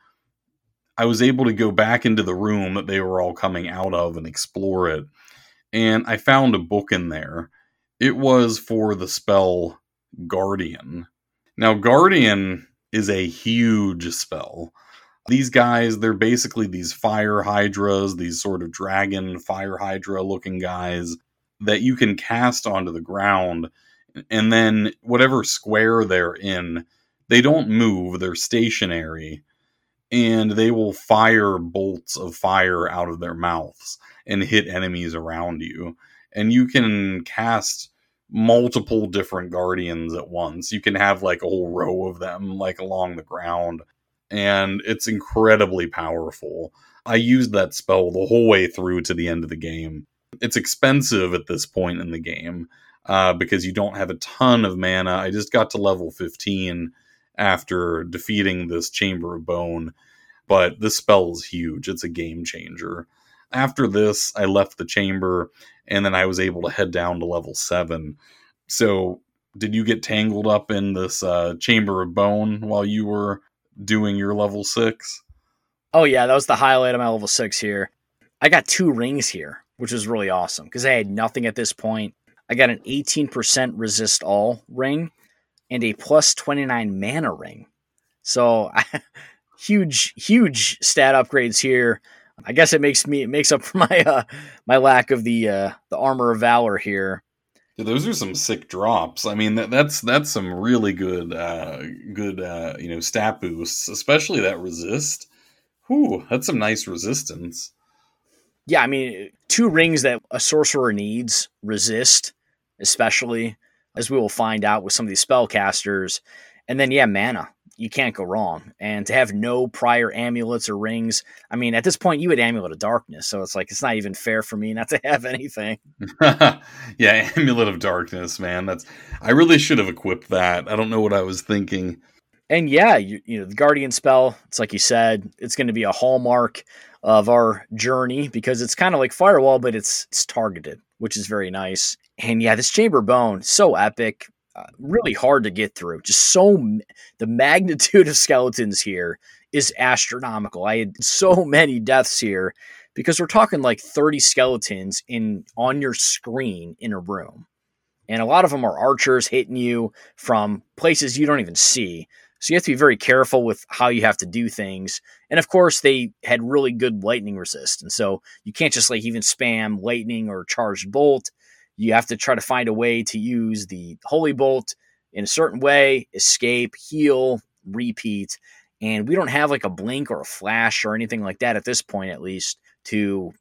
I 0.97 1.07
was 1.07 1.23
able 1.23 1.47
to 1.47 1.53
go 1.53 1.71
back 1.71 2.07
into 2.07 2.23
the 2.23 2.35
room 2.35 2.75
that 2.75 2.87
they 2.87 3.01
were 3.01 3.21
all 3.21 3.35
coming 3.35 3.69
out 3.69 3.95
of 3.95 4.17
and 4.17 4.27
explore 4.27 4.89
it. 4.89 5.05
And 5.73 6.05
I 6.07 6.19
found 6.19 6.55
a 6.55 6.61
book 6.61 6.93
in 6.93 7.09
there. 7.09 7.51
It 7.99 8.17
was 8.17 8.59
for 8.59 8.95
the 8.95 9.09
spell 9.09 9.81
Guardian. 10.27 11.07
Now, 11.57 11.75
Guardian 11.75 12.69
is 12.93 13.09
a 13.09 13.27
huge 13.27 14.13
spell. 14.13 14.73
These 15.29 15.51
guys, 15.51 15.99
they're 15.99 16.15
basically 16.15 16.67
these 16.67 16.93
fire 16.93 17.43
hydras, 17.43 18.17
these 18.17 18.43
sort 18.43 18.63
of 18.63 18.73
dragon 18.73 19.39
fire 19.39 19.77
hydra 19.77 20.23
looking 20.23 20.59
guys 20.59 21.17
that 21.61 21.81
you 21.81 21.95
can 21.95 22.17
cast 22.17 22.67
onto 22.67 22.93
the 22.93 23.01
ground. 23.01 23.69
And 24.31 24.53
then 24.53 24.93
whatever 25.03 25.45
square 25.45 26.05
they're 26.05 26.35
in, 26.35 26.87
they 27.29 27.41
don't 27.41 27.69
move, 27.69 28.19
they're 28.19 28.35
stationary. 28.35 29.45
And 30.11 30.51
they 30.51 30.71
will 30.71 30.93
fire 30.93 31.57
bolts 31.57 32.17
of 32.17 32.35
fire 32.35 32.91
out 32.91 33.09
of 33.09 33.21
their 33.21 33.35
mouths 33.35 33.99
and 34.27 34.43
hit 34.43 34.69
enemies 34.69 35.15
around 35.15 35.63
you. 35.63 35.97
And 36.33 36.53
you 36.53 36.67
can 36.67 37.23
cast 37.25 37.91
multiple 38.31 39.07
different 39.07 39.51
guardians 39.51 40.15
at 40.15 40.29
once. 40.29 40.73
You 40.73 40.81
can 40.81 40.95
have 40.95 41.23
like 41.23 41.43
a 41.43 41.49
whole 41.49 41.71
row 41.71 42.09
of 42.09 42.19
them 42.19 42.59
like 42.59 42.81
along 42.81 43.17
the 43.17 43.23
ground 43.23 43.83
and 44.33 44.81
it's 44.87 45.07
incredibly 45.07 45.87
powerful. 45.87 46.73
I 47.05 47.17
used 47.17 47.53
that 47.53 47.75
spell 47.75 48.11
the 48.11 48.27
whole 48.27 48.49
way 48.49 48.67
through 48.67 49.03
to 49.03 49.15
the 49.15 49.29
end 49.29 49.45
of 49.45 49.51
the 49.51 49.57
game. 49.57 50.07
It's 50.41 50.57
expensive 50.57 51.35
at 51.35 51.47
this 51.47 51.67
point 51.67 52.01
in 52.01 52.11
the 52.11 52.19
game 52.19 52.69
uh, 53.07 53.35
because 53.35 53.67
you 53.67 53.73
don't 53.73 53.97
have 53.97 54.09
a 54.09 54.15
ton 54.15 54.65
of 54.65 54.79
mana. 54.79 55.17
I 55.17 55.31
just 55.31 55.53
got 55.53 55.71
to 55.71 55.79
level 55.79 56.11
15 56.11 56.93
after 57.37 58.05
defeating 58.05 58.69
this 58.69 58.89
Chamber 58.89 59.35
of 59.35 59.45
Bone, 59.45 59.93
but 60.49 60.81
this 60.81 60.97
spell 60.97 61.31
is 61.33 61.45
huge. 61.45 61.89
It's 61.89 62.05
a 62.05 62.09
game 62.09 62.45
changer. 62.45 63.07
After 63.53 63.87
this, 63.87 64.33
I 64.35 64.47
left 64.47 64.79
the 64.79 64.87
chamber 64.87 65.51
and 65.87 66.07
then 66.07 66.15
I 66.15 66.25
was 66.25 66.41
able 66.41 66.63
to 66.63 66.71
head 66.71 66.91
down 66.91 67.21
to 67.21 67.27
level 67.27 67.55
7. 67.55 68.17
So, 68.67 69.21
did 69.59 69.75
you 69.75 69.85
get 69.85 70.03
tangled 70.03 70.47
up 70.47 70.71
in 70.71 70.95
this 70.95 71.23
uh, 71.23 71.57
Chamber 71.61 72.01
of 72.01 72.15
Bone 72.15 72.61
while 72.63 72.87
you 72.87 73.05
were 73.05 73.43
doing 73.85 74.17
your 74.17 74.35
level 74.35 74.65
6? 74.65 75.23
Oh 75.95 76.05
yeah, 76.05 76.27
that 76.27 76.35
was 76.35 76.47
the 76.47 76.57
highlight 76.57 76.95
of 76.95 77.01
my 77.01 77.09
level 77.09 77.29
six 77.29 77.61
here. 77.61 77.91
I 78.41 78.49
got 78.49 78.67
two 78.67 78.91
rings 78.91 79.29
here, 79.29 79.65
which 79.77 79.93
was 79.93 80.07
really 80.07 80.31
awesome 80.31 80.65
because 80.65 80.87
I 80.87 80.93
had 80.93 81.09
nothing 81.09 81.45
at 81.45 81.55
this 81.55 81.73
point. 81.73 82.15
I 82.49 82.55
got 82.55 82.71
an 82.71 82.81
18% 82.87 83.73
resist 83.77 84.23
all 84.23 84.63
ring 84.69 85.11
and 85.71 85.85
a 85.85 85.93
plus 85.93 86.35
29 86.35 86.99
mana 86.99 87.33
ring. 87.33 87.67
So 88.23 88.71
huge, 89.59 90.15
huge 90.17 90.79
stat 90.81 91.15
upgrades 91.15 91.61
here. 91.61 92.01
I 92.45 92.53
guess 92.53 92.73
it 92.73 92.81
makes 92.81 93.07
me 93.07 93.23
it 93.23 93.29
makes 93.29 93.53
up 93.53 93.63
for 93.63 93.79
my 93.79 94.03
uh, 94.07 94.23
my 94.67 94.79
lack 94.79 95.11
of 95.11 95.25
the 95.25 95.49
uh, 95.49 95.71
the 95.91 95.99
armor 95.99 96.31
of 96.31 96.41
valor 96.41 96.79
here. 96.79 97.23
Yeah, 97.77 97.85
those 97.85 98.07
are 98.07 98.13
some 98.13 98.35
sick 98.35 98.69
drops. 98.69 99.25
I 99.25 99.35
mean, 99.35 99.55
that, 99.55 99.71
that's 99.71 100.01
that's 100.03 100.31
some 100.31 100.53
really 100.53 100.93
good, 100.93 101.33
uh, 101.33 101.83
good, 102.13 102.41
uh, 102.41 102.75
you 102.79 102.89
know, 102.89 103.01
stat 103.01 103.41
boosts, 103.41 103.89
especially 103.89 104.41
that 104.41 104.61
resist. 104.61 105.29
Whew, 105.87 106.27
that's 106.31 106.47
some 106.47 106.59
nice 106.59 106.87
resistance. 106.87 107.73
Yeah, 108.67 108.83
I 108.83 108.87
mean, 108.87 109.31
two 109.49 109.69
rings 109.69 110.03
that 110.03 110.23
a 110.31 110.39
sorcerer 110.39 110.93
needs 110.93 111.49
resist, 111.63 112.33
especially 112.81 113.57
as 113.97 114.11
we 114.11 114.19
will 114.19 114.29
find 114.29 114.65
out 114.65 114.83
with 114.83 114.93
some 114.93 115.07
of 115.07 115.09
these 115.09 115.25
spellcasters. 115.25 116.21
And 116.69 116.79
then, 116.79 116.91
yeah, 116.91 117.07
mana. 117.07 117.49
You 117.77 117.91
can't 117.91 118.15
go 118.15 118.25
wrong. 118.25 118.73
And 118.81 119.07
to 119.07 119.13
have 119.13 119.33
no 119.33 119.67
prior 119.67 120.13
amulets 120.15 120.69
or 120.69 120.77
rings, 120.77 121.25
I 121.51 121.57
mean, 121.57 121.75
at 121.75 121.85
this 121.85 121.97
point, 121.97 122.21
you 122.21 122.31
had 122.31 122.39
Amulet 122.39 122.73
of 122.73 122.79
Darkness. 122.79 123.27
So 123.27 123.43
it's 123.43 123.55
like, 123.55 123.71
it's 123.71 123.83
not 123.83 123.97
even 123.97 124.15
fair 124.15 124.43
for 124.43 124.57
me 124.57 124.75
not 124.75 124.89
to 124.91 125.01
have 125.05 125.25
anything. 125.25 125.79
yeah, 126.21 127.31
Amulet 127.37 127.69
of 127.69 127.79
Darkness, 127.79 128.39
man. 128.39 128.67
That's 128.67 128.85
I 129.21 129.31
really 129.31 129.59
should 129.59 129.79
have 129.79 129.89
equipped 129.89 130.29
that. 130.29 130.69
I 130.69 130.77
don't 130.77 130.91
know 130.91 131.01
what 131.01 131.13
I 131.13 131.23
was 131.23 131.43
thinking. 131.43 132.01
And 132.51 132.69
yeah, 132.69 132.99
you, 132.99 133.21
you 133.25 133.41
know, 133.41 133.47
the 133.47 133.55
Guardian 133.55 133.91
spell, 133.91 134.37
it's 134.47 134.59
like 134.59 134.75
you 134.75 134.79
said, 134.79 135.33
it's 135.39 135.57
going 135.57 135.69
to 135.69 135.73
be 135.73 135.85
a 135.85 135.93
hallmark 135.93 136.65
of 137.03 137.29
our 137.29 137.67
journey 137.75 138.29
because 138.29 138.61
it's 138.61 138.75
kind 138.75 138.95
of 138.95 138.99
like 138.99 139.13
Firewall, 139.13 139.59
but 139.59 139.75
it's 139.75 140.07
it's 140.11 140.27
targeted, 140.27 140.81
which 140.99 141.17
is 141.17 141.27
very 141.27 141.51
nice. 141.51 141.97
And 142.19 142.43
yeah, 142.43 142.55
this 142.55 142.71
Chamber 142.71 143.01
Bone, 143.01 143.43
so 143.43 143.75
epic, 143.75 144.27
uh, 144.55 144.65
really 144.79 145.13
hard 145.13 145.45
to 145.45 145.51
get 145.51 145.75
through. 145.75 146.03
Just 146.03 146.33
so 146.33 146.57
the 147.19 147.27
magnitude 147.27 148.09
of 148.09 148.17
skeletons 148.17 148.81
here 148.81 149.19
is 149.53 149.73
astronomical. 149.79 150.65
I 150.65 150.79
had 150.79 151.03
so 151.03 151.45
many 151.47 151.81
deaths 151.81 152.21
here 152.21 152.55
because 152.95 153.19
we're 153.21 153.27
talking 153.27 153.63
like 153.63 153.81
30 153.81 154.21
skeletons 154.21 155.03
in 155.09 155.45
on 155.57 155.81
your 155.81 155.95
screen 155.95 156.77
in 156.81 156.93
a 156.93 156.99
room. 156.99 157.47
And 158.09 158.21
a 158.21 158.27
lot 158.27 158.45
of 158.45 158.51
them 158.51 158.65
are 158.65 158.79
archers 158.79 159.27
hitting 159.27 159.57
you 159.57 159.93
from 160.17 160.63
places 160.77 161.17
you 161.17 161.27
don't 161.27 161.41
even 161.41 161.55
see. 161.55 162.09
So 162.41 162.53
you 162.53 162.57
have 162.57 162.65
to 162.65 162.73
be 162.73 162.77
very 162.77 162.97
careful 162.97 163.45
with 163.45 163.65
how 163.69 163.89
you 163.89 164.01
have 164.03 164.17
to 164.19 164.27
do 164.27 164.49
things. 164.49 165.01
And 165.31 165.39
of 165.39 165.49
course, 165.49 165.81
they 165.81 166.13
had 166.25 166.43
really 166.43 166.73
good 166.73 167.05
lightning 167.05 167.39
resist. 167.39 167.83
And 167.83 167.93
so 167.93 168.21
you 168.43 168.53
can't 168.53 168.75
just 168.75 168.91
like 168.91 169.05
even 169.05 169.23
spam 169.23 169.81
lightning 169.81 170.29
or 170.29 170.45
charged 170.45 170.91
bolt. 170.91 171.31
You 171.83 171.95
have 171.95 172.07
to 172.07 172.17
try 172.17 172.35
to 172.37 172.41
find 172.41 172.69
a 172.69 172.73
way 172.73 173.03
to 173.05 173.19
use 173.19 173.67
the 173.67 173.99
holy 174.05 174.33
bolt 174.33 174.75
in 175.13 175.25
a 175.25 175.27
certain 175.27 175.59
way, 175.59 176.07
escape, 176.15 176.75
heal, 176.77 177.41
repeat. 177.67 178.39
And 178.81 179.09
we 179.09 179.17
don't 179.17 179.29
have 179.29 179.51
like 179.51 179.65
a 179.65 179.71
blink 179.71 180.11
or 180.11 180.21
a 180.21 180.25
flash 180.25 180.85
or 180.85 180.95
anything 180.95 181.23
like 181.23 181.41
that 181.41 181.57
at 181.57 181.65
this 181.65 181.83
point, 181.83 182.13
at 182.13 182.23
least, 182.23 182.59
to 182.85 183.33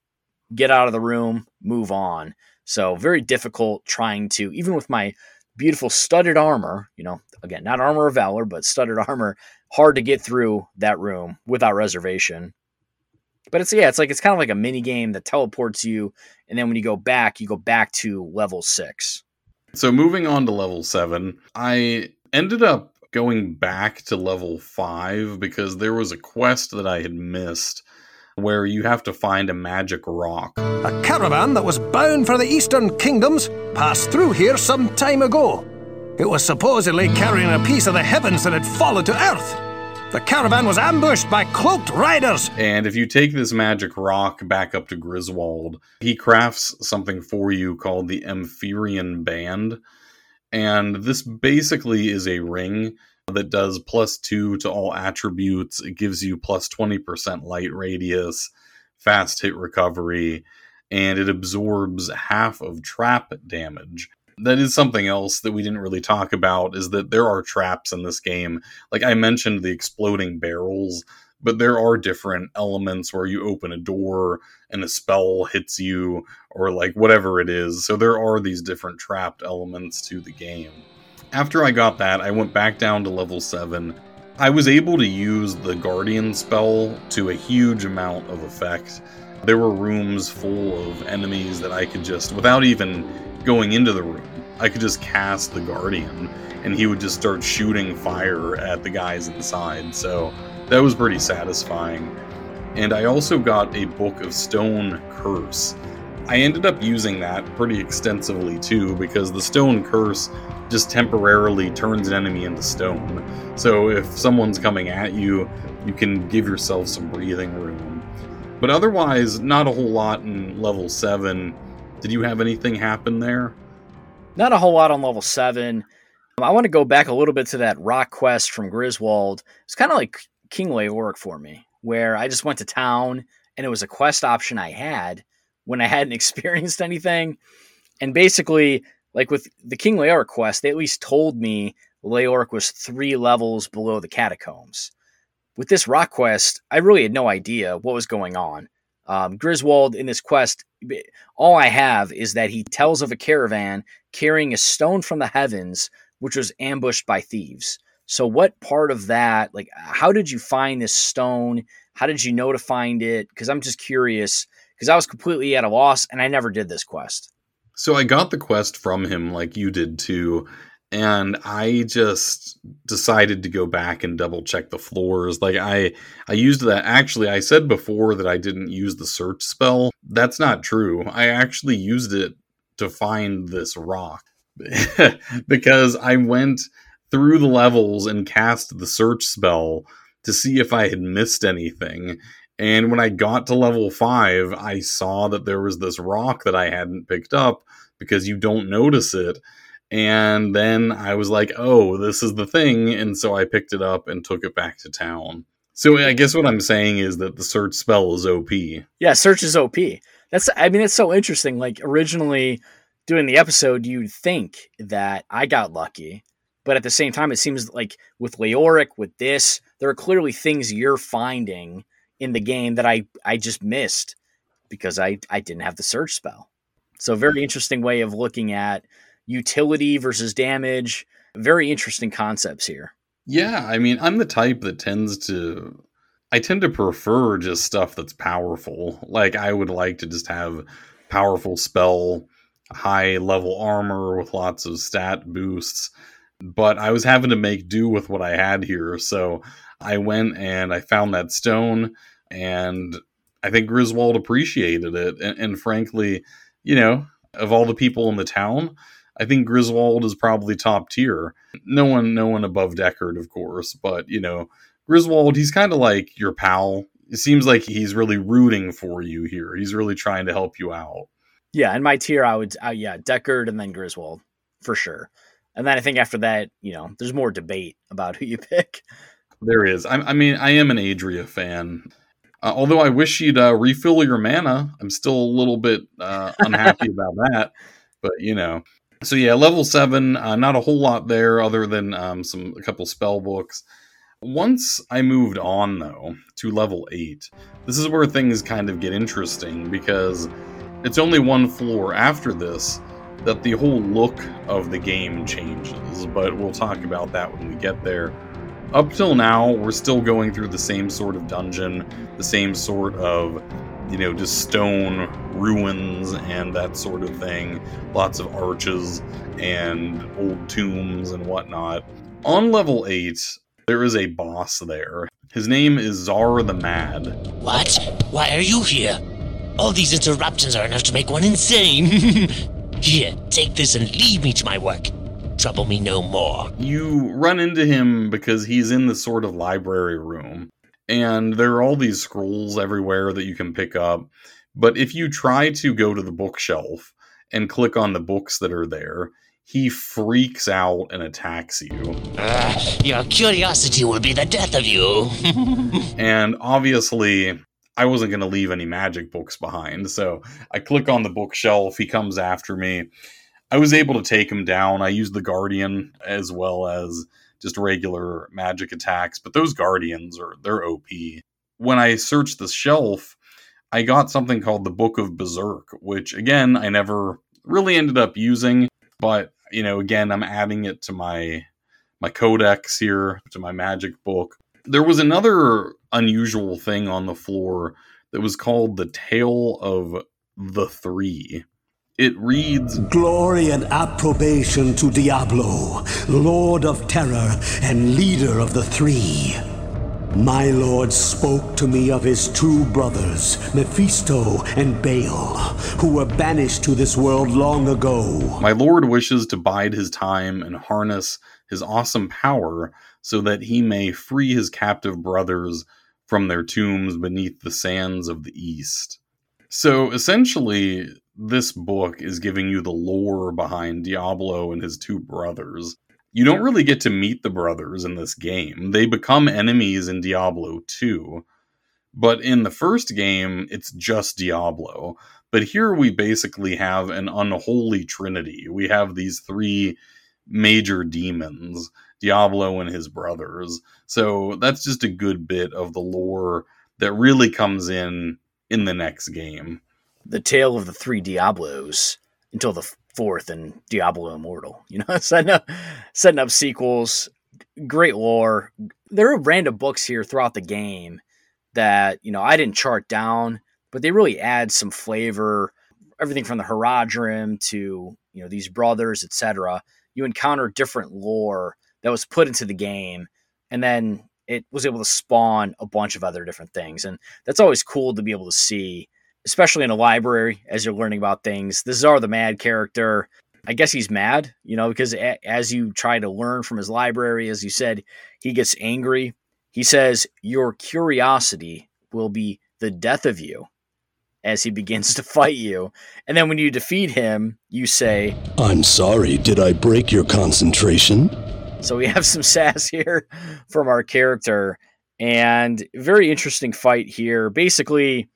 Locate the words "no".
147.14-147.30, 261.66-261.86, 262.14-262.28, 335.80-336.02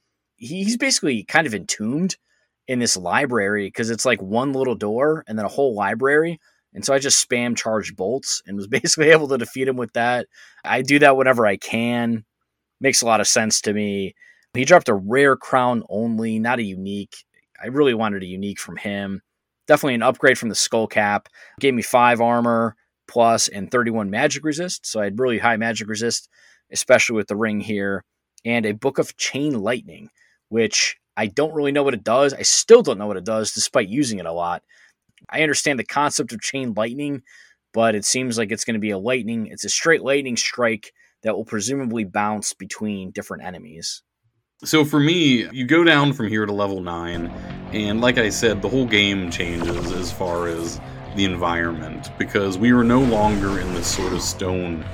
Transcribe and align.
he's 0.46 0.78
basically 0.78 1.24
kind 1.24 1.48
of 1.48 1.54
entombed 1.54 2.18
in 2.68 2.80
this 2.80 2.98
library 2.98 3.68
because 3.68 3.90
it's 3.90 4.06
like 4.06 4.22
one 4.22 4.54
little 4.54 4.76
door 4.76 5.24
and 5.28 5.38
then 5.38 5.46
a 5.46 5.50
whole 5.50 5.76
library. 5.76 6.40
And 6.74 6.84
so 6.84 6.94
I 6.94 7.00
just 7.00 7.28
spam 7.28 7.56
charged 7.56 7.96
bolts 7.96 8.42
and 8.46 8.58
was 8.58 8.68
basically 8.68 9.10
able 9.10 9.28
to 9.30 9.38
defeat 9.38 9.68
him 9.68 9.78
with 9.78 9.94
that. 9.94 10.28
I 10.64 10.82
do 10.82 11.00
that 11.00 11.18
whenever 11.18 11.46
I 11.46 11.58
can. 11.58 12.26
Makes 12.82 13.02
a 13.02 13.06
lot 13.06 13.22
of 13.22 13.28
sense 13.28 13.62
to 13.62 13.74
me. 13.74 14.16
He 14.54 14.66
dropped 14.66 14.90
a 14.90 14.94
rare 14.94 15.36
crown 15.36 15.84
only, 15.90 16.40
not 16.40 16.60
a 16.60 16.64
unique. 16.64 17.16
I 17.62 17.68
really 17.68 17.94
wanted 17.94 18.24
a 18.24 18.28
unique 18.28 18.60
from 18.60 18.78
him. 18.78 19.22
Definitely 19.68 19.96
an 19.96 20.04
upgrade 20.04 20.38
from 20.38 20.50
the 20.50 20.56
skull 20.56 20.88
cap. 20.88 21.30
Gave 21.60 21.74
me 21.74 21.82
five 21.82 22.22
armor, 22.22 22.76
plus 23.08 23.48
and 23.48 23.70
31 23.72 24.10
magic 24.10 24.44
resist. 24.44 24.86
So 24.86 25.00
I 25.00 25.06
had 25.06 25.20
really 25.20 25.40
high 25.40 25.58
magic 25.58 25.88
resist, 25.88 26.30
especially 26.72 27.16
with 27.16 27.28
the 27.28 27.36
ring 27.36 27.60
here, 27.60 28.04
and 28.44 28.66
a 28.66 28.74
book 28.74 28.98
of 28.98 29.18
chain 29.18 29.60
lightning, 29.60 30.10
which 30.50 30.98
I 31.18 31.28
don't 31.28 31.54
really 31.54 31.72
know 31.72 31.84
what 31.84 31.94
it 31.94 32.04
does. 32.04 32.34
I 32.34 32.42
still 32.42 32.82
don't 32.82 32.98
know 32.98 33.08
what 33.08 33.18
it 33.18 33.26
does, 33.26 33.54
despite 33.54 33.88
using 33.90 34.20
it 34.20 34.26
a 34.26 34.34
lot. 34.34 34.64
I 35.30 35.42
understand 35.42 35.80
the 35.80 35.86
concept 35.86 36.34
of 36.34 36.42
chain 36.42 36.74
lightning, 36.76 37.24
but 37.74 37.96
it 37.96 38.06
seems 38.06 38.38
like 38.38 38.52
it's 38.52 38.66
going 38.66 38.76
to 38.76 38.80
be 38.80 38.92
a 38.92 38.98
lightning. 38.98 39.48
It's 39.48 39.64
a 39.64 39.70
straight 39.70 40.02
lightning 40.02 40.38
strike 40.38 40.94
that 41.24 41.36
will 41.36 41.46
presumably 41.46 42.04
bounce 42.04 42.54
between 42.54 43.12
different 43.12 43.44
enemies. 43.44 44.04
So 44.64 44.86
for 44.86 45.00
me, 45.00 45.50
you 45.52 45.66
go 45.66 45.84
down 45.84 46.14
from 46.14 46.28
here 46.28 46.46
to 46.46 46.54
level 46.54 46.82
9, 46.82 47.28
And 47.74 48.00
like 48.00 48.18
I 48.18 48.30
said, 48.30 48.62
the 48.62 48.70
whole 48.70 48.86
game 48.86 49.30
changes 49.30 49.92
as 49.92 50.12
far 50.12 50.48
as 50.48 50.80
the 51.16 51.26
environment 51.26 52.10
because 52.18 52.58
we 52.58 52.72
were 52.72 52.84
no 52.84 53.02
longer 53.02 53.60
in 53.60 53.74
this 53.74 53.94
sort 53.94 54.14
of 54.14 54.22
stone 54.22 54.86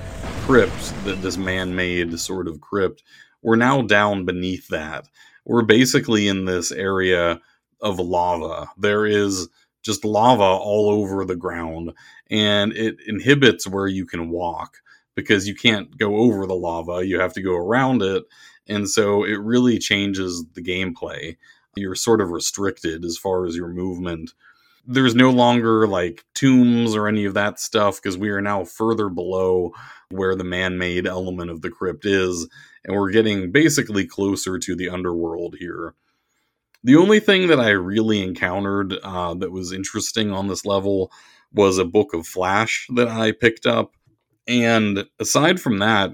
crypt 0.41 0.93
that 1.03 1.21
this 1.21 1.37
man-made 1.37 2.19
sort 2.19 2.47
of 2.47 2.61
crypt. 2.61 3.03
We're 3.43 3.55
now 3.55 3.81
down 3.81 4.25
beneath 4.25 4.67
that. 4.69 5.07
We're 5.51 5.63
basically 5.63 6.29
in 6.29 6.45
this 6.45 6.71
area 6.71 7.41
of 7.81 7.99
lava. 7.99 8.69
There 8.77 9.05
is 9.05 9.49
just 9.83 10.05
lava 10.05 10.43
all 10.45 10.89
over 10.89 11.25
the 11.25 11.35
ground 11.35 11.91
and 12.29 12.71
it 12.71 12.95
inhibits 13.05 13.67
where 13.67 13.87
you 13.87 14.05
can 14.05 14.29
walk 14.29 14.77
because 15.13 15.49
you 15.49 15.53
can't 15.53 15.97
go 15.97 16.15
over 16.15 16.47
the 16.47 16.55
lava, 16.55 17.05
you 17.05 17.19
have 17.19 17.33
to 17.33 17.41
go 17.41 17.53
around 17.53 18.01
it. 18.01 18.23
And 18.69 18.89
so 18.89 19.25
it 19.25 19.41
really 19.41 19.77
changes 19.77 20.45
the 20.53 20.63
gameplay. 20.63 21.35
You're 21.75 21.95
sort 21.95 22.21
of 22.21 22.29
restricted 22.29 23.03
as 23.03 23.17
far 23.17 23.45
as 23.45 23.53
your 23.53 23.67
movement. 23.67 24.31
There's 24.87 25.15
no 25.15 25.31
longer 25.31 25.85
like 25.85 26.23
tombs 26.33 26.95
or 26.95 27.09
any 27.09 27.25
of 27.25 27.33
that 27.33 27.59
stuff 27.59 28.01
because 28.01 28.17
we 28.17 28.29
are 28.29 28.41
now 28.41 28.63
further 28.63 29.09
below 29.09 29.73
where 30.11 30.35
the 30.35 30.45
man 30.45 30.77
made 30.77 31.05
element 31.05 31.51
of 31.51 31.61
the 31.61 31.69
crypt 31.69 32.05
is. 32.05 32.47
And 32.83 32.95
we're 32.95 33.11
getting 33.11 33.51
basically 33.51 34.05
closer 34.05 34.57
to 34.57 34.75
the 34.75 34.89
underworld 34.89 35.55
here. 35.59 35.93
The 36.83 36.95
only 36.95 37.19
thing 37.19 37.47
that 37.47 37.59
I 37.59 37.69
really 37.69 38.23
encountered 38.23 38.93
uh, 39.03 39.35
that 39.35 39.51
was 39.51 39.71
interesting 39.71 40.31
on 40.31 40.47
this 40.47 40.65
level 40.65 41.11
was 41.53 41.77
a 41.77 41.85
book 41.85 42.13
of 42.13 42.25
Flash 42.25 42.87
that 42.95 43.07
I 43.07 43.33
picked 43.33 43.67
up. 43.67 43.93
And 44.47 45.05
aside 45.19 45.61
from 45.61 45.79
that, 45.79 46.11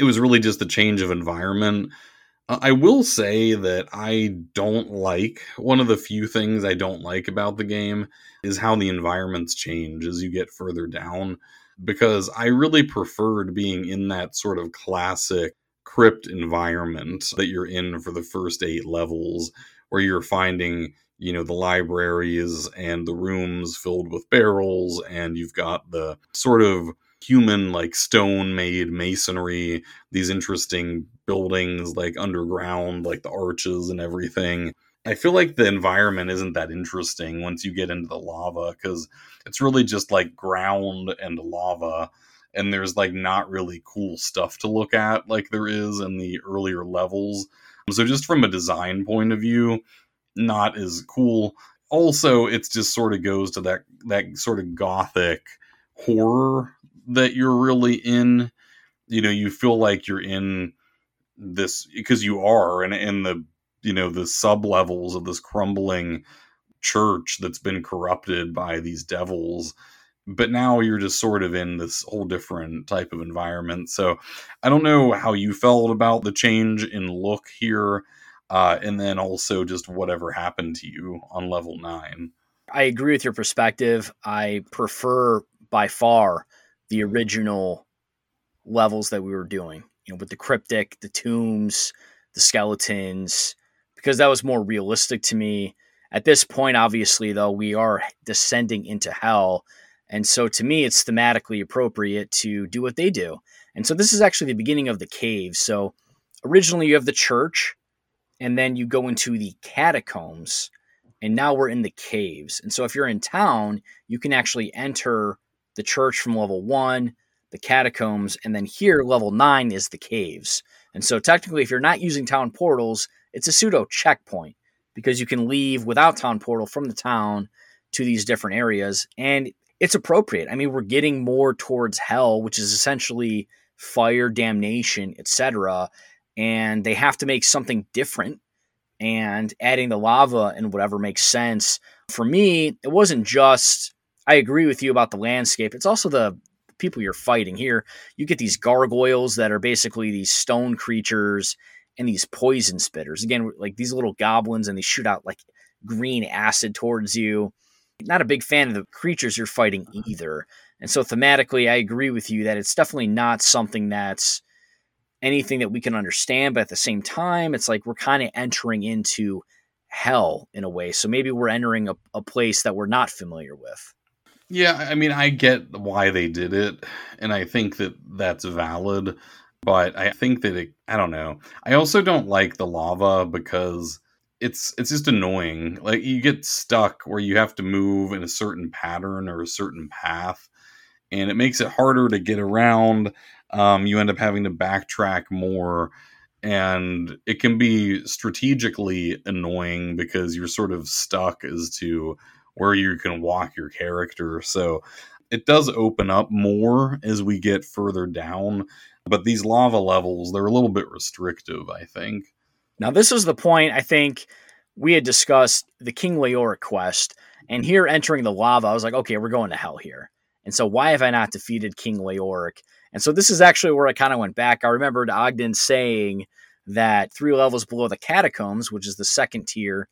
it 0.00 0.04
was 0.04 0.18
really 0.18 0.40
just 0.40 0.62
a 0.62 0.66
change 0.66 1.00
of 1.00 1.10
environment. 1.10 1.92
Uh, 2.48 2.58
I 2.60 2.72
will 2.72 3.04
say 3.04 3.54
that 3.54 3.88
I 3.92 4.36
don't 4.54 4.90
like 4.90 5.42
one 5.56 5.80
of 5.80 5.86
the 5.86 5.96
few 5.96 6.26
things 6.26 6.64
I 6.64 6.74
don't 6.74 7.02
like 7.02 7.28
about 7.28 7.56
the 7.56 7.64
game 7.64 8.08
is 8.42 8.58
how 8.58 8.74
the 8.74 8.88
environments 8.88 9.54
change 9.54 10.06
as 10.06 10.22
you 10.22 10.30
get 10.30 10.50
further 10.50 10.86
down 10.86 11.38
because 11.84 12.28
I 12.36 12.46
really 12.46 12.82
preferred 12.82 13.54
being 13.54 13.88
in 13.88 14.08
that 14.08 14.34
sort 14.34 14.58
of 14.58 14.72
classic 14.72 15.54
crypt 15.88 16.26
environment 16.26 17.24
that 17.36 17.46
you're 17.46 17.66
in 17.66 17.98
for 17.98 18.12
the 18.12 18.22
first 18.22 18.62
8 18.62 18.84
levels 18.84 19.50
where 19.88 20.02
you're 20.02 20.20
finding 20.20 20.92
you 21.16 21.32
know 21.32 21.42
the 21.42 21.54
libraries 21.54 22.68
and 22.76 23.08
the 23.08 23.14
rooms 23.14 23.74
filled 23.74 24.12
with 24.12 24.28
barrels 24.28 25.02
and 25.08 25.38
you've 25.38 25.54
got 25.54 25.90
the 25.90 26.18
sort 26.34 26.60
of 26.60 26.88
human 27.24 27.72
like 27.72 27.94
stone 27.94 28.54
made 28.54 28.92
masonry 28.92 29.82
these 30.12 30.28
interesting 30.28 31.06
buildings 31.26 31.96
like 31.96 32.14
underground 32.18 33.06
like 33.06 33.22
the 33.22 33.30
arches 33.30 33.88
and 33.88 33.98
everything. 33.98 34.72
I 35.06 35.14
feel 35.14 35.32
like 35.32 35.56
the 35.56 35.66
environment 35.66 36.30
isn't 36.30 36.52
that 36.52 36.70
interesting 36.70 37.40
once 37.40 37.64
you 37.64 37.72
get 37.72 37.90
into 37.90 38.08
the 38.08 38.18
lava 38.18 38.72
because 38.72 39.08
it's 39.46 39.60
really 39.60 39.84
just 39.84 40.10
like 40.10 40.36
ground 40.36 41.14
and 41.22 41.38
lava 41.38 42.10
and 42.54 42.72
there's 42.72 42.96
like 42.96 43.12
not 43.12 43.50
really 43.50 43.82
cool 43.84 44.16
stuff 44.16 44.58
to 44.58 44.68
look 44.68 44.94
at 44.94 45.28
like 45.28 45.48
there 45.50 45.68
is 45.68 46.00
in 46.00 46.16
the 46.18 46.40
earlier 46.46 46.84
levels 46.84 47.46
so 47.92 48.04
just 48.04 48.24
from 48.24 48.44
a 48.44 48.48
design 48.48 49.04
point 49.04 49.32
of 49.32 49.40
view, 49.40 49.80
not 50.36 50.76
as 50.76 51.02
cool. 51.02 51.54
Also, 51.90 52.46
it 52.46 52.68
just 52.70 52.94
sort 52.94 53.14
of 53.14 53.22
goes 53.22 53.50
to 53.52 53.60
that 53.62 53.84
that 54.06 54.36
sort 54.36 54.58
of 54.58 54.74
gothic 54.74 55.46
horror 55.94 56.74
that 57.08 57.34
you're 57.34 57.56
really 57.56 57.94
in. 57.94 58.50
You 59.06 59.22
know, 59.22 59.30
you 59.30 59.50
feel 59.50 59.78
like 59.78 60.06
you're 60.06 60.22
in 60.22 60.72
this 61.36 61.86
because 61.86 62.22
you 62.24 62.44
are, 62.44 62.82
and 62.82 62.92
in 62.92 63.22
the 63.22 63.44
you 63.82 63.92
know 63.92 64.10
the 64.10 64.26
sub 64.26 64.64
levels 64.64 65.14
of 65.14 65.24
this 65.24 65.40
crumbling 65.40 66.24
church 66.80 67.38
that's 67.40 67.58
been 67.58 67.82
corrupted 67.82 68.54
by 68.54 68.80
these 68.80 69.02
devils 69.02 69.74
but 70.28 70.50
now 70.50 70.80
you're 70.80 70.98
just 70.98 71.18
sort 71.18 71.42
of 71.42 71.54
in 71.54 71.78
this 71.78 72.02
whole 72.02 72.26
different 72.26 72.86
type 72.86 73.12
of 73.12 73.22
environment. 73.22 73.88
So 73.88 74.18
I 74.62 74.68
don't 74.68 74.82
know 74.82 75.12
how 75.12 75.32
you 75.32 75.54
felt 75.54 75.90
about 75.90 76.22
the 76.22 76.32
change 76.32 76.84
in 76.84 77.08
look 77.08 77.46
here, 77.58 78.04
uh, 78.50 78.78
and 78.82 79.00
then 79.00 79.18
also 79.18 79.64
just 79.64 79.88
whatever 79.88 80.30
happened 80.30 80.76
to 80.76 80.86
you 80.86 81.20
on 81.30 81.48
level 81.48 81.78
nine. 81.78 82.32
I 82.70 82.82
agree 82.82 83.12
with 83.12 83.24
your 83.24 83.32
perspective. 83.32 84.12
I 84.22 84.64
prefer 84.70 85.40
by 85.70 85.88
far 85.88 86.46
the 86.90 87.02
original 87.04 87.86
levels 88.66 89.08
that 89.10 89.22
we 89.22 89.32
were 89.32 89.46
doing, 89.46 89.82
you 90.06 90.12
know, 90.12 90.18
with 90.18 90.28
the 90.28 90.36
cryptic, 90.36 90.98
the 91.00 91.08
tombs, 91.08 91.94
the 92.34 92.40
skeletons, 92.40 93.56
because 93.96 94.18
that 94.18 94.26
was 94.26 94.44
more 94.44 94.62
realistic 94.62 95.22
to 95.22 95.36
me. 95.36 95.74
At 96.12 96.26
this 96.26 96.44
point, 96.44 96.76
obviously, 96.76 97.32
though, 97.32 97.50
we 97.50 97.74
are 97.74 98.02
descending 98.26 98.84
into 98.84 99.10
hell 99.10 99.64
and 100.10 100.26
so 100.26 100.48
to 100.48 100.64
me, 100.64 100.84
it's 100.84 101.04
thematically 101.04 101.62
appropriate 101.62 102.30
to 102.32 102.66
do 102.66 102.82
what 102.82 102.96
they 102.96 103.10
do. 103.10 103.38
And 103.74 103.86
so 103.86 103.94
this 103.94 104.12
is 104.12 104.20
actually 104.20 104.48
the 104.48 104.58
beginning 104.58 104.88
of 104.88 104.98
the 104.98 105.06
cave. 105.06 105.54
So 105.54 105.94
originally 106.44 106.86
you 106.86 106.94
have 106.94 107.04
the 107.04 107.12
church, 107.12 107.76
and 108.40 108.56
then 108.56 108.76
you 108.76 108.86
go 108.86 109.08
into 109.08 109.36
the 109.36 109.54
catacombs, 109.62 110.70
and 111.20 111.34
now 111.34 111.54
we're 111.54 111.68
in 111.68 111.82
the 111.82 111.94
caves. 111.96 112.60
And 112.62 112.72
so 112.72 112.84
if 112.84 112.94
you're 112.94 113.08
in 113.08 113.20
town, 113.20 113.82
you 114.06 114.18
can 114.18 114.32
actually 114.32 114.72
enter 114.74 115.38
the 115.76 115.82
church 115.82 116.18
from 116.20 116.36
level 116.36 116.62
one, 116.62 117.14
the 117.50 117.58
catacombs, 117.58 118.36
and 118.44 118.54
then 118.54 118.64
here, 118.64 119.02
level 119.02 119.30
nine 119.30 119.72
is 119.72 119.88
the 119.88 119.98
caves. 119.98 120.62
And 120.94 121.04
so 121.04 121.18
technically, 121.18 121.62
if 121.62 121.70
you're 121.70 121.80
not 121.80 122.00
using 122.00 122.26
town 122.26 122.50
portals, 122.50 123.08
it's 123.32 123.48
a 123.48 123.52
pseudo 123.52 123.84
checkpoint 123.84 124.56
because 124.94 125.20
you 125.20 125.26
can 125.26 125.48
leave 125.48 125.84
without 125.84 126.16
town 126.16 126.40
portal 126.40 126.66
from 126.66 126.86
the 126.86 126.94
town 126.94 127.48
to 127.92 128.04
these 128.04 128.24
different 128.24 128.56
areas. 128.56 129.06
And 129.16 129.50
it's 129.80 129.94
appropriate. 129.94 130.48
I 130.50 130.54
mean, 130.54 130.72
we're 130.72 130.82
getting 130.82 131.24
more 131.24 131.54
towards 131.54 131.98
hell, 131.98 132.42
which 132.42 132.58
is 132.58 132.72
essentially 132.72 133.48
fire, 133.76 134.28
damnation, 134.28 135.14
etc. 135.18 135.88
And 136.36 136.84
they 136.84 136.94
have 136.94 137.16
to 137.18 137.26
make 137.26 137.44
something 137.44 137.86
different. 137.92 138.40
And 139.00 139.54
adding 139.60 139.90
the 139.90 139.98
lava 139.98 140.52
and 140.56 140.72
whatever 140.72 140.98
makes 140.98 141.24
sense. 141.24 141.78
For 142.08 142.24
me, 142.24 142.76
it 142.82 142.88
wasn't 142.88 143.24
just, 143.24 143.94
I 144.26 144.34
agree 144.34 144.66
with 144.66 144.82
you 144.82 144.90
about 144.90 145.12
the 145.12 145.18
landscape. 145.18 145.72
It's 145.74 145.86
also 145.86 146.08
the 146.08 146.36
people 146.78 147.02
you're 147.02 147.12
fighting 147.12 147.56
here. 147.56 147.84
You 148.16 148.26
get 148.26 148.38
these 148.38 148.56
gargoyles 148.56 149.36
that 149.36 149.52
are 149.52 149.60
basically 149.60 150.10
these 150.10 150.32
stone 150.32 150.76
creatures 150.76 151.56
and 151.96 152.08
these 152.08 152.24
poison 152.24 152.78
spitters. 152.78 153.22
Again, 153.22 153.52
like 153.58 153.76
these 153.76 153.92
little 153.92 154.14
goblins, 154.14 154.66
and 154.66 154.76
they 154.76 154.82
shoot 154.82 155.06
out 155.06 155.24
like 155.24 155.38
green 155.86 156.24
acid 156.24 156.74
towards 156.74 157.14
you 157.14 157.52
not 158.02 158.20
a 158.22 158.26
big 158.26 158.42
fan 158.42 158.68
of 158.68 158.74
the 158.74 158.84
creatures 158.92 159.36
you're 159.36 159.46
fighting 159.46 159.86
either. 160.06 160.46
And 160.80 160.90
so 160.90 161.02
thematically, 161.02 161.68
I 161.70 161.74
agree 161.76 162.10
with 162.10 162.30
you 162.30 162.44
that 162.44 162.56
it's 162.56 162.74
definitely 162.74 163.08
not 163.08 163.42
something 163.42 163.88
that's 163.88 164.42
anything 165.22 165.58
that 165.60 165.72
we 165.72 165.80
can 165.80 165.94
understand, 165.94 166.54
but 166.54 166.60
at 166.60 166.68
the 166.68 166.76
same 166.76 167.02
time, 167.02 167.54
it's 167.54 167.68
like 167.68 167.84
we're 167.86 167.94
kind 167.94 168.22
of 168.22 168.30
entering 168.34 168.82
into 168.82 169.42
hell 169.88 170.48
in 170.52 170.64
a 170.64 170.68
way. 170.68 170.92
So 170.92 171.08
maybe 171.08 171.30
we're 171.30 171.48
entering 171.48 171.88
a, 171.88 171.96
a 172.14 172.22
place 172.22 172.62
that 172.62 172.76
we're 172.76 172.86
not 172.86 173.10
familiar 173.10 173.56
with. 173.56 173.94
Yeah, 174.50 174.74
I 174.74 174.94
mean, 174.94 175.12
I 175.12 175.28
get 175.28 175.76
why 175.76 176.10
they 176.10 176.28
did 176.28 176.54
it, 176.54 176.84
and 177.18 177.34
I 177.34 177.44
think 177.44 177.76
that 177.76 177.94
that's 178.16 178.44
valid, 178.44 179.16
but 179.60 179.96
I 179.96 180.10
think 180.10 180.40
that 180.42 180.56
it, 180.56 180.72
I 180.86 180.96
don't 180.96 181.10
know. 181.10 181.40
I 181.64 181.74
also 181.74 182.00
don't 182.00 182.28
like 182.28 182.56
the 182.56 182.66
lava 182.66 183.26
because 183.26 184.00
it's 184.40 184.74
it's 184.78 184.90
just 184.90 185.08
annoying. 185.08 185.78
Like 185.82 186.02
you 186.02 186.20
get 186.20 186.44
stuck 186.44 187.02
where 187.04 187.20
you 187.20 187.36
have 187.36 187.54
to 187.56 187.62
move 187.62 188.12
in 188.12 188.22
a 188.22 188.28
certain 188.28 188.70
pattern 188.70 189.28
or 189.28 189.42
a 189.42 189.46
certain 189.46 189.88
path, 189.88 190.48
and 191.12 191.30
it 191.30 191.34
makes 191.36 191.60
it 191.60 191.68
harder 191.68 192.08
to 192.08 192.18
get 192.18 192.38
around. 192.38 193.12
Um, 193.50 193.86
you 193.86 193.98
end 193.98 194.10
up 194.10 194.18
having 194.18 194.44
to 194.44 194.50
backtrack 194.50 195.24
more, 195.30 195.90
and 196.42 197.16
it 197.26 197.40
can 197.40 197.58
be 197.58 198.04
strategically 198.06 199.20
annoying 199.26 199.96
because 199.96 200.36
you're 200.36 200.48
sort 200.48 200.72
of 200.72 200.88
stuck 200.88 201.44
as 201.44 201.70
to 201.78 202.16
where 202.54 202.74
you 202.74 202.96
can 202.98 203.20
walk 203.22 203.56
your 203.56 203.70
character. 203.70 204.42
So 204.42 204.82
it 205.30 205.46
does 205.46 205.68
open 205.68 206.10
up 206.10 206.30
more 206.30 206.98
as 207.02 207.22
we 207.22 207.38
get 207.40 207.64
further 207.64 208.06
down, 208.06 208.66
but 209.06 209.24
these 209.24 209.44
lava 209.44 209.78
levels 209.78 210.32
they're 210.32 210.46
a 210.46 210.52
little 210.52 210.68
bit 210.70 210.88
restrictive, 210.90 211.68
I 211.70 211.84
think. 211.84 212.26
Now, 212.80 212.90
this 212.90 213.10
is 213.10 213.24
the 213.24 213.34
point 213.34 213.72
I 213.72 213.80
think 213.80 214.26
we 214.76 214.92
had 214.92 215.04
discussed 215.04 215.66
the 215.80 215.92
King 215.92 216.16
Leoric 216.16 216.60
quest, 216.60 217.14
and 217.48 217.64
here 217.64 217.86
entering 217.86 218.24
the 218.24 218.32
lava, 218.32 218.68
I 218.68 218.74
was 218.74 218.84
like, 218.84 218.94
okay, 218.94 219.16
we're 219.16 219.28
going 219.28 219.50
to 219.50 219.56
hell 219.56 219.76
here. 219.76 220.10
And 220.44 220.54
so, 220.54 220.66
why 220.66 220.92
have 220.92 221.02
I 221.02 221.10
not 221.10 221.32
defeated 221.32 221.76
King 221.76 221.98
Leoric? 221.98 222.62
And 222.92 223.02
so, 223.02 223.12
this 223.12 223.30
is 223.30 223.40
actually 223.40 223.72
where 223.72 223.88
I 223.88 223.92
kind 223.92 224.12
of 224.12 224.20
went 224.20 224.36
back. 224.36 224.60
I 224.62 224.68
remembered 224.68 225.10
Ogden 225.10 225.54
saying 225.54 226.26
that 226.66 227.12
three 227.12 227.34
levels 227.34 227.64
below 227.64 227.88
the 227.88 227.96
catacombs, 227.96 228.70
which 228.70 228.86
is 228.86 228.96
the 228.96 229.04
second 229.04 229.48
tier 229.48 229.88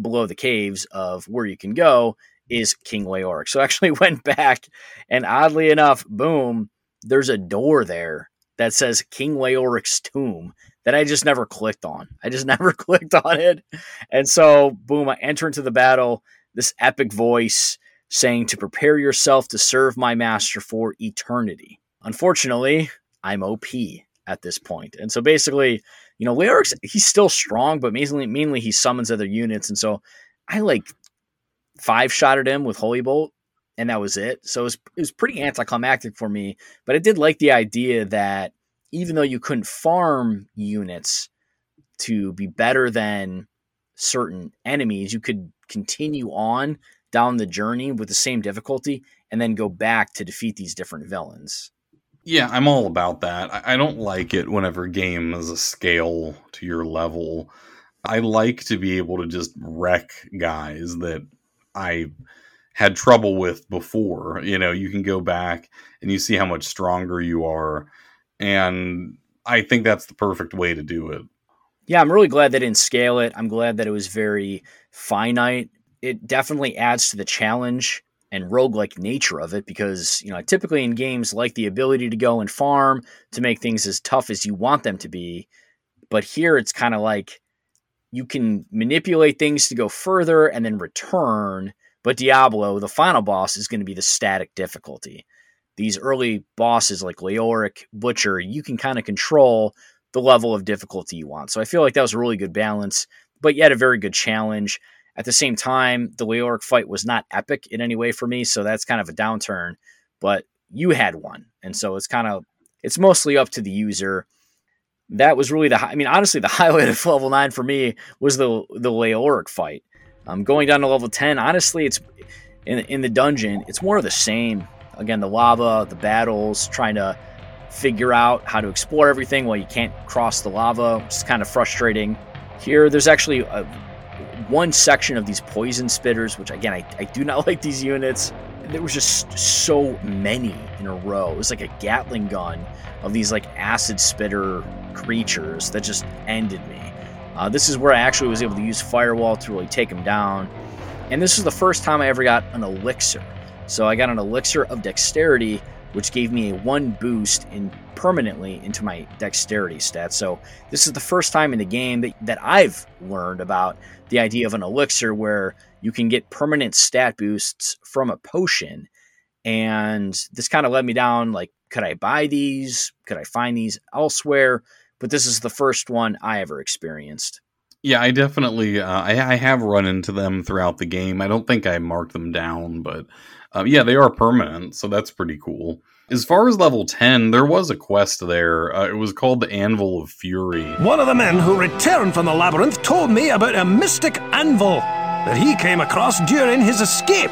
below 0.00 0.26
the 0.26 0.34
caves 0.34 0.86
of 0.86 1.24
where 1.26 1.44
you 1.44 1.56
can 1.56 1.74
go, 1.74 2.16
is 2.48 2.74
King 2.74 3.04
Leoric. 3.04 3.48
So, 3.48 3.60
I 3.60 3.64
actually 3.64 3.90
went 4.00 4.24
back, 4.24 4.66
and 5.10 5.26
oddly 5.26 5.70
enough, 5.70 6.04
boom, 6.08 6.70
there's 7.02 7.28
a 7.28 7.38
door 7.38 7.84
there 7.84 8.30
that 8.56 8.72
says 8.72 9.04
King 9.10 9.34
Leoric's 9.34 10.00
tomb 10.00 10.54
that 10.84 10.94
I 10.94 11.04
just 11.04 11.24
never 11.24 11.46
clicked 11.46 11.84
on. 11.84 12.08
I 12.22 12.28
just 12.28 12.46
never 12.54 12.72
clicked 12.72 13.14
on 13.14 13.40
it. 13.40 13.64
And 14.10 14.28
so, 14.28 14.70
boom, 14.84 15.08
I 15.08 15.16
enter 15.20 15.46
into 15.46 15.62
the 15.62 15.70
battle, 15.70 16.22
this 16.54 16.74
epic 16.78 17.12
voice 17.12 17.78
saying 18.08 18.46
to 18.46 18.56
prepare 18.56 18.98
yourself 18.98 19.48
to 19.48 19.58
serve 19.58 19.96
my 19.96 20.14
master 20.14 20.60
for 20.60 20.94
eternity. 21.00 21.80
Unfortunately, 22.02 22.90
I'm 23.22 23.42
OP 23.42 23.64
at 24.26 24.42
this 24.42 24.58
point. 24.58 24.96
And 24.98 25.10
so 25.10 25.20
basically, 25.20 25.82
you 26.18 26.26
know, 26.26 26.36
Leoric's 26.36 26.74
he's 26.82 27.06
still 27.06 27.28
strong, 27.28 27.80
but 27.80 27.92
mainly 27.92 28.26
mainly 28.26 28.60
he 28.60 28.70
summons 28.70 29.10
other 29.10 29.24
units. 29.24 29.68
And 29.68 29.78
so 29.78 30.02
I 30.48 30.60
like 30.60 30.84
five 31.80 32.12
shot 32.12 32.38
at 32.38 32.46
him 32.46 32.64
with 32.64 32.76
Holy 32.76 33.00
Bolt, 33.00 33.32
and 33.78 33.90
that 33.90 34.00
was 34.00 34.16
it. 34.16 34.46
So 34.46 34.62
it 34.62 34.64
was, 34.64 34.74
it 34.74 35.00
was 35.00 35.12
pretty 35.12 35.42
anticlimactic 35.42 36.16
for 36.16 36.28
me. 36.28 36.56
But 36.84 36.96
I 36.96 36.98
did 36.98 37.18
like 37.18 37.38
the 37.38 37.52
idea 37.52 38.04
that 38.06 38.52
even 38.92 39.16
though 39.16 39.22
you 39.22 39.40
couldn't 39.40 39.66
farm 39.66 40.48
units 40.54 41.28
to 41.98 42.32
be 42.32 42.46
better 42.46 42.90
than 42.90 43.46
certain 43.94 44.52
enemies, 44.64 45.12
you 45.12 45.20
could 45.20 45.52
continue 45.68 46.30
on 46.30 46.78
down 47.10 47.36
the 47.36 47.46
journey 47.46 47.92
with 47.92 48.08
the 48.08 48.14
same 48.14 48.40
difficulty 48.40 49.02
and 49.30 49.40
then 49.40 49.54
go 49.54 49.68
back 49.68 50.12
to 50.14 50.24
defeat 50.24 50.56
these 50.56 50.74
different 50.74 51.06
villains. 51.06 51.70
Yeah, 52.24 52.48
I'm 52.50 52.68
all 52.68 52.86
about 52.86 53.20
that. 53.22 53.50
I, 53.66 53.76
don't 53.76 53.98
like 53.98 54.32
it 54.32 54.48
whenever 54.48 54.86
games 54.86 55.60
scale 55.60 56.36
to 56.52 56.66
your 56.66 56.84
level. 56.84 57.50
I 58.04 58.20
like 58.20 58.64
to 58.66 58.78
be 58.78 58.96
able 58.98 59.18
to 59.18 59.26
just 59.26 59.52
wreck 59.58 60.10
guys 60.38 60.96
that 60.98 61.26
I 61.74 62.12
had 62.74 62.94
trouble 62.94 63.36
with 63.36 63.68
before. 63.68 64.40
You 64.44 64.58
know, 64.58 64.70
you 64.70 64.90
can 64.90 65.02
go 65.02 65.20
back 65.20 65.68
and 66.00 66.12
you 66.12 66.18
see 66.18 66.36
how 66.36 66.46
much 66.46 66.64
stronger 66.64 67.20
you 67.20 67.44
are. 67.44 67.86
And 68.42 69.18
I 69.46 69.62
think 69.62 69.84
that's 69.84 70.06
the 70.06 70.14
perfect 70.14 70.52
way 70.52 70.74
to 70.74 70.82
do 70.82 71.10
it. 71.10 71.22
Yeah, 71.86 72.00
I'm 72.00 72.10
really 72.10 72.26
glad 72.26 72.50
they 72.50 72.58
didn't 72.58 72.76
scale 72.76 73.20
it. 73.20 73.32
I'm 73.36 73.46
glad 73.46 73.76
that 73.76 73.86
it 73.86 73.92
was 73.92 74.08
very 74.08 74.64
finite. 74.90 75.70
It 76.02 76.26
definitely 76.26 76.76
adds 76.76 77.08
to 77.10 77.16
the 77.16 77.24
challenge 77.24 78.02
and 78.32 78.50
roguelike 78.50 78.98
nature 78.98 79.40
of 79.40 79.54
it 79.54 79.64
because, 79.64 80.20
you 80.22 80.32
know, 80.32 80.42
typically 80.42 80.82
in 80.82 80.96
games 80.96 81.32
like 81.32 81.54
the 81.54 81.66
ability 81.66 82.10
to 82.10 82.16
go 82.16 82.40
and 82.40 82.50
farm 82.50 83.04
to 83.30 83.40
make 83.40 83.60
things 83.60 83.86
as 83.86 84.00
tough 84.00 84.28
as 84.28 84.44
you 84.44 84.54
want 84.54 84.82
them 84.82 84.98
to 84.98 85.08
be. 85.08 85.46
But 86.10 86.24
here 86.24 86.56
it's 86.56 86.72
kind 86.72 86.96
of 86.96 87.00
like 87.00 87.40
you 88.10 88.26
can 88.26 88.64
manipulate 88.72 89.38
things 89.38 89.68
to 89.68 89.76
go 89.76 89.88
further 89.88 90.48
and 90.48 90.64
then 90.64 90.78
return. 90.78 91.74
But 92.02 92.16
Diablo, 92.16 92.80
the 92.80 92.88
final 92.88 93.22
boss, 93.22 93.56
is 93.56 93.68
going 93.68 93.80
to 93.80 93.86
be 93.86 93.94
the 93.94 94.02
static 94.02 94.52
difficulty. 94.56 95.26
These 95.76 95.98
early 95.98 96.44
bosses 96.56 97.02
like 97.02 97.16
Leoric, 97.16 97.84
Butcher, 97.92 98.38
you 98.38 98.62
can 98.62 98.76
kind 98.76 98.98
of 98.98 99.04
control 99.04 99.74
the 100.12 100.20
level 100.20 100.54
of 100.54 100.64
difficulty 100.64 101.16
you 101.16 101.26
want. 101.26 101.50
So 101.50 101.60
I 101.60 101.64
feel 101.64 101.80
like 101.80 101.94
that 101.94 102.02
was 102.02 102.12
a 102.12 102.18
really 102.18 102.36
good 102.36 102.52
balance, 102.52 103.06
but 103.40 103.54
yet 103.54 103.72
a 103.72 103.76
very 103.76 103.98
good 103.98 104.12
challenge. 104.12 104.80
At 105.16 105.24
the 105.24 105.32
same 105.32 105.56
time, 105.56 106.12
the 106.16 106.26
Leoric 106.26 106.62
fight 106.62 106.88
was 106.88 107.04
not 107.04 107.26
epic 107.30 107.66
in 107.70 107.80
any 107.80 107.96
way 107.96 108.12
for 108.12 108.26
me, 108.26 108.44
so 108.44 108.62
that's 108.62 108.84
kind 108.84 109.00
of 109.00 109.08
a 109.08 109.12
downturn. 109.12 109.74
But 110.20 110.44
you 110.70 110.90
had 110.90 111.16
one, 111.16 111.46
and 111.62 111.76
so 111.76 111.96
it's 111.96 112.06
kind 112.06 112.26
of 112.26 112.44
it's 112.82 112.98
mostly 112.98 113.36
up 113.36 113.50
to 113.50 113.62
the 113.62 113.70
user. 113.70 114.26
That 115.10 115.36
was 115.36 115.52
really 115.52 115.68
the 115.68 115.82
I 115.82 115.94
mean, 115.94 116.06
honestly, 116.06 116.40
the 116.40 116.48
highlight 116.48 116.88
of 116.88 117.04
level 117.04 117.28
nine 117.30 117.50
for 117.50 117.62
me 117.62 117.96
was 118.20 118.36
the 118.36 118.64
the 118.70 118.90
Leoric 118.90 119.48
fight. 119.48 119.84
Um, 120.26 120.44
going 120.44 120.68
down 120.68 120.80
to 120.80 120.86
level 120.86 121.08
ten, 121.08 121.38
honestly, 121.38 121.84
it's 121.84 122.00
in 122.64 122.78
in 122.80 123.00
the 123.02 123.10
dungeon. 123.10 123.64
It's 123.68 123.82
more 123.82 123.98
of 123.98 124.02
the 124.02 124.10
same. 124.10 124.66
Again, 125.02 125.18
the 125.18 125.28
lava, 125.28 125.84
the 125.88 125.96
battles, 125.96 126.68
trying 126.68 126.94
to 126.94 127.18
figure 127.70 128.12
out 128.12 128.44
how 128.44 128.60
to 128.60 128.68
explore 128.68 129.08
everything 129.08 129.46
while 129.46 129.56
you 129.56 129.66
can't 129.66 129.92
cross 130.06 130.42
the 130.42 130.48
lava. 130.48 131.02
It's 131.06 131.24
kind 131.24 131.42
of 131.42 131.48
frustrating. 131.48 132.16
Here, 132.60 132.88
there's 132.88 133.08
actually 133.08 133.40
a, 133.40 133.64
one 134.48 134.70
section 134.70 135.16
of 135.16 135.26
these 135.26 135.40
poison 135.40 135.88
spitters, 135.88 136.38
which 136.38 136.50
again, 136.50 136.72
I, 136.72 136.86
I 136.98 137.04
do 137.04 137.24
not 137.24 137.46
like 137.48 137.62
these 137.62 137.82
units. 137.82 138.32
There 138.68 138.80
was 138.80 138.94
just 138.94 139.36
so 139.36 139.98
many 140.04 140.54
in 140.78 140.86
a 140.86 140.94
row. 140.94 141.32
It 141.32 141.36
was 141.36 141.50
like 141.50 141.62
a 141.62 141.68
Gatling 141.80 142.28
gun 142.28 142.64
of 143.02 143.12
these 143.12 143.32
like 143.32 143.46
acid 143.58 143.98
spitter 143.98 144.62
creatures 144.94 145.70
that 145.70 145.82
just 145.82 146.04
ended 146.28 146.64
me. 146.68 146.80
Uh, 147.34 147.48
this 147.48 147.68
is 147.68 147.76
where 147.76 147.92
I 147.92 147.98
actually 147.98 148.28
was 148.28 148.40
able 148.40 148.54
to 148.54 148.62
use 148.62 148.80
Firewall 148.80 149.36
to 149.38 149.52
really 149.52 149.66
take 149.66 149.88
them 149.88 150.04
down. 150.04 150.48
And 151.10 151.20
this 151.20 151.36
was 151.36 151.44
the 151.44 151.50
first 151.50 151.82
time 151.82 152.00
I 152.00 152.08
ever 152.08 152.22
got 152.22 152.44
an 152.52 152.62
elixir. 152.62 153.24
So 153.72 153.88
I 153.88 153.96
got 153.96 154.10
an 154.10 154.18
elixir 154.18 154.64
of 154.64 154.82
dexterity, 154.82 155.62
which 155.94 156.12
gave 156.12 156.30
me 156.30 156.50
a 156.50 156.56
one 156.56 156.90
boost 157.00 157.48
in 157.52 157.72
permanently 157.94 158.60
into 158.62 158.84
my 158.84 159.08
dexterity 159.18 159.78
stat. 159.78 160.12
So 160.12 160.38
this 160.70 160.86
is 160.86 160.92
the 160.92 161.00
first 161.00 161.32
time 161.32 161.54
in 161.54 161.58
the 161.58 161.64
game 161.64 162.02
that, 162.02 162.14
that 162.20 162.38
I've 162.42 162.86
learned 163.00 163.40
about 163.40 163.78
the 164.10 164.18
idea 164.18 164.46
of 164.46 164.52
an 164.52 164.62
elixir 164.62 165.14
where 165.14 165.54
you 165.80 165.90
can 165.90 166.10
get 166.10 166.28
permanent 166.28 166.74
stat 166.74 167.16
boosts 167.16 167.78
from 167.82 168.10
a 168.10 168.18
potion. 168.18 168.88
And 169.42 170.12
this 170.34 170.48
kind 170.48 170.66
of 170.66 170.72
led 170.72 170.84
me 170.84 170.92
down 170.92 171.32
like, 171.32 171.50
could 171.70 171.82
I 171.82 171.94
buy 171.94 172.26
these? 172.26 172.92
Could 173.06 173.16
I 173.16 173.24
find 173.24 173.56
these 173.56 173.78
elsewhere? 173.94 174.64
But 174.98 175.08
this 175.08 175.24
is 175.24 175.40
the 175.40 175.48
first 175.48 175.88
one 175.88 176.18
I 176.20 176.42
ever 176.42 176.60
experienced. 176.60 177.40
Yeah, 177.82 178.02
I 178.02 178.10
definitely 178.10 178.80
uh, 178.80 179.00
I, 179.00 179.32
I, 179.32 179.34
have 179.34 179.62
run 179.62 179.86
into 179.86 180.12
them 180.12 180.44
throughout 180.44 180.78
the 180.78 180.86
game. 180.86 181.20
I 181.20 181.26
don't 181.26 181.48
think 181.48 181.66
I 181.66 181.78
marked 181.78 182.12
them 182.12 182.30
down, 182.30 182.82
but 182.82 183.06
uh, 183.54 183.64
yeah, 183.64 183.82
they 183.82 183.96
are 183.96 184.10
permanent, 184.10 184.74
so 184.74 184.88
that's 184.88 185.10
pretty 185.10 185.38
cool. 185.42 185.80
As 186.10 186.24
far 186.24 186.48
as 186.48 186.58
level 186.58 186.84
10, 186.84 187.30
there 187.30 187.44
was 187.44 187.70
a 187.70 187.76
quest 187.76 188.26
there. 188.26 188.74
Uh, 188.74 188.88
it 188.88 188.96
was 188.96 189.12
called 189.12 189.40
the 189.40 189.50
Anvil 189.50 190.02
of 190.02 190.10
Fury. 190.10 190.64
One 190.74 191.00
of 191.00 191.06
the 191.06 191.14
men 191.14 191.38
who 191.38 191.58
returned 191.58 192.12
from 192.12 192.26
the 192.26 192.34
labyrinth 192.34 192.82
told 192.82 193.10
me 193.10 193.30
about 193.30 193.54
a 193.54 193.64
mystic 193.64 194.20
anvil 194.20 194.76
that 194.76 195.36
he 195.36 195.56
came 195.56 195.80
across 195.80 196.20
during 196.28 196.60
his 196.60 196.80
escape. 196.80 197.30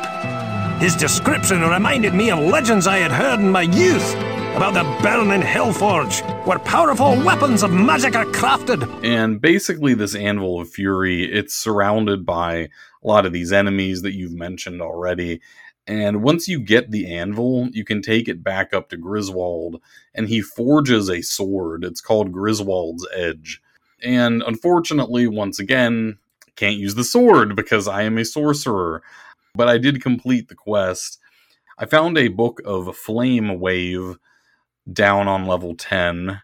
His 0.80 0.96
description 0.96 1.60
reminded 1.60 2.14
me 2.14 2.30
of 2.30 2.38
legends 2.38 2.86
I 2.86 2.98
had 2.98 3.10
heard 3.10 3.40
in 3.40 3.50
my 3.50 3.62
youth 3.62 4.14
about 4.56 4.72
the 4.72 5.02
burning 5.02 5.42
Hellforge, 5.42 6.46
where 6.46 6.58
powerful 6.58 7.22
weapons 7.22 7.62
of 7.62 7.72
magic 7.72 8.16
are 8.16 8.24
crafted. 8.26 9.04
And 9.04 9.40
basically, 9.40 9.94
this 9.94 10.14
Anvil 10.14 10.60
of 10.60 10.70
Fury, 10.70 11.24
it's 11.24 11.54
surrounded 11.54 12.24
by 12.24 12.54
a 12.54 12.68
lot 13.02 13.26
of 13.26 13.32
these 13.32 13.52
enemies 13.52 14.02
that 14.02 14.14
you've 14.14 14.32
mentioned 14.32 14.80
already. 14.80 15.40
And 15.90 16.22
once 16.22 16.46
you 16.46 16.60
get 16.60 16.92
the 16.92 17.12
anvil, 17.12 17.68
you 17.72 17.84
can 17.84 18.00
take 18.00 18.28
it 18.28 18.44
back 18.44 18.72
up 18.72 18.90
to 18.90 18.96
Griswold, 18.96 19.82
and 20.14 20.28
he 20.28 20.40
forges 20.40 21.10
a 21.10 21.20
sword. 21.20 21.82
It's 21.82 22.00
called 22.00 22.30
Griswold's 22.30 23.04
Edge. 23.12 23.60
And 24.00 24.40
unfortunately, 24.46 25.26
once 25.26 25.58
again, 25.58 26.18
can't 26.54 26.76
use 26.76 26.94
the 26.94 27.02
sword 27.02 27.56
because 27.56 27.88
I 27.88 28.02
am 28.02 28.18
a 28.18 28.24
sorcerer. 28.24 29.02
But 29.56 29.68
I 29.68 29.78
did 29.78 30.00
complete 30.00 30.46
the 30.46 30.54
quest. 30.54 31.18
I 31.76 31.86
found 31.86 32.16
a 32.16 32.28
book 32.28 32.60
of 32.64 32.96
Flame 32.96 33.58
Wave 33.58 34.16
down 34.92 35.26
on 35.26 35.48
level 35.48 35.74
10, 35.74 36.40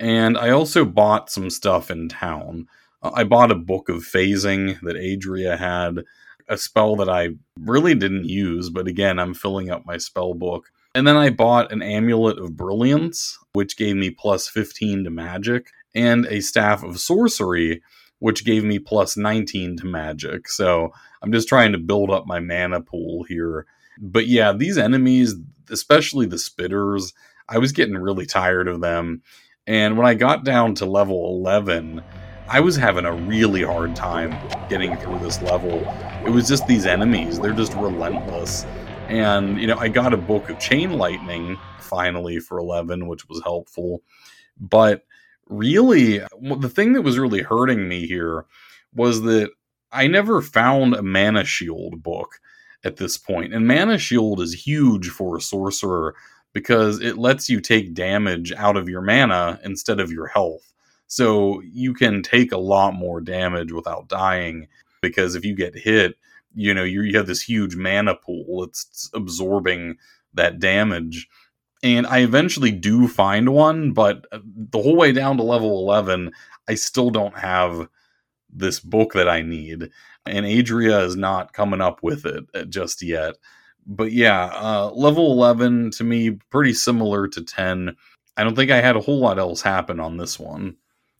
and 0.00 0.36
I 0.36 0.50
also 0.50 0.84
bought 0.84 1.30
some 1.30 1.48
stuff 1.48 1.92
in 1.92 2.08
town. 2.08 2.66
Uh, 3.00 3.12
I 3.14 3.22
bought 3.22 3.52
a 3.52 3.56
book 3.56 3.88
of 3.88 3.98
phasing 3.98 4.80
that 4.80 4.96
Adria 4.96 5.56
had 5.56 6.02
a 6.48 6.56
spell 6.56 6.96
that 6.96 7.08
I 7.08 7.30
really 7.60 7.94
didn't 7.94 8.26
use, 8.26 8.70
but 8.70 8.86
again, 8.86 9.18
I'm 9.18 9.34
filling 9.34 9.70
up 9.70 9.86
my 9.86 9.96
spell 9.96 10.34
book. 10.34 10.70
And 10.94 11.06
then 11.06 11.16
I 11.16 11.30
bought 11.30 11.72
an 11.72 11.82
Amulet 11.82 12.38
of 12.38 12.56
Brilliance, 12.56 13.38
which 13.52 13.76
gave 13.76 13.96
me 13.96 14.10
plus 14.10 14.48
15 14.48 15.04
to 15.04 15.10
magic, 15.10 15.70
and 15.94 16.26
a 16.26 16.40
Staff 16.40 16.84
of 16.84 17.00
Sorcery, 17.00 17.82
which 18.20 18.44
gave 18.44 18.64
me 18.64 18.78
plus 18.78 19.16
19 19.16 19.78
to 19.78 19.86
magic. 19.86 20.48
So 20.48 20.92
I'm 21.22 21.32
just 21.32 21.48
trying 21.48 21.72
to 21.72 21.78
build 21.78 22.10
up 22.10 22.26
my 22.26 22.38
mana 22.38 22.80
pool 22.80 23.24
here. 23.24 23.66
But 23.98 24.28
yeah, 24.28 24.52
these 24.52 24.78
enemies, 24.78 25.34
especially 25.70 26.26
the 26.26 26.36
spitters, 26.36 27.12
I 27.48 27.58
was 27.58 27.72
getting 27.72 27.96
really 27.96 28.26
tired 28.26 28.68
of 28.68 28.80
them. 28.80 29.22
And 29.66 29.96
when 29.96 30.06
I 30.06 30.14
got 30.14 30.44
down 30.44 30.74
to 30.76 30.86
level 30.86 31.26
11, 31.38 32.02
I 32.48 32.60
was 32.60 32.76
having 32.76 33.06
a 33.06 33.12
really 33.12 33.62
hard 33.62 33.96
time 33.96 34.36
getting 34.68 34.96
through 34.98 35.18
this 35.18 35.40
level. 35.42 35.80
It 36.24 36.30
was 36.30 36.48
just 36.48 36.66
these 36.66 36.86
enemies, 36.86 37.38
they're 37.38 37.52
just 37.52 37.74
relentless. 37.74 38.64
And, 39.08 39.60
you 39.60 39.66
know, 39.66 39.76
I 39.76 39.88
got 39.88 40.14
a 40.14 40.16
book 40.16 40.48
of 40.48 40.58
Chain 40.58 40.94
Lightning 40.94 41.58
finally 41.80 42.40
for 42.40 42.58
11, 42.58 43.06
which 43.06 43.28
was 43.28 43.42
helpful. 43.42 44.02
But 44.58 45.04
really, 45.48 46.20
the 46.40 46.70
thing 46.70 46.94
that 46.94 47.02
was 47.02 47.18
really 47.18 47.42
hurting 47.42 47.86
me 47.86 48.06
here 48.06 48.46
was 48.94 49.20
that 49.22 49.50
I 49.92 50.06
never 50.06 50.40
found 50.40 50.94
a 50.94 51.02
Mana 51.02 51.44
Shield 51.44 52.02
book 52.02 52.40
at 52.84 52.96
this 52.96 53.18
point. 53.18 53.52
And 53.52 53.68
Mana 53.68 53.98
Shield 53.98 54.40
is 54.40 54.66
huge 54.66 55.10
for 55.10 55.36
a 55.36 55.42
sorcerer 55.42 56.14
because 56.54 57.02
it 57.02 57.18
lets 57.18 57.50
you 57.50 57.60
take 57.60 57.92
damage 57.92 58.50
out 58.52 58.78
of 58.78 58.88
your 58.88 59.02
mana 59.02 59.60
instead 59.62 60.00
of 60.00 60.10
your 60.10 60.28
health. 60.28 60.72
So 61.06 61.60
you 61.60 61.92
can 61.92 62.22
take 62.22 62.50
a 62.52 62.56
lot 62.56 62.94
more 62.94 63.20
damage 63.20 63.72
without 63.72 64.08
dying 64.08 64.68
because 65.04 65.34
if 65.34 65.44
you 65.44 65.54
get 65.54 65.76
hit, 65.76 66.16
you 66.54 66.72
know, 66.72 66.84
you, 66.84 67.02
you 67.02 67.16
have 67.16 67.26
this 67.26 67.42
huge 67.42 67.76
mana 67.76 68.14
pool. 68.14 68.64
It's 68.64 69.10
absorbing 69.14 69.96
that 70.34 70.58
damage. 70.58 71.28
And 71.82 72.06
I 72.06 72.20
eventually 72.20 72.72
do 72.72 73.06
find 73.08 73.50
one, 73.50 73.92
but 73.92 74.26
uh, 74.32 74.38
the 74.44 74.80
whole 74.80 74.96
way 74.96 75.12
down 75.12 75.36
to 75.36 75.42
level 75.42 75.78
11, 75.80 76.32
I 76.68 76.74
still 76.74 77.10
don't 77.10 77.36
have 77.38 77.88
this 78.50 78.80
book 78.80 79.12
that 79.12 79.28
I 79.28 79.42
need. 79.42 79.90
And 80.24 80.46
Adria 80.46 81.00
is 81.00 81.16
not 81.16 81.52
coming 81.52 81.82
up 81.82 82.02
with 82.02 82.24
it 82.24 82.44
uh, 82.54 82.64
just 82.64 83.02
yet. 83.02 83.34
But 83.86 84.12
yeah, 84.12 84.46
uh, 84.46 84.92
level 84.94 85.32
11 85.32 85.90
to 85.92 86.04
me, 86.04 86.38
pretty 86.50 86.72
similar 86.72 87.28
to 87.28 87.42
10. 87.42 87.94
I 88.36 88.44
don't 88.44 88.56
think 88.56 88.70
I 88.70 88.80
had 88.80 88.96
a 88.96 89.00
whole 89.00 89.18
lot 89.18 89.38
else 89.38 89.60
happen 89.60 90.00
on 90.00 90.16
this 90.16 90.38
one. 90.38 90.76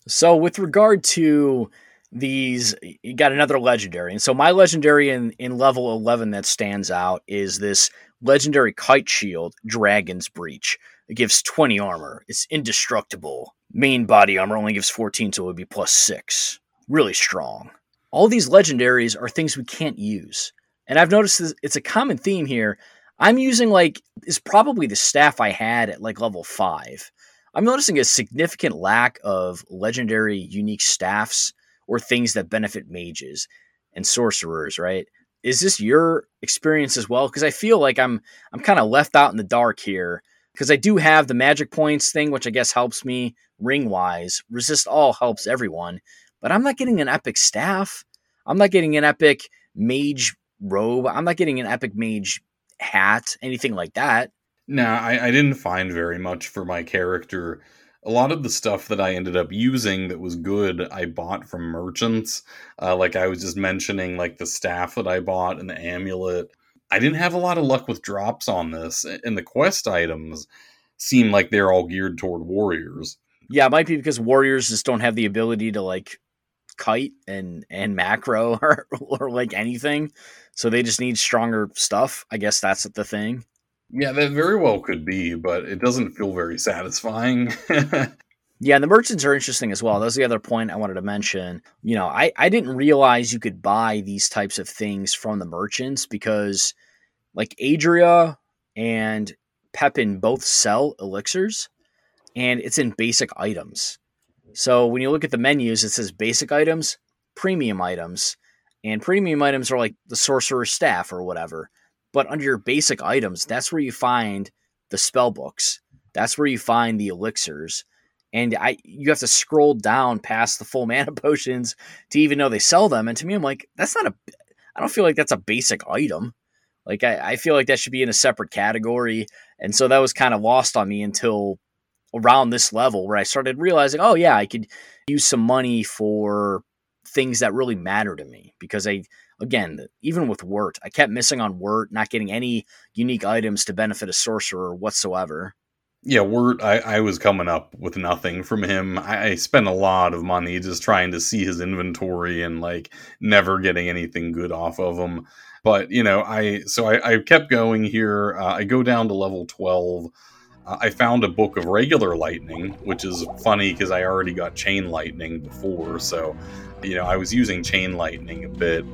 So, 0.07 0.37
with 0.37 0.59
regard 0.59 1.03
to 1.05 1.71
these, 2.15 2.75
you 3.03 3.15
got 3.15 3.33
another 3.33 3.59
legendary. 3.59 4.13
And 4.13 4.23
so, 4.23 4.33
my 4.33 4.53
legendary 4.53 5.11
in, 5.11 5.33
in 5.33 5.59
level 5.59 5.93
11 5.93 6.31
that 6.31 6.47
stands 6.47 6.91
out 6.91 7.23
is 7.27 7.59
this 7.59 7.91
legendary 8.23 8.73
kite 8.73 9.09
shield, 9.09 9.55
Dragon's 9.67 10.29
Breach. 10.29 10.79
It 11.09 11.15
gives 11.15 11.43
20 11.43 11.79
armor, 11.79 12.25
it's 12.29 12.47
indestructible. 12.51 13.55
Main 13.73 14.07
body 14.07 14.39
armor 14.39 14.57
only 14.57 14.73
gives 14.73 14.89
14, 14.89 15.33
so 15.33 15.43
it 15.43 15.47
would 15.47 15.57
be 15.57 15.65
plus 15.65 15.91
6. 15.91 16.61
Really 16.89 17.13
strong. 17.13 17.71
All 18.13 18.29
these 18.29 18.49
legendaries 18.49 19.21
are 19.21 19.29
things 19.29 19.57
we 19.57 19.65
can't 19.65 19.99
use. 19.99 20.53
And 20.87 20.99
I've 20.99 21.11
noticed 21.11 21.41
this, 21.41 21.55
it's 21.63 21.77
a 21.77 21.81
common 21.81 22.17
theme 22.17 22.47
here. 22.47 22.79
I'm 23.19 23.39
using 23.39 23.71
like 23.71 24.01
is 24.25 24.39
probably 24.39 24.87
the 24.87 24.97
staff 24.97 25.41
I 25.41 25.51
had 25.51 25.91
at 25.91 26.01
like 26.01 26.21
level 26.21 26.45
5. 26.45 27.13
I'm 27.55 27.65
noticing 27.65 27.99
a 27.99 28.05
significant 28.05 28.77
lack 28.77 29.19
of 29.25 29.65
legendary 29.69 30.39
unique 30.39 30.81
staffs 30.81 31.53
or 31.87 31.99
things 31.99 32.33
that 32.35 32.51
benefit 32.51 32.89
mages 32.89 33.49
and 33.93 34.07
sorcerers, 34.07 34.79
right? 34.79 35.07
Is 35.43 35.61
this 35.61 35.81
your 35.81 36.25
experience 36.43 36.97
as 36.97 37.09
well? 37.09 37.29
Because 37.29 37.43
I 37.43 37.51
feel 37.51 37.79
like 37.79 37.99
I'm 37.99 38.21
I'm 38.53 38.61
kind 38.61 38.79
of 38.79 38.89
left 38.89 39.15
out 39.15 39.31
in 39.31 39.37
the 39.37 39.45
dark 39.45 39.81
here. 39.81 40.23
Because 40.53 40.71
I 40.71 40.77
do 40.77 40.97
have 40.97 41.27
the 41.27 41.35
magic 41.35 41.73
points 41.73 42.13
thing, 42.13 42.31
which 42.31 42.47
I 42.47 42.51
guess 42.51 42.71
helps 42.71 43.05
me 43.05 43.35
ring 43.59 43.89
wise. 43.89 44.43
Resist 44.51 44.87
all 44.87 45.13
helps 45.13 45.49
everyone, 45.49 46.01
but 46.41 46.53
I'm 46.53 46.63
not 46.63 46.77
getting 46.77 47.01
an 47.01 47.09
epic 47.09 47.37
staff. 47.37 48.05
I'm 48.47 48.59
not 48.59 48.71
getting 48.71 48.97
an 48.97 49.03
epic 49.05 49.49
mage 49.75 50.37
robe. 50.61 51.07
I'm 51.07 51.25
not 51.25 51.37
getting 51.37 51.59
an 51.61 51.67
epic 51.67 51.93
mage 51.95 52.41
hat, 52.79 53.37
anything 53.43 53.75
like 53.75 53.95
that. 53.95 54.31
Nah, 54.67 54.99
I, 54.99 55.27
I 55.27 55.31
didn't 55.31 55.55
find 55.55 55.93
very 55.93 56.19
much 56.19 56.49
for 56.49 56.65
my 56.65 56.83
character. 56.83 57.61
A 58.07 58.11
lot 58.11 58.33
of 58.33 58.43
the 58.43 58.51
stuff 58.51 58.89
that 58.89 59.01
I 59.01 59.15
ended 59.15 59.37
up 59.37 59.51
using 59.51 60.09
that 60.09 60.21
was 60.21 60.37
good, 60.37 60.89
I 60.93 61.07
bought 61.07 61.49
from 61.49 61.63
merchants. 61.63 62.43
Uh, 62.81 62.95
like 62.97 63.17
I 63.17 63.27
was 63.29 63.41
just 63.41 63.57
mentioning, 63.57 64.17
like 64.17 64.39
the 64.39 64.47
staff 64.47 64.95
that 64.97 65.09
I 65.09 65.21
bought 65.21 65.59
and 65.59 65.71
the 65.71 65.79
amulet. 65.79 66.51
I 66.91 66.99
didn't 66.99 67.19
have 67.19 67.35
a 67.35 67.39
lot 67.39 67.59
of 67.59 67.65
luck 67.65 67.89
with 67.89 68.03
drops 68.03 68.49
on 68.49 68.71
this, 68.71 69.05
and 69.05 69.37
the 69.37 69.43
quest 69.43 69.89
items 69.89 70.47
seem 70.97 71.31
like 71.31 71.51
they're 71.51 71.73
all 71.73 71.87
geared 71.87 72.19
toward 72.19 72.43
warriors. 72.43 73.19
Yeah, 73.51 73.67
it 73.67 73.73
might 73.73 73.87
be 73.87 73.97
because 73.97 74.21
warriors 74.21 74.69
just 74.69 74.87
don't 74.87 75.01
have 75.01 75.15
the 75.15 75.27
ability 75.27 75.73
to 75.73 75.83
like 75.83 76.21
kite 76.77 77.13
and 77.27 77.65
and 77.71 77.95
macro 77.97 78.55
or, 78.63 78.87
or 78.91 79.31
like 79.31 79.55
anything, 79.55 80.13
so 80.53 80.71
they 80.71 80.83
just 80.83 81.01
need 81.01 81.19
stronger 81.19 81.71
stuff. 81.75 82.27
I 82.31 82.37
guess 82.37 82.61
that's 82.61 82.85
the 82.85 83.05
thing. 83.05 83.45
Yeah, 83.97 84.11
that 84.11 84.33
very 84.33 84.57
well 84.57 84.81
could 84.81 85.05
be, 85.05 85.35
but 85.35 85.67
it 85.67 85.79
doesn't 85.79 86.17
feel 86.17 86.33
very 86.33 86.59
satisfying. 86.59 87.53
yeah, 88.61 88.81
the 88.81 88.89
merchants 88.89 89.25
are 89.25 89.35
interesting 89.35 89.71
as 89.71 89.85
well. 89.85 90.01
That 90.01 90.07
was 90.07 90.17
the 90.17 90.25
other 90.25 90.41
point 90.41 90.73
I 90.73 90.77
wanted 90.77 90.95
to 90.95 91.03
mention. 91.03 91.63
You 91.85 91.95
know, 91.95 92.09
I, 92.09 92.33
I 92.37 92.49
didn't 92.49 92.75
realize 92.75 93.33
you 93.33 93.39
could 93.39 93.63
buy 93.63 94.03
these 94.05 94.29
types 94.29 94.59
of 94.59 94.69
things 94.69 95.15
from 95.15 95.39
the 95.39 95.45
merchants 95.45 96.07
because, 96.07 96.75
like, 97.35 97.55
Adria 97.63 98.37
and 98.75 99.33
Pepin 99.73 100.19
both 100.19 100.43
sell 100.43 100.97
elixirs, 100.99 101.69
and 102.35 102.59
it's 102.59 102.79
in 102.79 102.95
basic 102.99 103.31
items. 103.37 104.01
So 104.55 104.89
when 104.89 105.03
you 105.03 105.11
look 105.13 105.23
at 105.23 105.31
the 105.31 105.39
menus, 105.39 105.85
it 105.85 105.91
says 105.91 106.11
basic 106.11 106.51
items, 106.51 106.99
premium 107.37 107.81
items, 107.81 108.37
and 108.83 109.01
premium 109.01 109.41
items 109.41 109.71
are 109.71 109.79
like 109.79 109.95
the 110.09 110.17
sorcerer's 110.17 110.73
staff 110.73 111.13
or 111.13 111.23
whatever. 111.23 111.71
But 112.15 112.31
under 112.31 112.45
your 112.45 112.59
basic 112.59 113.03
items, 113.03 113.45
that's 113.45 113.73
where 113.73 113.83
you 113.83 113.93
find 113.93 114.51
the 114.91 114.97
spell 114.97 115.33
books. 115.33 115.81
That's 116.15 116.39
where 116.39 116.47
you 116.47 116.59
find 116.59 116.99
the 116.99 117.09
elixirs. 117.09 117.85
And 118.33 118.57
I 118.59 118.79
you 118.85 119.11
have 119.11 119.19
to 119.19 119.27
scroll 119.27 119.75
down 119.75 120.21
past 120.21 120.59
the 120.59 120.65
full 120.65 120.87
mana 120.93 121.13
potions 121.13 121.75
to 122.11 122.21
even 122.21 122.39
know 122.39 122.49
they 122.49 122.61
sell 122.61 122.89
them. 122.89 123.09
And 123.09 123.17
to 123.19 123.27
me, 123.27 123.35
I'm 123.35 123.43
like, 123.43 123.69
that's 123.77 123.97
not 123.97 124.07
a 124.07 124.15
I 124.77 124.81
don't 124.81 124.93
feel 124.93 125.05
like 125.05 125.17
that's 125.17 125.33
a 125.33 125.37
basic 125.37 125.87
item. 125.89 126.35
Like 126.87 127.03
I, 127.03 127.33
I 127.33 127.37
feel 127.37 127.55
like 127.55 127.67
that 127.67 127.81
should 127.81 127.93
be 127.93 128.03
in 128.03 128.09
a 128.09 128.15
separate 128.15 128.51
category. 128.51 129.27
And 129.59 129.75
so 129.75 129.89
that 129.89 129.99
was 129.99 130.13
kind 130.13 130.35
of 130.35 130.41
lost 130.41 130.77
on 130.77 130.89
me 130.89 131.03
until 131.03 131.59
around 132.15 132.51
this 132.51 132.73
level 132.73 133.09
where 133.09 133.17
I 133.17 133.25
started 133.25 133.59
realizing, 133.59 134.01
oh 134.01 134.15
yeah, 134.15 134.37
I 134.37 134.47
could 134.47 134.69
use 135.09 135.27
some 135.27 135.41
money 135.41 135.83
for 135.83 136.63
things 137.07 137.41
that 137.41 137.55
really 137.55 137.75
matter 137.75 138.15
to 138.15 138.25
me 138.25 138.55
because 138.61 138.87
I 138.87 139.03
again, 139.45 139.87
even 140.03 140.27
with 140.27 140.43
Wirt, 140.43 140.79
I 140.83 140.89
kept 140.89 141.13
missing 141.13 141.41
on 141.41 141.59
Wirt, 141.61 141.93
not 141.93 142.11
getting 142.11 142.33
any 142.33 142.67
unique 142.95 143.25
items 143.25 143.65
to 143.67 143.73
benefit 143.73 144.09
a 144.09 144.13
sorcerer 144.13 144.75
whatsoever. 144.75 145.55
Yeah, 146.03 146.23
Wirt, 146.23 146.63
I, 146.63 146.79
I 146.79 147.01
was 147.01 147.19
coming 147.19 147.49
up 147.49 147.75
with 147.79 147.97
nothing 147.97 148.43
from 148.43 148.63
him. 148.63 148.99
I, 148.99 149.25
I 149.25 149.35
spent 149.37 149.67
a 149.67 149.73
lot 149.73 150.13
of 150.13 150.23
money 150.23 150.59
just 150.59 150.83
trying 150.83 151.13
to 151.13 151.21
see 151.21 151.45
his 151.45 151.61
inventory 151.61 152.43
and 152.43 152.61
like 152.61 152.93
never 153.21 153.61
getting 153.61 153.89
anything 153.89 154.33
good 154.33 154.51
off 154.51 154.81
of 154.81 154.99
him. 154.99 155.27
But 155.63 155.91
you 155.91 156.03
know, 156.03 156.23
I 156.23 156.61
so 156.67 156.87
I, 156.87 157.15
I 157.15 157.19
kept 157.19 157.51
going 157.51 157.85
here. 157.85 158.37
Uh, 158.39 158.57
I 158.57 158.65
go 158.65 158.83
down 158.83 159.09
to 159.09 159.15
level 159.15 159.47
twelve. 159.47 160.11
Uh, 160.67 160.77
I 160.79 160.91
found 160.91 161.25
a 161.25 161.29
book 161.29 161.57
of 161.57 161.65
regular 161.65 162.17
lightning, 162.17 162.73
which 162.85 163.05
is 163.05 163.25
funny 163.43 163.73
because 163.73 163.91
I 163.91 164.05
already 164.05 164.35
got 164.35 164.55
chain 164.55 164.91
lightning 164.91 165.41
before. 165.41 165.99
So, 165.99 166.37
you 166.83 166.97
know, 166.97 167.05
I 167.05 167.17
was 167.17 167.33
using 167.33 167.63
chain 167.63 167.95
lightning 167.95 168.45
a 168.45 168.49
bit 168.49 168.85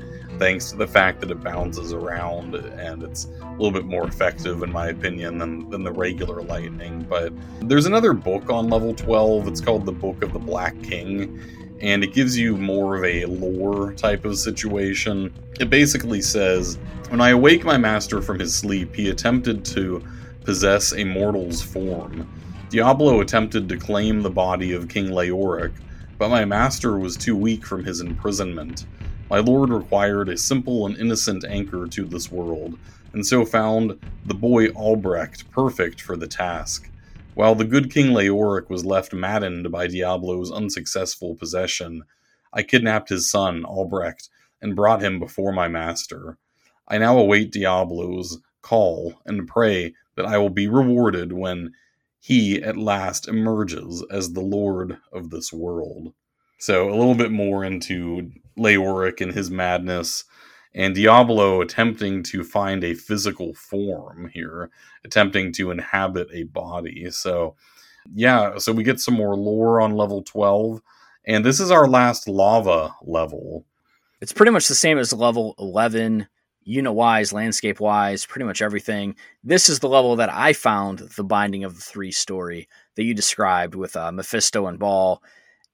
thanks 0.40 0.70
to 0.70 0.76
the 0.76 0.86
fact 0.86 1.20
that 1.20 1.30
it 1.30 1.44
bounces 1.44 1.92
around 1.92 2.54
and 2.54 3.02
it's 3.02 3.26
a 3.42 3.50
little 3.52 3.70
bit 3.70 3.84
more 3.84 4.08
effective, 4.08 4.62
in 4.62 4.72
my 4.72 4.88
opinion, 4.88 5.36
than, 5.36 5.68
than 5.68 5.84
the 5.84 5.92
regular 5.92 6.40
lightning. 6.40 7.06
But 7.08 7.34
there's 7.60 7.84
another 7.84 8.14
book 8.14 8.48
on 8.48 8.70
level 8.70 8.94
12. 8.94 9.46
It's 9.48 9.60
called 9.60 9.84
The 9.84 9.92
Book 9.92 10.22
of 10.22 10.32
the 10.32 10.38
Black 10.38 10.82
King, 10.82 11.38
and 11.82 12.02
it 12.02 12.14
gives 12.14 12.38
you 12.38 12.56
more 12.56 12.96
of 12.96 13.04
a 13.04 13.26
lore 13.26 13.92
type 13.92 14.24
of 14.24 14.38
situation. 14.38 15.30
It 15.60 15.68
basically 15.68 16.22
says 16.22 16.78
When 17.10 17.20
I 17.20 17.30
awake 17.30 17.62
my 17.64 17.76
master 17.76 18.22
from 18.22 18.38
his 18.38 18.54
sleep, 18.54 18.94
he 18.94 19.10
attempted 19.10 19.62
to 19.66 20.02
possess 20.44 20.94
a 20.94 21.04
mortal's 21.04 21.60
form. 21.60 22.26
Diablo 22.70 23.20
attempted 23.20 23.68
to 23.68 23.76
claim 23.76 24.22
the 24.22 24.30
body 24.30 24.72
of 24.72 24.88
King 24.88 25.08
Leoric, 25.08 25.72
but 26.16 26.30
my 26.30 26.46
master 26.46 26.98
was 26.98 27.14
too 27.14 27.36
weak 27.36 27.66
from 27.66 27.84
his 27.84 28.00
imprisonment. 28.00 28.86
My 29.30 29.38
lord 29.38 29.70
required 29.70 30.28
a 30.28 30.36
simple 30.36 30.86
and 30.86 30.96
innocent 30.96 31.44
anchor 31.44 31.86
to 31.86 32.04
this 32.04 32.32
world, 32.32 32.76
and 33.12 33.24
so 33.24 33.44
found 33.44 33.96
the 34.26 34.34
boy 34.34 34.70
Albrecht 34.70 35.48
perfect 35.52 36.00
for 36.00 36.16
the 36.16 36.26
task. 36.26 36.90
While 37.34 37.54
the 37.54 37.64
good 37.64 37.92
King 37.92 38.08
Leoric 38.08 38.68
was 38.68 38.84
left 38.84 39.12
maddened 39.12 39.70
by 39.70 39.86
Diablo's 39.86 40.50
unsuccessful 40.50 41.36
possession, 41.36 42.02
I 42.52 42.64
kidnapped 42.64 43.08
his 43.08 43.30
son, 43.30 43.64
Albrecht, 43.64 44.28
and 44.60 44.74
brought 44.74 45.00
him 45.00 45.20
before 45.20 45.52
my 45.52 45.68
master. 45.68 46.36
I 46.88 46.98
now 46.98 47.16
await 47.16 47.52
Diablo's 47.52 48.40
call 48.62 49.14
and 49.24 49.46
pray 49.46 49.94
that 50.16 50.26
I 50.26 50.38
will 50.38 50.50
be 50.50 50.66
rewarded 50.66 51.32
when 51.32 51.72
he 52.18 52.60
at 52.60 52.76
last 52.76 53.28
emerges 53.28 54.04
as 54.10 54.32
the 54.32 54.40
lord 54.40 54.98
of 55.12 55.30
this 55.30 55.52
world. 55.52 56.14
So 56.58 56.90
a 56.90 56.96
little 56.96 57.14
bit 57.14 57.30
more 57.30 57.64
into 57.64 58.32
Leoric 58.60 59.20
and 59.20 59.32
his 59.32 59.50
madness, 59.50 60.24
and 60.74 60.94
Diablo 60.94 61.60
attempting 61.60 62.22
to 62.24 62.44
find 62.44 62.84
a 62.84 62.94
physical 62.94 63.54
form 63.54 64.30
here, 64.32 64.70
attempting 65.04 65.52
to 65.54 65.70
inhabit 65.70 66.28
a 66.32 66.44
body. 66.44 67.10
So 67.10 67.56
yeah, 68.12 68.58
so 68.58 68.72
we 68.72 68.84
get 68.84 69.00
some 69.00 69.14
more 69.14 69.36
lore 69.36 69.80
on 69.80 69.96
level 69.96 70.22
12, 70.22 70.80
and 71.24 71.44
this 71.44 71.60
is 71.60 71.70
our 71.70 71.88
last 71.88 72.28
lava 72.28 72.94
level. 73.02 73.64
It's 74.20 74.32
pretty 74.32 74.52
much 74.52 74.68
the 74.68 74.74
same 74.74 74.98
as 74.98 75.12
level 75.12 75.54
11 75.58 76.28
unit 76.62 76.92
wise, 76.92 77.32
landscape 77.32 77.80
wise, 77.80 78.26
pretty 78.26 78.44
much 78.44 78.62
everything. 78.62 79.16
This 79.42 79.68
is 79.68 79.78
the 79.78 79.88
level 79.88 80.16
that 80.16 80.32
I 80.32 80.52
found 80.52 80.98
the 80.98 81.24
binding 81.24 81.64
of 81.64 81.74
the 81.74 81.80
three 81.80 82.12
story 82.12 82.68
that 82.96 83.04
you 83.04 83.14
described 83.14 83.74
with 83.74 83.96
uh, 83.96 84.12
Mephisto 84.12 84.66
and 84.66 84.78
Baal. 84.78 85.22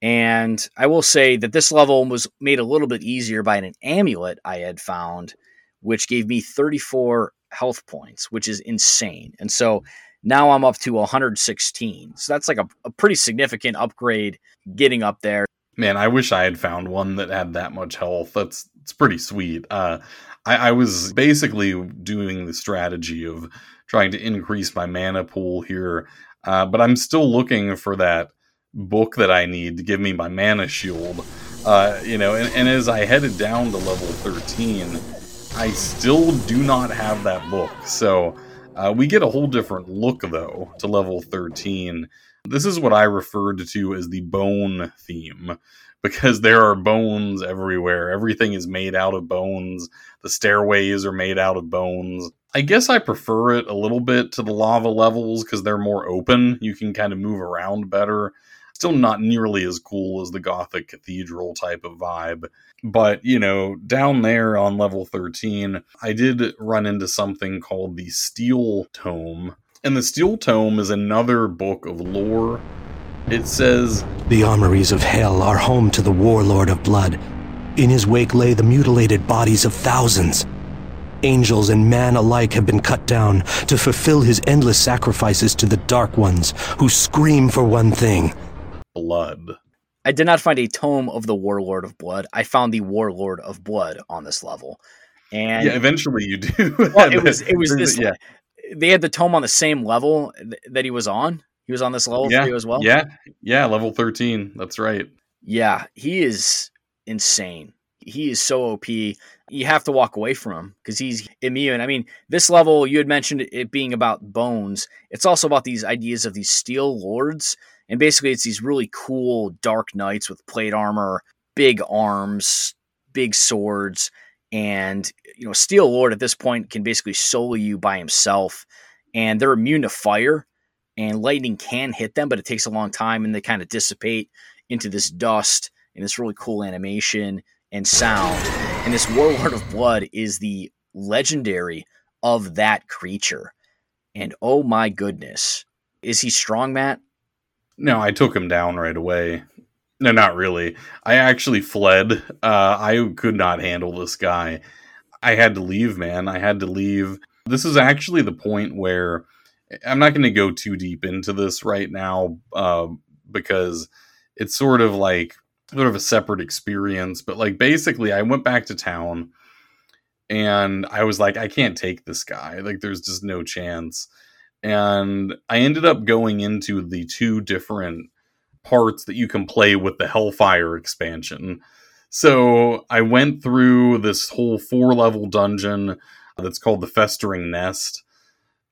And 0.07 0.69
I 0.77 0.87
will 0.87 1.03
say 1.03 1.37
that 1.37 1.51
this 1.51 1.73
level 1.73 2.05
was 2.05 2.28
made 2.41 2.61
a 2.61 2.65
little 2.65 2.87
bit 2.87 3.03
easier 3.03 3.43
by 3.43 3.57
an 3.57 3.73
amulet 3.83 4.39
I 4.45 4.59
had 4.59 4.78
found, 4.78 5.35
which 5.81 6.07
gave 6.07 6.28
me 6.28 6.41
34 6.41 7.33
health 7.51 7.85
points, 7.87 8.31
which 8.31 8.47
is 8.47 8.61
insane. 8.61 9.35
And 9.41 9.51
so 9.51 9.83
now 10.23 10.51
I'm 10.51 10.65
up 10.65 10.77
to 10.78 10.93
116. 10.93 12.16
So 12.16 12.33
that's 12.33 12.47
like 12.47 12.59
a, 12.59 12.69
a 12.85 12.91
pretty 12.93 13.16
significant 13.16 13.77
upgrade 13.77 14.39
getting 14.77 15.03
up 15.03 15.23
there. 15.23 15.45
Man, 15.77 15.97
I 15.97 16.07
wish 16.07 16.31
I 16.31 16.45
had 16.45 16.57
found 16.57 16.87
one 16.87 17.16
that 17.16 17.28
had 17.28 17.55
that 17.55 17.73
much 17.73 17.97
health. 17.97 18.33
That's 18.33 18.70
it's 18.83 18.93
pretty 18.93 19.19
sweet. 19.19 19.65
Uh, 19.70 19.99
I, 20.45 20.69
I 20.69 20.70
was 20.70 21.12
basically 21.15 21.83
doing 21.85 22.47
the 22.47 22.55
strategy 22.55 23.27
of 23.27 23.49
trying 23.89 24.12
to 24.12 24.24
increase 24.24 24.73
my 24.73 24.87
mana 24.87 25.24
pool 25.24 25.62
here. 25.62 26.07
Uh, 26.45 26.65
but 26.65 26.81
I'm 26.81 26.95
still 26.95 27.28
looking 27.28 27.74
for 27.74 27.97
that 27.97 28.31
book 28.77 29.16
that 29.16 29.31
I 29.31 29.47
need 29.47 29.78
to 29.78 29.82
give 29.82 29.98
me 30.01 30.12
my 30.12 30.28
mana 30.28 30.69
shield. 30.69 31.24
Uh, 31.65 32.01
you 32.05 32.19
know, 32.19 32.36
and, 32.36 32.53
and 32.55 32.69
as 32.69 32.89
I 32.89 33.05
headed 33.05 33.36
down 33.39 33.73
to 33.73 33.78
level 33.78 34.07
13, 34.07 35.01
I 35.57 35.70
still 35.70 36.32
do 36.47 36.62
not 36.62 36.90
have 36.90 37.24
that 37.24 37.51
book. 37.51 37.73
So 37.85 38.36
uh, 38.77 38.93
we 38.97 39.07
get 39.07 39.23
a 39.23 39.28
whole 39.28 39.47
different 39.47 39.89
look, 39.89 40.20
though, 40.20 40.73
to 40.78 40.86
level 40.86 41.23
13. 41.23 42.09
This 42.44 42.65
is 42.65 42.78
what 42.78 42.93
I 42.93 43.05
referred 43.05 43.66
to 43.66 43.94
as 43.94 44.09
the 44.09 44.20
bone 44.20 44.93
theme 45.01 45.59
because 46.03 46.40
there 46.40 46.65
are 46.65 46.77
bones 46.77 47.43
everywhere. 47.43 48.12
Everything 48.12 48.53
is 48.53 48.69
made 48.69 48.94
out 48.94 49.15
of 49.15 49.27
bones. 49.27 49.89
The 50.23 50.28
stairways 50.28 51.05
are 51.05 51.12
made 51.12 51.39
out 51.39 51.57
of 51.57 51.70
bones. 51.70 52.31
I 52.55 52.61
guess 52.61 52.89
I 52.89 52.98
prefer 52.98 53.55
it 53.55 53.66
a 53.66 53.74
little 53.74 54.01
bit 54.01 54.32
to 54.32 54.43
the 54.43 54.53
lava 54.53 54.89
levels 54.89 55.43
because 55.43 55.62
they're 55.62 55.78
more 55.78 56.09
open. 56.09 56.59
You 56.61 56.77
can 56.77 56.93
kind 56.93 57.12
of 57.12 57.19
move 57.19 57.40
around 57.40 57.90
better. 57.90 58.32
Still 58.77 58.93
not 58.93 59.23
nearly 59.23 59.65
as 59.65 59.78
cool 59.78 60.20
as 60.20 60.32
the 60.32 60.39
Gothic 60.39 60.89
Cathedral 60.89 61.55
type 61.55 61.82
of 61.82 61.97
vibe. 61.97 62.44
But, 62.85 63.24
you 63.24 63.39
know, 63.39 63.77
down 63.77 64.20
there 64.20 64.59
on 64.59 64.77
level 64.77 65.07
13, 65.07 65.82
I 66.03 66.12
did 66.12 66.53
run 66.59 66.85
into 66.85 67.09
something 67.09 67.62
called 67.62 67.97
the 67.97 68.11
Steel 68.11 68.85
Tome. 68.93 69.57
And 69.82 69.97
the 69.97 70.03
Steel 70.03 70.36
Tome 70.36 70.78
is 70.78 70.90
another 70.90 71.48
book 71.48 71.86
of 71.86 72.03
lore. 72.03 72.61
It 73.31 73.47
says 73.47 74.05
The 74.28 74.43
armories 74.43 74.93
of 74.93 75.03
hell 75.03 75.40
are 75.40 75.57
home 75.57 75.90
to 75.93 76.03
the 76.03 76.12
warlord 76.12 76.69
of 76.69 76.82
blood. 76.82 77.19
In 77.78 77.89
his 77.89 78.07
wake 78.07 78.35
lay 78.35 78.53
the 78.53 78.62
mutilated 78.62 79.27
bodies 79.27 79.65
of 79.65 79.73
thousands. 79.73 80.44
Angels 81.23 81.70
and 81.70 81.89
man 81.89 82.15
alike 82.15 82.53
have 82.53 82.66
been 82.66 82.81
cut 82.81 83.07
down 83.07 83.40
to 83.69 83.78
fulfill 83.78 84.20
his 84.20 84.43
endless 84.47 84.78
sacrifices 84.78 85.55
to 85.55 85.65
the 85.65 85.78
Dark 85.78 86.19
Ones, 86.19 86.53
who 86.78 86.90
scream 86.90 87.48
for 87.48 87.65
one 87.65 87.90
thing 87.90 88.35
blood. 88.97 89.59
I 90.06 90.12
did 90.12 90.24
not 90.24 90.40
find 90.40 90.59
a 90.59 90.66
tome 90.66 91.10
of 91.10 91.27
the 91.27 91.35
Warlord 91.35 91.85
of 91.85 91.98
Blood. 91.98 92.27
I 92.32 92.44
found 92.44 92.73
the 92.73 92.81
Warlord 92.81 93.40
of 93.40 93.62
Blood 93.62 93.98
on 94.09 94.24
this 94.24 94.43
level. 94.43 94.81
And 95.32 95.66
yeah, 95.66 95.74
eventually 95.74 96.24
you 96.24 96.39
do. 96.39 96.74
well, 96.94 97.12
it 97.12 97.23
was 97.23 97.43
it 97.43 97.59
was 97.59 97.74
this. 97.77 97.98
Yeah. 97.98 98.12
They 98.74 98.89
had 98.89 99.01
the 99.01 99.09
tome 99.09 99.35
on 99.35 99.43
the 99.43 99.48
same 99.48 99.85
level 99.85 100.32
that 100.70 100.85
he 100.85 100.90
was 100.90 101.06
on. 101.06 101.43
He 101.66 101.73
was 101.73 101.82
on 101.82 101.93
this 101.93 102.06
level 102.09 102.31
yeah, 102.31 102.44
three 102.44 102.55
as 102.55 102.64
well. 102.64 102.82
Yeah, 102.82 103.05
yeah, 103.43 103.66
level 103.66 103.93
thirteen. 103.93 104.52
That's 104.55 104.78
right. 104.78 105.06
Yeah, 105.43 105.86
he 105.94 106.23
is 106.23 106.70
insane. 107.06 107.73
He 107.98 108.31
is 108.31 108.40
so 108.40 108.62
OP. 108.62 108.89
You 108.89 109.66
have 109.66 109.85
to 109.85 109.93
walk 109.93 110.16
away 110.16 110.35
from 110.35 110.52
him 110.52 110.74
because 110.82 110.98
he's 110.98 111.28
immune. 111.43 111.81
I 111.81 111.86
mean, 111.86 112.06
this 112.28 112.48
level 112.48 112.86
you 112.86 112.98
had 112.98 113.09
mentioned 113.09 113.48
it 113.51 113.73
being 113.73 113.93
about 113.93 114.32
bones. 114.32 114.89
It's 115.10 115.27
also 115.27 115.48
about 115.48 115.64
these 115.64 115.85
ideas 115.85 116.24
of 116.24 116.35
these 116.35 116.51
steel 116.51 117.01
lords 117.01 117.56
and 117.88 117.98
basically, 117.98 118.30
it's 118.30 118.44
these 118.44 118.62
really 118.62 118.90
cool 118.92 119.50
dark 119.62 119.94
knights 119.94 120.28
with 120.28 120.46
plate 120.46 120.74
armor, 120.74 121.22
big 121.54 121.80
arms, 121.88 122.74
big 123.12 123.34
swords, 123.34 124.10
and 124.52 125.10
you 125.36 125.46
know, 125.46 125.52
Steel 125.52 125.90
Lord 125.90 126.12
at 126.12 126.20
this 126.20 126.34
point 126.34 126.70
can 126.70 126.82
basically 126.82 127.12
solo 127.12 127.54
you 127.54 127.78
by 127.78 127.98
himself, 127.98 128.66
and 129.14 129.40
they're 129.40 129.52
immune 129.52 129.82
to 129.82 129.88
fire, 129.88 130.46
and 130.96 131.22
lightning 131.22 131.56
can 131.56 131.92
hit 131.92 132.14
them, 132.14 132.28
but 132.28 132.38
it 132.38 132.44
takes 132.44 132.66
a 132.66 132.70
long 132.70 132.90
time, 132.90 133.24
and 133.24 133.34
they 133.34 133.40
kind 133.40 133.62
of 133.62 133.68
dissipate 133.68 134.30
into 134.68 134.88
this 134.88 135.10
dust 135.10 135.70
and 135.94 136.04
this 136.04 136.18
really 136.18 136.34
cool 136.38 136.64
animation 136.64 137.42
and 137.72 137.86
sound. 137.86 138.36
And 138.84 138.92
this 138.92 139.10
Warlord 139.10 139.52
of 139.52 139.68
Blood 139.70 140.08
is 140.12 140.38
the 140.38 140.70
legendary 140.94 141.84
of 142.22 142.54
that 142.56 142.88
creature. 142.88 143.52
And 144.14 144.34
oh 144.40 144.62
my 144.62 144.88
goodness, 144.88 145.64
is 146.02 146.20
he 146.20 146.30
strong, 146.30 146.72
Matt? 146.72 147.00
No, 147.78 148.01
I 148.01 148.11
took 148.11 148.35
him 148.35 148.48
down 148.48 148.77
right 148.77 148.97
away. 148.97 149.43
No, 150.01 150.12
not 150.12 150.35
really. 150.35 150.77
I 151.05 151.15
actually 151.15 151.61
fled. 151.61 152.23
Uh, 152.43 152.77
I 152.78 153.11
could 153.16 153.35
not 153.35 153.61
handle 153.61 153.93
this 153.93 154.16
guy. 154.16 154.61
I 155.23 155.35
had 155.35 155.55
to 155.55 155.62
leave, 155.62 155.97
man. 155.97 156.28
I 156.28 156.39
had 156.39 156.61
to 156.61 156.66
leave. 156.66 157.19
This 157.47 157.65
is 157.65 157.77
actually 157.77 158.23
the 158.23 158.32
point 158.32 158.77
where 158.77 159.24
I'm 159.85 159.98
not 159.98 160.12
going 160.12 160.23
to 160.23 160.31
go 160.31 160.51
too 160.51 160.77
deep 160.77 161.05
into 161.05 161.32
this 161.32 161.65
right 161.65 161.90
now 161.90 162.39
uh, 162.53 162.89
because 163.31 163.89
it's 164.36 164.57
sort 164.57 164.81
of 164.81 164.94
like 164.94 165.35
sort 165.73 165.86
of 165.86 165.94
a 165.94 166.01
separate 166.01 166.40
experience. 166.40 167.23
But 167.23 167.39
like 167.39 167.59
basically, 167.59 168.12
I 168.12 168.23
went 168.23 168.44
back 168.44 168.66
to 168.66 168.74
town 168.74 169.31
and 170.28 170.86
I 170.86 171.05
was 171.05 171.19
like, 171.19 171.36
I 171.36 171.48
can't 171.48 171.77
take 171.77 172.05
this 172.05 172.24
guy. 172.24 172.59
Like, 172.59 172.81
there's 172.81 173.01
just 173.01 173.23
no 173.23 173.43
chance 173.43 174.09
and 174.62 175.35
I 175.49 175.59
ended 175.59 175.85
up 175.85 176.05
going 176.05 176.41
into 176.41 176.83
the 176.83 177.05
two 177.05 177.41
different 177.41 178.11
parts 178.62 179.05
that 179.05 179.15
you 179.15 179.28
can 179.28 179.47
play 179.47 179.77
with 179.77 179.99
the 179.99 180.09
Hellfire 180.09 180.77
expansion. 180.77 181.61
So 182.09 182.85
I 182.91 183.01
went 183.03 183.43
through 183.43 183.99
this 183.99 184.28
whole 184.28 184.59
four 184.59 184.95
level 184.95 185.27
dungeon 185.27 185.97
that's 186.37 186.59
called 186.59 186.81
the 186.81 186.87
Festering 186.87 187.51
Nest, 187.51 188.03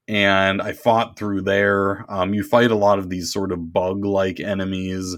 and 0.08 0.60
I 0.60 0.72
fought 0.72 1.18
through 1.18 1.42
there. 1.42 2.04
Um, 2.08 2.34
you 2.34 2.42
fight 2.42 2.70
a 2.70 2.76
lot 2.76 2.98
of 2.98 3.08
these 3.10 3.32
sort 3.32 3.52
of 3.52 3.72
bug 3.72 4.04
like 4.04 4.40
enemies. 4.40 5.16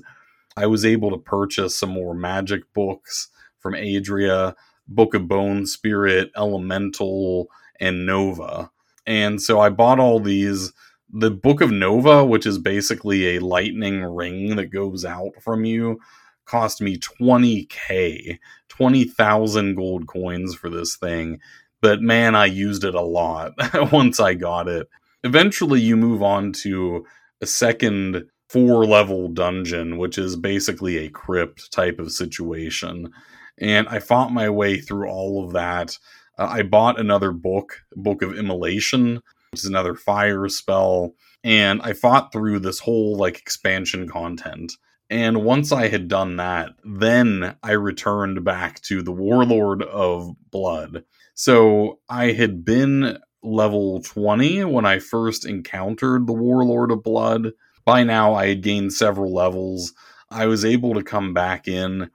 I 0.56 0.66
was 0.66 0.84
able 0.84 1.10
to 1.10 1.18
purchase 1.18 1.76
some 1.76 1.90
more 1.90 2.14
magic 2.14 2.72
books 2.72 3.28
from 3.58 3.74
Adria 3.74 4.54
Book 4.88 5.14
of 5.14 5.28
Bone 5.28 5.66
Spirit, 5.66 6.30
Elemental, 6.36 7.48
and 7.80 8.06
Nova. 8.06 8.70
And 9.06 9.40
so 9.40 9.60
I 9.60 9.70
bought 9.70 10.00
all 10.00 10.20
these. 10.20 10.72
The 11.12 11.30
Book 11.30 11.60
of 11.60 11.70
Nova, 11.70 12.24
which 12.24 12.46
is 12.46 12.58
basically 12.58 13.36
a 13.36 13.40
lightning 13.40 14.02
ring 14.02 14.56
that 14.56 14.72
goes 14.72 15.04
out 15.04 15.40
from 15.40 15.64
you, 15.64 16.00
cost 16.46 16.80
me 16.80 16.98
20k, 16.98 18.38
20,000 18.68 19.74
gold 19.76 20.08
coins 20.08 20.54
for 20.56 20.68
this 20.68 20.96
thing. 20.96 21.38
But 21.80 22.00
man, 22.00 22.34
I 22.34 22.46
used 22.46 22.82
it 22.82 22.94
a 22.94 23.00
lot 23.00 23.52
once 23.92 24.18
I 24.18 24.34
got 24.34 24.66
it. 24.66 24.88
Eventually, 25.22 25.80
you 25.80 25.96
move 25.96 26.22
on 26.22 26.52
to 26.64 27.06
a 27.40 27.46
second 27.46 28.24
four 28.48 28.86
level 28.86 29.28
dungeon, 29.28 29.98
which 29.98 30.18
is 30.18 30.36
basically 30.36 30.98
a 30.98 31.10
crypt 31.10 31.70
type 31.72 31.98
of 31.98 32.12
situation. 32.12 33.12
And 33.58 33.88
I 33.88 33.98
fought 33.98 34.32
my 34.32 34.48
way 34.50 34.80
through 34.80 35.08
all 35.08 35.44
of 35.44 35.52
that 35.52 35.98
uh, 36.38 36.48
I 36.50 36.62
bought 36.62 37.00
another 37.00 37.32
book, 37.32 37.82
Book 37.94 38.22
of 38.22 38.36
Immolation, 38.36 39.22
which 39.50 39.60
is 39.60 39.66
another 39.66 39.94
fire 39.94 40.48
spell, 40.48 41.12
and 41.44 41.80
I 41.82 41.92
fought 41.92 42.32
through 42.32 42.60
this 42.60 42.80
whole 42.80 43.16
like 43.16 43.38
expansion 43.38 44.08
content. 44.08 44.72
And 45.08 45.44
once 45.44 45.70
I 45.70 45.88
had 45.88 46.08
done 46.08 46.36
that, 46.36 46.70
then 46.84 47.56
I 47.62 47.72
returned 47.72 48.44
back 48.44 48.80
to 48.82 49.02
the 49.02 49.12
Warlord 49.12 49.82
of 49.82 50.34
Blood. 50.50 51.04
So 51.34 52.00
I 52.08 52.32
had 52.32 52.64
been 52.64 53.18
level 53.42 54.02
20 54.02 54.64
when 54.64 54.84
I 54.84 54.98
first 54.98 55.46
encountered 55.46 56.26
the 56.26 56.32
Warlord 56.32 56.90
of 56.90 57.04
Blood. 57.04 57.52
By 57.84 58.02
now, 58.02 58.34
I 58.34 58.48
had 58.48 58.62
gained 58.62 58.92
several 58.92 59.32
levels. 59.32 59.92
I 60.28 60.46
was 60.46 60.64
able 60.64 60.94
to 60.94 61.04
come 61.04 61.32
back 61.32 61.68
in 61.68 62.10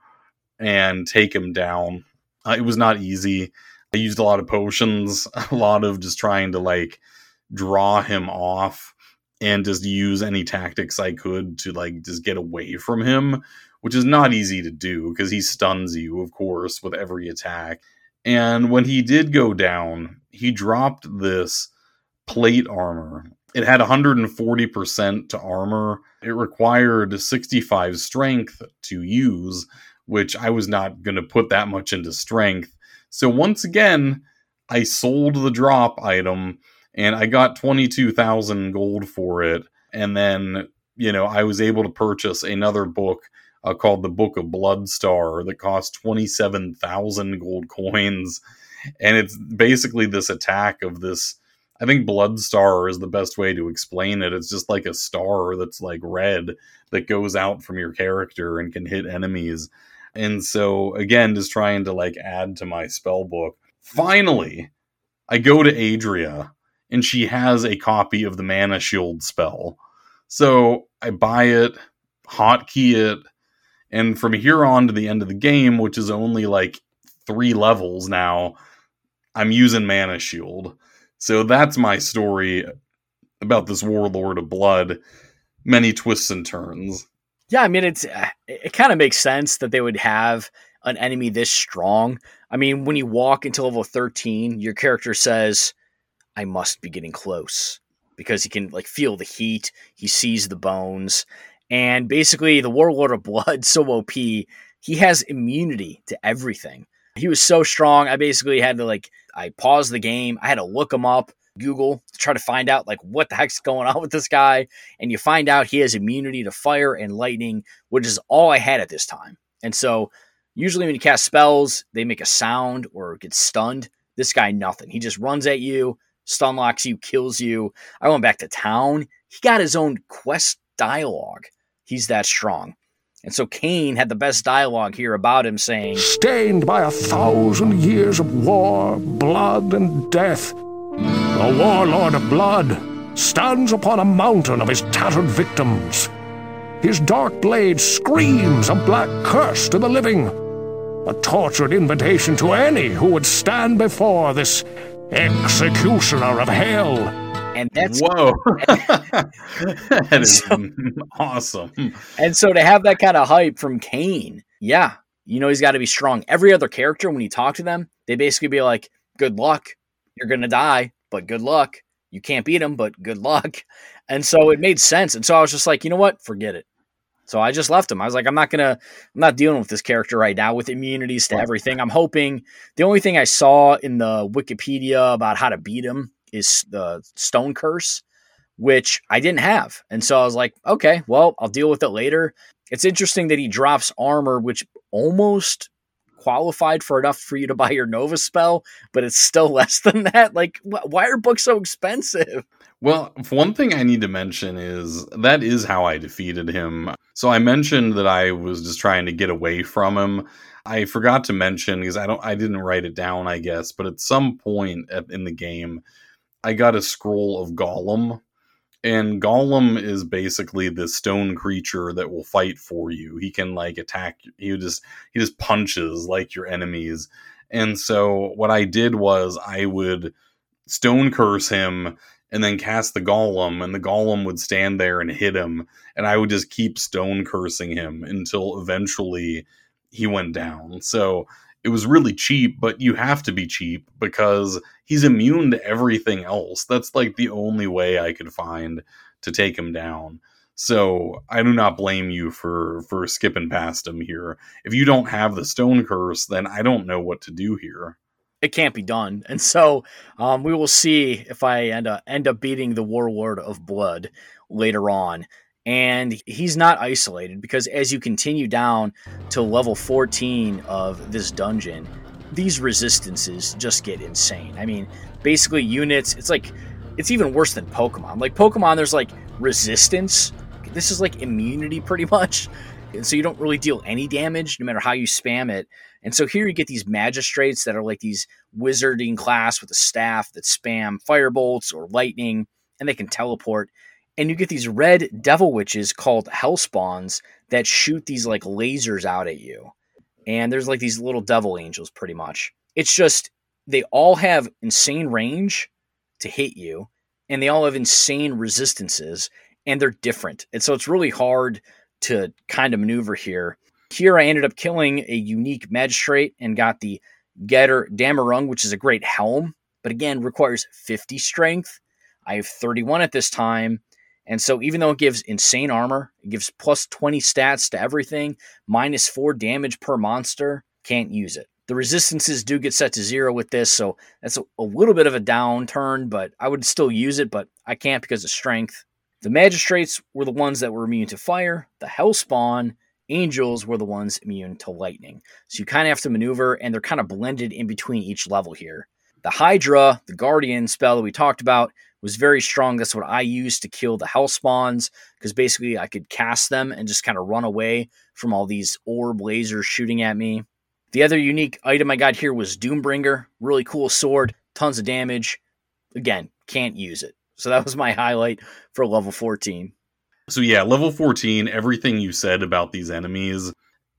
and 0.58 1.06
take 1.06 1.34
him 1.34 1.54
down. 1.54 2.04
Uh, 2.44 2.56
it 2.58 2.62
was 2.62 2.76
not 2.76 3.00
easy. 3.00 3.52
I 3.94 3.98
used 3.98 4.18
a 4.18 4.22
lot 4.22 4.40
of 4.40 4.46
potions, 4.46 5.28
a 5.50 5.54
lot 5.54 5.84
of 5.84 6.00
just 6.00 6.18
trying 6.18 6.52
to 6.52 6.58
like 6.58 6.98
draw 7.52 8.02
him 8.02 8.30
off 8.30 8.94
and 9.40 9.64
just 9.64 9.84
use 9.84 10.22
any 10.22 10.44
tactics 10.44 10.98
I 10.98 11.12
could 11.12 11.58
to 11.60 11.72
like 11.72 12.02
just 12.02 12.24
get 12.24 12.36
away 12.36 12.76
from 12.76 13.02
him, 13.02 13.42
which 13.80 13.94
is 13.94 14.04
not 14.04 14.32
easy 14.32 14.62
to 14.62 14.70
do 14.70 15.10
because 15.10 15.30
he 15.30 15.40
stuns 15.40 15.96
you, 15.96 16.20
of 16.20 16.30
course, 16.30 16.82
with 16.82 16.94
every 16.94 17.28
attack. 17.28 17.82
And 18.24 18.70
when 18.70 18.84
he 18.84 19.02
did 19.02 19.32
go 19.32 19.52
down, 19.52 20.20
he 20.30 20.52
dropped 20.52 21.06
this 21.18 21.68
plate 22.26 22.68
armor. 22.68 23.26
It 23.54 23.64
had 23.64 23.80
140% 23.80 25.28
to 25.28 25.40
armor. 25.40 26.00
It 26.22 26.30
required 26.30 27.20
65 27.20 27.98
strength 27.98 28.62
to 28.82 29.02
use, 29.02 29.66
which 30.06 30.36
I 30.36 30.48
was 30.50 30.68
not 30.68 31.02
going 31.02 31.16
to 31.16 31.22
put 31.22 31.50
that 31.50 31.68
much 31.68 31.92
into 31.92 32.12
strength. 32.12 32.74
So 33.12 33.28
once 33.28 33.62
again, 33.62 34.22
I 34.70 34.84
sold 34.84 35.34
the 35.34 35.50
drop 35.50 36.02
item 36.02 36.58
and 36.94 37.14
I 37.14 37.26
got 37.26 37.56
22,000 37.56 38.72
gold 38.72 39.06
for 39.06 39.42
it. 39.42 39.64
And 39.92 40.16
then, 40.16 40.68
you 40.96 41.12
know, 41.12 41.26
I 41.26 41.44
was 41.44 41.60
able 41.60 41.82
to 41.82 41.90
purchase 41.90 42.42
another 42.42 42.86
book 42.86 43.24
uh, 43.64 43.74
called 43.74 44.02
the 44.02 44.08
Book 44.08 44.38
of 44.38 44.46
Bloodstar 44.46 45.44
that 45.44 45.58
cost 45.58 45.94
27,000 46.00 47.38
gold 47.38 47.68
coins. 47.68 48.40
And 48.98 49.14
it's 49.14 49.36
basically 49.36 50.06
this 50.06 50.30
attack 50.30 50.82
of 50.82 51.00
this. 51.00 51.34
I 51.82 51.84
think 51.84 52.08
Bloodstar 52.08 52.88
is 52.88 52.98
the 52.98 53.06
best 53.08 53.36
way 53.36 53.52
to 53.52 53.68
explain 53.68 54.22
it. 54.22 54.32
It's 54.32 54.48
just 54.48 54.70
like 54.70 54.86
a 54.86 54.94
star 54.94 55.54
that's 55.56 55.82
like 55.82 56.00
red 56.02 56.52
that 56.92 57.08
goes 57.08 57.36
out 57.36 57.62
from 57.62 57.76
your 57.76 57.92
character 57.92 58.58
and 58.58 58.72
can 58.72 58.86
hit 58.86 59.04
enemies. 59.06 59.68
And 60.14 60.44
so 60.44 60.94
again, 60.94 61.34
just 61.34 61.52
trying 61.52 61.84
to 61.84 61.92
like 61.92 62.16
add 62.16 62.56
to 62.58 62.66
my 62.66 62.86
spell 62.86 63.24
book. 63.24 63.56
Finally, 63.80 64.70
I 65.28 65.38
go 65.38 65.62
to 65.62 65.94
Adria 65.94 66.52
and 66.90 67.04
she 67.04 67.26
has 67.26 67.64
a 67.64 67.76
copy 67.76 68.24
of 68.24 68.36
the 68.36 68.42
Mana 68.42 68.78
Shield 68.78 69.22
spell. 69.22 69.78
So 70.28 70.88
I 71.00 71.10
buy 71.10 71.44
it, 71.44 71.72
hotkey 72.26 72.94
it, 72.94 73.18
and 73.90 74.18
from 74.18 74.32
here 74.32 74.64
on 74.64 74.86
to 74.86 74.92
the 74.92 75.08
end 75.08 75.22
of 75.22 75.28
the 75.28 75.34
game, 75.34 75.78
which 75.78 75.98
is 75.98 76.10
only 76.10 76.46
like 76.46 76.80
three 77.26 77.54
levels 77.54 78.08
now, 78.08 78.54
I'm 79.34 79.52
using 79.52 79.86
Mana 79.86 80.18
Shield. 80.18 80.76
So 81.18 81.42
that's 81.42 81.78
my 81.78 81.98
story 81.98 82.64
about 83.40 83.66
this 83.66 83.82
Warlord 83.82 84.38
of 84.38 84.48
Blood. 84.48 84.98
Many 85.64 85.92
twists 85.92 86.30
and 86.30 86.44
turns. 86.44 87.06
Yeah, 87.52 87.60
I 87.62 87.68
mean 87.68 87.84
it's 87.84 88.06
eh, 88.06 88.30
it 88.48 88.72
kind 88.72 88.92
of 88.92 88.98
makes 88.98 89.18
sense 89.18 89.58
that 89.58 89.70
they 89.72 89.82
would 89.82 89.98
have 89.98 90.50
an 90.84 90.96
enemy 90.96 91.28
this 91.28 91.50
strong. 91.50 92.18
I 92.50 92.56
mean, 92.56 92.86
when 92.86 92.96
you 92.96 93.04
walk 93.04 93.44
into 93.44 93.62
level 93.62 93.84
13, 93.84 94.58
your 94.58 94.72
character 94.72 95.12
says, 95.12 95.74
"I 96.34 96.46
must 96.46 96.80
be 96.80 96.88
getting 96.88 97.12
close." 97.12 97.78
Because 98.16 98.42
he 98.42 98.48
can 98.48 98.68
like 98.70 98.86
feel 98.86 99.18
the 99.18 99.24
heat, 99.24 99.70
he 99.94 100.08
sees 100.08 100.48
the 100.48 100.56
bones, 100.56 101.26
and 101.70 102.08
basically 102.08 102.62
the 102.62 102.70
Warlord 102.70 103.12
of 103.12 103.22
Blood 103.22 103.64
so 103.66 103.84
OP, 103.86 104.12
he 104.12 104.46
has 104.96 105.20
immunity 105.22 106.02
to 106.06 106.18
everything. 106.26 106.86
He 107.16 107.28
was 107.28 107.42
so 107.42 107.62
strong. 107.62 108.08
I 108.08 108.16
basically 108.16 108.62
had 108.62 108.78
to 108.78 108.86
like 108.86 109.10
I 109.34 109.50
paused 109.50 109.92
the 109.92 109.98
game. 109.98 110.38
I 110.40 110.48
had 110.48 110.54
to 110.54 110.64
look 110.64 110.90
him 110.90 111.04
up, 111.04 111.32
Google, 111.58 112.02
to 112.12 112.18
try 112.18 112.32
to 112.32 112.38
find 112.38 112.68
out 112.68 112.86
like 112.86 113.02
what 113.02 113.28
the 113.28 113.34
heck's 113.34 113.60
going 113.60 113.86
on 113.88 114.00
with 114.00 114.10
this 114.10 114.28
guy. 114.28 114.66
And 115.00 115.10
you 115.10 115.18
find 115.18 115.48
out 115.48 115.66
he 115.66 115.78
has 115.78 115.94
immunity 115.94 116.44
to 116.44 116.50
fire 116.50 116.94
and 116.94 117.16
lightning, 117.16 117.64
which 117.88 118.06
is 118.06 118.18
all 118.28 118.50
I 118.50 118.58
had 118.58 118.80
at 118.80 118.88
this 118.88 119.06
time. 119.06 119.36
And 119.62 119.74
so 119.74 120.10
usually 120.54 120.86
when 120.86 120.94
you 120.94 121.00
cast 121.00 121.24
spells, 121.24 121.84
they 121.92 122.04
make 122.04 122.20
a 122.20 122.26
sound 122.26 122.86
or 122.92 123.16
get 123.16 123.34
stunned. 123.34 123.88
This 124.16 124.32
guy, 124.32 124.50
nothing. 124.50 124.90
He 124.90 124.98
just 124.98 125.18
runs 125.18 125.46
at 125.46 125.60
you, 125.60 125.98
stun 126.24 126.56
locks 126.56 126.84
you, 126.84 126.98
kills 126.98 127.40
you. 127.40 127.72
I 128.00 128.08
went 128.08 128.22
back 128.22 128.38
to 128.38 128.48
town. 128.48 129.06
He 129.28 129.38
got 129.40 129.60
his 129.60 129.76
own 129.76 129.98
quest 130.08 130.58
dialogue. 130.76 131.44
He's 131.84 132.08
that 132.08 132.26
strong. 132.26 132.74
And 133.24 133.32
so 133.32 133.46
Cain 133.46 133.94
had 133.94 134.08
the 134.08 134.16
best 134.16 134.44
dialogue 134.44 134.96
here 134.96 135.14
about 135.14 135.46
him 135.46 135.56
saying, 135.56 135.96
Stained 135.96 136.66
by 136.66 136.82
a 136.82 136.90
thousand 136.90 137.80
years 137.80 138.18
of 138.18 138.44
war, 138.44 138.98
blood, 138.98 139.72
and 139.74 140.10
death, 140.10 140.52
the 141.42 141.58
warlord 141.58 142.14
of 142.14 142.30
blood 142.30 143.18
stands 143.18 143.72
upon 143.72 143.98
a 143.98 144.04
mountain 144.04 144.60
of 144.60 144.68
his 144.68 144.82
tattered 144.92 145.24
victims. 145.24 146.08
His 146.82 147.00
dark 147.00 147.42
blade 147.42 147.80
screams 147.80 148.68
a 148.68 148.76
black 148.76 149.08
curse 149.24 149.68
to 149.70 149.78
the 149.80 149.88
living, 149.88 150.28
a 151.08 151.12
tortured 151.20 151.72
invitation 151.72 152.36
to 152.36 152.52
any 152.52 152.90
who 152.90 153.06
would 153.06 153.26
stand 153.26 153.76
before 153.76 154.32
this 154.34 154.62
executioner 155.10 156.40
of 156.40 156.46
hell. 156.46 156.96
And 157.56 157.68
that's 157.72 157.98
whoa, 158.00 158.34
that 158.66 160.20
is 160.22 160.38
so, 160.38 160.70
awesome. 161.18 161.72
And 162.18 162.36
so 162.36 162.52
to 162.52 162.62
have 162.62 162.84
that 162.84 163.00
kind 163.00 163.16
of 163.16 163.26
hype 163.26 163.58
from 163.58 163.80
Cain, 163.80 164.44
yeah, 164.60 164.92
you 165.26 165.40
know 165.40 165.48
he's 165.48 165.60
got 165.60 165.72
to 165.72 165.80
be 165.80 165.86
strong. 165.86 166.24
Every 166.28 166.52
other 166.52 166.68
character, 166.68 167.10
when 167.10 167.20
you 167.20 167.28
talk 167.28 167.56
to 167.56 167.64
them, 167.64 167.90
they 168.06 168.14
basically 168.14 168.46
be 168.46 168.62
like, 168.62 168.90
"Good 169.18 169.40
luck, 169.40 169.70
you're 170.16 170.28
gonna 170.28 170.46
die, 170.46 170.92
but 171.12 171.28
good 171.28 171.42
luck. 171.42 171.76
You 172.10 172.20
can't 172.20 172.44
beat 172.44 172.60
him, 172.60 172.74
but 172.74 173.00
good 173.00 173.18
luck." 173.18 173.64
And 174.08 174.26
so 174.26 174.50
it 174.50 174.60
made 174.60 174.80
sense. 174.80 175.14
And 175.14 175.24
so 175.24 175.36
I 175.36 175.40
was 175.40 175.52
just 175.52 175.66
like, 175.66 175.84
you 175.84 175.90
know 175.90 175.96
what, 175.96 176.22
forget 176.22 176.56
it. 176.56 176.66
So 177.24 177.40
I 177.40 177.50
just 177.52 177.70
left 177.70 177.90
him. 177.90 178.02
I 178.02 178.04
was 178.04 178.14
like, 178.14 178.26
I'm 178.26 178.34
not 178.34 178.50
gonna, 178.50 178.78
I'm 178.80 179.20
not 179.20 179.36
dealing 179.36 179.58
with 179.58 179.68
this 179.68 179.80
character 179.80 180.18
right 180.18 180.36
now 180.36 180.54
with 180.54 180.68
immunities 180.68 181.28
to 181.28 181.36
everything. 181.36 181.80
I'm 181.80 181.88
hoping 181.88 182.42
the 182.76 182.82
only 182.82 183.00
thing 183.00 183.16
I 183.16 183.24
saw 183.24 183.76
in 183.76 183.96
the 183.98 184.28
Wikipedia 184.28 185.14
about 185.14 185.38
how 185.38 185.48
to 185.48 185.56
beat 185.56 185.84
him 185.84 186.10
is 186.32 186.64
the 186.68 187.02
stone 187.16 187.54
curse, 187.54 188.02
which 188.56 189.00
I 189.08 189.20
didn't 189.20 189.40
have. 189.40 189.82
And 189.88 190.04
so 190.04 190.20
I 190.20 190.24
was 190.24 190.34
like, 190.34 190.54
okay, 190.66 191.02
well, 191.06 191.34
I'll 191.38 191.48
deal 191.48 191.70
with 191.70 191.82
it 191.82 191.88
later. 191.88 192.34
It's 192.70 192.84
interesting 192.84 193.28
that 193.28 193.38
he 193.38 193.48
drops 193.48 193.92
armor, 193.96 194.40
which 194.40 194.64
almost 194.90 195.70
qualified 196.22 196.82
for 196.82 196.98
enough 196.98 197.18
for 197.18 197.36
you 197.36 197.46
to 197.46 197.54
buy 197.54 197.70
your 197.70 197.86
Nova 197.86 198.16
spell, 198.16 198.64
but 198.92 199.04
it's 199.04 199.18
still 199.18 199.48
less 199.52 199.80
than 199.80 200.04
that. 200.04 200.34
Like, 200.34 200.60
wh- 200.62 200.86
why 200.86 201.06
are 201.08 201.16
books 201.16 201.44
so 201.44 201.58
expensive? 201.58 202.44
Well, 202.80 203.12
one 203.30 203.54
thing 203.54 203.74
I 203.74 203.84
need 203.84 204.00
to 204.00 204.08
mention 204.08 204.56
is 204.56 205.06
that 205.06 205.42
is 205.42 205.64
how 205.64 205.84
I 205.84 205.98
defeated 205.98 206.48
him. 206.48 206.90
So 207.14 207.28
I 207.28 207.38
mentioned 207.38 207.94
that 207.94 208.08
I 208.08 208.32
was 208.32 208.64
just 208.64 208.80
trying 208.80 209.06
to 209.06 209.12
get 209.12 209.30
away 209.30 209.62
from 209.62 209.96
him. 209.96 210.28
I 210.66 210.84
forgot 210.84 211.24
to 211.24 211.32
mention 211.32 211.80
because 211.80 211.96
I 211.96 212.06
don't 212.06 212.24
I 212.24 212.34
didn't 212.34 212.58
write 212.58 212.84
it 212.84 212.94
down, 212.94 213.28
I 213.28 213.38
guess, 213.38 213.72
but 213.72 213.86
at 213.86 214.00
some 214.00 214.38
point 214.38 214.90
in 215.10 215.24
the 215.24 215.32
game 215.32 215.82
I 216.44 216.54
got 216.54 216.74
a 216.74 216.82
scroll 216.82 217.40
of 217.40 217.50
Golem 217.50 218.20
and 218.84 219.22
Golem 219.22 219.80
is 219.80 220.04
basically 220.04 220.68
the 220.68 220.88
stone 220.88 221.34
creature 221.34 221.92
that 221.92 222.10
will 222.10 222.24
fight 222.24 222.58
for 222.58 222.90
you. 222.90 223.16
He 223.16 223.30
can 223.30 223.54
like 223.54 223.78
attack 223.78 224.20
he 224.38 224.56
just 224.56 224.82
he 225.12 225.20
just 225.20 225.38
punches 225.38 226.06
like 226.06 226.34
your 226.34 226.46
enemies. 226.46 227.08
And 227.50 227.78
so 227.78 228.32
what 228.34 228.50
I 228.50 228.64
did 228.64 228.94
was 228.94 229.38
I 229.46 229.66
would 229.66 230.14
stone 230.66 231.10
curse 231.10 231.48
him 231.48 231.96
and 232.32 232.42
then 232.42 232.58
cast 232.58 232.94
the 232.94 233.00
golem 233.00 233.62
and 233.62 233.74
the 233.74 233.80
golem 233.80 234.24
would 234.24 234.40
stand 234.40 234.80
there 234.80 235.00
and 235.00 235.10
hit 235.10 235.36
him 235.36 235.66
and 235.96 236.06
i 236.06 236.16
would 236.16 236.30
just 236.30 236.50
keep 236.50 236.78
stone 236.78 237.24
cursing 237.24 237.70
him 237.70 238.02
until 238.04 238.60
eventually 238.60 239.44
he 239.90 240.06
went 240.06 240.32
down 240.32 240.80
so 240.80 241.26
it 241.64 241.68
was 241.68 241.86
really 241.86 242.12
cheap 242.12 242.60
but 242.60 242.80
you 242.80 242.94
have 242.94 243.22
to 243.22 243.32
be 243.32 243.46
cheap 243.46 243.88
because 243.98 244.60
he's 244.84 245.04
immune 245.04 245.50
to 245.50 245.64
everything 245.64 246.24
else 246.24 246.64
that's 246.64 246.94
like 246.94 247.16
the 247.16 247.28
only 247.28 247.66
way 247.66 247.98
i 247.98 248.12
could 248.12 248.32
find 248.32 248.82
to 249.20 249.32
take 249.32 249.56
him 249.56 249.72
down 249.72 250.20
so 250.54 251.22
i 251.28 251.42
do 251.42 251.52
not 251.52 251.76
blame 251.76 252.10
you 252.10 252.30
for 252.30 252.82
for 252.88 253.06
skipping 253.06 253.48
past 253.48 253.86
him 253.86 254.00
here 254.00 254.36
if 254.64 254.74
you 254.74 254.84
don't 254.84 255.08
have 255.08 255.34
the 255.34 255.44
stone 255.44 255.84
curse 255.84 256.26
then 256.26 256.46
i 256.46 256.62
don't 256.62 256.86
know 256.86 257.00
what 257.00 257.20
to 257.20 257.30
do 257.30 257.56
here 257.56 257.96
it 258.42 258.50
can't 258.50 258.74
be 258.74 258.82
done. 258.82 259.22
And 259.28 259.40
so 259.40 259.84
um, 260.18 260.42
we 260.42 260.52
will 260.52 260.66
see 260.66 261.24
if 261.30 261.44
I 261.44 261.66
end 261.66 261.86
up, 261.86 262.02
end 262.06 262.26
up 262.26 262.40
beating 262.40 262.74
the 262.74 262.82
Warlord 262.82 263.38
of 263.38 263.64
Blood 263.64 264.10
later 264.50 264.90
on. 264.90 265.26
And 265.64 266.20
he's 266.26 266.56
not 266.56 266.78
isolated 266.80 267.40
because 267.40 267.66
as 267.68 267.92
you 267.92 268.00
continue 268.00 268.48
down 268.48 268.92
to 269.30 269.42
level 269.42 269.74
14 269.74 270.60
of 270.66 271.12
this 271.12 271.30
dungeon, 271.30 271.86
these 272.32 272.60
resistances 272.60 273.54
just 273.54 273.84
get 273.84 274.00
insane. 274.00 274.54
I 274.58 274.66
mean, 274.66 274.88
basically, 275.22 275.62
units, 275.62 276.14
it's 276.14 276.30
like, 276.30 276.50
it's 276.96 277.10
even 277.10 277.32
worse 277.32 277.54
than 277.54 277.66
Pokemon. 277.66 278.20
Like, 278.20 278.34
Pokemon, 278.34 278.76
there's 278.76 278.94
like 278.94 279.10
resistance. 279.38 280.32
This 280.72 280.90
is 280.90 281.00
like 281.00 281.22
immunity 281.22 281.80
pretty 281.80 282.06
much. 282.10 282.48
And 282.94 283.06
so 283.06 283.16
you 283.16 283.22
don't 283.22 283.38
really 283.38 283.58
deal 283.58 283.82
any 283.86 284.06
damage 284.06 284.58
no 284.60 284.66
matter 284.66 284.80
how 284.80 284.92
you 284.92 285.06
spam 285.06 285.50
it. 285.50 285.68
And 286.02 286.14
so 286.14 286.26
here 286.26 286.46
you 286.46 286.52
get 286.52 286.66
these 286.66 286.86
magistrates 286.86 287.64
that 287.64 287.76
are 287.76 287.82
like 287.82 288.00
these 288.00 288.26
wizarding 288.58 289.16
class 289.16 289.60
with 289.60 289.70
a 289.70 289.74
staff 289.74 290.32
that 290.32 290.44
spam 290.44 290.98
firebolts 291.08 291.72
or 291.72 291.86
lightning 291.88 292.46
and 292.80 292.88
they 292.88 292.94
can 292.94 293.06
teleport. 293.06 293.70
And 294.18 294.28
you 294.28 294.36
get 294.36 294.48
these 294.48 294.68
red 294.68 295.08
devil 295.20 295.52
witches 295.52 295.92
called 295.92 296.26
hellspawns 296.26 297.22
that 297.48 297.66
shoot 297.66 298.06
these 298.06 298.26
like 298.26 298.42
lasers 298.42 299.04
out 299.04 299.26
at 299.26 299.40
you. 299.40 299.70
And 300.26 300.52
there's 300.52 300.68
like 300.68 300.80
these 300.80 300.98
little 300.98 301.20
devil 301.20 301.58
angels 301.58 301.90
pretty 301.90 302.14
much. 302.14 302.52
It's 302.76 302.94
just 302.94 303.30
they 303.66 303.82
all 303.84 304.16
have 304.16 304.48
insane 304.60 305.08
range 305.08 305.70
to 306.20 306.28
hit 306.28 306.56
you 306.56 306.88
and 307.28 307.42
they 307.42 307.48
all 307.48 307.64
have 307.64 307.74
insane 307.74 308.34
resistances 308.34 309.30
and 309.66 309.80
they're 309.80 309.90
different. 309.90 310.46
And 310.52 310.62
so 310.62 310.74
it's 310.74 310.88
really 310.88 311.10
hard 311.10 311.60
to 312.02 312.32
kind 312.48 312.74
of 312.74 312.80
maneuver 312.80 313.14
here. 313.14 313.56
Here, 313.90 314.18
I 314.18 314.24
ended 314.24 314.44
up 314.44 314.56
killing 314.56 315.04
a 315.08 315.14
unique 315.14 315.70
magistrate 315.70 316.34
and 316.40 316.56
got 316.56 316.80
the 316.80 317.00
Gotterdamerung, 317.46 318.48
which 318.48 318.64
is 318.64 318.72
a 318.72 318.76
great 318.76 319.04
helm, 319.04 319.54
but 319.82 319.92
again, 319.92 320.22
requires 320.22 320.66
50 320.72 321.18
strength. 321.18 321.80
I 322.26 322.36
have 322.36 322.46
31 322.46 323.02
at 323.02 323.12
this 323.12 323.30
time. 323.30 323.80
And 324.26 324.40
so, 324.40 324.62
even 324.62 324.80
though 324.80 324.90
it 324.90 324.98
gives 324.98 325.22
insane 325.22 325.70
armor, 325.70 326.12
it 326.22 326.30
gives 326.30 326.50
plus 326.58 326.86
20 326.86 327.20
stats 327.20 327.68
to 327.70 327.80
everything, 327.80 328.36
minus 328.66 329.08
4 329.08 329.34
damage 329.34 329.80
per 329.80 329.96
monster, 329.96 330.64
can't 330.84 331.10
use 331.10 331.36
it. 331.36 331.48
The 331.68 331.74
resistances 331.74 332.44
do 332.44 332.58
get 332.58 332.74
set 332.74 332.92
to 332.94 333.02
zero 333.02 333.32
with 333.32 333.50
this, 333.50 333.70
so 333.70 333.96
that's 334.20 334.36
a, 334.36 334.42
a 334.58 334.62
little 334.64 334.94
bit 334.94 335.06
of 335.06 335.14
a 335.14 335.20
downturn, 335.20 336.10
but 336.10 336.32
I 336.40 336.48
would 336.48 336.64
still 336.64 336.90
use 336.90 337.18
it, 337.18 337.30
but 337.30 337.48
I 337.66 337.74
can't 337.74 338.02
because 338.02 338.24
of 338.24 338.30
strength. 338.30 338.84
The 339.22 339.30
magistrates 339.30 340.02
were 340.14 340.24
the 340.24 340.32
ones 340.32 340.60
that 340.60 340.72
were 340.72 340.84
immune 340.84 341.06
to 341.08 341.16
fire. 341.16 341.68
The 341.78 341.86
hellspawn 341.86 342.74
angels 343.08 343.66
were 343.66 343.78
the 343.78 343.84
ones 343.84 344.18
immune 344.18 344.56
to 344.56 344.70
lightning. 344.70 345.22
So 345.48 345.60
you 345.60 345.64
kind 345.64 345.86
of 345.86 345.90
have 345.90 346.00
to 346.00 346.10
maneuver, 346.10 346.54
and 346.54 346.74
they're 346.74 346.80
kind 346.80 347.00
of 347.00 347.08
blended 347.08 347.52
in 347.52 347.66
between 347.66 348.02
each 348.02 348.28
level 348.28 348.52
here. 348.52 348.88
The 349.22 349.30
Hydra, 349.30 350.02
the 350.06 350.16
Guardian 350.16 350.66
spell 350.66 350.96
that 350.96 351.02
we 351.02 351.12
talked 351.12 351.40
about, 351.40 351.72
was 352.02 352.16
very 352.16 352.40
strong. 352.40 352.76
That's 352.76 352.94
what 352.94 353.06
I 353.06 353.20
used 353.20 353.62
to 353.62 353.68
kill 353.68 353.96
the 353.96 354.06
Hell 354.06 354.28
Spawns, 354.28 354.90
because 355.18 355.32
basically 355.32 355.78
I 355.78 355.86
could 355.86 356.08
cast 356.08 356.50
them 356.50 356.72
and 356.72 356.88
just 356.88 357.04
kind 357.04 357.16
of 357.16 357.28
run 357.28 357.44
away 357.44 357.88
from 358.14 358.34
all 358.34 358.46
these 358.46 358.76
orb 358.84 359.20
lasers 359.20 359.64
shooting 359.64 360.02
at 360.02 360.16
me. 360.16 360.44
The 360.92 361.02
other 361.02 361.16
unique 361.16 361.58
item 361.64 361.90
I 361.90 361.96
got 361.96 362.16
here 362.16 362.34
was 362.34 362.58
Doombringer. 362.58 363.26
Really 363.40 363.64
cool 363.64 363.88
sword, 363.88 364.34
tons 364.54 364.78
of 364.78 364.84
damage. 364.84 365.40
Again, 365.96 366.28
can't 366.46 366.76
use 366.76 367.02
it. 367.02 367.14
So 367.36 367.48
that 367.48 367.64
was 367.64 367.76
my 367.76 367.92
highlight 367.92 368.40
for 368.74 368.86
level 368.86 369.12
14. 369.12 369.72
So 370.28 370.40
yeah, 370.40 370.62
level 370.62 370.90
14, 370.90 371.48
everything 371.48 371.98
you 371.98 372.12
said 372.12 372.42
about 372.42 372.72
these 372.72 372.90
enemies, 372.90 373.52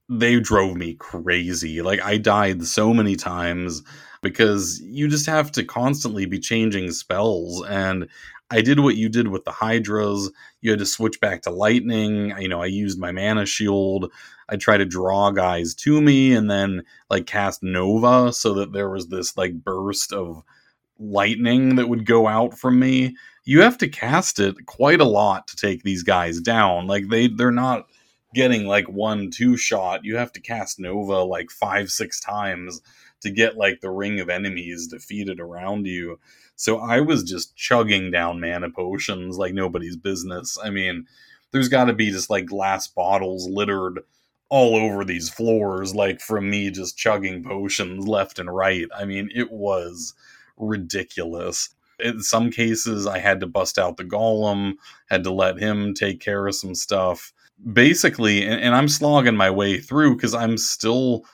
they 0.10 0.40
drove 0.40 0.76
me 0.76 0.96
crazy. 0.96 1.82
Like 1.82 2.02
I 2.02 2.18
died 2.18 2.64
so 2.66 2.94
many 2.94 3.16
times 3.16 3.84
because 4.24 4.82
you 4.82 5.08
just 5.08 5.28
have 5.28 5.52
to 5.52 5.64
constantly 5.64 6.26
be 6.26 6.40
changing 6.40 6.92
spells 6.92 7.64
and 7.68 8.08
I 8.54 8.62
did 8.62 8.80
what 8.80 8.96
you 8.96 9.10
did 9.10 9.30
with 9.30 9.46
the 9.46 9.52
hydras. 9.52 10.30
You 10.62 10.70
had 10.70 10.80
to 10.80 10.86
switch 10.86 11.20
back 11.20 11.42
to 11.42 11.50
lightning. 11.50 12.34
You 12.40 12.48
know, 12.48 12.62
I 12.62 12.68
used 12.68 13.00
my 13.00 13.12
mana 13.12 13.48
shield. 13.48 14.12
I 14.48 14.58
try 14.58 14.78
to 14.78 14.86
draw 14.86 15.32
guys 15.32 15.74
to 15.76 16.00
me 16.00 16.36
and 16.36 16.52
then 16.52 16.84
like 17.10 17.26
cast 17.26 17.64
Nova 17.64 18.32
so 18.32 18.54
that 18.56 18.72
there 18.72 18.90
was 18.90 19.08
this 19.08 19.36
like 19.38 19.54
burst 19.64 20.14
of 20.14 20.44
lightning 21.00 21.78
that 21.78 21.90
would 21.90 22.06
go 22.06 22.28
out 22.28 22.58
from 22.58 22.80
me. 22.80 23.16
You 23.44 23.62
have 23.62 23.78
to 23.80 23.88
cast 23.88 24.40
it 24.40 24.68
quite 24.68 25.02
a 25.02 25.06
lot 25.06 25.48
to 25.48 25.56
take 25.56 25.82
these 25.82 26.04
guys 26.04 26.40
down. 26.40 26.86
Like 26.86 27.10
they 27.10 27.28
they're 27.30 27.50
not 27.50 27.88
getting 28.36 28.68
like 28.68 28.88
one 28.88 29.32
two 29.32 29.58
shot. 29.58 30.06
You 30.06 30.18
have 30.18 30.32
to 30.34 30.40
cast 30.40 30.80
Nova 30.80 31.24
like 31.24 31.50
5 31.50 31.90
6 31.90 32.20
times 32.20 32.82
to 33.24 33.32
get 33.32 33.58
like 33.58 33.82
the 33.82 33.90
ring 33.90 34.20
of 34.20 34.30
enemies 34.30 34.88
defeated 34.88 35.40
around 35.40 35.88
you. 35.88 36.20
So 36.56 36.80
I 36.80 37.02
was 37.02 37.24
just 37.24 37.56
chugging 37.56 38.12
down 38.12 38.40
mana 38.40 38.70
potions 38.70 39.38
like 39.38 39.54
nobody's 39.54 39.98
business. 39.98 40.58
I 40.64 40.70
mean, 40.70 41.08
there's 41.52 41.70
got 41.70 41.86
to 41.86 41.94
be 41.94 42.12
just 42.12 42.30
like 42.30 42.46
glass 42.46 42.88
bottles 42.88 43.48
littered 43.50 44.00
all 44.50 44.76
over 44.76 45.04
these 45.04 45.30
floors, 45.30 45.96
like 45.96 46.22
from 46.22 46.50
me 46.50 46.70
just 46.70 46.98
chugging 46.98 47.44
potions 47.44 48.08
left 48.08 48.38
and 48.38 48.54
right. 48.54 48.88
I 48.96 49.06
mean, 49.06 49.30
it 49.34 49.52
was 49.52 50.14
ridiculous. 50.58 51.70
In 52.00 52.22
some 52.22 52.52
cases, 52.52 53.08
I 53.08 53.20
had 53.20 53.40
to 53.40 53.48
bust 53.48 53.80
out 53.80 53.98
the 53.98 54.04
golem, 54.04 54.74
had 55.10 55.24
to 55.24 55.32
let 55.32 55.58
him 55.58 55.94
take 55.94 56.20
care 56.20 56.46
of 56.46 56.56
some 56.56 56.76
stuff. 56.76 57.34
Basically, 57.72 58.46
and, 58.46 58.62
and 58.62 58.76
I'm 58.76 58.88
slogging 58.88 59.38
my 59.38 59.50
way 59.50 59.80
through 59.80 60.16
because 60.16 60.36
I'm 60.36 60.58
still 60.58 61.26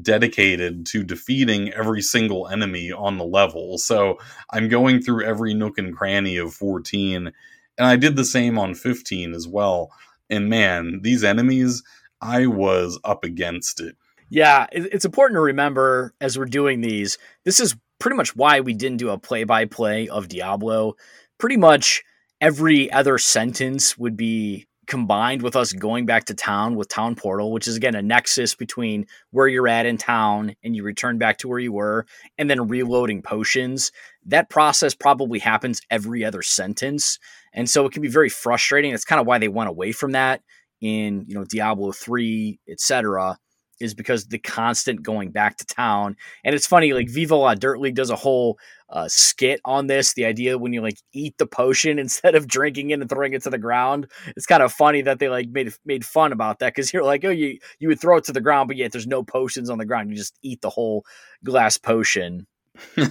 dedicated 0.00 0.86
to 0.86 1.02
defeating 1.02 1.72
every 1.72 2.02
single 2.02 2.48
enemy 2.48 2.92
on 2.92 3.18
the 3.18 3.24
level. 3.24 3.78
So 3.78 4.18
I'm 4.50 4.68
going 4.68 5.00
through 5.02 5.24
every 5.24 5.54
nook 5.54 5.78
and 5.78 5.96
cranny 5.96 6.36
of 6.36 6.54
14, 6.54 7.32
and 7.78 7.86
I 7.86 7.96
did 7.96 8.16
the 8.16 8.24
same 8.24 8.58
on 8.58 8.74
15 8.74 9.34
as 9.34 9.46
well. 9.46 9.90
And 10.30 10.48
man, 10.48 11.00
these 11.02 11.24
enemies, 11.24 11.82
I 12.20 12.46
was 12.46 12.98
up 13.04 13.24
against 13.24 13.80
it. 13.80 13.96
Yeah, 14.30 14.66
it's 14.72 15.04
important 15.04 15.36
to 15.36 15.42
remember 15.42 16.14
as 16.20 16.38
we're 16.38 16.46
doing 16.46 16.80
these, 16.80 17.18
this 17.44 17.60
is 17.60 17.76
pretty 17.98 18.16
much 18.16 18.34
why 18.34 18.60
we 18.60 18.74
didn't 18.74 18.98
do 18.98 19.10
a 19.10 19.18
play 19.18 19.44
by 19.44 19.64
play 19.66 20.08
of 20.08 20.28
Diablo. 20.28 20.96
Pretty 21.38 21.56
much 21.56 22.02
every 22.40 22.90
other 22.90 23.18
sentence 23.18 23.96
would 23.96 24.16
be 24.16 24.66
combined 24.86 25.42
with 25.42 25.56
us 25.56 25.72
going 25.72 26.06
back 26.06 26.24
to 26.26 26.34
town 26.34 26.76
with 26.76 26.88
Town 26.88 27.14
Portal, 27.14 27.52
which 27.52 27.66
is 27.66 27.76
again 27.76 27.94
a 27.94 28.02
nexus 28.02 28.54
between 28.54 29.06
where 29.30 29.48
you're 29.48 29.68
at 29.68 29.86
in 29.86 29.96
town 29.96 30.54
and 30.62 30.76
you 30.76 30.82
return 30.82 31.18
back 31.18 31.38
to 31.38 31.48
where 31.48 31.58
you 31.58 31.72
were, 31.72 32.06
and 32.38 32.48
then 32.48 32.68
reloading 32.68 33.22
potions. 33.22 33.92
That 34.26 34.50
process 34.50 34.94
probably 34.94 35.38
happens 35.38 35.80
every 35.90 36.24
other 36.24 36.42
sentence. 36.42 37.18
And 37.52 37.68
so 37.68 37.86
it 37.86 37.92
can 37.92 38.02
be 38.02 38.08
very 38.08 38.28
frustrating. 38.28 38.90
That's 38.90 39.04
kind 39.04 39.20
of 39.20 39.26
why 39.26 39.38
they 39.38 39.48
went 39.48 39.70
away 39.70 39.92
from 39.92 40.12
that 40.12 40.42
in, 40.80 41.24
you 41.28 41.34
know, 41.34 41.44
Diablo 41.44 41.92
3, 41.92 42.58
etc 42.68 43.38
is 43.80 43.94
because 43.94 44.26
the 44.26 44.38
constant 44.38 45.02
going 45.02 45.30
back 45.30 45.56
to 45.56 45.66
town. 45.66 46.16
And 46.44 46.54
it's 46.54 46.66
funny, 46.66 46.92
like 46.92 47.08
Viva 47.08 47.36
La 47.36 47.54
Dirt 47.54 47.80
League 47.80 47.94
does 47.94 48.10
a 48.10 48.16
whole 48.16 48.58
uh, 48.94 49.08
skit 49.08 49.60
on 49.64 49.88
this. 49.88 50.14
The 50.14 50.24
idea 50.24 50.56
when 50.56 50.72
you 50.72 50.80
like 50.80 50.98
eat 51.12 51.36
the 51.36 51.46
potion 51.46 51.98
instead 52.04 52.34
of 52.34 52.46
drinking 52.46 52.90
it 52.90 53.00
and 53.00 53.10
throwing 53.10 53.34
it 53.34 53.42
to 53.42 53.50
the 53.50 53.58
ground. 53.58 54.06
It's 54.36 54.46
kind 54.46 54.62
of 54.62 54.72
funny 54.72 55.02
that 55.02 55.18
they 55.18 55.28
like 55.28 55.50
made 55.50 55.74
made 55.84 56.06
fun 56.06 56.32
about 56.32 56.60
that 56.60 56.74
because 56.74 56.92
you're 56.92 57.04
like, 57.04 57.24
oh, 57.24 57.30
you 57.30 57.58
you 57.78 57.88
would 57.88 58.00
throw 58.00 58.16
it 58.16 58.24
to 58.24 58.32
the 58.32 58.40
ground, 58.40 58.68
but 58.68 58.76
yet 58.76 58.92
there's 58.92 59.06
no 59.06 59.22
potions 59.22 59.68
on 59.68 59.78
the 59.78 59.84
ground. 59.84 60.10
You 60.10 60.16
just 60.16 60.38
eat 60.42 60.62
the 60.62 60.70
whole 60.70 61.04
glass 61.42 61.76
potion. 61.76 62.46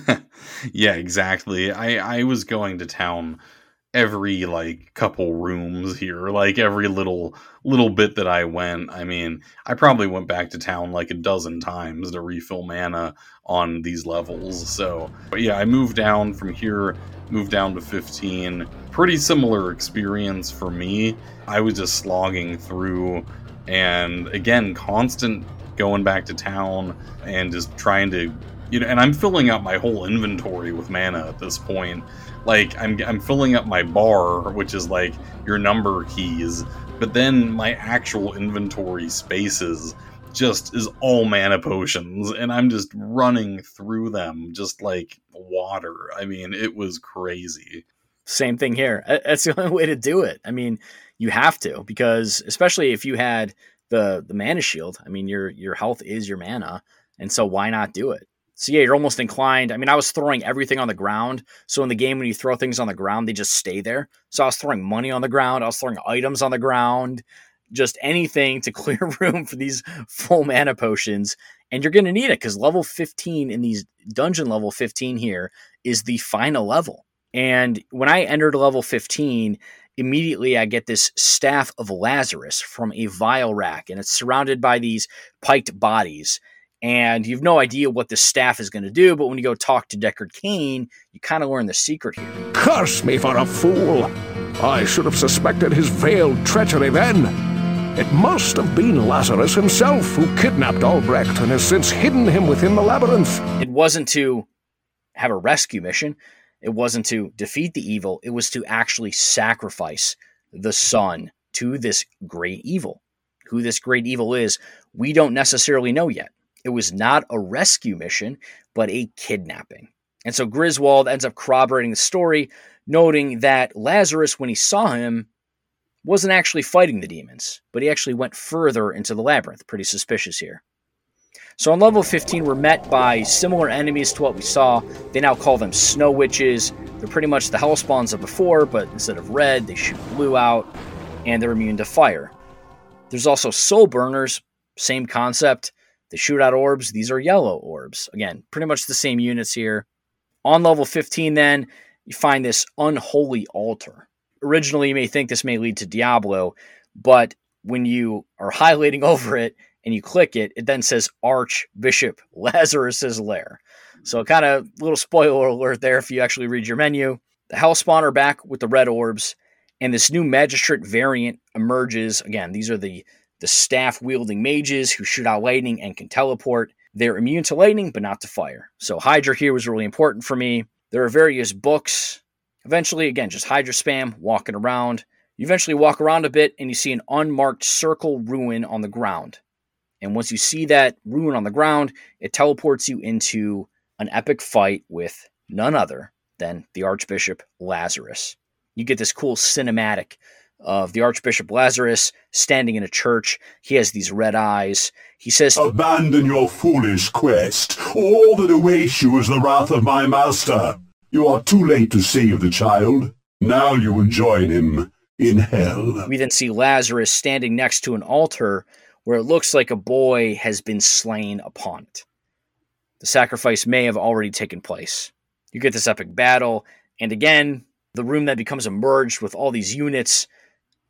yeah, 0.74 0.94
exactly. 0.94 1.72
I 1.72 2.20
I 2.20 2.24
was 2.24 2.44
going 2.44 2.80
to 2.80 2.86
town 2.86 3.40
every 3.94 4.46
like 4.46 4.92
couple 4.96 5.36
rooms 5.36 5.98
here 6.00 6.30
like 6.30 6.58
every 6.58 6.88
little 6.88 7.36
little 7.64 7.90
bit 7.90 8.16
that 8.16 8.28
i 8.28 8.44
went. 8.44 8.92
I 8.92 9.04
mean 9.04 9.42
i 9.66 9.74
probably 9.74 10.08
went 10.08 10.28
back 10.28 10.50
to 10.52 10.58
town 10.58 10.92
like 10.92 11.12
a 11.12 11.16
dozen 11.16 11.60
times 11.60 12.12
to 12.12 12.22
refill 12.22 12.64
mana 12.64 13.14
on 13.46 13.82
these 13.84 14.06
levels. 14.06 14.68
So 14.68 15.12
but 15.30 15.42
yeah 15.42 15.58
i 15.58 15.66
moved 15.66 15.96
down 15.96 16.34
from 16.34 16.54
here 16.54 16.96
moved 17.30 17.52
down 17.52 17.76
to 17.76 17.82
15 17.82 18.68
pretty 18.92 19.18
similar 19.18 19.72
experience 19.72 20.52
for 20.52 20.70
me. 20.72 21.16
I 21.48 21.62
was 21.62 21.76
just 21.76 21.96
slogging 21.96 22.58
through 22.58 23.26
and 23.68 24.28
again 24.30 24.74
constant 24.74 25.46
going 25.78 26.04
back 26.04 26.26
to 26.26 26.34
town 26.34 26.98
and 27.26 27.52
just 27.52 27.76
trying 27.78 28.12
to 28.12 28.34
you 28.70 28.80
know 28.80 28.88
and 28.88 29.00
i'm 29.00 29.14
filling 29.14 29.50
up 29.50 29.62
my 29.62 29.78
whole 29.78 30.06
inventory 30.06 30.72
with 30.72 30.90
mana 30.90 31.28
at 31.28 31.40
this 31.40 31.58
point 31.58 32.04
like 32.46 32.78
I'm 32.78 33.00
I'm 33.06 33.20
filling 33.20 33.56
up 33.56 33.66
my 33.66 33.84
bar, 33.84 34.52
which 34.52 34.74
is 34.74 34.90
like 34.90 35.14
your 35.46 35.58
number 35.58 36.04
keys, 36.06 36.64
but 37.00 37.14
then 37.14 37.50
my 37.50 37.74
actual 37.76 38.36
inventory 38.36 39.10
spaces 39.10 39.96
just 40.34 40.76
is 40.76 40.88
all 41.00 41.26
mana 41.26 41.60
potions 41.60 42.32
and 42.32 42.52
I'm 42.52 42.70
just 42.70 42.92
running 42.96 43.62
through 43.62 44.10
them 44.10 44.52
just 44.54 44.82
like 44.82 45.20
water. 45.32 46.10
I 46.18 46.26
mean, 46.26 46.54
it 46.54 46.76
was 46.76 46.98
crazy. 46.98 47.86
Same 48.26 48.58
thing 48.58 48.74
here. 48.74 49.04
That's 49.08 49.44
the 49.44 49.60
only 49.60 49.72
way 49.72 49.86
to 49.86 49.96
do 49.96 50.22
it. 50.22 50.42
I 50.44 50.52
mean, 50.52 50.80
you 51.20 51.30
have 51.30 51.60
to 51.60 51.84
because 51.84 52.42
especially 52.48 52.92
if 52.92 53.06
you 53.06 53.16
had 53.16 53.54
the 53.90 54.24
the 54.28 54.34
mana 54.34 54.62
shield, 54.62 54.98
I 55.06 55.10
mean 55.10 55.28
your 55.28 55.50
your 55.50 55.76
health 55.76 56.02
is 56.02 56.28
your 56.28 56.38
mana, 56.38 56.82
and 57.20 57.32
so 57.32 57.46
why 57.46 57.70
not 57.70 57.94
do 57.94 58.12
it? 58.12 58.28
So 58.64 58.72
yeah, 58.72 58.80
you're 58.80 58.94
almost 58.94 59.20
inclined. 59.20 59.74
I 59.74 59.78
mean, 59.78 59.90
I 59.90 59.96
was 59.96 60.14
throwing 60.14 60.42
everything 60.42 60.80
on 60.80 60.88
the 60.88 60.94
ground. 60.94 61.44
So 61.68 61.84
in 61.84 61.90
the 61.90 61.96
game, 61.96 62.18
when 62.18 62.30
you 62.30 62.34
throw 62.34 62.56
things 62.56 62.80
on 62.80 62.88
the 62.88 62.94
ground, 62.94 63.28
they 63.28 63.34
just 63.34 63.52
stay 63.52 63.82
there. 63.82 64.08
So 64.30 64.42
I 64.42 64.46
was 64.46 64.56
throwing 64.56 64.82
money 64.82 65.12
on 65.12 65.22
the 65.22 65.28
ground. 65.28 65.66
I 65.66 65.68
was 65.68 65.78
throwing 65.78 65.98
items 66.08 66.42
on 66.42 66.52
the 66.52 66.58
ground, 66.58 67.24
just 67.74 67.98
anything 68.02 68.62
to 68.62 68.72
clear 68.72 69.00
room 69.20 69.44
for 69.44 69.58
these 69.58 69.84
full 70.08 70.46
mana 70.46 70.76
potions. 70.76 71.36
And 71.74 71.84
you're 71.84 71.92
going 71.92 72.06
to 72.06 72.14
need 72.14 72.28
it 72.30 72.40
because 72.40 72.56
level 72.56 72.84
15 72.84 73.52
in 73.52 73.60
these 73.60 73.86
dungeon 74.08 74.48
level 74.48 74.72
15 74.72 75.18
here 75.18 75.52
is 75.84 76.04
the 76.04 76.18
final 76.20 76.66
level. 76.66 77.06
And 77.34 77.84
when 77.92 78.08
I 78.08 78.22
entered 78.22 78.56
level 78.56 78.82
15, 78.82 79.58
immediately 79.98 80.58
I 80.58 80.68
get 80.68 80.86
this 80.86 81.12
staff 81.18 81.70
of 81.78 81.90
Lazarus 81.90 82.62
from 82.62 82.94
a 82.94 83.08
vial 83.08 83.54
rack, 83.54 83.90
and 83.90 84.00
it's 84.00 84.10
surrounded 84.12 84.62
by 84.62 84.80
these 84.80 85.10
piked 85.42 85.78
bodies 85.78 86.40
and 86.84 87.26
you've 87.26 87.42
no 87.42 87.60
idea 87.60 87.90
what 87.90 88.10
the 88.10 88.18
staff 88.18 88.60
is 88.60 88.70
going 88.70 88.84
to 88.84 88.92
do. 88.92 89.16
But 89.16 89.28
when 89.28 89.38
you 89.38 89.44
go 89.44 89.56
talk 89.56 89.88
to 89.88 89.98
Deckard 89.98 90.34
Cain, 90.34 90.90
you 91.14 91.20
kind 91.22 91.42
of 91.42 91.50
learn 91.50 91.66
the 91.66 91.74
secret 91.74 92.20
here. 92.20 92.52
Curse 92.54 93.04
me 93.06 93.18
for 93.18 93.38
a 93.38 93.46
fool! 93.46 94.12
I 94.62 94.86
should 94.86 95.06
have 95.06 95.16
suspected 95.16 95.74
his 95.74 95.90
veiled 95.90 96.46
treachery 96.46 96.90
then. 96.90 97.26
It 97.98 98.12
must 98.12 98.58
have 98.58 98.76
been 98.76 99.08
Lazarus 99.08 99.56
himself 99.56 100.06
who 100.16 100.36
kidnapped 100.36 100.84
Albrecht 100.84 101.40
and 101.40 101.52
has 101.52 101.66
since 101.66 101.90
hidden 101.90 102.28
him 102.28 102.48
within 102.48 102.76
the 102.76 102.82
labyrinth. 102.82 103.40
It 103.62 103.70
wasn't 103.70 104.08
to 104.10 104.46
have 105.14 105.32
a 105.32 105.36
rescue 105.36 105.82
mission. 105.82 106.16
It 106.62 106.70
wasn't 106.70 107.06
to 107.08 107.32
defeat 107.36 107.74
the 107.74 107.92
evil. 107.94 108.20
It 108.24 108.32
was 108.32 108.50
to 108.52 108.66
actually 108.66 109.12
sacrifice 109.12 110.16
the 110.52 110.74
son 110.74 111.32
to 111.54 111.78
this 111.78 112.06
great 112.28 112.62
evil. 112.66 113.02
Who 113.48 113.62
this 113.62 113.80
great 113.80 114.08
evil 114.08 114.34
is, 114.34 114.60
we 114.94 115.14
don't 115.14 115.34
necessarily 115.34 115.92
know 115.92 116.10
yet. 116.10 116.30
It 116.64 116.70
was 116.70 116.94
not 116.94 117.26
a 117.30 117.40
rescue 117.40 117.96
mission, 117.96 118.38
but 118.74 118.90
a 118.90 119.10
kidnapping. 119.16 119.90
And 120.26 120.34
so 120.34 120.46
Griswold 120.46 121.08
ends 121.08 121.26
up 121.26 121.36
corroborating 121.36 121.92
the 121.92 121.98
story, 121.98 122.50
noting 122.88 123.40
that 123.40 123.76
Lazarus, 123.76 124.40
when 124.40 124.50
he 124.50 124.56
saw 124.56 124.94
him, 124.94 125.28
wasn't 126.06 126.34
actually 126.34 126.62
fighting 126.62 127.00
the 127.00 127.08
demons, 127.08 127.62
but 127.72 127.82
he 127.82 127.90
actually 127.90 128.14
went 128.14 128.36
further 128.36 128.92
into 128.92 129.16
the 129.16 129.22
labyrinth. 129.22 129.68
Pretty 129.68 129.84
suspicious 129.84 130.38
here. 130.38 130.64
So 131.58 131.72
on 131.72 131.80
level 131.80 132.04
15, 132.04 132.46
we're 132.46 132.56
met 132.56 132.90
by 132.90 133.24
similar 133.24 133.70
enemies 133.70 134.12
to 134.14 134.24
what 134.24 134.36
we 134.36 134.42
saw. 134.42 134.82
They 135.12 135.20
now 135.20 135.36
call 135.36 135.58
them 135.58 135.72
snow 135.72 136.12
witches. 136.12 136.74
They're 136.98 137.08
pretty 137.08 137.28
much 137.28 137.50
the 137.50 137.58
hell 137.58 137.76
spawns 137.76 138.14
of 138.14 138.22
before, 138.22 138.66
but 138.66 138.90
instead 138.90 139.18
of 139.18 139.30
red, 139.30 139.68
they 139.68 139.76
shoot 139.76 140.00
blue 140.16 140.36
out, 140.36 140.68
and 141.26 141.42
they're 141.42 141.52
immune 141.52 141.78
to 141.78 141.86
fire. 141.86 142.32
There's 143.10 143.28
also 143.28 143.52
soul 143.52 143.88
burners, 143.88 144.42
same 144.78 145.06
concept. 145.06 145.72
The 146.14 146.20
shootout 146.20 146.54
orbs, 146.54 146.92
these 146.92 147.10
are 147.10 147.20
yellow 147.20 147.58
orbs. 147.58 148.08
Again, 148.14 148.44
pretty 148.52 148.68
much 148.68 148.86
the 148.86 148.94
same 148.94 149.20
units 149.20 149.52
here. 149.52 149.88
On 150.46 150.62
level 150.62 150.86
15, 150.86 151.34
then, 151.34 151.66
you 152.06 152.14
find 152.14 152.46
this 152.46 152.68
unholy 152.78 153.48
altar. 153.52 154.08
Originally, 154.44 154.90
you 154.90 154.94
may 154.94 155.08
think 155.08 155.28
this 155.28 155.44
may 155.44 155.58
lead 155.58 155.78
to 155.78 155.88
Diablo, 155.88 156.54
but 156.96 157.34
when 157.64 157.86
you 157.86 158.28
are 158.38 158.52
highlighting 158.52 159.02
over 159.04 159.36
it 159.36 159.56
and 159.84 159.96
you 159.96 160.04
click 160.04 160.36
it, 160.36 160.52
it 160.56 160.68
then 160.68 160.84
says 160.84 161.10
Archbishop 161.24 162.22
Lazarus's 162.36 163.20
Lair. 163.20 163.60
So, 164.04 164.24
kind 164.24 164.46
of 164.46 164.70
little 164.80 164.96
spoiler 164.96 165.48
alert 165.48 165.82
there 165.82 165.98
if 165.98 166.12
you 166.12 166.22
actually 166.22 166.46
read 166.46 166.68
your 166.68 166.78
menu. 166.78 167.18
The 167.50 167.56
Hellspawn 167.56 168.04
are 168.04 168.12
back 168.12 168.46
with 168.46 168.60
the 168.60 168.68
red 168.68 168.88
orbs, 168.88 169.36
and 169.82 169.92
this 169.92 170.12
new 170.12 170.24
magistrate 170.24 170.86
variant 170.86 171.40
emerges. 171.56 172.22
Again, 172.22 172.52
these 172.52 172.70
are 172.70 172.78
the 172.78 173.04
the 173.44 173.48
staff 173.48 174.02
wielding 174.02 174.42
mages 174.42 174.90
who 174.90 175.04
shoot 175.04 175.28
out 175.28 175.44
lightning 175.44 175.82
and 175.82 175.98
can 175.98 176.08
teleport. 176.08 176.72
They're 176.94 177.18
immune 177.18 177.44
to 177.44 177.56
lightning, 177.56 177.92
but 177.92 178.02
not 178.02 178.22
to 178.22 178.28
fire. 178.30 178.72
So 178.78 179.02
Hydra 179.02 179.36
here 179.36 179.52
was 179.52 179.68
really 179.68 179.84
important 179.84 180.24
for 180.24 180.38
me. 180.38 180.64
There 180.92 181.04
are 181.04 181.10
various 181.10 181.52
books. 181.52 182.24
Eventually, 182.64 183.08
again, 183.08 183.30
just 183.30 183.44
Hydra 183.44 183.74
spam, 183.74 184.18
walking 184.18 184.56
around. 184.56 185.04
You 185.36 185.44
eventually 185.46 185.74
walk 185.74 186.00
around 186.00 186.26
a 186.26 186.30
bit 186.30 186.56
and 186.58 186.70
you 186.70 186.74
see 186.74 186.94
an 186.94 187.02
unmarked 187.10 187.66
circle 187.66 188.20
ruin 188.20 188.64
on 188.64 188.80
the 188.80 188.88
ground. 188.88 189.40
And 190.02 190.16
once 190.16 190.32
you 190.32 190.38
see 190.38 190.64
that 190.68 190.96
ruin 191.04 191.36
on 191.36 191.44
the 191.44 191.52
ground, 191.52 191.92
it 192.22 192.32
teleports 192.32 192.88
you 192.88 193.00
into 193.00 193.68
an 194.00 194.08
epic 194.14 194.42
fight 194.42 194.86
with 194.88 195.28
none 195.50 195.76
other 195.76 196.14
than 196.40 196.66
the 196.76 196.84
Archbishop 196.84 197.44
Lazarus. 197.60 198.38
You 198.76 198.86
get 198.86 199.00
this 199.00 199.12
cool 199.12 199.36
cinematic 199.36 200.16
of 200.64 200.94
the 200.94 201.02
Archbishop 201.02 201.52
Lazarus 201.52 202.12
standing 202.32 202.76
in 202.76 202.84
a 202.84 202.88
church. 202.88 203.40
He 203.62 203.76
has 203.76 203.92
these 203.92 204.12
red 204.12 204.36
eyes. 204.36 204.92
He 205.18 205.30
says, 205.30 205.58
Abandon 205.58 206.26
your 206.26 206.50
foolish 206.50 207.10
quest. 207.10 207.80
All 207.96 208.36
that 208.38 208.52
awaits 208.52 209.02
you 209.02 209.18
is 209.20 209.28
the 209.28 209.40
wrath 209.40 209.72
of 209.72 209.84
my 209.84 210.08
master. 210.08 210.80
You 211.12 211.28
are 211.28 211.44
too 211.44 211.66
late 211.66 211.92
to 211.92 212.02
save 212.02 212.40
the 212.40 212.50
child. 212.50 213.14
Now 213.40 213.74
you 213.74 213.94
will 213.94 214.08
join 214.08 214.50
him 214.50 214.92
in 215.20 215.38
hell. 215.38 216.06
We 216.08 216.18
then 216.18 216.32
see 216.32 216.50
Lazarus 216.50 217.12
standing 217.12 217.56
next 217.56 217.82
to 217.82 217.96
an 217.96 218.02
altar 218.02 218.66
where 219.04 219.20
it 219.20 219.24
looks 219.24 219.54
like 219.54 219.70
a 219.70 219.76
boy 219.76 220.36
has 220.36 220.62
been 220.62 220.80
slain 220.80 221.42
upon 221.42 221.84
it. 221.84 222.06
The 223.02 223.08
sacrifice 223.08 223.68
may 223.68 223.84
have 223.84 223.98
already 223.98 224.32
taken 224.32 224.62
place. 224.62 225.12
You 225.52 225.60
get 225.60 225.74
this 225.74 225.88
epic 225.88 226.16
battle, 226.16 226.66
and 227.00 227.12
again, 227.12 227.66
the 227.96 228.04
room 228.04 228.26
that 228.26 228.38
becomes 228.38 228.66
emerged 228.66 229.22
with 229.22 229.36
all 229.36 229.52
these 229.52 229.76
units 229.76 230.28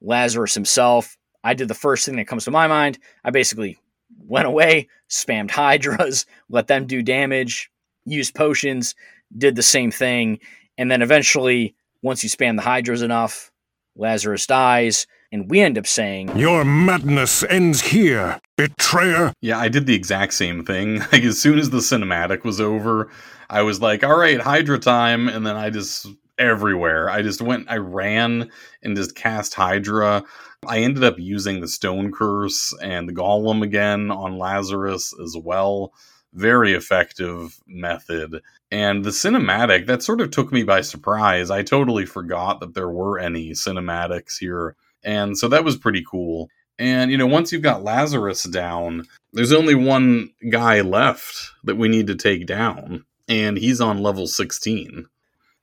Lazarus 0.03 0.53
himself. 0.53 1.17
I 1.43 1.53
did 1.53 1.67
the 1.67 1.73
first 1.73 2.05
thing 2.05 2.17
that 2.17 2.27
comes 2.27 2.45
to 2.45 2.51
my 2.51 2.67
mind. 2.67 2.99
I 3.23 3.31
basically 3.31 3.77
went 4.19 4.47
away, 4.47 4.87
spammed 5.09 5.51
Hydras, 5.51 6.25
let 6.49 6.67
them 6.67 6.85
do 6.85 7.01
damage, 7.01 7.71
used 8.05 8.35
potions, 8.35 8.95
did 9.37 9.55
the 9.55 9.63
same 9.63 9.91
thing. 9.91 10.39
And 10.77 10.91
then 10.91 11.01
eventually, 11.01 11.75
once 12.01 12.23
you 12.23 12.29
spam 12.29 12.55
the 12.55 12.61
Hydras 12.61 13.01
enough, 13.01 13.51
Lazarus 13.95 14.45
dies. 14.47 15.07
And 15.31 15.49
we 15.49 15.61
end 15.61 15.79
up 15.79 15.87
saying, 15.87 16.37
Your 16.37 16.63
madness 16.63 17.43
ends 17.43 17.81
here, 17.81 18.39
betrayer. 18.55 19.33
Yeah, 19.41 19.57
I 19.57 19.67
did 19.67 19.87
the 19.87 19.95
exact 19.95 20.33
same 20.33 20.63
thing. 20.63 20.99
Like, 21.11 21.23
as 21.23 21.39
soon 21.39 21.57
as 21.57 21.71
the 21.71 21.79
cinematic 21.79 22.43
was 22.43 22.61
over, 22.61 23.09
I 23.49 23.63
was 23.63 23.81
like, 23.81 24.03
all 24.03 24.17
right, 24.17 24.39
Hydra 24.39 24.79
time. 24.79 25.27
And 25.27 25.45
then 25.45 25.55
I 25.55 25.69
just 25.69 26.07
everywhere. 26.37 27.09
I 27.09 27.21
just 27.21 27.41
went, 27.41 27.69
I 27.69 27.77
ran 27.77 28.49
and 28.81 28.95
just 28.95 29.15
cast 29.15 29.53
Hydra. 29.53 30.23
I 30.67 30.79
ended 30.79 31.03
up 31.03 31.19
using 31.19 31.59
the 31.59 31.67
Stone 31.67 32.11
Curse 32.11 32.73
and 32.81 33.07
the 33.07 33.13
Golem 33.13 33.63
again 33.63 34.11
on 34.11 34.37
Lazarus 34.37 35.13
as 35.21 35.35
well. 35.37 35.93
Very 36.33 36.73
effective 36.73 37.59
method. 37.67 38.41
And 38.71 39.03
the 39.05 39.11
cinematic, 39.11 39.85
that 39.85 40.01
sort 40.01 40.21
of 40.21 40.31
took 40.31 40.51
me 40.51 40.63
by 40.63 40.81
surprise. 40.81 41.51
I 41.51 41.61
totally 41.61 42.05
forgot 42.05 42.59
that 42.59 42.73
there 42.73 42.89
were 42.89 43.19
any 43.19 43.51
cinematics 43.51 44.39
here. 44.39 44.75
And 45.03 45.37
so 45.37 45.47
that 45.49 45.63
was 45.63 45.77
pretty 45.77 46.03
cool. 46.09 46.49
And, 46.79 47.11
you 47.11 47.17
know, 47.17 47.27
once 47.27 47.51
you've 47.51 47.61
got 47.61 47.83
Lazarus 47.83 48.43
down, 48.43 49.05
there's 49.31 49.53
only 49.53 49.75
one 49.75 50.31
guy 50.49 50.81
left 50.81 51.51
that 51.63 51.77
we 51.77 51.87
need 51.87 52.07
to 52.07 52.15
take 52.15 52.47
down. 52.47 53.05
And 53.27 53.57
he's 53.57 53.79
on 53.79 54.01
level 54.01 54.25
16. 54.25 55.05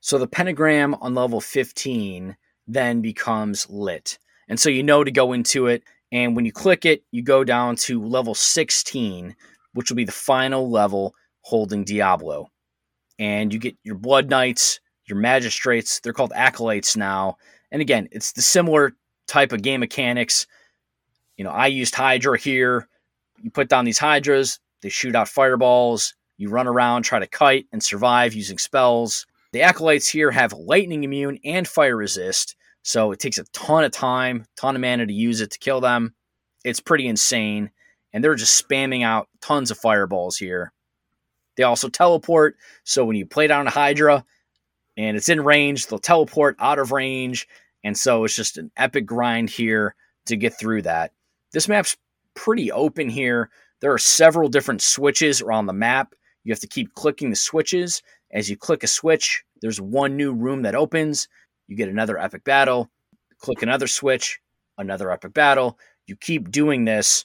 So 0.01 0.19
the 0.19 0.27
pentagram 0.27 0.95
on 0.95 1.15
level 1.15 1.41
15 1.41 2.37
then 2.67 3.01
becomes 3.01 3.69
lit. 3.69 4.19
And 4.49 4.59
so 4.59 4.69
you 4.69 4.83
know 4.83 5.05
to 5.05 5.11
go 5.11 5.33
into 5.33 5.67
it. 5.67 5.83
And 6.13 6.35
when 6.35 6.45
you 6.45 6.53
click 6.53 6.85
it, 6.85 7.05
you 7.11 7.23
go 7.23 7.45
down 7.45 7.77
to 7.77 8.05
level 8.05 8.35
16, 8.35 9.37
which 9.75 9.91
will 9.91 9.97
be 9.97 10.05
the 10.05 10.13
final 10.13 10.71
level 10.71 11.15
holding 11.43 11.85
Diablo. 11.85 12.51
And 13.19 13.53
you 13.53 13.61
get 13.61 13.77
your 13.85 13.97
Blood 13.97 14.29
Knights, 14.29 14.81
your 15.05 15.19
Magistrates. 15.19 16.01
They're 16.01 16.13
called 16.13 16.33
Acolytes 16.35 16.97
now. 16.97 17.37
And 17.71 17.81
again, 17.81 18.09
it's 18.11 18.33
the 18.33 18.43
similar 18.43 18.97
type 19.29 19.53
of 19.53 19.63
game 19.63 19.81
mechanics. 19.81 20.47
You 21.37 21.45
know, 21.45 21.51
I 21.51 21.67
used 21.69 21.95
Hydra 21.95 22.39
here. 22.39 22.89
You 23.43 23.51
put 23.51 23.69
down 23.69 23.85
these 23.85 23.99
Hydras, 23.99 24.59
they 24.83 24.89
shoot 24.89 25.15
out 25.15 25.29
fireballs. 25.29 26.15
You 26.37 26.49
run 26.51 26.67
around, 26.67 27.03
try 27.03 27.19
to 27.19 27.27
kite 27.27 27.67
and 27.73 27.83
survive 27.83 28.35
using 28.35 28.59
spells. 28.59 29.27
The 29.53 29.63
acolytes 29.63 30.09
here 30.09 30.31
have 30.31 30.53
lightning 30.53 31.03
immune 31.03 31.41
and 31.45 31.67
fire 31.67 31.97
resist, 31.97 32.55
so 32.83 33.11
it 33.11 33.19
takes 33.19 33.39
a 33.39 33.45
ton 33.53 33.85
of 33.85 33.91
time, 33.91 34.47
ton 34.57 34.77
of 34.77 34.81
mana 34.81 35.07
to 35.07 35.13
use 35.13 35.41
it 35.41 35.51
to 35.51 35.59
kill 35.59 35.81
them. 35.81 36.15
It's 36.65 36.81
pretty 36.81 37.09
insane, 37.09 37.71
and 38.13 38.23
they're 38.23 38.37
just 38.37 38.65
spamming 38.69 39.05
out 39.05 39.29
tons 39.41 39.71
of 39.71 39.79
fireballs 39.79 40.37
here. 40.37 40.73
They 41.57 41.65
also 41.65 41.89
teleport, 41.89 42.57
so 42.85 43.05
when 43.05 43.17
you 43.17 43.27
play 43.27 43.49
down 43.49 43.67
a 43.67 43.71
Hydra 43.71 44.25
and 44.97 45.17
it's 45.17 45.29
in 45.29 45.43
range, 45.43 45.87
they'll 45.87 45.99
teleport 45.99 46.57
out 46.61 46.79
of 46.79 46.93
range, 46.93 47.49
and 47.83 47.99
so 47.99 48.25
it's 48.25 48.37
just 48.37 48.57
an 48.57 48.71
epic 48.77 49.05
grind 49.05 49.51
here 49.51 49.97
to 50.27 50.37
get 50.37 50.57
through 50.59 50.83
that. 50.83 51.13
This 51.53 51.67
map's 51.67 51.97
pretty 52.35 52.71
open 52.71 53.09
here. 53.09 53.51
There 53.81 53.93
are 53.93 53.99
several 53.99 54.49
different 54.49 54.81
switches 54.81 55.43
around 55.43 55.67
the 55.67 55.73
map. 55.73 56.15
You 56.45 56.53
have 56.53 56.61
to 56.61 56.69
keep 56.69 56.95
clicking 56.95 57.31
the 57.31 57.37
switches 57.37 58.03
as 58.33 58.49
you 58.49 58.57
click 58.57 58.83
a 58.83 58.87
switch, 58.87 59.45
there's 59.61 59.81
one 59.81 60.17
new 60.17 60.33
room 60.33 60.63
that 60.63 60.75
opens. 60.75 61.29
You 61.67 61.77
get 61.77 61.89
another 61.89 62.19
epic 62.19 62.45
battle. 62.45 62.91
Click 63.39 63.63
another 63.63 63.87
switch, 63.87 64.41
another 64.79 65.11
epic 65.11 65.33
battle. 65.35 65.79
You 66.07 66.17
keep 66.17 66.51
doing 66.51 66.85
this 66.85 67.25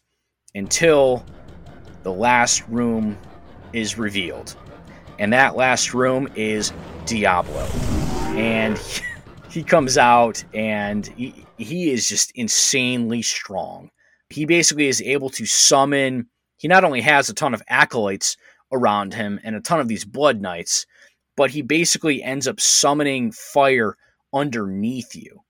until 0.54 1.26
the 2.04 2.12
last 2.12 2.68
room 2.68 3.18
is 3.74 3.98
revealed. 3.98 4.56
And 5.20 5.34
that 5.34 5.56
last 5.56 5.94
room 5.94 6.30
is 6.36 6.72
Diablo. 7.06 7.64
And 8.36 8.80
he 9.50 9.64
comes 9.64 9.98
out 9.98 10.44
and 10.54 11.06
he, 11.08 11.46
he 11.58 11.92
is 11.92 12.08
just 12.10 12.32
insanely 12.32 13.22
strong. 13.22 13.92
He 14.30 14.46
basically 14.46 14.88
is 14.88 15.02
able 15.02 15.30
to 15.32 15.46
summon, 15.46 16.28
he 16.58 16.68
not 16.68 16.84
only 16.84 17.02
has 17.02 17.30
a 17.30 17.34
ton 17.34 17.54
of 17.54 17.62
acolytes 17.68 18.38
around 18.72 19.14
him 19.14 19.40
and 19.44 19.56
a 19.56 19.62
ton 19.62 19.80
of 19.80 19.88
these 19.88 20.04
blood 20.04 20.42
knights, 20.42 20.86
but 21.36 21.52
he 21.52 21.62
basically 21.62 22.24
ends 22.24 22.48
up 22.48 22.60
summoning 22.60 23.32
fire 23.32 23.98
underneath 24.34 25.16
you 25.16 25.42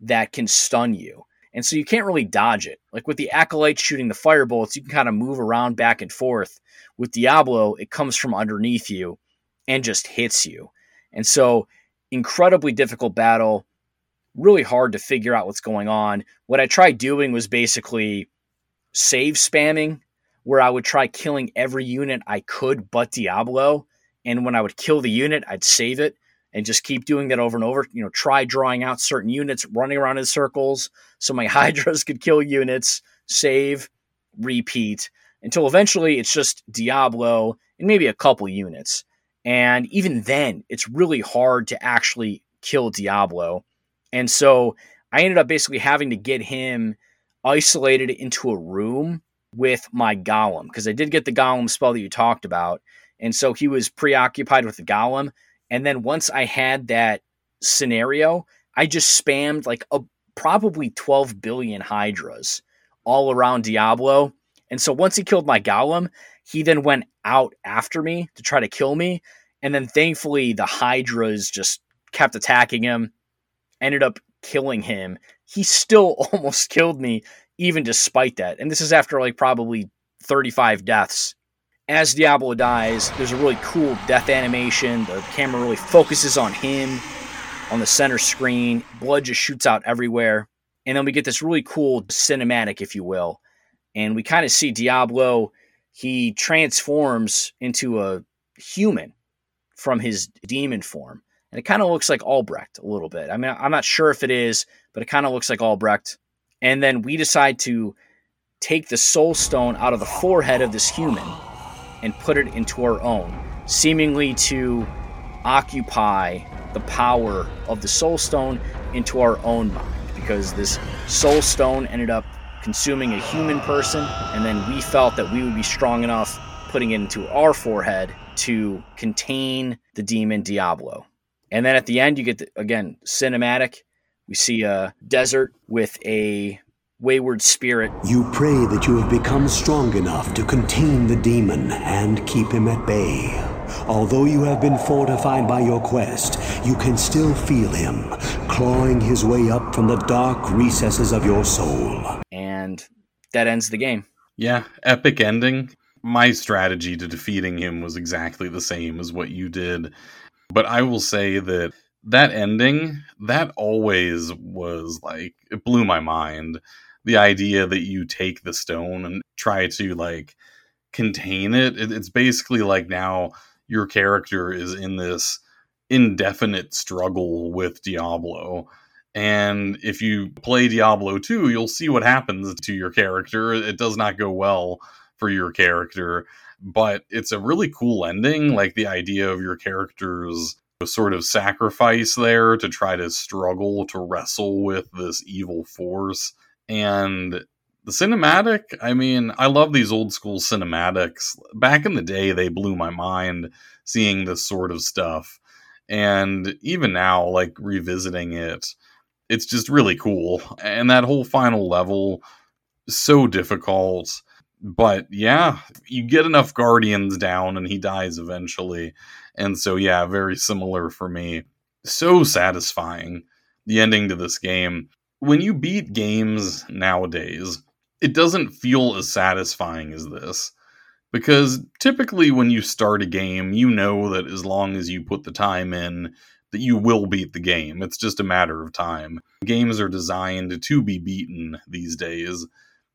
that 0.00 0.32
can 0.32 0.46
stun 0.46 0.94
you. 0.94 1.24
And 1.54 1.64
so 1.64 1.76
you 1.76 1.84
can't 1.84 2.06
really 2.06 2.24
dodge 2.24 2.66
it. 2.66 2.80
Like 2.92 3.08
with 3.08 3.16
the 3.16 3.30
acolytes 3.30 3.82
shooting 3.82 4.08
the 4.08 4.14
fire 4.14 4.46
bullets, 4.46 4.76
you 4.76 4.82
can 4.82 4.90
kind 4.90 5.08
of 5.08 5.14
move 5.14 5.40
around 5.40 5.76
back 5.76 6.02
and 6.02 6.12
forth. 6.12 6.60
With 6.96 7.10
Diablo, 7.10 7.74
it 7.74 7.90
comes 7.90 8.16
from 8.16 8.34
underneath 8.34 8.90
you 8.90 9.18
and 9.66 9.82
just 9.82 10.06
hits 10.06 10.46
you. 10.46 10.70
And 11.12 11.26
so, 11.26 11.66
incredibly 12.10 12.72
difficult 12.72 13.14
battle, 13.14 13.66
really 14.36 14.62
hard 14.62 14.92
to 14.92 14.98
figure 14.98 15.34
out 15.34 15.46
what's 15.46 15.60
going 15.60 15.88
on. 15.88 16.24
What 16.46 16.60
I 16.60 16.66
tried 16.66 16.98
doing 16.98 17.32
was 17.32 17.48
basically 17.48 18.28
save 18.92 19.34
spamming, 19.34 20.00
where 20.44 20.60
I 20.60 20.70
would 20.70 20.84
try 20.84 21.06
killing 21.06 21.50
every 21.56 21.84
unit 21.84 22.22
I 22.26 22.40
could 22.40 22.90
but 22.90 23.10
Diablo 23.10 23.86
and 24.28 24.44
when 24.44 24.54
I 24.54 24.60
would 24.60 24.76
kill 24.76 25.00
the 25.00 25.10
unit, 25.10 25.42
I'd 25.48 25.64
save 25.64 26.00
it 26.00 26.14
and 26.52 26.66
just 26.66 26.84
keep 26.84 27.06
doing 27.06 27.28
that 27.28 27.38
over 27.38 27.56
and 27.56 27.64
over. 27.64 27.86
You 27.92 28.02
know, 28.02 28.10
try 28.10 28.44
drawing 28.44 28.82
out 28.82 29.00
certain 29.00 29.30
units, 29.30 29.64
running 29.72 29.96
around 29.96 30.18
in 30.18 30.26
circles 30.26 30.90
so 31.18 31.32
my 31.32 31.46
Hydras 31.48 32.04
could 32.04 32.20
kill 32.20 32.42
units, 32.42 33.00
save, 33.26 33.88
repeat 34.38 35.08
until 35.42 35.66
eventually 35.66 36.18
it's 36.18 36.32
just 36.32 36.62
Diablo 36.70 37.56
and 37.78 37.88
maybe 37.88 38.06
a 38.06 38.12
couple 38.12 38.46
units. 38.48 39.02
And 39.46 39.86
even 39.86 40.20
then, 40.22 40.62
it's 40.68 40.90
really 40.90 41.20
hard 41.20 41.68
to 41.68 41.82
actually 41.82 42.42
kill 42.60 42.90
Diablo. 42.90 43.64
And 44.12 44.30
so 44.30 44.76
I 45.10 45.22
ended 45.22 45.38
up 45.38 45.46
basically 45.46 45.78
having 45.78 46.10
to 46.10 46.16
get 46.16 46.42
him 46.42 46.96
isolated 47.44 48.10
into 48.10 48.50
a 48.50 48.58
room 48.58 49.22
with 49.56 49.88
my 49.90 50.14
golem 50.14 50.64
because 50.64 50.86
I 50.86 50.92
did 50.92 51.10
get 51.10 51.24
the 51.24 51.32
golem 51.32 51.70
spell 51.70 51.94
that 51.94 52.00
you 52.00 52.10
talked 52.10 52.44
about. 52.44 52.82
And 53.20 53.34
so 53.34 53.52
he 53.52 53.68
was 53.68 53.88
preoccupied 53.88 54.64
with 54.64 54.76
the 54.76 54.84
golem. 54.84 55.30
And 55.70 55.84
then 55.84 56.02
once 56.02 56.30
I 56.30 56.44
had 56.44 56.88
that 56.88 57.22
scenario, 57.62 58.46
I 58.76 58.86
just 58.86 59.24
spammed 59.24 59.66
like 59.66 59.84
a 59.90 60.00
probably 60.34 60.90
12 60.90 61.40
billion 61.40 61.80
hydras 61.80 62.62
all 63.04 63.32
around 63.32 63.64
Diablo. 63.64 64.32
And 64.70 64.80
so 64.80 64.92
once 64.92 65.16
he 65.16 65.24
killed 65.24 65.46
my 65.46 65.60
golem, 65.60 66.08
he 66.44 66.62
then 66.62 66.82
went 66.82 67.04
out 67.24 67.54
after 67.64 68.02
me 68.02 68.28
to 68.36 68.42
try 68.42 68.60
to 68.60 68.68
kill 68.68 68.94
me. 68.94 69.22
And 69.62 69.74
then 69.74 69.86
thankfully 69.86 70.52
the 70.52 70.66
hydras 70.66 71.50
just 71.50 71.80
kept 72.12 72.36
attacking 72.36 72.82
him, 72.82 73.12
ended 73.80 74.02
up 74.02 74.18
killing 74.42 74.82
him. 74.82 75.18
He 75.44 75.62
still 75.62 76.16
almost 76.32 76.70
killed 76.70 77.00
me 77.00 77.22
even 77.58 77.82
despite 77.82 78.36
that. 78.36 78.60
And 78.60 78.70
this 78.70 78.80
is 78.80 78.92
after 78.92 79.20
like 79.20 79.36
probably 79.36 79.90
35 80.22 80.84
deaths 80.84 81.34
as 81.88 82.14
Diablo 82.14 82.54
dies, 82.54 83.10
there's 83.12 83.32
a 83.32 83.36
really 83.36 83.58
cool 83.62 83.96
death 84.06 84.28
animation. 84.28 85.04
The 85.06 85.20
camera 85.32 85.60
really 85.60 85.76
focuses 85.76 86.36
on 86.36 86.52
him, 86.52 87.00
on 87.70 87.80
the 87.80 87.86
center 87.86 88.18
screen. 88.18 88.84
Blood 89.00 89.24
just 89.24 89.40
shoots 89.40 89.66
out 89.66 89.82
everywhere. 89.86 90.48
And 90.84 90.96
then 90.96 91.04
we 91.04 91.12
get 91.12 91.24
this 91.24 91.42
really 91.42 91.62
cool 91.62 92.02
cinematic, 92.04 92.80
if 92.80 92.94
you 92.94 93.04
will. 93.04 93.40
And 93.94 94.14
we 94.14 94.22
kind 94.22 94.44
of 94.44 94.50
see 94.50 94.70
Diablo, 94.70 95.52
he 95.92 96.32
transforms 96.32 97.52
into 97.60 98.02
a 98.02 98.22
human 98.56 99.14
from 99.74 99.98
his 99.98 100.28
demon 100.46 100.82
form. 100.82 101.22
And 101.50 101.58
it 101.58 101.62
kind 101.62 101.80
of 101.80 101.88
looks 101.88 102.10
like 102.10 102.22
Albrecht 102.22 102.78
a 102.78 102.86
little 102.86 103.08
bit. 103.08 103.30
I 103.30 103.38
mean, 103.38 103.54
I'm 103.58 103.70
not 103.70 103.84
sure 103.84 104.10
if 104.10 104.22
it 104.22 104.30
is, 104.30 104.66
but 104.92 105.02
it 105.02 105.06
kind 105.06 105.24
of 105.24 105.32
looks 105.32 105.48
like 105.48 105.62
Albrecht. 105.62 106.18
And 106.60 106.82
then 106.82 107.00
we 107.00 107.16
decide 107.16 107.58
to 107.60 107.94
take 108.60 108.88
the 108.88 108.96
soul 108.98 109.34
stone 109.34 109.76
out 109.76 109.94
of 109.94 110.00
the 110.00 110.06
forehead 110.06 110.60
of 110.60 110.72
this 110.72 110.88
human 110.88 111.24
and 112.02 112.14
put 112.18 112.36
it 112.36 112.54
into 112.54 112.84
our 112.84 113.00
own, 113.02 113.32
seemingly 113.66 114.34
to 114.34 114.86
occupy 115.44 116.40
the 116.74 116.80
power 116.80 117.48
of 117.68 117.80
the 117.80 117.88
soul 117.88 118.18
stone 118.18 118.60
into 118.94 119.20
our 119.20 119.38
own 119.44 119.72
mind 119.72 119.94
because 120.14 120.52
this 120.54 120.78
soul 121.06 121.40
stone 121.40 121.86
ended 121.86 122.10
up 122.10 122.24
consuming 122.62 123.12
a 123.12 123.20
human 123.20 123.60
person 123.60 124.04
and 124.34 124.44
then 124.44 124.68
we 124.68 124.80
felt 124.80 125.16
that 125.16 125.32
we 125.32 125.42
would 125.42 125.54
be 125.54 125.62
strong 125.62 126.04
enough 126.04 126.38
putting 126.70 126.90
it 126.90 126.96
into 126.96 127.26
our 127.32 127.54
forehead 127.54 128.14
to 128.36 128.82
contain 128.96 129.78
the 129.94 130.02
demon 130.02 130.42
Diablo. 130.42 131.06
And 131.50 131.64
then 131.64 131.76
at 131.76 131.86
the 131.86 132.00
end 132.00 132.18
you 132.18 132.24
get 132.24 132.38
the, 132.38 132.48
again 132.56 132.96
cinematic 133.06 133.76
we 134.28 134.34
see 134.34 134.62
a 134.62 134.94
desert 135.06 135.54
with 135.66 135.98
a 136.04 136.60
wayward 137.00 137.40
spirit. 137.40 137.92
You 138.04 138.28
pray 138.32 138.66
that 138.66 138.88
you 138.88 138.98
have 138.98 139.08
become 139.08 139.46
strong 139.46 139.96
enough 139.96 140.34
to 140.34 140.44
contain 140.44 141.06
the 141.06 141.14
demon 141.14 141.70
and 141.70 142.26
keep 142.26 142.50
him 142.50 142.66
at 142.66 142.84
bay. 142.88 143.38
Although 143.86 144.24
you 144.24 144.42
have 144.42 144.60
been 144.60 144.76
fortified 144.78 145.46
by 145.46 145.60
your 145.60 145.80
quest, 145.80 146.40
you 146.66 146.74
can 146.74 146.96
still 146.96 147.32
feel 147.34 147.70
him 147.70 148.10
clawing 148.48 149.00
his 149.00 149.24
way 149.24 149.48
up 149.48 149.72
from 149.72 149.86
the 149.86 149.96
dark 149.96 150.50
recesses 150.50 151.12
of 151.12 151.24
your 151.24 151.44
soul. 151.44 152.20
And 152.32 152.84
that 153.32 153.46
ends 153.46 153.70
the 153.70 153.78
game. 153.78 154.04
Yeah, 154.36 154.64
epic 154.82 155.20
ending. 155.20 155.70
My 156.02 156.32
strategy 156.32 156.96
to 156.96 157.06
defeating 157.06 157.58
him 157.58 157.80
was 157.80 157.94
exactly 157.94 158.48
the 158.48 158.60
same 158.60 158.98
as 158.98 159.12
what 159.12 159.30
you 159.30 159.48
did. 159.48 159.92
But 160.52 160.66
I 160.66 160.82
will 160.82 161.00
say 161.00 161.38
that 161.38 161.72
that 162.02 162.32
ending, 162.32 163.00
that 163.20 163.52
always 163.56 164.32
was 164.34 164.98
like, 165.02 165.34
it 165.52 165.62
blew 165.62 165.84
my 165.84 166.00
mind. 166.00 166.58
The 167.04 167.16
idea 167.16 167.66
that 167.66 167.80
you 167.80 168.04
take 168.04 168.42
the 168.42 168.52
stone 168.52 169.04
and 169.04 169.22
try 169.36 169.68
to 169.68 169.94
like 169.94 170.36
contain 170.92 171.54
it, 171.54 171.78
it's 171.78 172.10
basically 172.10 172.62
like 172.62 172.88
now 172.88 173.30
your 173.66 173.86
character 173.86 174.52
is 174.52 174.74
in 174.74 174.96
this 174.96 175.38
indefinite 175.90 176.74
struggle 176.74 177.52
with 177.52 177.82
Diablo. 177.82 178.68
And 179.14 179.78
if 179.82 180.02
you 180.02 180.30
play 180.30 180.68
Diablo 180.68 181.18
2, 181.18 181.48
you'll 181.48 181.68
see 181.68 181.88
what 181.88 182.02
happens 182.02 182.54
to 182.54 182.74
your 182.74 182.90
character. 182.90 183.52
It 183.54 183.78
does 183.78 183.96
not 183.96 184.18
go 184.18 184.30
well 184.30 184.78
for 185.16 185.28
your 185.28 185.50
character, 185.50 186.26
but 186.60 187.04
it's 187.10 187.32
a 187.32 187.40
really 187.40 187.70
cool 187.70 188.04
ending. 188.04 188.54
Like 188.54 188.74
the 188.74 188.86
idea 188.86 189.28
of 189.30 189.40
your 189.40 189.56
character's 189.56 190.56
sort 190.84 191.12
of 191.12 191.24
sacrifice 191.24 192.14
there 192.14 192.56
to 192.56 192.68
try 192.68 192.94
to 192.96 193.10
struggle 193.10 193.86
to 193.86 193.98
wrestle 193.98 194.62
with 194.62 194.88
this 194.92 195.24
evil 195.26 195.64
force. 195.64 196.34
And 196.68 197.32
the 197.84 197.92
cinematic, 197.92 198.62
I 198.82 198.92
mean, 198.94 199.32
I 199.38 199.46
love 199.46 199.72
these 199.72 199.90
old 199.90 200.12
school 200.12 200.40
cinematics. 200.40 201.38
Back 201.54 201.86
in 201.86 201.94
the 201.94 202.02
day, 202.02 202.32
they 202.32 202.48
blew 202.48 202.76
my 202.76 202.90
mind 202.90 203.52
seeing 203.84 204.24
this 204.24 204.46
sort 204.46 204.70
of 204.70 204.82
stuff. 204.82 205.40
And 205.88 206.54
even 206.60 206.92
now, 206.92 207.26
like 207.26 207.56
revisiting 207.58 208.34
it, 208.34 208.74
it's 209.30 209.46
just 209.46 209.68
really 209.70 209.96
cool. 209.96 210.42
And 210.62 210.90
that 210.90 211.04
whole 211.04 211.24
final 211.24 211.68
level, 211.68 212.22
so 212.88 213.26
difficult. 213.26 214.22
But 214.60 215.06
yeah, 215.10 215.60
you 215.86 216.02
get 216.06 216.26
enough 216.26 216.52
guardians 216.52 217.16
down 217.16 217.56
and 217.56 217.66
he 217.66 217.78
dies 217.78 218.18
eventually. 218.18 218.92
And 219.36 219.56
so, 219.56 219.76
yeah, 219.76 220.04
very 220.04 220.36
similar 220.36 220.90
for 220.90 221.08
me. 221.08 221.44
So 221.86 222.24
satisfying, 222.24 223.22
the 223.66 223.80
ending 223.80 224.08
to 224.08 224.16
this 224.16 224.38
game. 224.38 224.88
When 225.20 225.40
you 225.40 225.54
beat 225.54 225.92
games 225.92 226.64
nowadays, 226.68 227.62
it 228.00 228.14
doesn't 228.14 228.50
feel 228.50 228.96
as 228.96 229.10
satisfying 229.10 229.92
as 229.92 230.06
this. 230.06 230.52
Because 231.10 231.64
typically, 231.80 232.30
when 232.30 232.50
you 232.50 232.60
start 232.60 233.02
a 233.02 233.06
game, 233.06 233.52
you 233.52 233.70
know 233.70 234.10
that 234.10 234.26
as 234.26 234.44
long 234.44 234.76
as 234.76 234.90
you 234.90 235.02
put 235.02 235.24
the 235.24 235.32
time 235.32 235.72
in, 235.72 236.14
that 236.52 236.60
you 236.60 236.76
will 236.76 237.06
beat 237.06 237.32
the 237.32 237.40
game. 237.40 237.82
It's 237.82 237.96
just 237.96 238.20
a 238.20 238.24
matter 238.24 238.62
of 238.62 238.72
time. 238.72 239.20
Games 239.44 239.80
are 239.80 239.88
designed 239.88 240.62
to 240.62 240.82
be 240.82 240.98
beaten 240.98 241.58
these 241.66 241.96
days. 241.96 242.46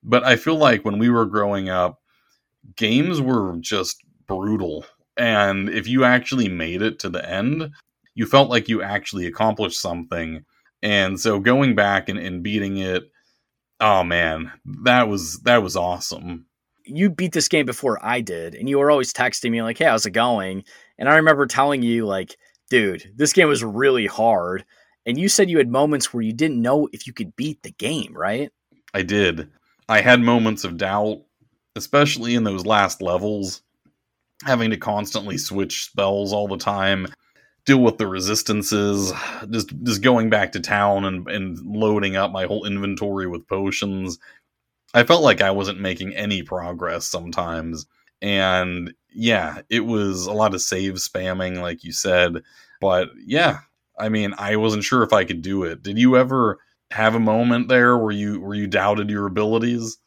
But 0.04 0.24
I 0.24 0.36
feel 0.36 0.56
like 0.56 0.86
when 0.86 1.00
we 1.00 1.10
were 1.10 1.26
growing 1.26 1.70
up, 1.70 2.02
games 2.76 3.20
were 3.20 3.58
just 3.60 3.98
brutal 4.28 4.86
and 5.18 5.70
if 5.70 5.88
you 5.88 6.04
actually 6.04 6.50
made 6.50 6.82
it 6.82 7.00
to 7.00 7.10
the 7.10 7.28
end, 7.28 7.72
you 8.16 8.26
felt 8.26 8.50
like 8.50 8.68
you 8.68 8.82
actually 8.82 9.26
accomplished 9.26 9.80
something. 9.80 10.46
And 10.84 11.20
so 11.20 11.40
going 11.40 11.74
back 11.74 12.10
and, 12.10 12.20
and 12.20 12.44
beating 12.44 12.78
it, 12.78 13.10
oh 13.80 14.04
man, 14.04 14.52
that 14.84 15.08
was 15.08 15.40
that 15.40 15.64
was 15.64 15.76
awesome. 15.76 16.46
You 16.86 17.10
beat 17.10 17.32
this 17.32 17.48
game 17.48 17.66
before 17.66 17.98
I 18.06 18.20
did, 18.20 18.54
and 18.54 18.68
you 18.68 18.78
were 18.78 18.92
always 18.92 19.14
texting 19.14 19.52
me 19.52 19.62
like, 19.64 19.78
"Hey, 19.78 19.86
how's 19.86 20.06
it 20.06 20.12
going?" 20.12 20.64
And 21.00 21.08
I 21.08 21.16
remember 21.16 21.48
telling 21.48 21.82
you 21.82 22.06
like, 22.06 22.38
"Dude, 22.70 23.12
this 23.16 23.34
game 23.34 23.48
was 23.48 23.64
really 23.64 24.06
hard." 24.06 24.66
And 25.06 25.18
you 25.18 25.30
said 25.30 25.50
you 25.50 25.58
had 25.58 25.70
moments 25.70 26.14
where 26.14 26.22
you 26.22 26.34
didn't 26.34 26.62
know 26.62 26.88
if 26.94 27.08
you 27.08 27.14
could 27.14 27.36
beat 27.36 27.64
the 27.64 27.72
game, 27.72 28.14
right? 28.16 28.52
I 28.94 29.02
did. 29.02 29.50
I 29.90 30.02
had 30.02 30.22
moments 30.22 30.64
of 30.64 30.78
doubt, 30.78 31.24
especially 31.76 32.36
in 32.36 32.44
those 32.44 32.66
last 32.66 33.02
levels 33.02 33.64
having 34.46 34.70
to 34.72 34.78
constantly 34.78 35.38
switch 35.38 35.86
spells 35.86 36.34
all 36.34 36.48
the 36.48 36.58
time, 36.58 37.08
deal 37.66 37.80
with 37.80 37.98
the 37.98 38.08
resistances, 38.08 39.14
just 39.50 39.74
just 39.84 40.02
going 40.02 40.30
back 40.30 40.52
to 40.54 40.60
town 40.60 41.06
and, 41.06 41.28
and 41.28 41.60
loading 41.60 42.16
up 42.16 42.32
my 42.32 42.46
whole 42.46 42.66
inventory 42.66 43.28
with 43.28 43.48
potions. 43.48 44.20
I 44.94 45.04
felt 45.04 45.24
like 45.24 45.42
I 45.42 45.52
wasn't 45.52 45.80
making 45.80 46.14
any 46.16 46.44
progress 46.44 47.06
sometimes. 47.06 47.86
And 48.22 48.94
yeah, 49.14 49.62
it 49.70 49.82
was 49.82 50.28
a 50.28 50.34
lot 50.34 50.54
of 50.54 50.62
save 50.62 50.94
spamming, 50.96 51.62
like 51.62 51.84
you 51.84 51.92
said. 51.92 52.44
But 52.80 53.10
yeah, 53.26 53.60
I 53.98 54.10
mean, 54.10 54.34
I 54.38 54.56
wasn't 54.56 54.84
sure 54.84 55.04
if 55.04 55.14
I 55.14 55.24
could 55.24 55.42
do 55.42 55.64
it. 55.64 55.84
Did 55.84 55.98
you 55.98 56.18
ever 56.18 56.60
have 56.92 57.16
a 57.16 57.20
moment 57.20 57.70
there 57.70 57.98
where 57.98 58.12
you 58.12 58.40
where 58.40 58.56
you 58.56 58.68
doubted 58.68 59.10
your 59.10 59.26
abilities? 59.26 59.98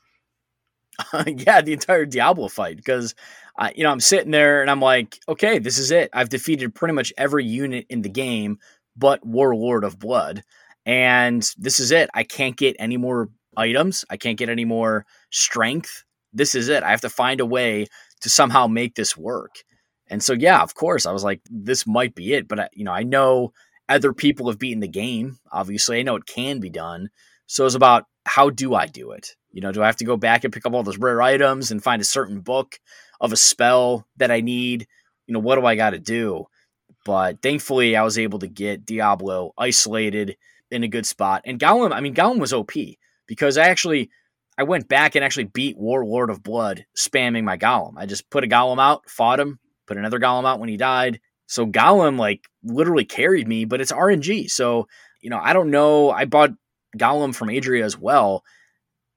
yeah, 1.27 1.61
the 1.61 1.73
entire 1.73 2.07
Diablo 2.07 2.49
fight 2.49 2.77
because 2.77 3.15
uh, 3.59 3.71
you 3.75 3.83
know 3.83 3.91
I'm 3.91 4.01
sitting 4.01 4.31
there 4.31 4.61
and 4.63 4.71
I'm 4.71 4.81
like, 4.81 5.19
okay, 5.29 5.59
this 5.59 5.79
is 5.79 5.91
it. 5.91 6.11
I've 6.13 6.29
defeated 6.29 6.75
pretty 6.75 6.95
much 6.95 7.13
every 7.17 7.45
unit 7.45 7.87
in 7.89 8.03
the 8.03 8.09
game 8.09 8.59
but 8.97 9.25
Warlord 9.27 9.85
of 9.85 9.99
Blood, 9.99 10.43
and 10.87 11.49
this 11.59 11.81
is 11.81 11.91
it. 11.91 12.09
I 12.15 12.23
can't 12.23 12.57
get 12.57 12.77
any 12.79 12.97
more 12.97 13.29
items. 13.57 14.05
I 14.11 14.17
can't 14.17 14.39
get 14.39 14.49
any 14.49 14.65
more 14.65 15.07
strength. 15.31 16.05
This 16.33 16.55
is 16.55 16.69
it. 16.69 16.83
I 16.83 16.91
have 16.91 17.01
to 17.03 17.11
find 17.11 17.41
a 17.41 17.47
way 17.47 17.87
to 18.21 18.31
somehow 18.31 18.67
make 18.67 18.95
this 18.95 19.17
work. 19.17 19.57
And 20.09 20.23
so, 20.23 20.33
yeah, 20.33 20.63
of 20.63 20.75
course, 20.75 21.07
I 21.07 21.13
was 21.13 21.25
like, 21.25 21.41
this 21.51 21.87
might 21.87 22.15
be 22.15 22.35
it. 22.35 22.47
But 22.47 22.61
I, 22.61 22.69
you 22.73 22.85
know, 22.85 22.93
I 22.93 23.03
know 23.03 23.53
other 23.89 24.13
people 24.13 24.49
have 24.49 24.59
beaten 24.59 24.81
the 24.81 24.89
game. 24.89 25.39
Obviously, 25.51 25.99
I 25.99 26.03
know 26.03 26.17
it 26.17 26.27
can 26.27 26.61
be 26.61 26.71
done. 26.71 27.11
So 27.47 27.67
it's 27.67 27.75
about 27.75 28.05
how 28.25 28.51
do 28.51 28.75
I 28.75 28.87
do 28.87 29.13
it? 29.13 29.37
You 29.53 29.61
know, 29.61 29.73
do 29.73 29.83
I 29.83 29.87
have 29.87 29.97
to 29.97 30.05
go 30.05 30.17
back 30.17 30.45
and 30.45 30.53
pick 30.53 30.67
up 30.67 30.75
all 30.75 30.83
those 30.83 30.99
rare 30.99 31.23
items 31.23 31.71
and 31.71 31.83
find 31.83 32.03
a 32.03 32.05
certain 32.05 32.41
book 32.41 32.79
of 33.21 33.33
a 33.33 33.37
spell 33.37 34.07
that 34.17 34.31
I 34.31 34.41
need? 34.41 34.87
You 35.27 35.35
know, 35.35 35.41
what 35.41 35.57
do 35.57 35.65
I 35.65 35.77
got 35.77 35.91
to 35.91 35.99
do? 35.99 36.47
But 37.05 37.41
thankfully, 37.41 37.97
I 37.97 38.03
was 38.03 38.19
able 38.19 38.41
to 38.41 38.49
get 38.49 38.85
Diablo 38.85 39.53
isolated 39.57 40.37
in 40.71 40.83
a 40.83 40.89
good 40.89 41.07
spot. 41.07 41.43
And 41.45 41.59
Golem, 41.61 41.93
I 41.93 42.01
mean, 42.01 42.15
Golem 42.15 42.41
was 42.41 42.53
OP 42.53 42.73
because 43.27 43.57
I 43.57 43.69
actually 43.69 44.11
I 44.59 44.65
went 44.65 44.89
back 44.89 45.15
and 45.15 45.25
actually 45.25 45.45
beat 45.45 45.77
Warlord 45.77 46.31
of 46.31 46.43
Blood 46.43 46.87
spamming 46.97 47.45
my 47.45 47.59
Golem. 47.59 47.95
I 47.97 48.07
just 48.07 48.29
put 48.31 48.45
a 48.45 48.49
Golem 48.49 48.81
out, 48.81 49.09
fought 49.09 49.39
him, 49.39 49.59
put 49.87 49.99
another 49.99 50.19
Golem 50.19 50.47
out 50.47 50.61
when 50.61 50.69
he 50.69 50.77
died. 50.77 51.21
So 51.47 51.67
Golem 51.67 52.19
like 52.19 52.45
literally 52.65 53.05
carried 53.05 53.47
me, 53.47 53.67
but 53.67 53.81
it's 53.81 53.93
RNG. 53.93 54.51
So, 54.51 54.89
you 55.21 55.31
know, 55.31 55.39
I 55.41 55.53
don't 55.53 55.71
know. 55.71 56.11
I 56.11 56.25
bought 56.25 56.51
Golem 56.99 57.35
from 57.35 57.51
Adria 57.51 57.85
as 57.85 57.99
well, 57.99 58.45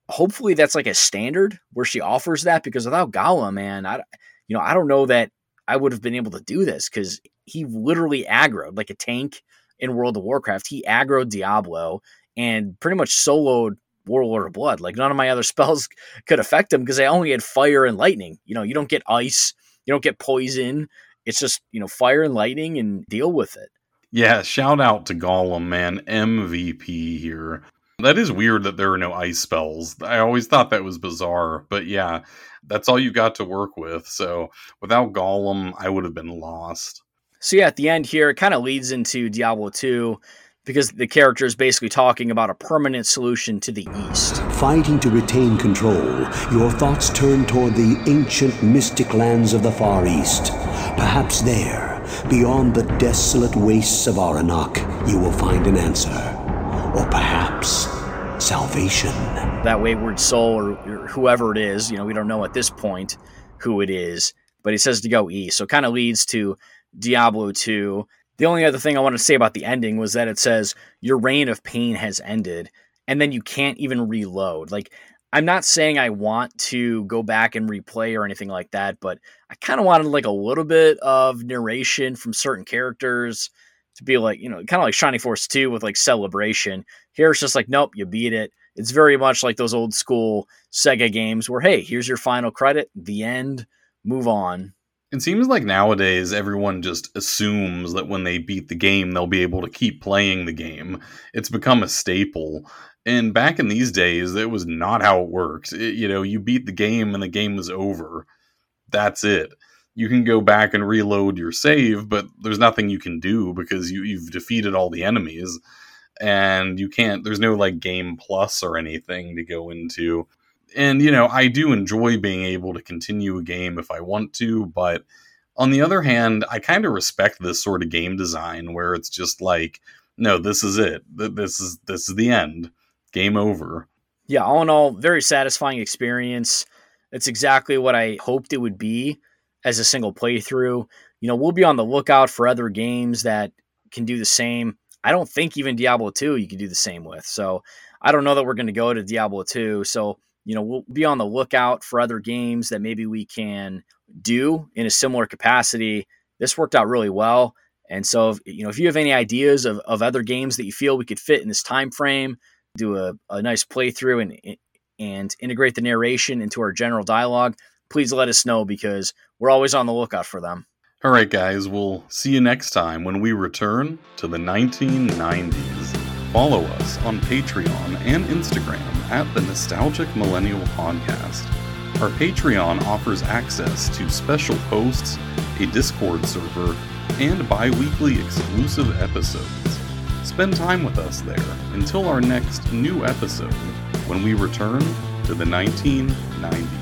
hopefully 0.08 0.54
that's 0.54 0.74
like 0.74 0.86
a 0.86 0.94
standard 0.94 1.58
where 1.72 1.86
she 1.86 2.00
offers 2.00 2.42
that 2.42 2.62
because 2.62 2.84
without 2.84 3.12
Golem, 3.12 3.54
man, 3.54 3.86
I 3.86 4.02
you 4.48 4.56
know 4.56 4.60
I 4.60 4.74
don't 4.74 4.88
know 4.88 5.06
that 5.06 5.30
I 5.68 5.76
would 5.76 5.92
have 5.92 6.02
been 6.02 6.14
able 6.14 6.32
to 6.32 6.40
do 6.40 6.64
this 6.64 6.88
because 6.88 7.20
he 7.44 7.64
literally 7.64 8.24
aggroed 8.24 8.76
like 8.76 8.90
a 8.90 8.94
tank 8.94 9.42
in 9.78 9.94
World 9.94 10.16
of 10.16 10.22
Warcraft. 10.22 10.68
He 10.68 10.84
aggroed 10.86 11.30
Diablo 11.30 12.02
and 12.36 12.78
pretty 12.80 12.96
much 12.96 13.10
soloed 13.10 13.76
Warlord 14.06 14.46
of 14.46 14.52
Blood. 14.52 14.80
Like 14.80 14.96
none 14.96 15.10
of 15.10 15.16
my 15.16 15.30
other 15.30 15.42
spells 15.44 15.88
could 16.26 16.40
affect 16.40 16.72
him 16.72 16.82
because 16.82 17.00
I 17.00 17.06
only 17.06 17.30
had 17.30 17.42
fire 17.42 17.84
and 17.84 17.96
lightning. 17.96 18.38
You 18.44 18.54
know, 18.54 18.62
you 18.62 18.74
don't 18.74 18.88
get 18.88 19.02
ice, 19.06 19.54
you 19.86 19.92
don't 19.92 20.02
get 20.02 20.18
poison. 20.18 20.88
It's 21.26 21.38
just 21.38 21.60
you 21.70 21.80
know 21.80 21.88
fire 21.88 22.22
and 22.22 22.34
lightning 22.34 22.78
and 22.78 23.04
deal 23.06 23.32
with 23.32 23.56
it. 23.56 23.68
Yeah, 24.12 24.42
shout 24.42 24.80
out 24.80 25.06
to 25.06 25.14
Golem, 25.14 25.66
man. 25.66 26.00
MVP 26.00 27.18
here. 27.18 27.62
That 28.00 28.18
is 28.18 28.32
weird 28.32 28.64
that 28.64 28.76
there 28.76 28.92
are 28.92 28.98
no 28.98 29.12
ice 29.12 29.38
spells. 29.38 30.00
I 30.02 30.18
always 30.18 30.46
thought 30.46 30.70
that 30.70 30.82
was 30.82 30.98
bizarre, 30.98 31.66
but 31.68 31.86
yeah, 31.86 32.22
that's 32.66 32.88
all 32.88 32.98
you 32.98 33.12
got 33.12 33.34
to 33.36 33.44
work 33.44 33.76
with. 33.76 34.06
So 34.06 34.48
without 34.80 35.12
Golem, 35.12 35.74
I 35.78 35.88
would 35.88 36.04
have 36.04 36.14
been 36.14 36.40
lost. 36.40 37.02
So 37.40 37.56
yeah, 37.56 37.66
at 37.66 37.76
the 37.76 37.88
end 37.88 38.06
here, 38.06 38.30
it 38.30 38.36
kind 38.36 38.54
of 38.54 38.62
leads 38.62 38.90
into 38.90 39.28
Diablo 39.28 39.70
2 39.70 40.18
because 40.64 40.90
the 40.90 41.06
character 41.06 41.46
is 41.46 41.56
basically 41.56 41.88
talking 41.88 42.30
about 42.30 42.50
a 42.50 42.54
permanent 42.54 43.06
solution 43.06 43.60
to 43.60 43.72
the 43.72 43.86
east. 44.10 44.42
Fighting 44.52 45.00
to 45.00 45.10
retain 45.10 45.56
control, 45.56 46.20
your 46.52 46.70
thoughts 46.70 47.10
turn 47.10 47.46
toward 47.46 47.74
the 47.74 48.02
ancient 48.06 48.62
mystic 48.62 49.14
lands 49.14 49.54
of 49.54 49.62
the 49.62 49.72
Far 49.72 50.06
East. 50.06 50.52
Perhaps 50.96 51.40
there, 51.40 52.06
beyond 52.28 52.74
the 52.74 52.82
desolate 52.98 53.56
wastes 53.56 54.06
of 54.06 54.16
Aranak, 54.16 54.76
you 55.08 55.18
will 55.18 55.32
find 55.32 55.66
an 55.66 55.76
answer. 55.76 56.10
Or 56.94 57.06
perhaps 57.06 57.88
salvation. 58.38 59.12
That 59.64 59.80
wayward 59.80 60.20
soul, 60.20 60.60
or, 60.60 60.72
or 60.72 61.06
whoever 61.06 61.52
it 61.52 61.58
is, 61.58 61.90
you 61.90 61.96
know, 61.96 62.04
we 62.04 62.12
don't 62.12 62.28
know 62.28 62.44
at 62.44 62.52
this 62.52 62.70
point 62.70 63.16
who 63.58 63.80
it 63.80 63.90
is, 63.90 64.34
but 64.62 64.72
he 64.72 64.78
says 64.78 65.00
to 65.02 65.08
go 65.08 65.30
east. 65.30 65.56
So 65.56 65.64
it 65.64 65.70
kind 65.70 65.86
of 65.86 65.92
leads 65.92 66.26
to 66.26 66.56
Diablo 66.98 67.52
2. 67.52 68.06
The 68.40 68.46
only 68.46 68.64
other 68.64 68.78
thing 68.78 68.96
I 68.96 69.00
wanted 69.00 69.18
to 69.18 69.22
say 69.22 69.34
about 69.34 69.52
the 69.52 69.66
ending 69.66 69.98
was 69.98 70.14
that 70.14 70.26
it 70.26 70.38
says 70.38 70.74
your 71.02 71.18
reign 71.18 71.50
of 71.50 71.62
pain 71.62 71.94
has 71.94 72.22
ended, 72.24 72.70
and 73.06 73.20
then 73.20 73.32
you 73.32 73.42
can't 73.42 73.76
even 73.76 74.08
reload. 74.08 74.70
Like, 74.70 74.90
I'm 75.30 75.44
not 75.44 75.62
saying 75.62 75.98
I 75.98 76.08
want 76.08 76.56
to 76.56 77.04
go 77.04 77.22
back 77.22 77.54
and 77.54 77.68
replay 77.68 78.16
or 78.16 78.24
anything 78.24 78.48
like 78.48 78.70
that, 78.70 78.98
but 78.98 79.18
I 79.50 79.56
kind 79.56 79.78
of 79.78 79.84
wanted 79.84 80.06
like 80.06 80.24
a 80.24 80.30
little 80.30 80.64
bit 80.64 80.96
of 81.00 81.44
narration 81.44 82.16
from 82.16 82.32
certain 82.32 82.64
characters 82.64 83.50
to 83.96 84.04
be 84.04 84.16
like, 84.16 84.40
you 84.40 84.48
know, 84.48 84.64
kind 84.64 84.80
of 84.80 84.84
like 84.84 84.94
Shining 84.94 85.20
Force 85.20 85.46
2 85.46 85.70
with 85.70 85.82
like 85.82 85.98
celebration. 85.98 86.86
Here 87.12 87.32
it's 87.32 87.40
just 87.40 87.54
like, 87.54 87.68
nope, 87.68 87.90
you 87.94 88.06
beat 88.06 88.32
it. 88.32 88.52
It's 88.74 88.90
very 88.90 89.18
much 89.18 89.42
like 89.42 89.58
those 89.58 89.74
old 89.74 89.92
school 89.92 90.48
Sega 90.72 91.12
games 91.12 91.50
where, 91.50 91.60
hey, 91.60 91.82
here's 91.82 92.08
your 92.08 92.16
final 92.16 92.50
credit, 92.50 92.90
the 92.94 93.22
end, 93.22 93.66
move 94.02 94.26
on. 94.26 94.72
It 95.12 95.22
seems 95.22 95.48
like 95.48 95.64
nowadays 95.64 96.32
everyone 96.32 96.82
just 96.82 97.16
assumes 97.16 97.94
that 97.94 98.06
when 98.06 98.22
they 98.22 98.38
beat 98.38 98.68
the 98.68 98.76
game, 98.76 99.10
they'll 99.10 99.26
be 99.26 99.42
able 99.42 99.62
to 99.62 99.70
keep 99.70 100.00
playing 100.00 100.46
the 100.46 100.52
game. 100.52 101.00
It's 101.34 101.48
become 101.48 101.82
a 101.82 101.88
staple. 101.88 102.64
And 103.04 103.34
back 103.34 103.58
in 103.58 103.66
these 103.66 103.90
days, 103.90 104.36
it 104.36 104.50
was 104.50 104.66
not 104.66 105.02
how 105.02 105.22
it 105.22 105.28
worked. 105.28 105.72
It, 105.72 105.96
you 105.96 106.06
know, 106.06 106.22
you 106.22 106.38
beat 106.38 106.66
the 106.66 106.72
game 106.72 107.12
and 107.12 107.22
the 107.22 107.28
game 107.28 107.56
was 107.56 107.70
over. 107.70 108.24
That's 108.88 109.24
it. 109.24 109.52
You 109.96 110.08
can 110.08 110.22
go 110.22 110.40
back 110.40 110.74
and 110.74 110.86
reload 110.86 111.38
your 111.38 111.50
save, 111.50 112.08
but 112.08 112.26
there's 112.42 112.58
nothing 112.60 112.88
you 112.88 113.00
can 113.00 113.18
do 113.18 113.52
because 113.52 113.90
you, 113.90 114.04
you've 114.04 114.30
defeated 114.30 114.74
all 114.76 114.90
the 114.90 115.02
enemies. 115.02 115.58
And 116.20 116.78
you 116.78 116.88
can't, 116.88 117.24
there's 117.24 117.40
no 117.40 117.54
like 117.54 117.80
game 117.80 118.16
plus 118.16 118.62
or 118.62 118.76
anything 118.76 119.34
to 119.36 119.44
go 119.44 119.70
into 119.70 120.28
and 120.76 121.02
you 121.02 121.10
know 121.10 121.26
i 121.28 121.46
do 121.48 121.72
enjoy 121.72 122.18
being 122.18 122.44
able 122.44 122.72
to 122.74 122.82
continue 122.82 123.36
a 123.38 123.42
game 123.42 123.78
if 123.78 123.90
i 123.90 124.00
want 124.00 124.32
to 124.32 124.66
but 124.66 125.04
on 125.56 125.70
the 125.70 125.80
other 125.80 126.02
hand 126.02 126.44
i 126.50 126.58
kind 126.58 126.84
of 126.84 126.92
respect 126.92 127.38
this 127.40 127.62
sort 127.62 127.82
of 127.82 127.90
game 127.90 128.16
design 128.16 128.72
where 128.72 128.94
it's 128.94 129.08
just 129.08 129.40
like 129.40 129.80
no 130.20 130.38
this 130.38 130.62
is 130.62 130.78
it. 130.78 131.02
This 131.12 131.58
is 131.58 131.78
this 131.86 132.08
is 132.08 132.14
the 132.14 132.30
end. 132.30 132.70
Game 133.12 133.36
over. 133.36 133.88
Yeah 134.28 134.44
all 134.44 134.62
in 134.62 134.70
all 134.70 134.92
very 134.92 135.22
satisfying 135.22 135.80
experience. 135.80 136.66
It's 137.10 137.26
exactly 137.26 137.76
what 137.78 137.96
i 137.96 138.18
hoped 138.20 138.52
it 138.52 138.58
would 138.58 138.78
be 138.78 139.18
as 139.64 139.80
a 139.80 139.84
single 139.84 140.14
playthrough. 140.14 140.86
You 141.20 141.28
know 141.28 141.34
we'll 141.34 141.52
be 141.52 141.64
on 141.64 141.76
the 141.76 141.84
lookout 141.84 142.30
for 142.30 142.46
other 142.46 142.68
games 142.68 143.24
that 143.24 143.50
can 143.90 144.04
do 144.04 144.18
the 144.18 144.24
same. 144.24 144.76
I 145.02 145.10
don't 145.10 145.28
think 145.28 145.56
even 145.56 145.76
diablo 145.76 146.10
2 146.10 146.36
you 146.36 146.46
can 146.46 146.58
do 146.58 146.68
the 146.68 146.74
same 146.74 147.04
with 147.04 147.24
so 147.24 147.62
i 148.02 148.12
don't 148.12 148.22
know 148.22 148.34
that 148.34 148.44
we're 148.44 148.52
going 148.52 148.66
to 148.66 148.72
go 148.72 148.92
to 148.92 149.02
diablo 149.02 149.42
2 149.44 149.82
so 149.84 150.18
you 150.44 150.54
know, 150.54 150.62
we'll 150.62 150.84
be 150.92 151.04
on 151.04 151.18
the 151.18 151.26
lookout 151.26 151.84
for 151.84 152.00
other 152.00 152.18
games 152.18 152.70
that 152.70 152.80
maybe 152.80 153.06
we 153.06 153.24
can 153.24 153.82
do 154.20 154.68
in 154.74 154.86
a 154.86 154.90
similar 154.90 155.26
capacity. 155.26 156.06
This 156.38 156.56
worked 156.56 156.74
out 156.74 156.88
really 156.88 157.10
well. 157.10 157.54
And 157.88 158.06
so, 158.06 158.30
if, 158.30 158.38
you 158.46 158.62
know, 158.64 158.70
if 158.70 158.78
you 158.78 158.86
have 158.86 158.96
any 158.96 159.12
ideas 159.12 159.64
of, 159.64 159.78
of 159.80 160.00
other 160.02 160.22
games 160.22 160.56
that 160.56 160.64
you 160.64 160.72
feel 160.72 160.96
we 160.96 161.04
could 161.04 161.20
fit 161.20 161.42
in 161.42 161.48
this 161.48 161.62
time 161.62 161.90
frame, 161.90 162.36
do 162.76 162.96
a, 162.96 163.14
a 163.28 163.42
nice 163.42 163.64
playthrough 163.64 164.22
and 164.22 164.56
and 165.00 165.34
integrate 165.40 165.74
the 165.74 165.80
narration 165.80 166.42
into 166.42 166.60
our 166.60 166.72
general 166.72 167.02
dialogue, 167.02 167.56
please 167.88 168.12
let 168.12 168.28
us 168.28 168.44
know 168.44 168.64
because 168.64 169.14
we're 169.38 169.50
always 169.50 169.74
on 169.74 169.86
the 169.86 169.92
lookout 169.92 170.26
for 170.26 170.40
them. 170.40 170.66
All 171.02 171.10
right, 171.10 171.28
guys, 171.28 171.66
we'll 171.66 172.04
see 172.08 172.32
you 172.32 172.42
next 172.42 172.70
time 172.70 173.04
when 173.04 173.20
we 173.20 173.32
return 173.32 173.98
to 174.16 174.28
the 174.28 174.36
1990s. 174.36 175.79
Follow 176.32 176.62
us 176.62 176.96
on 177.04 177.18
Patreon 177.22 178.00
and 178.02 178.24
Instagram 178.26 178.78
at 179.10 179.32
the 179.34 179.40
Nostalgic 179.40 180.14
Millennial 180.14 180.60
Podcast. 180.76 181.44
Our 182.00 182.08
Patreon 182.10 182.80
offers 182.82 183.24
access 183.24 183.88
to 183.98 184.08
special 184.08 184.54
posts, 184.68 185.18
a 185.58 185.66
Discord 185.66 186.24
server, 186.24 186.76
and 187.18 187.48
bi 187.48 187.70
weekly 187.70 188.20
exclusive 188.20 189.02
episodes. 189.02 189.80
Spend 190.22 190.54
time 190.54 190.84
with 190.84 190.98
us 190.98 191.20
there 191.22 191.56
until 191.72 192.08
our 192.08 192.20
next 192.20 192.72
new 192.72 193.04
episode 193.04 193.52
when 194.06 194.22
we 194.22 194.34
return 194.34 194.82
to 195.24 195.34
the 195.34 195.44
1990s. 195.44 196.79